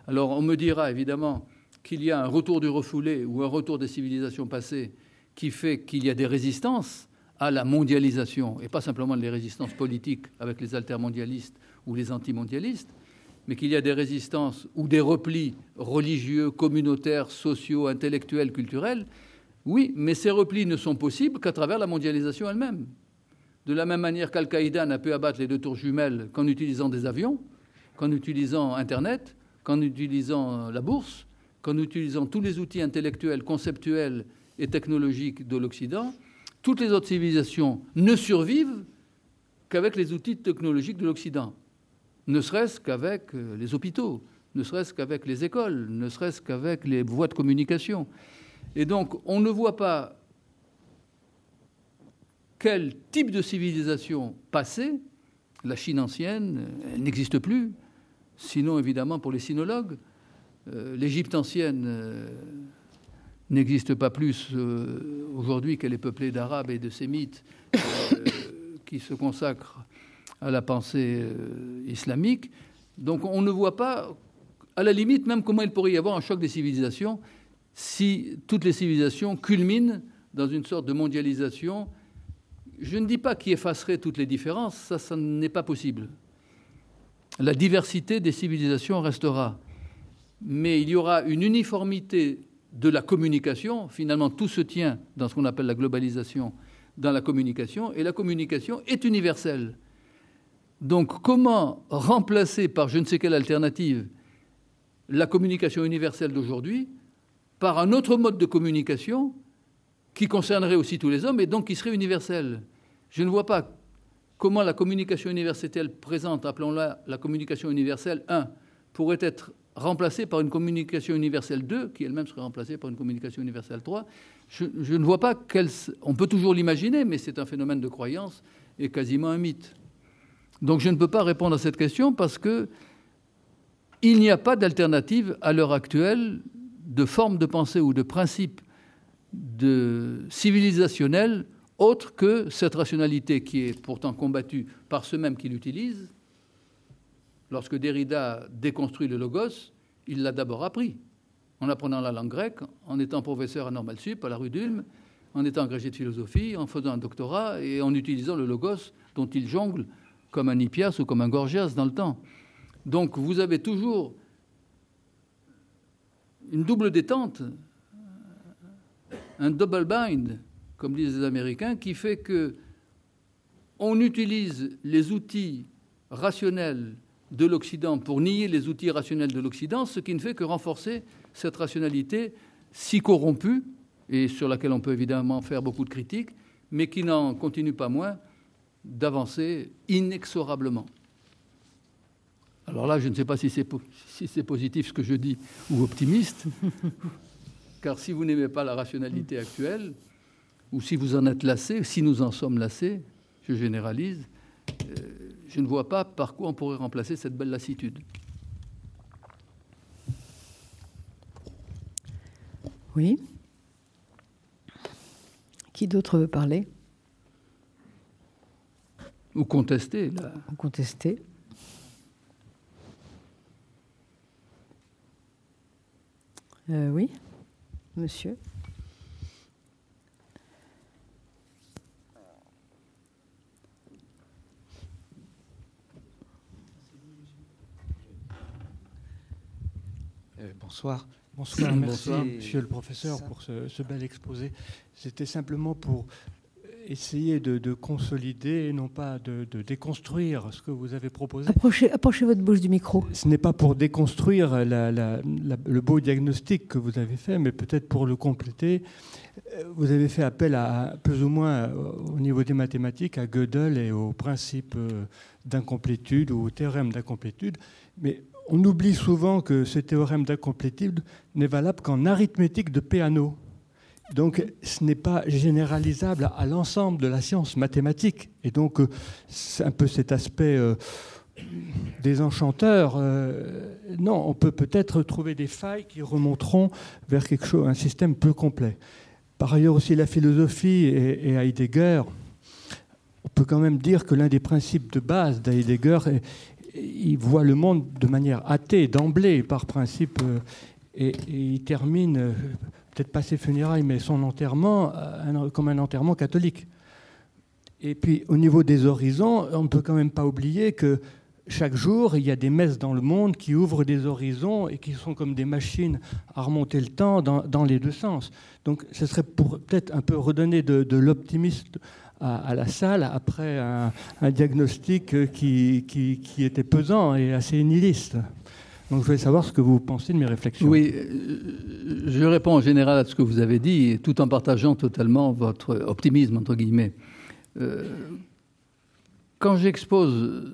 Alors 0.07 0.31
on 0.31 0.41
me 0.41 0.55
dira 0.55 0.89
évidemment, 0.89 1.45
qu'il 1.83 2.03
y 2.03 2.11
a 2.11 2.23
un 2.23 2.27
retour 2.27 2.61
du 2.61 2.67
refoulé 2.67 3.25
ou 3.25 3.43
un 3.43 3.47
retour 3.47 3.77
des 3.77 3.87
civilisations 3.87 4.47
passées 4.47 4.91
qui 5.35 5.51
fait 5.51 5.81
qu'il 5.81 6.05
y 6.05 6.09
a 6.09 6.13
des 6.13 6.25
résistances 6.25 7.08
à 7.39 7.51
la 7.51 7.63
mondialisation, 7.63 8.59
et 8.61 8.67
pas 8.67 8.81
simplement 8.81 9.15
des 9.15 9.29
résistances 9.29 9.73
politiques 9.73 10.27
avec 10.39 10.59
les 10.59 10.75
altermondialistes 10.75 11.55
ou 11.87 11.95
les 11.95 12.11
antimondialistes, 12.11 12.89
mais 13.47 13.55
qu'il 13.55 13.69
y 13.69 13.75
a 13.75 13.81
des 13.81 13.93
résistances 13.93 14.67
ou 14.75 14.87
des 14.87 14.99
replis 14.99 15.55
religieux, 15.77 16.51
communautaires, 16.51 17.31
sociaux, 17.31 17.87
intellectuels, 17.87 18.51
culturels, 18.51 19.05
Oui, 19.65 19.91
mais 19.95 20.15
ces 20.15 20.31
replis 20.31 20.65
ne 20.65 20.77
sont 20.77 20.95
possibles 20.95 21.39
qu'à 21.39 21.51
travers 21.51 21.79
la 21.79 21.87
mondialisation 21.87 22.49
elle-même. 22.49 22.87
De 23.65 23.73
la 23.73 23.85
même 23.85 23.99
manière 24.01 24.31
qu'Al-Qaïda 24.31 24.85
n'a 24.85 24.99
pu 24.99 25.11
abattre 25.11 25.39
les 25.39 25.47
deux 25.47 25.59
tours 25.59 25.75
jumelles 25.75 26.29
qu'en 26.31 26.47
utilisant 26.47 26.89
des 26.89 27.05
avions, 27.05 27.39
qu'en 27.97 28.11
utilisant 28.11 28.73
Internet, 28.73 29.35
qu'en 29.63 29.81
utilisant 29.81 30.71
la 30.71 30.81
bourse, 30.81 31.27
qu'en 31.61 31.77
utilisant 31.77 32.25
tous 32.25 32.41
les 32.41 32.57
outils 32.57 32.81
intellectuels, 32.81 33.43
conceptuels 33.43 34.25
et 34.57 34.67
technologiques 34.67 35.47
de 35.47 35.57
l'Occident, 35.57 36.13
toutes 36.61 36.81
les 36.81 36.91
autres 36.91 37.07
civilisations 37.07 37.81
ne 37.95 38.15
survivent 38.15 38.83
qu'avec 39.69 39.95
les 39.95 40.13
outils 40.13 40.37
technologiques 40.37 40.97
de 40.97 41.05
l'Occident, 41.05 41.53
ne 42.27 42.41
serait-ce 42.41 42.79
qu'avec 42.79 43.33
euh, 43.33 43.55
les 43.57 43.73
hôpitaux, 43.73 44.23
ne 44.55 44.63
serait-ce 44.63 44.93
qu'avec 44.93 45.25
les 45.25 45.43
écoles, 45.43 45.87
ne 45.89 46.09
serait-ce 46.09 46.41
qu'avec 46.41 46.85
les 46.87 47.03
voies 47.03 47.27
de 47.27 47.33
communication. 47.33 48.07
Et 48.75 48.85
donc, 48.85 49.19
on 49.25 49.39
ne 49.39 49.49
voit 49.49 49.75
pas 49.75 50.19
quel 52.57 52.93
type 53.11 53.31
de 53.31 53.41
civilisation 53.41 54.35
passée, 54.51 54.93
la 55.63 55.75
Chine 55.75 55.99
ancienne, 55.99 56.67
elle 56.93 57.03
n'existe 57.03 57.39
plus, 57.39 57.71
sinon 58.37 58.79
évidemment 58.79 59.19
pour 59.19 59.31
les 59.31 59.39
sinologues, 59.39 59.97
euh, 60.67 60.95
l'Égypte 60.95 61.35
ancienne 61.35 61.85
euh, 61.87 62.27
n'existe 63.49 63.95
pas 63.95 64.09
plus 64.09 64.49
euh, 64.53 65.27
aujourd'hui 65.35 65.77
qu'elle 65.77 65.93
est 65.93 65.97
peuplée 65.97 66.31
d'Arabes 66.31 66.69
et 66.69 66.79
de 66.79 66.89
Sémites 66.89 67.43
qui 68.85 68.99
se 68.99 69.13
consacrent 69.13 69.79
à 70.41 70.51
la 70.51 70.61
pensée 70.61 71.25
islamique. 71.85 72.51
Donc 72.97 73.25
on 73.25 73.41
ne 73.41 73.51
voit 73.51 73.75
pas, 73.75 74.15
à 74.75 74.83
la 74.83 74.93
limite, 74.93 75.27
même 75.27 75.43
comment 75.43 75.61
il 75.61 75.71
pourrait 75.71 75.91
y 75.91 75.97
avoir 75.97 76.15
un 76.15 76.21
choc 76.21 76.39
des 76.39 76.47
civilisations 76.47 77.19
si 77.73 78.39
toutes 78.45 78.65
les 78.65 78.73
civilisations 78.73 79.37
culminent 79.37 80.01
dans 80.33 80.47
une 80.47 80.65
sorte 80.65 80.85
de 80.85 80.93
mondialisation. 80.93 81.87
Je 82.77 82.97
ne 82.97 83.05
dis 83.05 83.17
pas 83.17 83.35
qui 83.35 83.51
effacerait 83.51 83.97
toutes 83.97 84.17
les 84.17 84.25
différences, 84.25 84.75
ça, 84.75 84.99
ça 84.99 85.15
n'est 85.15 85.49
pas 85.49 85.63
possible. 85.63 86.09
La 87.39 87.53
diversité 87.53 88.19
des 88.19 88.33
civilisations 88.33 88.99
restera, 89.01 89.57
mais 90.41 90.81
il 90.81 90.89
y 90.89 90.95
aura 90.95 91.21
une 91.21 91.41
uniformité 91.41 92.39
de 92.73 92.89
la 92.89 93.01
communication. 93.01 93.87
Finalement, 93.87 94.29
tout 94.29 94.47
se 94.47 94.61
tient 94.61 94.99
dans 95.17 95.27
ce 95.27 95.35
qu'on 95.35 95.45
appelle 95.45 95.65
la 95.65 95.75
globalisation, 95.75 96.53
dans 96.97 97.11
la 97.11 97.21
communication, 97.21 97.93
et 97.93 98.03
la 98.03 98.11
communication 98.11 98.81
est 98.87 99.03
universelle. 99.03 99.77
Donc, 100.81 101.21
comment 101.21 101.85
remplacer 101.89 102.67
par 102.67 102.87
je 102.87 102.99
ne 102.99 103.05
sais 103.05 103.19
quelle 103.19 103.33
alternative 103.33 104.07
la 105.09 105.25
communication 105.25 105.83
universelle 105.83 106.31
d'aujourd'hui 106.31 106.89
par 107.59 107.79
un 107.79 107.91
autre 107.91 108.15
mode 108.15 108.37
de 108.37 108.45
communication 108.45 109.33
qui 110.13 110.27
concernerait 110.27 110.75
aussi 110.75 110.99
tous 110.99 111.09
les 111.09 111.25
hommes 111.25 111.39
et 111.39 111.47
donc 111.47 111.67
qui 111.67 111.75
serait 111.75 111.93
universel? 111.93 112.63
Je 113.09 113.23
ne 113.23 113.29
vois 113.29 113.45
pas 113.45 113.75
comment 114.37 114.63
la 114.63 114.73
communication 114.73 115.29
universelle 115.29 115.93
présente, 115.93 116.45
appelons-la 116.45 117.03
la 117.07 117.17
communication 117.17 117.69
universelle 117.69 118.23
1, 118.29 118.47
pourrait 118.93 119.17
être 119.19 119.51
remplacée 119.79 120.25
par 120.25 120.39
une 120.41 120.49
communication 120.49 121.15
universelle 121.15 121.65
2, 121.65 121.89
qui 121.89 122.03
elle-même 122.03 122.27
serait 122.27 122.41
remplacée 122.41 122.77
par 122.77 122.89
une 122.89 122.95
communication 122.95 123.41
universelle 123.41 123.81
3. 123.81 124.05
Je, 124.47 124.65
ne 124.65 125.03
vois 125.03 125.19
pas 125.19 125.35
quelle... 125.35 125.69
On 126.01 126.13
peut 126.13 126.27
toujours 126.27 126.53
l'imaginer, 126.53 127.05
mais 127.05 127.17
c'est 127.17 127.39
un 127.39 127.45
phénomène 127.45 127.79
de 127.79 127.87
croyance 127.87 128.43
et 128.77 128.89
quasiment 128.89 129.29
un 129.29 129.37
mythe. 129.37 129.75
Donc 130.61 130.81
je 130.81 130.89
ne 130.89 130.95
peux 130.95 131.07
pas 131.07 131.23
répondre 131.23 131.55
à 131.55 131.57
cette 131.57 131.77
question 131.77 132.13
parce 132.13 132.37
que 132.37 132.67
il 134.01 134.19
n'y 134.19 134.29
a 134.29 134.37
pas 134.37 134.55
d'alternative 134.55 135.37
à 135.41 135.51
l'heure 135.51 135.73
actuelle 135.73 136.41
de 136.85 137.05
forme 137.05 137.37
de 137.37 137.45
pensée 137.45 137.81
ou 137.81 137.93
de 137.93 138.01
principe 138.01 138.61
de 139.33 140.25
civilisationnel 140.29 141.45
autre 141.77 142.15
que 142.15 142.49
cette 142.49 142.75
rationalité 142.75 143.41
qui 143.41 143.61
est 143.61 143.81
pourtant 143.81 144.13
combattue 144.13 144.67
par 144.89 145.05
ceux 145.05 145.17
mêmes 145.17 145.37
qui 145.37 145.49
l'utilisent. 145.49 146.09
Lorsque 147.51 147.75
Derrida 147.75 148.47
déconstruit 148.51 149.07
le 149.07 149.17
logos, 149.17 149.73
il 150.07 150.21
l'a 150.23 150.31
d'abord 150.31 150.63
appris 150.63 150.97
en 151.61 151.69
apprenant 151.69 151.99
la 151.99 152.11
langue 152.11 152.29
grecque, 152.29 152.59
en 152.87 152.99
étant 152.99 153.21
professeur 153.21 153.67
à 153.67 153.71
Normal 153.71 153.99
Sup, 153.99 154.23
à 154.23 154.29
la 154.29 154.37
rue 154.37 154.49
d'Ulm, 154.49 154.83
en 155.33 155.45
étant 155.45 155.63
agrégé 155.63 155.89
de 155.89 155.95
philosophie, 155.95 156.55
en 156.55 156.67
faisant 156.67 156.91
un 156.91 156.97
doctorat 156.97 157.61
et 157.61 157.81
en 157.81 157.93
utilisant 157.93 158.35
le 158.35 158.45
logos 158.45 158.93
dont 159.15 159.27
il 159.27 159.47
jongle 159.47 159.85
comme 160.31 160.49
un 160.49 160.57
Hippias 160.57 160.97
ou 160.99 161.05
comme 161.05 161.21
un 161.21 161.29
Gorgias 161.29 161.73
dans 161.75 161.85
le 161.85 161.93
temps. 161.93 162.19
Donc 162.85 163.17
vous 163.17 163.39
avez 163.39 163.59
toujours 163.59 164.13
une 166.51 166.63
double 166.63 166.91
détente, 166.91 167.41
un 169.37 169.51
double 169.51 169.85
bind, 169.85 170.39
comme 170.77 170.95
disent 170.95 171.19
les 171.19 171.25
Américains, 171.25 171.75
qui 171.75 171.93
fait 171.93 172.17
que 172.17 172.55
on 173.79 173.99
utilise 173.99 174.77
les 174.83 175.11
outils 175.11 175.65
rationnels 176.09 176.95
de 177.31 177.45
l'Occident 177.45 177.97
pour 177.97 178.21
nier 178.21 178.47
les 178.47 178.67
outils 178.67 178.91
rationnels 178.91 179.31
de 179.31 179.39
l'Occident, 179.39 179.85
ce 179.85 179.99
qui 179.99 180.13
ne 180.13 180.19
fait 180.19 180.33
que 180.33 180.43
renforcer 180.43 181.03
cette 181.33 181.57
rationalité 181.57 182.33
si 182.71 182.99
corrompue, 182.99 183.63
et 184.09 184.27
sur 184.27 184.47
laquelle 184.47 184.71
on 184.71 184.79
peut 184.79 184.93
évidemment 184.93 185.41
faire 185.41 185.61
beaucoup 185.61 185.85
de 185.85 185.89
critiques, 185.89 186.29
mais 186.71 186.87
qui 186.87 187.03
n'en 187.03 187.33
continue 187.35 187.73
pas 187.73 187.89
moins 187.89 188.17
d'avancer 188.83 189.71
inexorablement. 189.87 190.85
Alors 192.67 192.87
là, 192.87 192.99
je 192.99 193.07
ne 193.07 193.15
sais 193.15 193.25
pas 193.25 193.37
si 193.37 193.49
c'est 193.49 193.67
si 194.07 194.43
positif 194.43 194.89
ce 194.89 194.93
que 194.93 195.03
je 195.03 195.15
dis 195.15 195.37
ou 195.69 195.83
optimiste, 195.83 196.45
car 197.81 197.97
si 197.97 198.11
vous 198.11 198.25
n'aimez 198.25 198.47
pas 198.47 198.63
la 198.63 198.75
rationalité 198.75 199.37
actuelle, 199.37 199.93
ou 200.71 200.81
si 200.81 200.95
vous 200.95 201.15
en 201.15 201.25
êtes 201.25 201.43
lassé, 201.43 201.83
si 201.83 202.01
nous 202.01 202.21
en 202.21 202.31
sommes 202.31 202.59
lassés, 202.59 203.01
je 203.47 203.55
généralise, 203.55 204.27
euh, 204.69 205.18
je 205.49 205.59
ne 205.59 205.67
vois 205.67 205.89
pas 205.89 206.05
par 206.05 206.35
quoi 206.35 206.49
on 206.49 206.53
pourrait 206.53 206.77
remplacer 206.77 207.15
cette 207.15 207.35
belle 207.35 207.49
lassitude. 207.49 207.99
Oui. 212.95 213.19
Qui 215.73 215.87
d'autre 215.87 216.19
veut 216.19 216.27
parler? 216.27 216.67
Ou 219.35 219.43
contester 219.43 220.11
là. 220.11 220.33
Ou 220.51 220.55
contester. 220.55 221.23
Euh, 226.69 226.89
oui, 226.91 227.09
monsieur. 227.95 228.37
Bonsoir. 240.59 241.07
Bonsoir, 241.35 241.73
merci, 241.75 242.09
monsieur 242.11 242.61
le 242.61 242.67
professeur, 242.67 243.23
pour 243.23 243.41
ce, 243.41 243.67
ce 243.67 243.83
bel 243.83 244.03
exposé. 244.03 244.51
C'était 244.93 245.25
simplement 245.25 245.73
pour 245.73 246.05
essayer 246.89 247.39
de, 247.39 247.73
consolider 247.73 248.67
et 248.69 248.73
non 248.73 248.87
pas 248.87 249.19
de, 249.19 249.45
déconstruire 249.61 250.49
ce 250.51 250.61
que 250.61 250.71
vous 250.71 250.93
avez 250.93 251.09
proposé. 251.09 251.49
Approchez, 251.49 251.91
approchez 251.91 252.25
votre 252.25 252.41
bouche 252.41 252.59
du 252.59 252.69
micro. 252.69 253.05
Ce 253.13 253.27
n'est 253.27 253.37
pas 253.37 253.53
pour 253.53 253.75
déconstruire 253.75 254.65
le 254.65 255.79
beau 255.79 255.99
diagnostic 255.99 256.67
que 256.67 256.77
vous 256.77 256.97
avez 256.97 257.15
fait, 257.15 257.37
mais 257.37 257.51
peut-être 257.51 257.87
pour 257.87 258.05
le 258.05 258.15
compléter. 258.15 258.83
Vous 259.75 259.91
avez 259.91 260.09
fait 260.09 260.23
appel 260.23 260.55
à 260.55 260.97
plus 261.01 261.23
ou 261.23 261.29
moins 261.29 261.69
euh, 261.69 261.91
au 262.13 262.19
niveau 262.19 262.43
des 262.43 262.53
mathématiques 262.53 263.17
à 263.17 263.25
Gödel 263.25 263.77
et 263.77 263.91
au 263.91 264.11
principe 264.11 264.75
euh, 264.75 265.05
d'incomplétude 265.45 266.31
ou 266.31 266.43
au 266.43 266.49
théorème 266.49 266.91
d'incomplétude, 266.91 267.57
mais 268.01 268.21
on 268.51 268.63
oublie 268.63 268.93
souvent 268.93 269.41
que 269.41 269.63
ce 269.65 269.79
théorème 269.79 270.25
d'incomplétude 270.25 271.01
n'est 271.35 271.47
valable 271.47 271.81
qu'en 271.81 272.05
arithmétique 272.05 272.71
de 272.71 272.79
Peano. 272.79 273.37
Donc 274.13 274.43
ce 274.63 274.83
n'est 274.83 274.95
pas 274.95 275.23
généralisable 275.27 276.31
à 276.35 276.45
l'ensemble 276.45 277.01
de 277.01 277.07
la 277.07 277.21
science 277.21 277.57
mathématique. 277.57 278.29
Et 278.43 278.51
donc 278.51 278.79
euh, 278.79 278.87
c'est 279.27 279.63
un 279.63 279.71
peu 279.71 279.87
cet 279.87 280.11
aspect 280.11 280.57
euh, 280.57 280.75
des 282.01 282.21
enchanteurs. 282.21 282.95
Euh, 282.97 283.75
non, 283.99 284.27
on 284.27 284.33
peut 284.33 284.51
peut-être 284.51 285.03
trouver 285.03 285.35
des 285.35 285.47
failles 285.47 285.85
qui 285.87 286.01
remonteront 286.01 286.71
vers 287.07 287.27
quelque 287.27 287.45
chose, 287.45 287.67
un 287.67 287.75
système 287.75 288.15
plus 288.15 288.33
complet. 288.33 288.77
Par 289.37 289.53
ailleurs 289.53 289.75
aussi 289.75 289.95
la 289.95 290.07
philosophie 290.07 290.85
et, 290.85 291.33
Heidegger, 291.33 292.01
on 293.23 293.29
peut 293.29 293.45
quand 293.45 293.59
même 293.59 293.77
dire 293.77 294.05
que 294.05 294.15
l'un 294.15 294.27
des 294.27 294.39
principes 294.39 294.91
de 294.91 294.99
base 294.99 295.41
d'Heidegger, 295.41 295.99
il 296.81 297.17
voit 297.17 297.43
le 297.43 297.55
monde 297.55 297.85
de 297.99 298.07
manière 298.07 298.49
athée 298.49 298.87
d'emblée 298.87 299.43
par 299.43 299.65
principe 299.65 300.21
et, 300.95 301.13
il 301.27 301.63
termine 301.63 302.33
peut-être 302.93 303.11
pas 303.11 303.21
ses 303.21 303.37
funérailles, 303.37 303.83
mais 303.83 303.99
son 303.99 304.23
enterrement 304.23 304.91
euh, 304.95 305.49
comme 305.49 305.69
un 305.69 305.77
enterrement 305.77 306.15
catholique. 306.15 306.67
Et 307.81 307.95
puis 307.95 308.23
au 308.27 308.37
niveau 308.37 308.63
des 308.63 308.85
horizons, 308.85 309.47
on 309.53 309.63
ne 309.63 309.67
peut 309.67 309.81
quand 309.81 309.93
même 309.93 310.11
pas 310.11 310.25
oublier 310.25 310.73
que 310.73 310.99
chaque 311.49 311.75
jour, 311.75 312.15
il 312.15 312.23
y 312.23 312.31
a 312.31 312.35
des 312.35 312.51
messes 312.51 312.77
dans 312.77 312.93
le 312.93 313.01
monde 313.01 313.35
qui 313.35 313.55
ouvrent 313.55 313.83
des 313.83 314.05
horizons 314.05 314.67
et 314.67 314.77
qui 314.77 314.93
sont 314.93 315.15
comme 315.15 315.33
des 315.33 315.45
machines 315.45 315.99
à 316.35 316.43
remonter 316.43 316.79
le 316.79 316.87
temps 316.87 317.21
dans, 317.21 317.63
les 317.63 317.79
deux 317.79 317.91
sens. 317.91 318.31
Donc, 318.65 318.85
ce 318.91 319.05
serait 319.05 319.23
pour 319.23 319.59
peut-être 319.59 319.93
un 319.95 320.01
peu 320.01 320.15
redonner 320.15 320.61
de, 320.61 320.97
l'optimisme 320.97 321.67
à, 322.19 322.53
la 322.55 322.67
salle 322.67 323.03
après 323.03 323.57
un, 323.59 323.91
diagnostic 324.31 325.31
qui, 325.31 325.85
qui, 325.87 326.43
était 326.43 326.63
pesant 326.63 327.15
et 327.15 327.33
assez 327.33 327.63
nihiliste. 327.63 328.17
Donc, 328.91 329.01
je 329.01 329.05
voulais 329.05 329.17
savoir 329.17 329.43
ce 329.43 329.51
que 329.51 329.61
vous 329.61 329.79
pensez 329.79 330.13
de 330.13 330.17
mes 330.17 330.25
réflexions. 330.25 330.67
Oui, 330.67 330.91
euh, 330.93 332.03
je 332.07 332.23
réponds 332.25 332.53
en 332.53 332.61
général 332.61 332.97
à 332.97 333.05
ce 333.05 333.13
que 333.13 333.21
vous 333.21 333.39
avez 333.39 333.59
dit, 333.59 333.99
tout 334.01 334.19
en 334.19 334.27
partageant 334.27 334.73
totalement 334.73 335.31
votre 335.31 335.75
optimisme, 335.85 336.37
entre 336.37 336.55
guillemets. 336.55 336.93
Euh, 337.61 337.83
quand 339.37 339.57
j'expose 339.57 340.51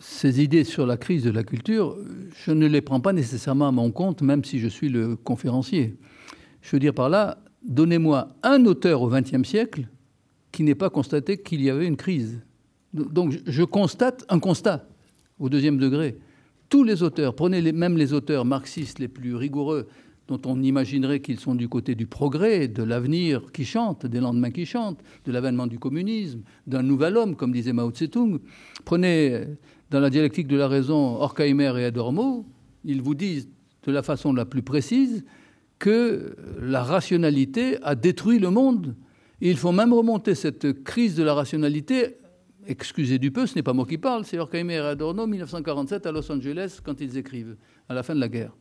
ces 0.00 0.42
idées 0.42 0.64
sur 0.64 0.86
la 0.86 0.96
crise 0.98 1.24
de 1.24 1.30
la 1.30 1.44
culture, 1.44 1.96
je 2.44 2.52
ne 2.52 2.66
les 2.66 2.82
prends 2.82 3.00
pas 3.00 3.12
nécessairement 3.12 3.68
à 3.68 3.72
mon 3.72 3.90
compte, 3.90 4.20
même 4.20 4.44
si 4.44 4.58
je 4.58 4.68
suis 4.68 4.90
le 4.90 5.16
conférencier. 5.16 5.96
Je 6.60 6.70
veux 6.72 6.80
dire 6.80 6.94
par 6.94 7.08
là, 7.08 7.38
donnez-moi 7.66 8.28
un 8.42 8.64
auteur 8.66 9.02
au 9.02 9.08
XXe 9.08 9.42
siècle 9.48 9.88
qui 10.58 10.64
n'ait 10.64 10.74
pas 10.74 10.90
constaté 10.90 11.38
qu'il 11.38 11.62
y 11.62 11.70
avait 11.70 11.86
une 11.86 11.96
crise. 11.96 12.40
Donc 12.92 13.38
je 13.46 13.62
constate 13.62 14.24
un 14.28 14.40
constat 14.40 14.88
au 15.38 15.48
deuxième 15.48 15.78
degré. 15.78 16.18
Tous 16.68 16.82
les 16.82 17.04
auteurs, 17.04 17.36
prenez 17.36 17.70
même 17.70 17.96
les 17.96 18.12
auteurs 18.12 18.44
marxistes 18.44 18.98
les 18.98 19.06
plus 19.06 19.36
rigoureux, 19.36 19.86
dont 20.26 20.40
on 20.46 20.60
imaginerait 20.60 21.20
qu'ils 21.20 21.38
sont 21.38 21.54
du 21.54 21.68
côté 21.68 21.94
du 21.94 22.08
progrès, 22.08 22.66
de 22.66 22.82
l'avenir 22.82 23.52
qui 23.52 23.64
chante, 23.64 24.04
des 24.04 24.18
lendemains 24.18 24.50
qui 24.50 24.66
chantent, 24.66 24.98
de 25.26 25.30
l'avènement 25.30 25.68
du 25.68 25.78
communisme, 25.78 26.40
d'un 26.66 26.82
nouvel 26.82 27.16
homme, 27.16 27.36
comme 27.36 27.52
disait 27.52 27.72
Mao 27.72 27.92
Tse-tung. 27.92 28.40
Prenez 28.84 29.44
dans 29.92 30.00
la 30.00 30.10
dialectique 30.10 30.48
de 30.48 30.56
la 30.56 30.66
raison 30.66 31.20
Horkheimer 31.20 31.72
et 31.78 31.84
Adormo, 31.84 32.44
ils 32.84 33.00
vous 33.00 33.14
disent 33.14 33.48
de 33.84 33.92
la 33.92 34.02
façon 34.02 34.32
la 34.32 34.44
plus 34.44 34.62
précise 34.62 35.24
que 35.78 36.34
la 36.60 36.82
rationalité 36.82 37.80
a 37.84 37.94
détruit 37.94 38.40
le 38.40 38.50
monde. 38.50 38.96
Il 39.40 39.56
faut 39.56 39.72
même 39.72 39.92
remonter 39.92 40.34
cette 40.34 40.82
crise 40.82 41.14
de 41.14 41.22
la 41.22 41.34
rationalité, 41.34 42.18
excusez 42.66 43.18
du 43.18 43.30
peu, 43.30 43.46
ce 43.46 43.54
n'est 43.54 43.62
pas 43.62 43.72
moi 43.72 43.86
qui 43.86 43.98
parle, 43.98 44.24
c'est 44.24 44.38
Horkheimer 44.38 44.74
et 44.74 44.78
Adorno, 44.78 45.26
1947 45.26 46.06
à 46.06 46.12
Los 46.12 46.30
Angeles, 46.30 46.80
quand 46.82 47.00
ils 47.00 47.16
écrivent, 47.16 47.56
à 47.88 47.94
la 47.94 48.02
fin 48.02 48.14
de 48.14 48.20
la 48.20 48.28
guerre. 48.28 48.56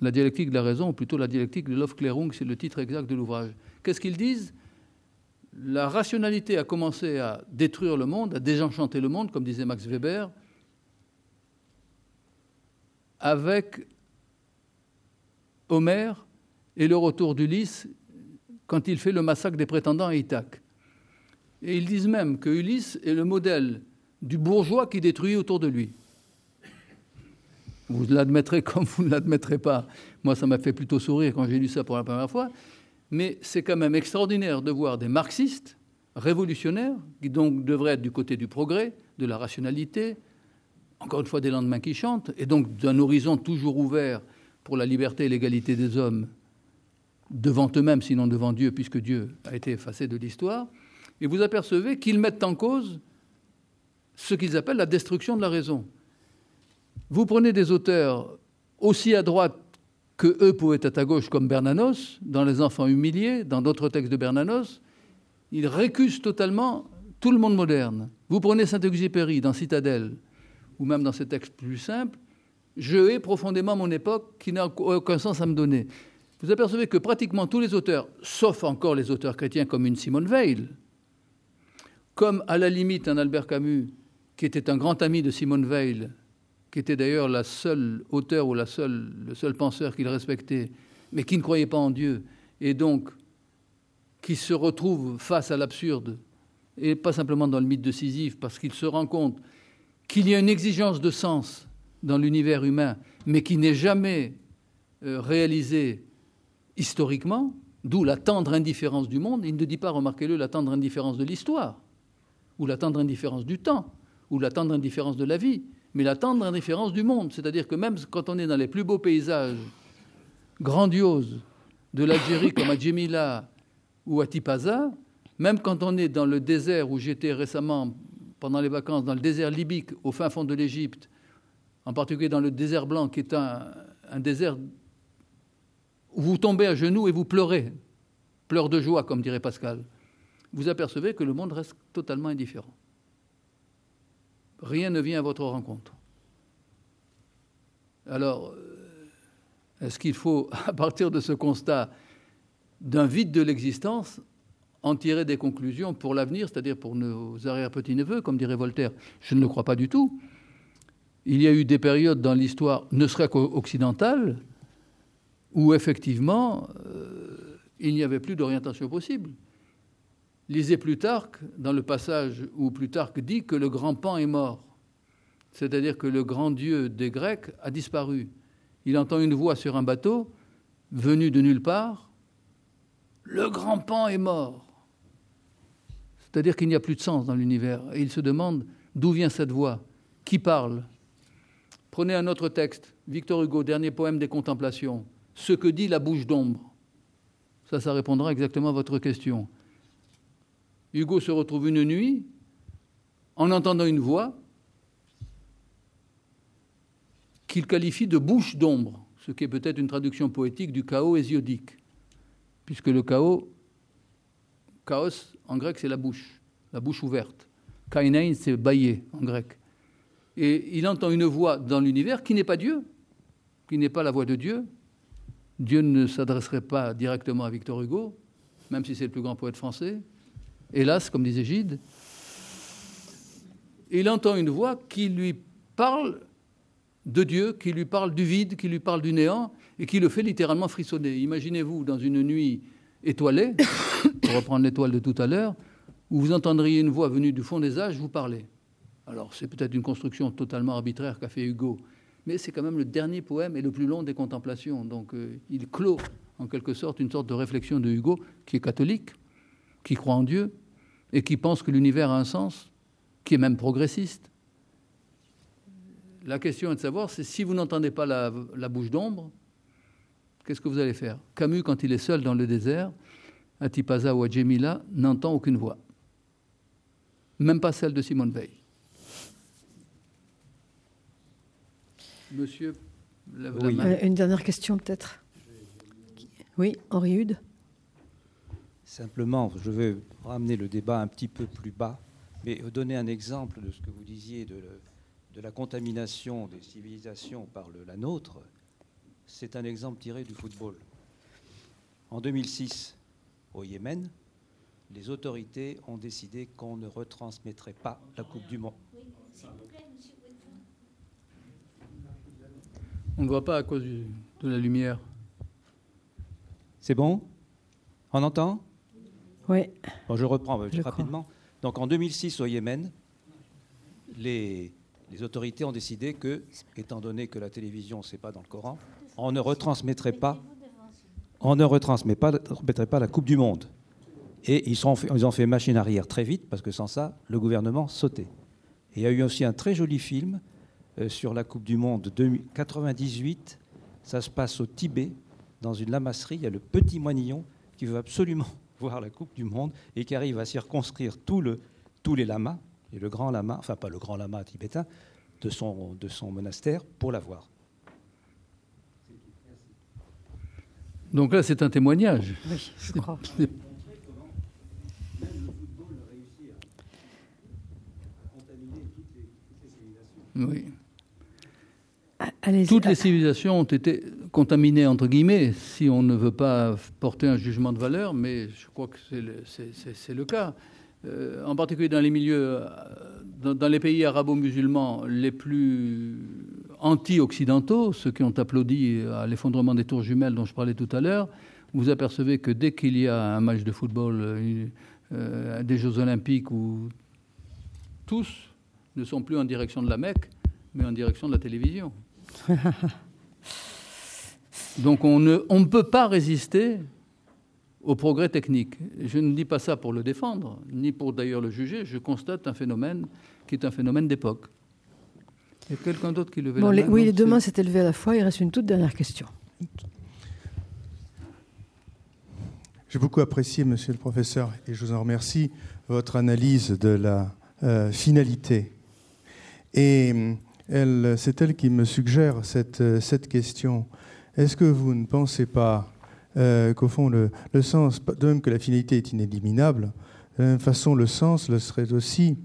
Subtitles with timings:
[0.00, 3.08] La dialectique de la raison, ou plutôt la dialectique de l'Aufklärung, c'est le titre exact
[3.08, 3.52] de l'ouvrage.
[3.82, 4.54] Qu'est-ce qu'ils disent?
[5.54, 9.86] La rationalité a commencé à détruire le monde, à désenchanter le monde, comme disait Max
[9.86, 10.30] Weber,
[13.20, 13.86] avec
[15.68, 16.26] Homère
[16.76, 17.86] et le retour d'Ulysse
[18.66, 20.60] quand il fait le massacre des prétendants à Ithaque.
[21.62, 23.82] Et ils disent même que Ulysse est le modèle
[24.20, 25.92] du bourgeois qui détruit autour de lui.
[27.88, 29.86] Vous l'admettrez comme vous ne l'admettrez pas.
[30.24, 32.50] Moi, ça m'a fait plutôt sourire quand j'ai lu ça pour la première fois.
[33.10, 35.76] Mais c'est quand même extraordinaire de voir des marxistes
[36.16, 40.16] révolutionnaires, qui donc devraient être du côté du progrès, de la rationalité,
[41.00, 44.20] encore une fois des lendemains qui chantent, et donc d'un horizon toujours ouvert
[44.64, 46.28] pour la liberté et l'égalité des hommes
[47.32, 50.66] devant eux-mêmes, sinon devant Dieu, puisque Dieu a été effacé de l'histoire,
[51.20, 53.00] et vous apercevez qu'ils mettent en cause
[54.14, 55.86] ce qu'ils appellent la destruction de la raison.
[57.10, 58.38] Vous prenez des auteurs
[58.78, 59.56] aussi à droite
[60.16, 64.12] que eux pouvaient être à gauche, comme Bernanos, dans Les Enfants humiliés, dans d'autres textes
[64.12, 64.80] de Bernanos,
[65.50, 66.90] ils récusent totalement
[67.20, 68.10] tout le monde moderne.
[68.28, 70.16] Vous prenez Saint-Exupéry dans Citadelle,
[70.78, 72.18] ou même dans ces textes plus simples,
[72.76, 75.86] je hais profondément mon époque qui n'a aucun sens à me donner.
[76.42, 80.26] Vous apercevez que pratiquement tous les auteurs, sauf encore les auteurs chrétiens comme une Simone
[80.26, 80.68] Veil,
[82.16, 83.94] comme à la limite un Albert Camus,
[84.36, 86.10] qui était un grand ami de Simone Veil,
[86.72, 90.72] qui était d'ailleurs la seule auteur ou la seule, le seul penseur qu'il respectait,
[91.12, 92.24] mais qui ne croyait pas en Dieu,
[92.60, 93.10] et donc
[94.20, 96.18] qui se retrouve face à l'absurde,
[96.76, 99.38] et pas simplement dans le mythe de Sisyphe, parce qu'il se rend compte
[100.08, 101.68] qu'il y a une exigence de sens
[102.02, 102.96] dans l'univers humain,
[103.26, 104.34] mais qui n'est jamais
[105.04, 106.02] euh, réalisée
[106.76, 107.54] historiquement,
[107.84, 109.44] d'où la tendre indifférence du monde.
[109.44, 111.80] Il ne dit pas, remarquez-le, la tendre indifférence de l'histoire,
[112.58, 113.92] ou la tendre indifférence du temps,
[114.30, 115.62] ou la tendre indifférence de la vie,
[115.94, 117.32] mais la tendre indifférence du monde.
[117.32, 119.56] C'est-à-dire que même quand on est dans les plus beaux paysages
[120.60, 121.40] grandioses
[121.92, 123.48] de l'Algérie, comme à Djemila
[124.06, 124.90] ou à Tipaza,
[125.38, 127.94] même quand on est dans le désert où j'étais récemment
[128.38, 131.08] pendant les vacances dans le désert libique, au fin fond de l'Égypte,
[131.84, 133.72] en particulier dans le désert blanc, qui est un,
[134.18, 134.68] désert où
[136.14, 137.72] vous tombez à genoux et vous pleurez,
[138.48, 139.84] pleurs de joie, comme dirait Pascal,
[140.52, 142.74] vous apercevez que le monde reste totalement indifférent.
[144.60, 145.94] Rien ne vient à votre rencontre.
[148.06, 149.06] Alors, euh,
[149.80, 151.90] est-ce qu'il faut, à partir de ce constat
[152.80, 154.20] d'un vide de l'existence,
[154.82, 158.90] en tirer des conclusions pour l'avenir, c'est-à-dire pour nos arrière-petits-neveux, comme dirait Voltaire?
[159.20, 160.20] Je ne le crois pas du tout.
[161.24, 164.38] Il y a eu des périodes dans l'histoire, ne serait qu'occidentale,
[165.52, 169.30] où effectivement, euh, il n'y avait plus d'orientation possible.
[170.48, 174.64] Lisez Plutarque dans le passage où Plutarque dit que le grand Pan est mort,
[175.52, 178.28] c'est-à-dire que le grand dieu des Grecs a disparu.
[178.84, 180.30] Il entend une voix sur un bateau,
[180.90, 182.10] venu de nulle part,
[183.24, 184.66] le grand Pan est mort.
[186.18, 187.82] C'est-à-dire qu'il n'y a plus de sens dans l'univers.
[187.92, 189.82] Et il se demande d'où vient cette voix,
[190.24, 190.84] qui parle?
[191.90, 195.04] Prenez un autre texte, Victor Hugo, dernier poème des contemplations,
[195.34, 196.72] Ce que dit la bouche d'ombre.
[197.70, 199.48] Ça, ça répondra exactement à votre question.
[200.92, 202.26] Hugo se retrouve une nuit
[203.36, 204.36] en entendant une voix
[207.46, 211.78] qu'il qualifie de bouche d'ombre, ce qui est peut-être une traduction poétique du chaos hésiodique,
[212.64, 213.52] puisque le chaos
[214.84, 216.40] Chaos, en grec, c'est la bouche,
[216.72, 217.46] la bouche ouverte.
[217.90, 219.58] Kainein, c'est bailler, en grec.
[220.36, 222.82] Et il entend une voix dans l'univers qui n'est pas Dieu,
[223.68, 224.64] qui n'est pas la voix de Dieu.
[225.62, 228.18] Dieu ne s'adresserait pas directement à Victor Hugo,
[228.70, 230.00] même si c'est le plus grand poète français.
[230.74, 231.78] Hélas, comme disait Gide,
[233.88, 235.36] il entend une voix qui lui
[235.76, 236.20] parle
[237.06, 240.08] de Dieu, qui lui parle du vide, qui lui parle du néant, et qui le
[240.08, 241.16] fait littéralement frissonner.
[241.18, 242.62] Imaginez-vous dans une nuit
[243.04, 243.54] étoilée,
[244.22, 245.54] pour reprendre l'étoile de tout à l'heure,
[246.10, 248.46] où vous entendriez une voix venue du fond des âges vous parler.
[249.06, 251.78] Alors c'est peut-être une construction totalement arbitraire qu'a fait Hugo,
[252.26, 254.84] mais c'est quand même le dernier poème et le plus long des contemplations.
[254.84, 255.98] Donc euh, il clôt
[256.38, 259.10] en quelque sorte une sorte de réflexion de Hugo qui est catholique,
[259.84, 260.52] qui croit en Dieu
[261.12, 262.70] et qui pense que l'univers a un sens,
[263.24, 264.30] qui est même progressiste.
[266.24, 268.30] La question est de savoir, c'est si vous n'entendez pas la,
[268.68, 269.30] bouche d'ombre,
[270.46, 271.18] qu'est-ce que vous allez faire?
[271.34, 272.92] Camus, quand il est seul dans le désert,
[273.60, 275.78] à Tipaza ou à Djemila, n'entend aucune voix,
[277.38, 278.61] même pas celle de Simone Veil.
[282.32, 282.74] Monsieur,
[283.34, 285.22] euh, une dernière question peut-être.
[286.56, 287.38] Oui, Henri Hude.
[288.84, 292.00] Simplement, je vais ramener le débat un petit peu plus bas,
[292.44, 294.62] mais donner un exemple de ce que vous disiez de,
[295.34, 298.38] de la contamination des civilisations par la nôtre.
[299.26, 300.76] C'est un exemple tiré du football.
[302.10, 302.96] En 2006,
[303.54, 304.08] au Yémen,
[304.90, 308.74] les autorités ont décidé qu'on ne retransmettrait pas la Coupe du Monde.
[313.18, 314.98] On ne voit pas à cause de la lumière.
[316.80, 317.20] C'est bon?
[318.12, 318.60] On entend?
[319.48, 319.70] Oui.
[320.14, 321.26] je reprends rapidement.
[321.60, 322.90] Donc en 2006 au Yémen,
[324.16, 324.72] les,
[325.22, 326.42] autorités ont décidé que,
[326.76, 328.78] étant donné que la télévision, c'est pas dans le Coran,
[329.16, 330.38] on ne retransmettrait pas,
[331.40, 333.66] on ne retransmettrait pas, pas la Coupe du Monde.
[334.44, 337.38] Et ils, sont, ils ont fait machine arrière très vite parce que sans ça, le
[337.38, 338.28] gouvernement sautait.
[338.94, 340.51] Et il y a eu aussi un très joli film euh,
[341.08, 342.12] sur la Coupe du Monde
[342.54, 343.58] 98.
[344.02, 345.12] Ça se passe au Tibet,
[345.60, 346.36] dans une lamasserie.
[346.36, 347.44] Il y a le petit moignillon
[347.76, 348.46] qui veut absolument
[348.80, 351.60] voir la Coupe du Monde et qui arrive à circonscrire tout le,
[352.02, 352.58] tous les lamas,
[352.92, 354.84] et le grand lama, enfin pas le grand lama tibétain,
[355.40, 357.48] de son, de son monastère pour la voir.
[361.12, 362.34] Donc là, c'est un témoignage.
[362.48, 363.18] Oui, je crois.
[370.34, 370.64] Oui.
[372.68, 377.36] Toutes les civilisations ont été contaminées, entre guillemets, si on ne veut pas porter un
[377.36, 380.54] jugement de valeur, mais je crois que c'est le, cas.
[381.04, 386.18] Euh, en particulier dans les milieux, euh, dans, les pays arabo-musulmans les plus
[386.78, 391.00] anti-occidentaux, ceux qui ont applaudi à l'effondrement des tours jumelles dont je parlais tout à
[391.00, 391.28] l'heure,
[391.74, 394.20] vous apercevez que dès qu'il y a un match de football,
[395.12, 396.88] euh, des Jeux olympiques, où
[398.06, 398.28] tous
[398.96, 400.30] ne sont plus en direction de la Mecque,
[400.74, 401.92] mais en direction de la télévision.
[404.78, 406.78] Donc on ne, on ne peut pas résister
[407.82, 408.76] au progrès technique.
[409.00, 411.84] Je ne dis pas ça pour le défendre, ni pour d'ailleurs le juger.
[411.84, 413.06] Je constate un phénomène
[413.46, 414.46] qui est un phénomène d'époque.
[415.68, 417.54] Il y a quelqu'un d'autre qui levait bon, la main Oui, les deux mains s'est
[417.56, 418.16] élevées à la fois.
[418.16, 419.26] Il reste une toute dernière question.
[422.88, 425.50] J'ai beaucoup apprécié, monsieur le professeur, et je vous en remercie,
[425.88, 428.72] votre analyse de la euh, finalité.
[429.72, 430.36] Et
[430.68, 433.86] c'est elle qui me suggère cette, euh, cette question.
[434.36, 435.92] Est-ce que vous ne pensez pas
[436.36, 437.30] euh, qu'au fond, le,
[437.60, 439.92] sens, de même que la finalité est inéliminable,
[440.38, 442.38] de la même façon, le sens le serait aussi,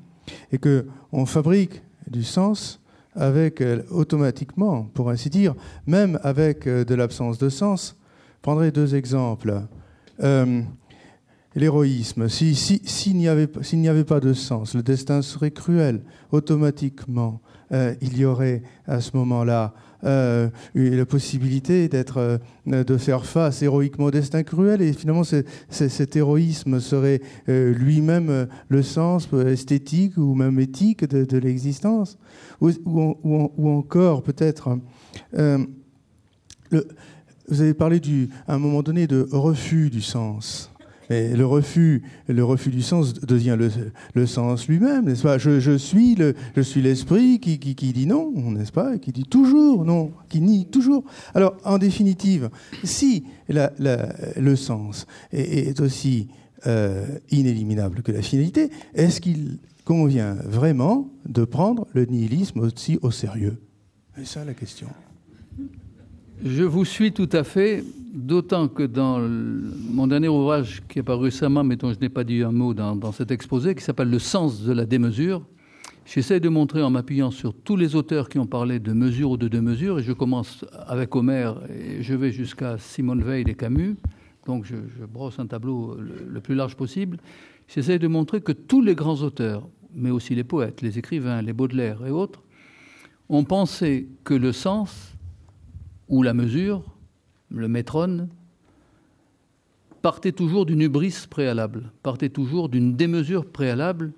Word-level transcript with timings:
et 0.51 0.57
qu'on 0.57 1.25
fabrique 1.25 1.81
du 2.09 2.23
sens 2.23 2.81
avec 3.15 3.61
euh, 3.61 3.83
automatiquement, 3.89 4.83
pour 4.93 5.09
ainsi 5.09 5.29
dire, 5.29 5.55
même 5.85 6.19
avec 6.23 6.67
de 6.67 6.95
l'absence 6.95 7.37
de 7.37 7.49
sens? 7.49 7.95
Je 8.37 8.41
prendrai 8.41 8.71
deux 8.71 8.95
exemples. 8.95 9.61
L'héroïsme, 11.57 12.29
s'il 12.29 12.55
si, 12.55 12.81
si, 12.85 13.15
n'y 13.15 13.27
avait, 13.27 13.49
avait, 13.87 14.03
pas 14.03 14.19
de 14.19 14.33
sens, 14.33 14.75
le 14.75 14.83
destin 14.83 15.23
serait 15.23 15.49
cruel, 15.49 16.03
automatiquement. 16.31 17.41
Euh, 17.71 17.95
il 18.01 18.17
y 18.17 18.25
aurait 18.25 18.61
à 18.85 19.01
ce 19.01 19.15
moment-là 19.17 19.73
euh, 20.03 20.49
la 20.73 21.05
possibilité 21.05 21.89
d'être, 21.89 22.39
euh, 22.67 22.83
de 22.83 22.97
faire 22.97 23.25
face 23.25 23.61
héroïquement 23.61 24.05
au 24.05 24.11
destin 24.11 24.43
cruel, 24.43 24.81
et 24.81 24.93
finalement 24.93 25.23
cet 25.69 26.15
héroïsme 26.15 26.79
serait 26.79 27.21
lui-même 27.47 28.47
le 28.69 28.83
sens 28.83 29.27
esthétique 29.33 30.17
ou 30.17 30.33
même 30.33 30.59
éthique 30.59 31.05
de, 31.05 31.37
l'existence, 31.37 32.17
ou, 32.61 33.69
encore 33.69 34.23
peut-être 34.23 34.77
vous 37.49 37.61
avez 37.61 37.73
parlé 37.73 37.99
du, 37.99 38.29
à 38.47 38.55
un 38.55 38.59
moment 38.59 38.83
donné 38.83 39.07
de 39.07 39.27
refus 39.31 39.89
du 39.89 40.01
sens. 40.01 40.69
Et 41.09 41.29
le 41.29 41.45
refus, 41.45 42.03
le 42.27 42.43
refus 42.43 42.69
du 42.69 42.81
sens 42.81 43.13
devient 43.13 43.57
le, 44.13 44.25
sens 44.25 44.67
lui-même, 44.67 45.05
n'est-ce 45.05 45.23
pas? 45.23 45.37
Je, 45.37 45.77
suis 45.77 46.15
le, 46.15 46.35
je 46.55 46.61
suis 46.61 46.81
l'esprit 46.81 47.39
qui, 47.39 47.59
qui, 47.59 47.93
dit 47.93 48.07
non, 48.07 48.31
n'est-ce 48.51 48.73
pas? 48.73 48.97
Qui 48.97 49.11
dit 49.11 49.23
toujours 49.23 49.85
non, 49.85 50.11
qui 50.29 50.41
nie 50.41 50.65
toujours. 50.65 51.05
Alors, 51.33 51.55
en 51.63 51.77
définitive, 51.77 52.49
si 52.83 53.23
la, 53.47 53.71
le 53.79 54.55
sens 54.55 55.07
est, 55.31 55.79
aussi 55.79 56.27
euh, 56.65 57.05
inéliminable 57.31 58.01
que 58.01 58.11
la 58.11 58.21
finalité, 58.21 58.69
est-ce 58.93 59.21
qu'il 59.21 59.59
convient 59.85 60.33
vraiment 60.43 61.09
de 61.25 61.45
prendre 61.45 61.87
le 61.93 62.05
nihilisme 62.05 62.59
aussi 62.59 62.99
au 63.01 63.11
sérieux? 63.11 63.57
C'est 64.17 64.25
ça 64.25 64.43
la 64.43 64.53
question. 64.53 64.87
Je 66.43 66.63
vous 66.63 66.85
suis 66.85 67.13
tout 67.13 67.29
à 67.31 67.43
fait, 67.43 67.83
d'autant 68.17 68.67
que 68.67 68.83
dans 68.83 69.19
mon 69.19 70.07
dernier 70.07 70.27
ouvrage 70.27 70.81
qui 70.89 70.99
est 70.99 71.03
paru 71.03 71.25
récemment, 71.25 71.63
mais 71.63 71.75
dont 71.75 71.93
je 71.93 71.99
n'ai 71.99 72.09
pas 72.09 72.23
dit 72.23 72.41
un 72.41 72.51
mot 72.51 72.73
dans, 72.73 73.11
cet 73.11 73.31
exposé, 73.31 73.75
qui 73.75 73.83
s'appelle 73.83 74.09
Le 74.09 74.19
sens 74.19 74.63
de 74.63 74.73
la 74.73 74.85
démesure, 74.85 75.43
J'essaie 76.05 76.39
de 76.39 76.47
montrer 76.47 76.81
en 76.81 76.89
m'appuyant 76.89 77.31
sur 77.31 77.53
tous 77.53 77.75
les 77.75 77.97
auteurs 77.97 78.29
qui 78.29 78.39
ont 78.39 78.45
parlé 78.45 78.79
de 78.79 78.93
mesure 78.93 79.31
ou 79.31 79.37
de 79.37 79.49
deux 79.49 79.59
mesures, 79.59 79.99
et 79.99 80.03
je 80.03 80.13
commence 80.13 80.63
avec 80.87 81.13
Homère 81.17 81.59
et 81.69 82.01
je 82.01 82.15
vais 82.15 82.31
jusqu'à 82.31 82.77
Simone 82.77 83.21
Veil 83.21 83.43
et 83.45 83.55
Camus, 83.55 83.97
donc 84.45 84.63
je, 84.63 84.75
brosse 85.05 85.37
un 85.37 85.47
tableau 85.47 85.97
le, 85.99 86.39
plus 86.39 86.55
large 86.55 86.77
possible. 86.77 87.17
J'essaie 87.67 87.99
de 87.99 88.07
montrer 88.07 88.39
que 88.39 88.53
tous 88.53 88.81
les 88.81 88.95
grands 88.95 89.21
auteurs, 89.21 89.67
mais 89.93 90.09
aussi 90.09 90.33
les 90.33 90.45
poètes, 90.45 90.81
les 90.81 90.97
écrivains, 90.97 91.41
les 91.41 91.51
Baudelaire 91.51 92.05
et 92.05 92.11
autres, 92.11 92.41
ont 93.27 93.43
pensé 93.43 94.07
que 94.23 94.33
le 94.33 94.53
sens 94.53 95.13
ou 96.07 96.23
la 96.23 96.33
mesure, 96.33 96.85
le 97.49 97.67
métrone, 97.67 98.29
partait 100.01 100.31
toujours 100.31 100.65
d'une 100.65 100.81
hubris 100.81 101.25
préalable, 101.29 101.91
partait 102.03 102.29
toujours 102.29 102.69
d'une 102.69 102.95
démesure 102.95 103.45
préalable 103.45 104.11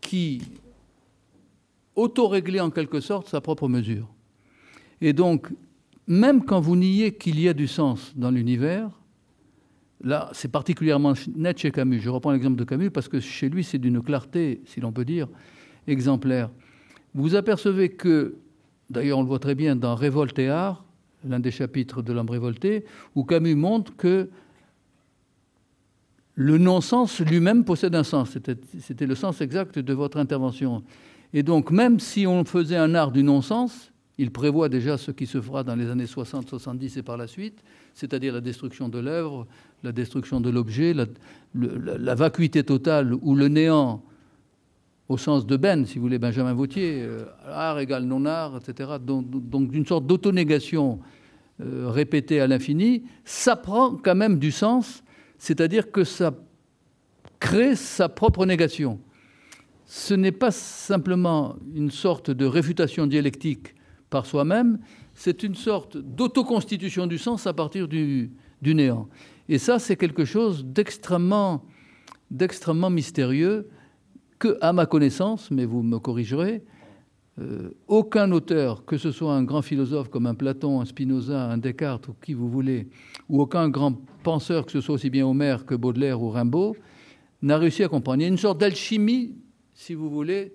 qui 0.00 0.42
autoréglait 1.96 2.60
en 2.60 2.70
quelque 2.70 3.00
sorte 3.00 3.28
sa 3.28 3.40
propre 3.40 3.68
mesure. 3.68 4.08
Et 5.00 5.12
donc, 5.12 5.48
même 6.06 6.44
quand 6.44 6.60
vous 6.60 6.76
niez 6.76 7.12
qu'il 7.14 7.40
y 7.40 7.48
a 7.48 7.54
du 7.54 7.66
sens 7.66 8.12
dans 8.16 8.30
l'univers, 8.30 8.90
là, 10.02 10.30
c'est 10.32 10.50
particulièrement 10.50 11.14
net 11.36 11.58
chez 11.58 11.70
Camus. 11.70 12.00
Je 12.00 12.10
reprends 12.10 12.32
l'exemple 12.32 12.56
de 12.56 12.64
Camus 12.64 12.90
parce 12.90 13.08
que 13.08 13.20
chez 13.20 13.48
lui, 13.48 13.64
c'est 13.64 13.78
d'une 13.78 14.02
clarté, 14.02 14.62
si 14.66 14.80
l'on 14.80 14.92
peut 14.92 15.04
dire, 15.04 15.28
exemplaire. 15.86 16.50
Vous 17.14 17.34
apercevez 17.34 17.90
que, 17.90 18.36
d'ailleurs, 18.88 19.18
on 19.18 19.22
le 19.22 19.28
voit 19.28 19.38
très 19.38 19.54
bien 19.54 19.76
dans 19.76 19.94
Révolte 19.94 20.38
et 20.38 20.48
Art, 20.48 20.84
l'un 21.28 21.40
des 21.40 21.50
chapitres 21.50 22.02
de 22.02 22.12
L'homme 22.12 22.30
révolté, 22.30 22.84
où 23.14 23.24
Camus 23.24 23.54
montre 23.54 23.96
que 23.96 24.28
le 26.34 26.58
non-sens 26.58 27.20
lui-même 27.20 27.64
possède 27.64 27.94
un 27.94 28.04
sens. 28.04 28.38
C'était 28.80 29.06
le 29.06 29.14
sens 29.14 29.40
exact 29.40 29.78
de 29.78 29.92
votre 29.92 30.18
intervention. 30.18 30.82
Et 31.32 31.42
donc, 31.42 31.70
même 31.70 32.00
si 32.00 32.26
on 32.26 32.44
faisait 32.44 32.76
un 32.76 32.94
art 32.94 33.12
du 33.12 33.22
non-sens, 33.22 33.90
il 34.18 34.30
prévoit 34.30 34.68
déjà 34.68 34.98
ce 34.98 35.10
qui 35.10 35.26
se 35.26 35.40
fera 35.40 35.64
dans 35.64 35.76
les 35.76 35.88
années 35.88 36.06
60, 36.06 36.48
70 36.48 36.98
et 36.98 37.02
par 37.02 37.16
la 37.16 37.26
suite, 37.26 37.62
c'est-à-dire 37.94 38.34
la 38.34 38.40
destruction 38.40 38.88
de 38.88 38.98
l'œuvre, 38.98 39.46
la 39.82 39.92
destruction 39.92 40.40
de 40.40 40.50
l'objet, 40.50 40.94
la, 40.94 42.14
vacuité 42.14 42.62
totale 42.62 43.14
ou 43.14 43.34
le 43.34 43.48
néant 43.48 44.02
au 45.10 45.18
sens 45.18 45.44
de 45.44 45.56
Ben, 45.56 45.84
si 45.84 45.98
vous 45.98 46.02
voulez, 46.02 46.20
Benjamin 46.20 46.54
Vautier, 46.54 47.02
euh, 47.02 47.24
art 47.44 47.80
égale 47.80 48.04
non-art, 48.04 48.56
etc. 48.56 48.92
Donc, 49.02 49.70
d'une 49.70 49.84
sorte 49.84 50.06
d'autonégation 50.06 51.00
euh, 51.60 51.90
répétée 51.90 52.40
à 52.40 52.46
l'infini, 52.46 53.02
ça 53.24 53.56
prend 53.56 53.96
quand 53.96 54.14
même 54.14 54.38
du 54.38 54.52
sens 54.52 55.02
c'est-à-dire 55.40 55.90
que 55.90 56.04
ça 56.04 56.34
crée 57.40 57.74
sa 57.74 58.08
propre 58.10 58.44
négation. 58.44 59.00
Ce 59.86 60.14
n'est 60.14 60.32
pas 60.32 60.50
simplement 60.52 61.56
une 61.74 61.90
sorte 61.90 62.30
de 62.30 62.44
réfutation 62.44 63.06
dialectique 63.06 63.74
par 64.10 64.26
soi-même, 64.26 64.78
c'est 65.14 65.42
une 65.42 65.54
sorte 65.54 65.96
d'autoconstitution 65.96 67.06
du 67.06 67.16
sens 67.16 67.46
à 67.46 67.54
partir 67.54 67.88
du, 67.88 68.30
néant. 68.62 69.08
Et 69.48 69.56
ça, 69.58 69.78
c'est 69.78 69.96
quelque 69.96 70.26
chose 70.26 70.64
d'extrêmement 70.64 71.64
mystérieux 72.90 73.70
que, 74.40 74.58
à 74.60 74.72
ma 74.72 74.86
connaissance, 74.86 75.52
mais 75.52 75.64
vous 75.64 75.84
me 75.84 75.98
corrigerez, 75.98 76.64
euh, 77.38 77.70
aucun 77.86 78.32
auteur, 78.32 78.84
que 78.84 78.98
ce 78.98 79.12
soit 79.12 79.34
un 79.34 79.44
grand 79.44 79.62
philosophe 79.62 80.08
comme 80.08 80.26
un 80.26 80.34
Platon, 80.34 80.80
un 80.80 80.84
Spinoza, 80.84 81.44
un 81.44 81.58
Descartes 81.58 82.08
ou 82.08 82.14
qui 82.20 82.34
vous 82.34 82.50
voulez, 82.50 82.88
ou 83.28 83.40
aucun 83.40 83.68
grand 83.68 84.00
penseur, 84.24 84.66
que 84.66 84.72
ce 84.72 84.80
soit 84.80 84.96
aussi 84.96 85.10
bien 85.10 85.26
Homère 85.26 85.64
que 85.64 85.74
Baudelaire 85.74 86.20
ou 86.20 86.30
Rimbaud, 86.30 86.74
n'a 87.42 87.58
réussi 87.58 87.84
à 87.84 87.88
comprendre. 87.88 88.20
Il 88.20 88.22
y 88.22 88.24
a 88.24 88.28
une 88.28 88.38
sorte 88.38 88.58
d'alchimie, 88.58 89.36
si 89.74 89.94
vous 89.94 90.10
voulez, 90.10 90.54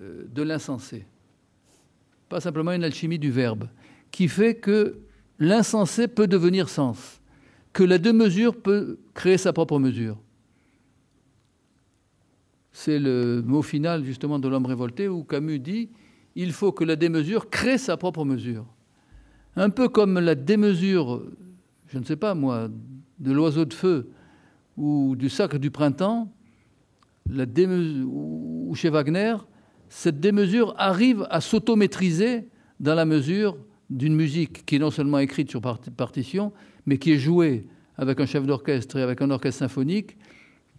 euh, 0.00 0.24
de 0.28 0.42
l'insensé. 0.42 1.06
Pas 2.28 2.40
simplement 2.40 2.72
une 2.72 2.84
alchimie 2.84 3.18
du 3.18 3.30
verbe, 3.30 3.68
qui 4.10 4.28
fait 4.28 4.56
que 4.56 4.98
l'insensé 5.38 6.08
peut 6.08 6.26
devenir 6.26 6.68
sens, 6.68 7.20
que 7.72 7.84
la 7.84 7.98
deux-mesure 7.98 8.56
peut 8.60 8.98
créer 9.14 9.38
sa 9.38 9.52
propre 9.52 9.78
mesure. 9.78 10.18
C'est 12.76 12.98
le 12.98 13.40
mot 13.46 13.62
final 13.62 14.04
justement 14.04 14.40
de 14.40 14.48
l'homme 14.48 14.66
révolté 14.66 15.08
où 15.08 15.22
Camus 15.22 15.60
dit 15.60 15.90
il 16.34 16.52
faut 16.52 16.72
que 16.72 16.82
la 16.82 16.96
démesure 16.96 17.48
crée 17.48 17.78
sa 17.78 17.96
propre 17.96 18.24
mesure. 18.24 18.66
Un 19.54 19.70
peu 19.70 19.88
comme 19.88 20.18
la 20.18 20.34
démesure, 20.34 21.22
je 21.86 21.98
ne 21.98 22.04
sais 22.04 22.16
pas 22.16 22.34
moi, 22.34 22.68
de 23.20 23.32
l'oiseau 23.32 23.64
de 23.64 23.72
feu 23.72 24.10
ou 24.76 25.14
du 25.14 25.28
sacre 25.28 25.58
du 25.58 25.70
printemps, 25.70 26.32
la 27.30 27.44
ou 28.04 28.74
chez 28.74 28.90
Wagner, 28.90 29.36
cette 29.88 30.18
démesure 30.18 30.74
arrive 30.76 31.28
à 31.30 31.40
s'autométriser 31.40 32.48
dans 32.80 32.96
la 32.96 33.04
mesure 33.04 33.56
d'une 33.88 34.16
musique 34.16 34.66
qui 34.66 34.76
est 34.76 34.80
non 34.80 34.90
seulement 34.90 35.20
écrite 35.20 35.48
sur 35.48 35.60
partition, 35.60 36.52
mais 36.86 36.98
qui 36.98 37.12
est 37.12 37.18
jouée 37.18 37.68
avec 37.96 38.18
un 38.18 38.26
chef 38.26 38.44
d'orchestre 38.44 38.96
et 38.96 39.02
avec 39.02 39.22
un 39.22 39.30
orchestre 39.30 39.60
symphonique, 39.60 40.16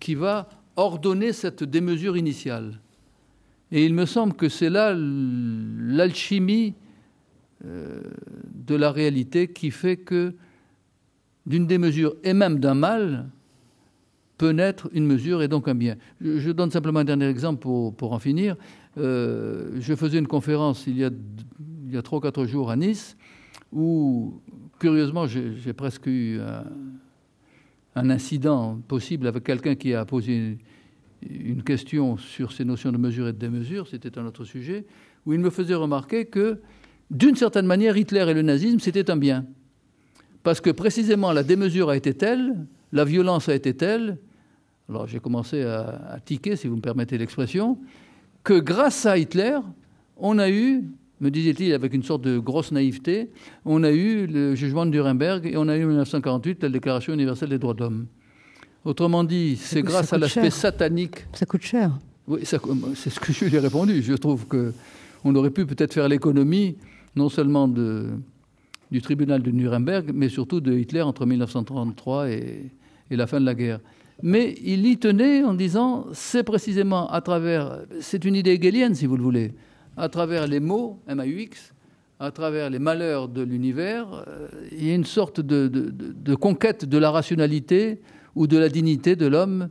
qui 0.02 0.14
va 0.14 0.50
ordonner 0.76 1.34
cette 1.34 1.64
démesure 1.64 2.18
initiale. 2.18 2.80
Et 3.72 3.86
il 3.86 3.94
me 3.94 4.06
semble 4.06 4.34
que 4.34 4.50
c'est 4.50 4.70
là 4.70 4.94
l'alchimie 4.96 6.76
euh, 7.66 8.02
de 8.54 8.76
la 8.76 8.92
réalité 8.92 9.48
qui 9.48 9.72
fait 9.72 9.98
que 9.98 10.34
d'une 11.46 11.68
démesure 11.68 12.16
et 12.24 12.34
même 12.34 12.60
d'un 12.60 12.74
mal 12.74 13.30
peut 14.38 14.52
naître 14.52 14.90
une 14.94 15.06
mesure 15.06 15.42
et 15.42 15.48
donc 15.48 15.68
un 15.68 15.76
bien. 15.76 15.96
Je, 16.20 16.52
donne 16.52 16.72
simplement 16.72 17.00
un 17.00 17.06
dernier 17.06 17.28
exemple 17.28 17.60
pour, 17.60 18.14
en 18.14 18.20
finir. 18.20 18.56
Euh, 18.98 19.72
je 19.80 19.96
faisais 19.96 20.20
une 20.20 20.28
conférence 20.28 20.88
il 20.88 20.98
y 20.98 21.06
a, 21.06 21.10
il 21.88 21.94
y 21.94 21.98
a 21.98 22.02
3 22.02 22.22
quatre 22.22 22.46
jours 22.46 22.72
à 22.72 22.76
Nice 22.76 23.16
où, 23.72 24.42
curieusement, 24.80 25.28
j'ai 25.28 25.74
presque 25.74 26.08
eu 26.08 26.40
incident 27.96 28.82
possible 28.88 29.28
avec 29.28 29.44
quelqu'un 29.44 29.76
qui 29.76 29.94
a 29.94 30.06
posé 30.06 30.58
une 31.30 31.64
question 31.64 32.18
sur 32.18 32.52
ces 32.52 32.66
notions 32.66 32.92
de 32.92 32.98
mesure 32.98 33.28
et 33.28 33.34
de 33.34 33.38
démesure, 33.38 33.88
c'était 33.88 34.18
un 34.18 34.26
autre 34.26 34.46
sujet, 34.46 34.86
où 35.26 35.34
il 35.34 35.40
me 35.40 35.50
faisait 35.50 35.76
remarquer 35.76 36.26
que, 36.26 36.60
d'une 37.10 37.36
certaine 37.36 37.66
manière, 37.66 37.98
Hitler 37.98 38.26
et 38.28 38.34
le 38.34 38.42
nazisme, 38.42 38.80
c'était 38.80 39.10
un 39.10 39.18
bien. 39.18 39.46
Parce 40.44 40.62
que 40.62 40.70
précisément 40.70 41.32
la 41.32 41.44
démesure 41.44 41.90
a 41.90 41.98
été 41.98 42.14
telle, 42.14 42.68
la 42.92 43.06
violence 43.06 43.50
a 43.50 43.56
été 43.56 43.74
telle, 43.74 44.18
alors 44.90 45.08
j'ai 45.08 45.20
commencé 45.20 45.64
à, 45.64 46.12
à, 46.12 46.20
tiquer, 46.20 46.56
si 46.56 46.68
vous 46.68 46.76
me 46.76 46.82
permettez 46.82 47.18
l'expression, 47.18 47.80
que 48.44 48.60
grâce 48.60 49.06
à 49.08 49.18
Hitler, 49.18 49.58
on 50.18 50.38
a 50.38 50.50
eu 50.50 50.84
me 51.26 51.32
disait-il 51.32 51.74
avec 51.74 51.94
une 51.94 52.04
sorte 52.04 52.22
de 52.22 52.38
grosse 52.38 52.72
naïveté, 52.72 53.32
on 53.66 53.84
a 53.84 53.92
eu 53.92 54.28
le 54.28 54.54
jugement 54.54 54.86
de 54.86 54.92
Nuremberg 54.92 55.48
et 55.48 55.58
on 55.58 55.68
a 55.68 55.76
eu 55.76 55.84
en 55.84 55.88
1948 55.88 56.62
la 56.62 56.70
Déclaration 56.70 57.14
universelle 57.14 57.50
des 57.50 57.58
droits 57.58 57.74
de 57.74 57.80
l'homme. 57.80 58.06
Autrement 58.86 59.24
dit, 59.24 59.56
c'est 59.56 59.82
grâce 59.82 60.14
à 60.14 60.20
l'aspect 60.20 60.52
satanique. 60.52 61.26
Ça 61.34 61.48
coûte 61.48 61.64
cher. 61.64 61.92
Oui, 62.28 62.42
c'est 62.44 62.60
ce 63.10 63.20
que 63.20 63.34
je 63.34 63.46
lui 63.46 63.56
ai 63.56 63.60
répondu. 63.60 64.04
Je 64.04 64.14
trouve 64.14 64.46
qu'on 64.46 65.36
aurait 65.36 65.50
pu 65.50 65.66
peut-être 65.66 65.96
faire 65.96 66.08
l'économie 66.08 66.78
non 67.16 67.30
seulement 67.30 67.68
de, 67.68 68.10
du 68.92 69.02
tribunal 69.02 69.42
de 69.42 69.50
Nuremberg, 69.50 70.12
mais 70.14 70.30
surtout 70.30 70.62
de 70.62 70.78
Hitler 70.78 71.02
entre 71.02 71.26
1933 71.26 72.30
et, 72.30 72.72
et 73.10 73.16
la 73.16 73.26
fin 73.26 73.40
de 73.40 73.46
la 73.46 73.56
guerre. 73.56 73.80
Mais 74.22 74.54
il 74.64 74.86
y 74.86 74.98
tenait 74.98 75.44
en 75.44 75.56
disant, 75.56 76.06
c'est 76.14 76.44
précisément 76.44 77.10
à 77.10 77.22
travers, 77.22 77.80
c'est 78.00 78.24
une 78.26 78.36
idée 78.36 78.52
hegelienne 78.52 78.94
si 78.94 79.08
vous 79.08 79.18
le 79.18 79.24
voulez, 79.24 79.56
à 79.98 80.10
travers 80.10 80.48
les 80.48 80.60
mots, 80.60 81.02
M-A-U-X, 81.08 81.74
à 82.20 82.32
travers 82.32 82.70
les 82.70 82.80
malheurs 82.80 83.28
de 83.28 83.42
l'univers, 83.42 84.24
euh, 84.28 84.48
il 84.72 84.86
y 84.86 84.92
a 84.92 84.96
une 84.96 85.06
sorte 85.06 85.42
de, 85.42 86.36
conquête 86.36 86.86
de 86.86 86.98
la 86.98 87.12
rationalité 87.12 88.02
ou 88.36 88.48
de 88.48 88.58
la 88.58 88.70
dignité 88.70 89.16
de 89.16 89.28
l'homme. 89.28 89.70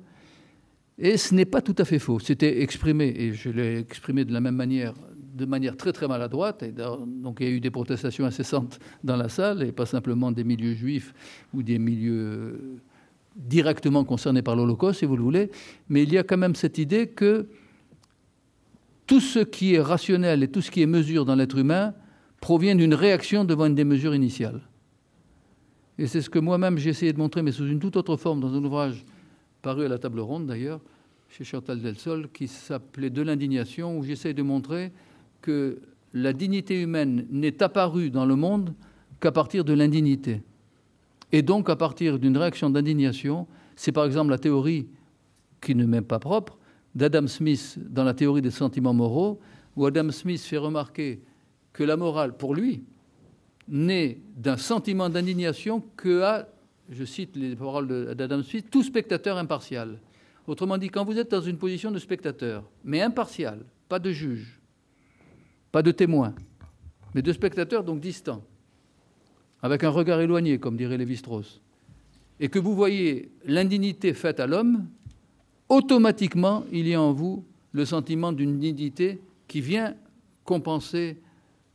Et 0.98 1.16
ce 1.16 1.34
n'est 1.34 1.46
pas 1.46 1.60
tout 1.60 1.74
à 1.78 1.84
fait 1.84 1.98
faux. 1.98 2.18
C'était 2.18 2.62
exprimé, 2.62 3.12
et 3.16 3.32
je 3.32 3.50
l'ai 3.50 3.78
exprimé 3.78 4.24
de 4.24 4.32
la 4.32 4.40
même 4.40 4.54
manière, 4.54 4.94
de 5.34 5.44
manière 5.44 5.76
très 5.76 5.92
très 5.92 6.06
maladroite. 6.06 6.62
Et 6.62 6.72
donc 6.72 7.38
il 7.40 7.48
y 7.48 7.50
a 7.50 7.52
eu 7.52 7.60
des 7.60 7.70
protestations 7.70 8.24
incessantes 8.24 8.78
dans 9.02 9.16
la 9.16 9.28
salle, 9.28 9.62
et 9.62 9.72
pas 9.72 9.86
simplement 9.86 10.30
des 10.30 10.44
milieux 10.44 10.74
juifs 10.74 11.14
ou 11.52 11.62
des 11.62 11.78
milieux 11.78 12.78
directement 13.34 14.04
concernés 14.04 14.42
par 14.42 14.54
l'Holocauste, 14.54 15.00
si 15.00 15.06
vous 15.06 15.16
le 15.16 15.22
voulez. 15.22 15.50
Mais 15.88 16.04
il 16.04 16.12
y 16.12 16.18
a 16.18 16.22
quand 16.22 16.38
même 16.38 16.54
cette 16.54 16.78
idée 16.78 17.08
que 17.08 17.48
tout 19.06 19.20
ce 19.20 19.40
qui 19.40 19.74
est 19.74 19.80
rationnel 19.80 20.42
et 20.42 20.48
tout 20.48 20.60
ce 20.60 20.70
qui 20.70 20.82
est 20.82 20.86
mesure 20.86 21.24
dans 21.24 21.34
l'être 21.34 21.58
humain 21.58 21.94
provient 22.40 22.74
d'une 22.74 22.94
réaction 22.94 23.44
devant 23.44 23.66
une 23.66 23.74
démesure 23.74 24.14
initiale. 24.14 24.60
Et 25.98 26.06
c'est 26.06 26.20
ce 26.20 26.30
que 26.30 26.38
moi-même 26.38 26.78
j'ai 26.78 26.90
essayé 26.90 27.12
de 27.12 27.18
montrer, 27.18 27.42
mais 27.42 27.52
sous 27.52 27.66
une 27.66 27.78
toute 27.78 27.96
autre 27.96 28.16
forme, 28.16 28.40
dans 28.40 28.52
un 28.54 28.64
ouvrage 28.64 29.04
paru 29.62 29.84
à 29.84 29.88
la 29.88 29.98
table 29.98 30.20
ronde 30.20 30.46
d'ailleurs, 30.46 30.80
chez 31.28 31.44
Chantal 31.44 31.80
Delsol, 31.80 32.28
qui 32.32 32.48
s'appelait 32.48 33.10
De 33.10 33.22
l'indignation, 33.22 33.98
où 33.98 34.04
j'essaie 34.04 34.34
de 34.34 34.42
montrer 34.42 34.92
que 35.40 35.80
la 36.12 36.32
dignité 36.32 36.80
humaine 36.80 37.26
n'est 37.30 37.62
apparue 37.62 38.10
dans 38.10 38.24
le 38.24 38.36
monde 38.36 38.74
qu'à 39.20 39.32
partir 39.32 39.64
de 39.64 39.72
l'indignité. 39.72 40.42
Et 41.32 41.42
donc 41.42 41.68
à 41.68 41.76
partir 41.76 42.18
d'une 42.18 42.36
réaction 42.36 42.70
d'indignation, 42.70 43.46
c'est 43.74 43.92
par 43.92 44.04
exemple 44.04 44.30
la 44.30 44.38
théorie 44.38 44.86
qui 45.60 45.74
ne 45.74 45.84
m'est 45.84 46.02
pas 46.02 46.18
propre, 46.18 46.58
d'Adam 46.94 47.26
Smith 47.26 47.78
dans 47.78 48.04
la 48.04 48.14
théorie 48.14 48.42
des 48.42 48.50
sentiments 48.50 48.94
moraux, 48.94 49.40
où 49.76 49.86
Adam 49.86 50.10
Smith 50.10 50.40
fait 50.40 50.58
remarquer 50.58 51.20
que 51.72 51.82
la 51.82 51.96
morale, 51.96 52.36
pour 52.36 52.54
lui, 52.54 52.84
naît 53.68 54.18
d'un 54.36 54.56
sentiment 54.56 55.08
d'indignation 55.08 55.82
que 55.96 56.22
a, 56.22 56.48
je 56.90 57.04
cite 57.04 57.34
les 57.36 57.56
paroles 57.56 58.14
d'Adam 58.14 58.42
Smith, 58.42 58.66
tout 58.70 58.82
spectateur 58.82 59.38
impartial. 59.38 59.98
Autrement 60.46 60.78
dit, 60.78 60.88
quand 60.88 61.04
vous 61.04 61.18
êtes 61.18 61.30
dans 61.30 61.40
une 61.40 61.56
position 61.56 61.90
de 61.90 61.98
spectateur, 61.98 62.64
mais 62.84 63.00
impartial, 63.00 63.64
pas 63.88 63.98
de 63.98 64.10
juge, 64.10 64.60
pas 65.72 65.82
de 65.82 65.90
témoin, 65.90 66.34
mais 67.14 67.22
de 67.22 67.32
spectateur 67.32 67.82
donc 67.82 68.00
distant, 68.00 68.44
avec 69.62 69.82
un 69.82 69.88
regard 69.88 70.20
éloigné, 70.20 70.58
comme 70.58 70.76
dirait 70.76 70.98
Lévi-Strauss, 70.98 71.60
et 72.38 72.48
que 72.48 72.58
vous 72.58 72.74
voyez 72.74 73.32
l'indignité 73.46 74.12
faite 74.12 74.38
à 74.38 74.46
l'homme, 74.46 74.86
automatiquement, 75.74 76.64
il 76.70 76.86
y 76.86 76.94
a 76.94 77.02
en 77.02 77.12
vous 77.12 77.44
le 77.72 77.84
sentiment 77.84 78.32
d'une 78.32 78.58
dignité 78.58 79.20
qui 79.48 79.60
vient 79.60 79.94
compenser 80.44 81.18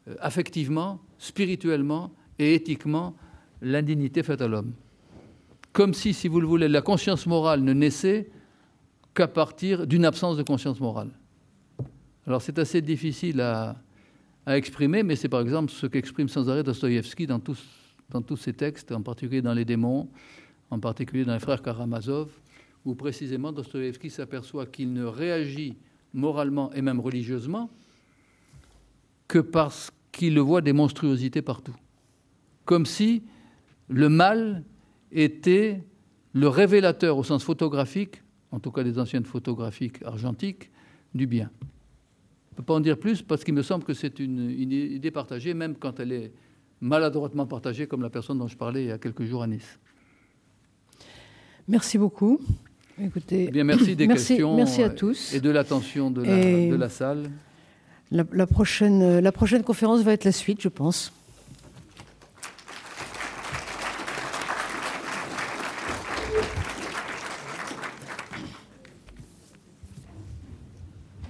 euh, 0.08 0.16
affectivement, 0.22 1.00
spirituellement 1.18 2.12
et 2.38 2.56
éthiquement 2.56 3.16
l'indignité 3.62 4.24
faite 4.24 4.42
à 4.42 4.48
l'homme. 4.48 4.72
Comme 5.74 5.94
si, 5.94 6.14
si 6.14 6.28
vous 6.28 6.40
le 6.40 6.48
voulez, 6.48 6.68
la 6.70 6.82
conscience 6.82 7.26
morale 7.28 7.62
ne 7.62 7.74
naissait 7.74 8.30
qu'à 9.14 9.28
partir 9.28 9.86
d'une 9.86 10.06
absence 10.06 10.38
de 10.38 10.44
conscience 10.44 10.80
morale. 10.80 11.10
Alors 12.26 12.42
c'est 12.42 12.58
assez 12.58 12.82
difficile 12.82 13.42
à, 13.42 13.76
exprimer, 14.48 15.04
mais 15.04 15.16
c'est 15.16 15.30
par 15.30 15.42
exemple 15.42 15.72
ce 15.72 15.86
qu'exprime 15.86 16.28
sans 16.28 16.50
arrêt 16.50 16.64
Dostoïevski 16.64 17.28
dans 17.28 17.40
tous, 17.40 17.64
dans 18.10 18.22
tous 18.22 18.38
ses 18.38 18.54
textes, 18.54 18.92
en 18.92 19.02
particulier 19.02 19.44
dans 19.44 19.54
Les 19.54 19.66
démons, 19.66 20.10
en 20.72 20.80
particulier 20.80 21.26
dans 21.26 21.34
Les 21.34 21.40
frères 21.40 21.62
Karamazov, 21.62 22.30
où 22.90 22.96
précisément 22.96 23.52
Dostoïevski 23.52 24.10
s'aperçoit 24.10 24.66
qu'il 24.66 24.94
ne 24.94 25.04
réagit 25.04 25.78
moralement 26.14 26.72
et 26.74 26.82
même 26.82 27.00
religieusement 27.00 27.70
que 29.28 29.40
parce 29.40 29.92
qu'il 30.12 30.40
voit 30.40 30.62
des 30.62 30.74
monstruosités 30.74 31.42
partout. 31.42 31.76
Comme 32.66 32.86
si 32.86 33.24
le 33.88 34.10
mal 34.10 34.64
était 35.12 35.84
le 36.34 36.48
révélateur 36.48 37.18
au 37.18 37.24
sens 37.24 37.44
photographique 37.44 38.22
en 38.52 38.60
tout 38.60 38.72
cas 38.72 38.84
des 38.84 39.00
anciennes 39.00 39.26
photographiques 39.26 40.02
argentiques, 40.04 40.72
du 41.14 41.28
bien. 41.28 41.50
Je 41.62 42.54
ne 42.54 42.58
peux 42.58 42.64
pas 42.64 42.74
en 42.74 42.80
dire 42.80 42.98
plus 42.98 43.22
parce 43.22 43.44
qu'il 43.44 43.54
me 43.54 43.62
semble 43.62 43.84
que 43.84 43.94
c'est 43.94 44.20
une, 44.20 44.50
idée 44.50 45.12
partagée, 45.12 45.54
même 45.54 45.76
quand 45.76 46.00
elle 46.00 46.12
est 46.12 46.32
maladroitement 46.82 47.46
partagée, 47.46 47.88
comme 47.88 48.02
la 48.02 48.10
personne 48.10 48.38
dont 48.38 48.48
je 48.48 48.58
parlais 48.58 48.84
il 48.84 48.88
y 48.88 48.92
a 48.92 48.98
quelques 48.98 49.24
jours 49.24 49.44
à 49.44 49.48
Nice. 49.48 49.80
Merci 51.68 51.98
beaucoup. 51.98 52.40
Écoutez, 53.04 53.46
eh 53.48 53.52
bien, 53.52 53.64
merci 53.64 53.96
des 53.96 54.08
questions 54.08 54.56
merci 54.56 54.84
à 54.84 54.90
tous. 54.90 55.34
et 55.34 55.40
de 55.40 55.50
l'attention 55.50 56.12
de, 56.12 56.22
de, 56.22 56.76
la 56.76 56.90
salle. 56.90 57.30
la, 58.12 58.48
prochaine, 58.48 59.20
la 59.20 59.32
prochaine 59.32 59.64
conférence 59.64 60.02
va 60.02 60.14
être 60.14 60.26
la 60.26 60.32
suite, 60.32 60.62
je 60.62 60.70
pense. 60.70 61.14